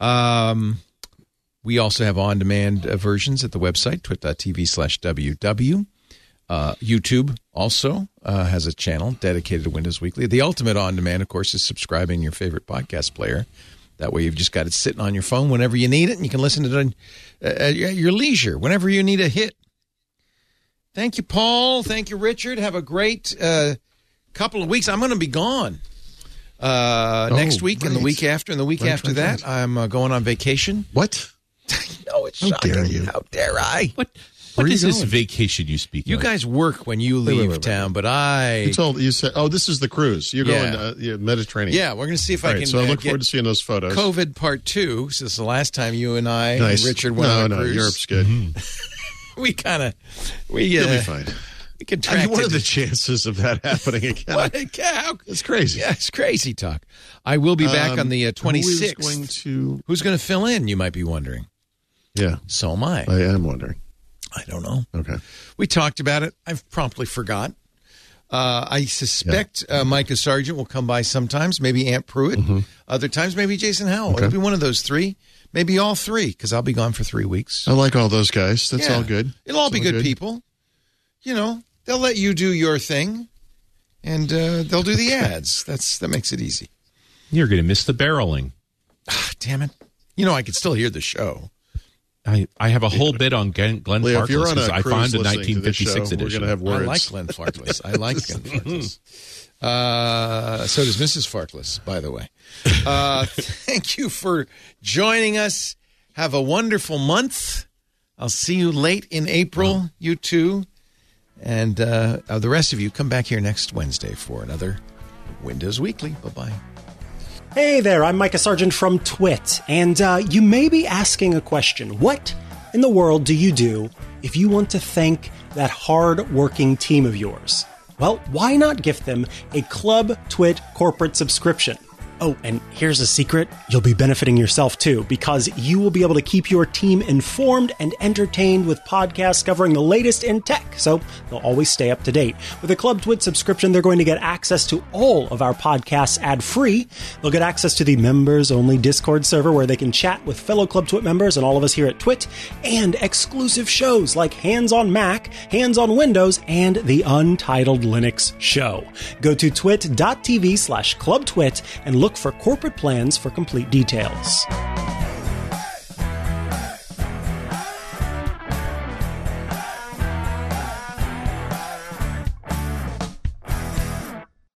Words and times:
Um, 0.00 0.78
we 1.64 1.78
also 1.78 2.04
have 2.04 2.18
on 2.18 2.38
demand 2.38 2.86
uh, 2.86 2.96
versions 2.96 3.44
at 3.44 3.52
the 3.52 3.60
website, 3.60 4.02
twit.tv 4.02 4.68
slash 4.68 5.00
WW. 5.00 5.86
Uh, 6.48 6.74
YouTube 6.74 7.36
also 7.54 8.08
uh, 8.24 8.44
has 8.44 8.66
a 8.66 8.72
channel 8.72 9.12
dedicated 9.12 9.64
to 9.64 9.70
Windows 9.70 10.00
Weekly. 10.00 10.26
The 10.26 10.42
ultimate 10.42 10.76
on 10.76 10.96
demand, 10.96 11.22
of 11.22 11.28
course, 11.28 11.54
is 11.54 11.64
subscribing 11.64 12.20
your 12.20 12.32
favorite 12.32 12.66
podcast 12.66 13.14
player. 13.14 13.46
That 13.98 14.12
way, 14.12 14.22
you've 14.22 14.34
just 14.34 14.52
got 14.52 14.66
it 14.66 14.72
sitting 14.72 15.00
on 15.00 15.14
your 15.14 15.22
phone 15.22 15.48
whenever 15.48 15.76
you 15.76 15.86
need 15.86 16.10
it, 16.10 16.16
and 16.16 16.24
you 16.24 16.30
can 16.30 16.40
listen 16.40 16.64
to 16.64 16.78
it 16.78 16.94
at 17.40 17.74
your 17.76 18.10
leisure 18.12 18.58
whenever 18.58 18.88
you 18.88 19.02
need 19.02 19.20
a 19.20 19.28
hit. 19.28 19.54
Thank 20.94 21.16
you, 21.16 21.22
Paul. 21.22 21.82
Thank 21.82 22.10
you, 22.10 22.16
Richard. 22.16 22.58
Have 22.58 22.74
a 22.74 22.82
great 22.82 23.34
uh, 23.40 23.74
couple 24.34 24.62
of 24.62 24.68
weeks. 24.68 24.88
I'm 24.88 24.98
going 24.98 25.10
to 25.12 25.18
be 25.18 25.26
gone 25.26 25.80
uh, 26.60 27.28
Oh, 27.32 27.36
next 27.36 27.62
week 27.62 27.84
and 27.84 27.96
the 27.96 28.00
week 28.00 28.22
after, 28.22 28.52
and 28.52 28.60
the 28.60 28.64
week 28.64 28.82
Right, 28.82 28.90
after 28.90 29.08
right, 29.08 29.16
that, 29.16 29.42
right. 29.42 29.50
I'm 29.62 29.78
uh, 29.78 29.86
going 29.86 30.12
on 30.12 30.22
vacation. 30.22 30.84
What? 30.92 31.30
no, 32.06 32.26
it's 32.26 32.40
How 32.40 32.48
shocking. 32.48 32.72
dare 32.72 32.84
you. 32.84 33.04
How 33.06 33.22
dare 33.30 33.58
I? 33.58 33.92
What 33.94 34.08
Where 34.54 34.64
what 34.66 34.70
are 34.70 34.74
is 34.74 34.82
you 34.82 34.88
this 34.90 35.02
vacation 35.04 35.66
you 35.66 35.78
speak 35.78 36.06
You 36.06 36.16
of? 36.16 36.22
guys 36.22 36.44
work 36.44 36.86
when 36.86 37.00
you 37.00 37.16
wait, 37.20 37.26
leave 37.28 37.40
wait, 37.40 37.48
wait. 37.52 37.62
town, 37.62 37.94
but 37.94 38.04
I. 38.04 38.64
You 38.64 38.74
told 38.74 39.00
you 39.00 39.10
said, 39.12 39.32
"Oh, 39.34 39.48
this 39.48 39.70
is 39.70 39.80
the 39.80 39.88
cruise. 39.88 40.34
You're 40.34 40.44
Yeah. 40.44 40.58
going 40.72 40.74
uh, 40.74 40.94
yeah, 40.98 41.16
Mediterranean." 41.16 41.74
yeah, 41.74 41.92
we're 41.94 42.04
going 42.04 42.18
to 42.18 42.22
see 42.22 42.34
if 42.34 42.44
All 42.44 42.50
I 42.50 42.52
right. 42.54 42.58
can 42.58 42.66
So 42.66 42.80
I 42.80 42.82
uh, 42.82 42.86
look 42.88 42.98
get 43.00 43.08
forward 43.08 43.22
to 43.22 43.26
seeing 43.26 43.44
those 43.44 43.62
photos. 43.62 43.94
COVID 43.96 44.36
part 44.36 44.66
two. 44.66 45.08
Since 45.08 45.36
the 45.36 45.44
last 45.44 45.72
time 45.72 45.94
you 45.94 46.16
and 46.16 46.28
I 46.28 46.58
Nice. 46.58 46.82
and 46.82 46.88
Richard 46.88 47.16
went 47.16 47.30
no, 47.32 47.38
on 47.38 47.44
a 47.46 47.48
no, 47.48 47.56
cruise, 47.62 47.76
Europe's 47.76 48.04
good. 48.04 48.26
we 49.36 49.52
kind 49.52 49.82
of 49.82 49.94
we 50.48 50.78
uh, 50.78 50.86
be 50.88 50.98
fine. 50.98 51.24
we 51.26 51.32
I 51.82 51.84
contracted. 51.86 52.28
mean, 52.30 52.36
what 52.36 52.44
are 52.46 52.48
the 52.48 52.60
chances 52.60 53.26
of 53.26 53.36
that 53.38 53.64
happening 53.64 54.04
again? 54.10 54.34
What 54.36 54.52
cow! 54.72 55.18
It's 55.26 55.42
crazy. 55.42 55.80
Yeah, 55.80 55.90
it's 55.92 56.10
crazy 56.10 56.54
talk. 56.54 56.82
I 57.24 57.36
will 57.38 57.56
be 57.56 57.66
back 57.66 57.92
Um, 57.92 58.00
on 58.00 58.08
the 58.08 58.26
uh, 58.26 58.28
is 58.28 58.34
26th. 58.34 59.00
going 59.00 59.26
to? 59.26 59.80
Who's 59.86 60.02
going 60.02 60.16
to 60.16 60.22
fill 60.24 60.46
in? 60.46 60.68
You 60.68 60.76
might 60.76 60.92
be 60.92 61.04
wondering. 61.04 61.46
Yeah, 62.14 62.36
So 62.46 62.72
am 62.72 62.84
I. 62.84 63.06
I 63.08 63.20
am 63.22 63.42
wondering. 63.44 63.80
I 64.36 64.42
don't 64.46 64.62
know. 64.62 64.84
Okay. 64.94 65.16
We 65.56 65.66
talked 65.66 65.98
about 65.98 66.22
it. 66.22 66.34
I've 66.46 66.68
promptly 66.70 67.06
forgot. 67.06 67.52
Uh, 68.30 68.66
I 68.70 68.84
suspect 68.86 69.64
uh, 69.68 69.84
Micah 69.84 70.16
Sargent 70.16 70.56
will 70.58 70.64
come 70.66 70.86
by 70.86 71.02
sometimes. 71.02 71.60
Maybe 71.60 71.88
Ant 71.88 72.06
Pruitt. 72.06 72.38
Other 72.88 73.08
times, 73.08 73.34
maybe 73.36 73.56
Jason 73.56 73.88
Howell. 73.88 74.12
Okay. 74.14 74.26
It'll 74.26 74.30
be 74.32 74.38
one 74.38 74.52
of 74.54 74.60
those 74.60 74.82
three. 74.82 75.16
Maybe 75.52 75.78
all 75.78 75.94
three, 75.94 76.28
because 76.28 76.52
I'll 76.52 76.62
be 76.62 76.72
gone 76.72 76.92
for 76.92 77.04
three 77.04 77.24
weeks. 77.26 77.68
I 77.68 77.72
like 77.72 77.94
all 77.94 78.08
those 78.08 78.30
guys. 78.30 78.70
That's 78.70 78.88
Yeah. 78.88 78.96
all 78.96 79.02
good. 79.02 79.34
It'll 79.44 79.60
all 79.60 79.66
It's 79.68 79.74
be 79.74 79.80
good, 79.80 80.02
people. 80.02 80.42
You 81.22 81.34
know, 81.34 81.62
they'll 81.84 81.98
let 81.98 82.16
you 82.16 82.32
do 82.34 82.52
your 82.52 82.78
thing, 82.78 83.28
and 84.02 84.32
uh, 84.32 84.62
they'll 84.64 84.82
do 84.82 84.94
the 84.96 85.12
ads. 85.12 85.62
That's 85.64 85.98
that 85.98 86.08
makes 86.08 86.32
it 86.32 86.40
easy. 86.40 86.70
You're 87.30 87.46
going 87.48 87.62
to 87.62 87.66
miss 87.66 87.84
the 87.84 87.92
barreling. 87.94 88.52
Ah, 89.08 89.30
damn 89.40 89.62
it! 89.62 89.70
You 90.16 90.24
know, 90.24 90.34
I 90.34 90.42
could 90.42 90.54
still 90.54 90.72
hear 90.74 90.90
the 90.90 91.00
show. 91.00 91.50
I, 92.24 92.46
I 92.58 92.68
have 92.68 92.82
a 92.84 92.88
whole 92.88 93.12
bit 93.12 93.32
on 93.32 93.50
Glenn, 93.50 93.80
Glenn 93.80 94.02
Leo, 94.02 94.24
Farkless 94.26 94.52
on 94.52 94.58
a 94.58 94.60
'cause 94.60 94.68
I 94.68 94.82
cruise 94.82 94.94
found 94.94 95.14
a 95.14 95.18
listening 95.18 95.54
to 95.56 95.60
this 95.60 95.76
show, 95.76 95.84
1956 95.94 96.10
we're 96.10 96.14
edition. 96.14 96.28
going 96.28 96.42
to 96.42 96.48
have 96.48 96.60
words. 96.62 96.82
I 96.84 96.86
like 96.86 97.00
Glenfarclas. 97.26 97.80
I 97.84 97.92
like 97.92 98.16
Glenfarclas. 98.18 98.98
Uh, 99.60 100.66
so 100.66 100.84
does 100.84 100.96
Mrs. 100.98 101.26
Farkless, 101.28 101.84
by 101.84 102.00
the 102.00 102.10
way. 102.12 102.28
Uh, 102.86 103.26
thank 103.28 103.98
you 103.98 104.08
for 104.08 104.46
joining 104.82 105.38
us. 105.38 105.76
Have 106.14 106.34
a 106.34 106.42
wonderful 106.42 106.98
month. 106.98 107.66
I'll 108.18 108.28
see 108.28 108.54
you 108.54 108.70
late 108.70 109.06
in 109.10 109.28
April, 109.28 109.90
you 109.98 110.16
too. 110.16 110.64
And 111.42 111.80
uh, 111.80 112.18
uh, 112.28 112.38
the 112.38 112.48
rest 112.48 112.72
of 112.72 112.80
you, 112.80 112.90
come 112.90 113.08
back 113.08 113.26
here 113.26 113.40
next 113.40 113.72
Wednesday 113.72 114.14
for 114.14 114.42
another 114.42 114.78
Windows 115.42 115.80
Weekly. 115.80 116.14
Bye 116.22 116.28
bye. 116.30 116.52
Hey 117.54 117.80
there, 117.80 118.04
I'm 118.04 118.16
Micah 118.16 118.38
Sargent 118.38 118.72
from 118.72 118.98
Twit, 119.00 119.60
and 119.68 120.00
uh, 120.00 120.20
you 120.30 120.40
may 120.40 120.70
be 120.70 120.86
asking 120.86 121.34
a 121.34 121.40
question. 121.40 121.98
What 121.98 122.34
in 122.72 122.80
the 122.80 122.88
world 122.88 123.24
do 123.24 123.34
you 123.34 123.52
do 123.52 123.90
if 124.22 124.36
you 124.36 124.48
want 124.48 124.70
to 124.70 124.78
thank 124.78 125.30
that 125.54 125.68
hard 125.68 126.32
working 126.32 126.76
team 126.78 127.04
of 127.04 127.14
yours? 127.14 127.66
Well, 127.98 128.16
why 128.30 128.56
not 128.56 128.82
gift 128.82 129.04
them 129.04 129.26
a 129.52 129.62
Club 129.62 130.16
Twit 130.28 130.60
corporate 130.74 131.14
subscription? 131.14 131.76
Oh, 132.24 132.36
and 132.44 132.60
here's 132.70 133.00
a 133.00 133.06
secret 133.06 133.48
you'll 133.68 133.80
be 133.80 133.94
benefiting 133.94 134.36
yourself 134.36 134.78
too, 134.78 135.02
because 135.08 135.48
you 135.58 135.80
will 135.80 135.90
be 135.90 136.02
able 136.02 136.14
to 136.14 136.22
keep 136.22 136.52
your 136.52 136.64
team 136.64 137.02
informed 137.02 137.72
and 137.80 137.96
entertained 137.98 138.64
with 138.68 138.78
podcasts 138.84 139.44
covering 139.44 139.72
the 139.72 139.82
latest 139.82 140.22
in 140.22 140.40
tech, 140.40 140.64
so 140.76 141.00
they'll 141.28 141.40
always 141.40 141.68
stay 141.68 141.90
up 141.90 142.04
to 142.04 142.12
date. 142.12 142.36
With 142.60 142.70
a 142.70 142.76
Club 142.76 143.02
Twit 143.02 143.22
subscription, 143.22 143.72
they're 143.72 143.82
going 143.82 143.98
to 143.98 144.04
get 144.04 144.18
access 144.18 144.68
to 144.68 144.84
all 144.92 145.26
of 145.30 145.42
our 145.42 145.52
podcasts 145.52 146.16
ad 146.20 146.44
free. 146.44 146.86
They'll 147.20 147.32
get 147.32 147.42
access 147.42 147.74
to 147.78 147.84
the 147.84 147.96
members 147.96 148.52
only 148.52 148.78
Discord 148.78 149.26
server 149.26 149.50
where 149.50 149.66
they 149.66 149.76
can 149.76 149.90
chat 149.90 150.24
with 150.24 150.38
fellow 150.38 150.68
Club 150.68 150.86
Twit 150.86 151.02
members 151.02 151.36
and 151.36 151.44
all 151.44 151.56
of 151.56 151.64
us 151.64 151.72
here 151.72 151.88
at 151.88 151.98
Twit, 151.98 152.28
and 152.62 152.94
exclusive 153.00 153.68
shows 153.68 154.14
like 154.14 154.32
Hands 154.34 154.70
on 154.70 154.92
Mac, 154.92 155.26
Hands 155.50 155.76
on 155.76 155.96
Windows, 155.96 156.38
and 156.46 156.76
the 156.76 157.02
Untitled 157.04 157.80
Linux 157.80 158.32
Show. 158.38 158.86
Go 159.20 159.34
to 159.34 159.50
twit.tv 159.50 160.56
slash 160.56 160.96
clubtwit 160.98 161.62
and 161.84 161.96
look 162.12 162.18
for 162.18 162.32
corporate 162.32 162.76
plans 162.76 163.16
for 163.16 163.30
complete 163.30 163.70
details. 163.70 164.46